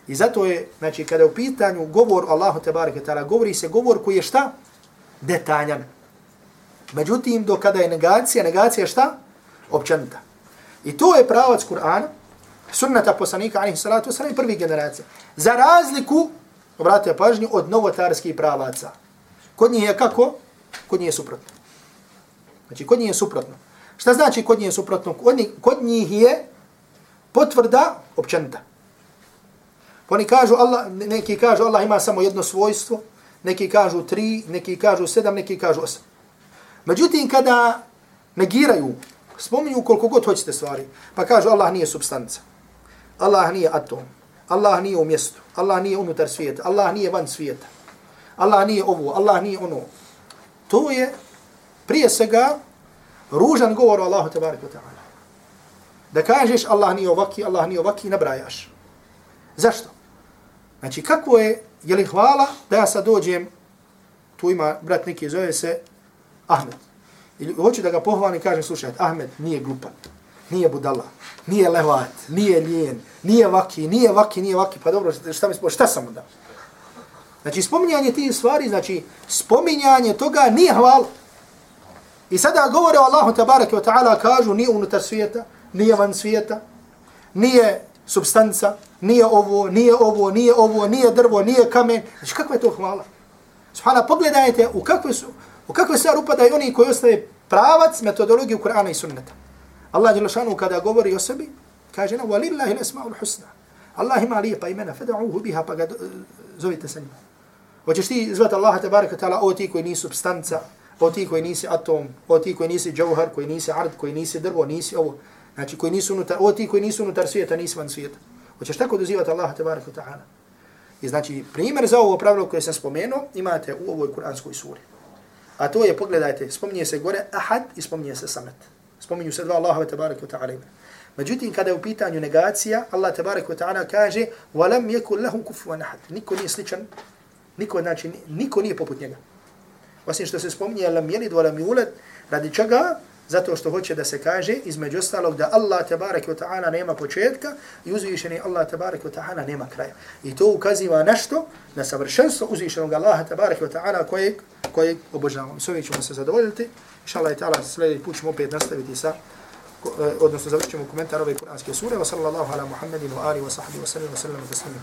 I 0.08 0.16
zato 0.16 0.46
je, 0.46 0.68
znači, 0.80 1.06
kada 1.06 1.24
je 1.24 1.30
u 1.30 1.34
pitanju 1.34 1.86
govor 1.86 2.26
Allahu 2.30 2.60
tebareke 2.60 3.00
ta'ala, 3.00 3.28
govori 3.28 3.54
se 3.54 3.68
govor 3.68 4.04
koji 4.04 4.16
je 4.16 4.22
šta? 4.22 4.52
Detaljan. 5.22 5.84
Međutim, 6.94 7.44
do 7.44 7.58
kada 7.58 7.80
je 7.80 7.90
negacija, 7.90 8.44
negacija 8.44 8.84
je 8.84 8.88
šta? 8.88 9.18
Općanita. 9.72 10.20
I 10.84 10.98
to 10.98 11.16
je 11.16 11.28
pravac 11.28 11.66
Kur'ana, 11.70 12.08
sunnata 12.72 13.14
poslanika, 13.14 13.60
alihi 13.60 13.78
salatu 13.78 14.10
wasalam, 14.10 14.36
prvi 14.36 14.56
generacija. 14.56 15.06
Za 15.36 15.54
razliku, 15.54 16.30
obratite 16.78 17.18
pažnju, 17.18 17.50
od 17.52 17.70
novotarskih 17.70 18.36
pravaca. 18.36 18.92
Kod 19.56 19.72
njih 19.72 19.84
je 19.84 19.98
kako? 19.98 20.36
Kod 20.88 21.00
njih 21.00 21.08
je 21.08 21.12
suprotno. 21.12 21.50
Znači, 22.68 22.86
kod 22.86 23.00
njih 23.00 23.08
je 23.08 23.14
suprotno. 23.14 23.56
Šta 23.98 24.14
znači 24.14 24.44
kod 24.44 24.60
njih 24.60 24.68
je 24.68 24.72
suprotno? 24.72 25.14
Kod 25.14 25.38
njih, 25.38 25.48
kod 25.62 25.84
njih 25.84 26.12
je 26.12 26.46
potvrda 27.32 28.04
općanita. 28.16 28.62
Pa 30.10 30.16
oni 30.16 30.26
kažu 30.26 30.56
Allah, 30.56 30.92
neki 30.92 31.38
kažu 31.38 31.64
Allah 31.64 31.84
ima 31.84 32.00
samo 32.00 32.22
jedno 32.22 32.44
svojstvo, 32.44 33.02
neki 33.44 33.70
kažu 33.70 34.02
tri, 34.02 34.44
neki 34.48 34.76
kažu 34.80 35.08
sedam, 35.08 35.36
neki 35.36 35.58
kažu 35.60 35.82
osam. 35.82 36.02
Međutim, 36.86 37.30
kada 37.30 37.84
negiraju, 38.36 38.96
spominju 39.38 39.82
koliko 39.82 40.08
god 40.08 40.26
hoćete 40.26 40.54
stvari, 40.54 40.88
pa 41.16 41.26
kažu 41.26 41.50
Allah 41.50 41.74
nije 41.74 41.88
substanca, 41.88 42.42
Allah 43.20 43.52
nije 43.54 43.70
atom, 43.74 44.04
Allah 44.48 44.82
nije 44.82 44.98
u 44.98 45.06
mjestu, 45.06 45.42
Allah 45.56 45.82
nije 45.84 45.98
unutar 45.98 46.30
svijeta, 46.30 46.62
Allah 46.66 46.94
nije 46.94 47.10
van 47.10 47.28
svijeta, 47.28 47.66
Allah 48.38 48.68
nije 48.68 48.84
ovo, 48.84 49.12
Allah 49.12 49.44
nije 49.44 49.58
ono. 49.58 49.82
To 50.68 50.92
je 50.92 51.14
prije 51.86 52.10
svega 52.10 52.60
ružan 53.32 53.76
govor 53.76 54.00
o 54.00 54.04
Allahu 54.04 54.30
tabarika 54.30 54.68
ta'ala. 54.68 55.02
Da 56.12 56.24
kažeš 56.24 56.66
Allah 56.66 56.96
nije 56.96 57.10
ovaki, 57.10 57.44
Allah 57.44 57.68
nije 57.68 57.80
ovaki, 57.80 58.10
nabrajaš. 58.10 58.72
Zašto? 59.58 59.95
Znači, 60.86 61.02
kako 61.02 61.38
je, 61.38 61.64
je 61.84 61.96
li 61.96 62.06
hvala 62.06 62.48
da 62.70 62.78
ja 62.78 62.88
sad 62.88 63.06
dođem, 63.06 63.48
tu 64.38 64.50
ima 64.50 64.76
brat 64.82 65.06
neki, 65.06 65.30
zove 65.30 65.54
se 65.54 65.80
Ahmed. 66.48 66.76
Ili 67.40 67.54
hoću 67.54 67.82
da 67.82 67.90
ga 67.90 68.02
pohvalim 68.02 68.40
i 68.40 68.44
kažem, 68.44 68.64
slušaj, 68.64 68.92
Ahmed 68.98 69.30
nije 69.38 69.60
glupan, 69.60 69.92
nije 70.50 70.70
budala, 70.70 71.04
nije 71.48 71.70
levat, 71.70 72.12
nije 72.28 72.60
lijen, 72.60 73.02
nije 73.24 73.48
vaki, 73.48 73.88
nije 73.88 74.12
vaki, 74.12 74.42
nije 74.42 74.56
vaki, 74.56 74.80
pa 74.84 74.92
dobro, 74.92 75.14
šta 75.34 75.48
mi 75.48 75.54
spo, 75.54 75.70
šta 75.70 75.88
sam 75.88 76.08
onda? 76.08 76.24
Znači, 77.42 77.62
spominjanje 77.62 78.12
tih 78.12 78.36
stvari, 78.36 78.70
znači, 78.70 79.04
spominjanje 79.28 80.14
toga 80.14 80.42
nije 80.52 80.74
hvala. 80.74 81.08
I 82.30 82.38
sada 82.38 82.70
govore 82.74 83.00
o 83.00 83.02
Allahu 83.02 83.34
tabaraka 83.34 83.76
wa 83.76 83.84
ta'ala, 83.84 84.22
kažu, 84.22 84.54
nije 84.54 84.70
unutar 84.70 85.02
svijeta, 85.02 85.46
nije 85.74 85.96
van 85.96 86.14
svijeta, 86.14 86.62
nije 87.34 87.82
substanca, 88.06 88.78
nije 89.06 89.26
ovo, 89.26 89.70
nije 89.70 89.96
ovo, 89.96 90.32
nije 90.32 90.54
ovo, 90.54 90.88
nije 90.88 91.12
drvo, 91.12 91.42
nije 91.42 91.70
kamen. 91.70 92.02
Znači, 92.20 92.36
kakva 92.36 92.56
je 92.56 92.62
to 92.62 92.70
hvala? 92.70 93.04
Subhana, 93.74 94.06
pogledajte 94.06 94.68
u 94.74 94.84
kakve 94.84 95.14
su, 95.14 95.26
u 95.68 95.74
kakve 95.74 95.98
stvari 95.98 96.20
upadaju 96.20 96.56
oni 96.56 96.74
koji 96.74 96.90
ostaje 96.90 97.28
pravac 97.50 98.02
metodologiju 98.02 98.60
Kur'ana 98.64 98.90
i 98.90 98.94
sunneta. 98.94 99.34
Allah 99.92 100.14
Đelešanu 100.14 100.56
kada 100.56 100.80
govori 100.80 101.16
o 101.16 101.20
sebi, 101.20 101.50
kaže 101.96 102.18
na, 102.18 102.24
walillahi 102.24 102.78
l'esma'ul 102.80 103.14
husna. 103.20 103.46
Allah 103.96 104.24
ima 104.24 104.40
lijepa 104.40 104.68
imena, 104.68 104.94
fada'uhu 104.94 105.42
biha, 105.42 105.64
pa 105.64 105.76
ga 105.76 105.84
eh, 105.84 105.90
zovite 106.58 106.88
sa 106.88 107.00
njima. 107.00 107.14
Hoćeš 107.86 108.08
ti 108.08 108.36
zvati 108.36 108.56
Allaha 108.56 108.80
tabaraka 108.80 109.18
ta'ala 109.18 109.40
o 109.42 109.54
ti 109.54 109.72
koji 109.72 109.84
nisi 109.84 110.02
substanca, 110.02 110.60
o 111.00 111.12
ti 111.12 111.28
koji 111.28 111.42
nisi 111.42 111.68
atom, 111.70 112.08
o 112.28 112.40
ti 112.40 112.56
koji 112.56 112.70
nisi 112.70 112.92
džauhar, 112.92 113.30
koji 113.36 113.48
nisi 113.48 113.72
ard, 113.72 113.92
koji 113.98 114.14
nisi 114.14 114.40
drvo, 114.40 114.66
nisi 114.66 114.96
ovo. 114.96 115.18
Znači 115.56 115.78
koji 115.78 115.92
nisu 115.92 116.14
unutar, 116.14 116.38
o 116.40 116.52
ti 116.52 116.68
koji 116.68 116.82
nisu 116.82 117.04
unutar 117.04 117.28
svijeta, 117.28 117.56
nisi 117.56 117.78
van 117.78 117.90
svijeta. 117.90 118.18
Hoćeš 118.59 118.77
tako 118.77 118.99
dozivati 118.99 119.31
Allaha 119.31 119.55
tebareka 119.55 119.91
ta'ala. 119.91 120.25
I 121.03 121.09
znači, 121.09 121.45
primjer 121.53 121.87
za 121.87 121.99
ovo 121.99 122.19
pravilo 122.19 122.47
koje 122.47 122.63
sam 122.63 122.75
spomenuo, 122.75 123.25
imate 123.35 123.75
u 123.75 123.91
ovoj 123.93 124.13
kuranskoj 124.15 124.55
suri. 124.55 124.81
A 125.59 125.69
to 125.69 125.85
je, 125.85 125.97
pogledajte, 125.97 126.51
spominje 126.51 126.85
se 126.85 126.99
gore 126.99 127.25
ahad 127.33 127.63
i 127.77 127.83
spominje 127.83 128.15
se 128.17 128.29
samet. 128.29 128.55
Spominju 129.01 129.33
se 129.33 129.45
dva 129.45 129.57
Allaha 129.57 129.85
tebareka 129.85 130.27
ta'ala. 130.27 130.59
Međutim, 131.17 131.53
kada 131.53 131.71
je 131.71 131.75
u 131.75 131.83
pitanju 131.83 132.21
negacija, 132.21 132.85
Allah 132.91 133.15
tebareka 133.17 133.55
ta'ala 133.55 133.87
kaže 133.91 134.27
وَلَمْ 134.55 134.91
يَكُلْ 134.91 135.21
لَهُمْ 135.27 135.43
كُفُوًا 135.45 135.77
أَحَدٍ 135.77 135.99
Niko 136.09 136.35
nije 136.35 136.49
sličan, 136.49 136.87
niko, 137.57 137.81
znači, 137.81 138.11
niko 138.29 138.63
nije 138.63 138.77
poput 138.77 139.01
njega. 139.01 139.17
Osim 140.07 140.27
što 140.27 140.39
se 140.39 140.51
spominje 140.51 140.89
lam 140.89 141.11
jelid, 141.11 141.33
lam 141.33 141.57
yulad, 141.57 141.87
radi 142.31 142.51
čega? 142.51 143.01
Zato 143.30 143.56
što 143.56 143.72
hoće 143.72 143.96
da 143.96 144.06
se 144.06 144.22
kaže 144.22 144.54
između 144.54 145.00
ostalog 145.00 145.38
da 145.38 145.50
Allah 145.52 145.88
tabarak 145.90 146.28
wa 146.28 146.36
ta'ala 146.36 146.72
nema 146.72 146.96
početka 146.96 147.54
i 147.86 147.94
uzvišeni 147.94 148.40
Allah 148.44 148.70
tabarak 148.70 149.04
wa 149.04 149.12
ta'ala 149.12 149.48
nema 149.48 149.68
kraja. 149.76 149.94
I 150.24 150.36
to 150.36 150.48
ukaziva 150.48 151.04
nešto 151.04 151.48
na 151.76 151.84
savršenstvo 151.84 152.48
uzvišenog 152.52 152.94
Allaha 152.94 153.24
tabarak 153.24 153.62
wa 153.62 153.72
ta'ala 153.72 154.06
kojeg, 154.06 154.42
kojeg 154.72 154.98
obožavamo. 155.14 155.60
S 155.60 155.70
ovim 155.70 155.84
ćemo 155.84 156.02
se 156.02 156.14
zadovoljiti. 156.14 156.70
Inša 157.04 157.20
Allah 157.20 157.38
ta'ala 157.38 157.64
sljedeći 157.64 158.04
put 158.04 158.18
ćemo 158.18 158.30
opet 158.30 158.52
nastaviti 158.52 158.96
sa 158.96 159.10
eh, 159.10 159.18
odnosno 160.20 160.50
završit 160.50 160.72
ćemo 160.72 160.86
komentar 160.92 161.22
ove 161.22 161.36
kuranske 161.36 161.74
sure, 161.74 161.96
wa 161.96 162.06
sallallahu 162.06 162.54
ala 162.54 162.66
Muhammedin 162.66 163.12
wa 163.12 163.22
ali 163.22 163.42
wa 163.42 163.50
sahbihi 163.50 163.84
wa 163.84 163.88
sallam 163.88 164.10
wa 164.14 164.18
sallam 164.18 164.42
wa 164.52 164.56
sallam 164.56 164.82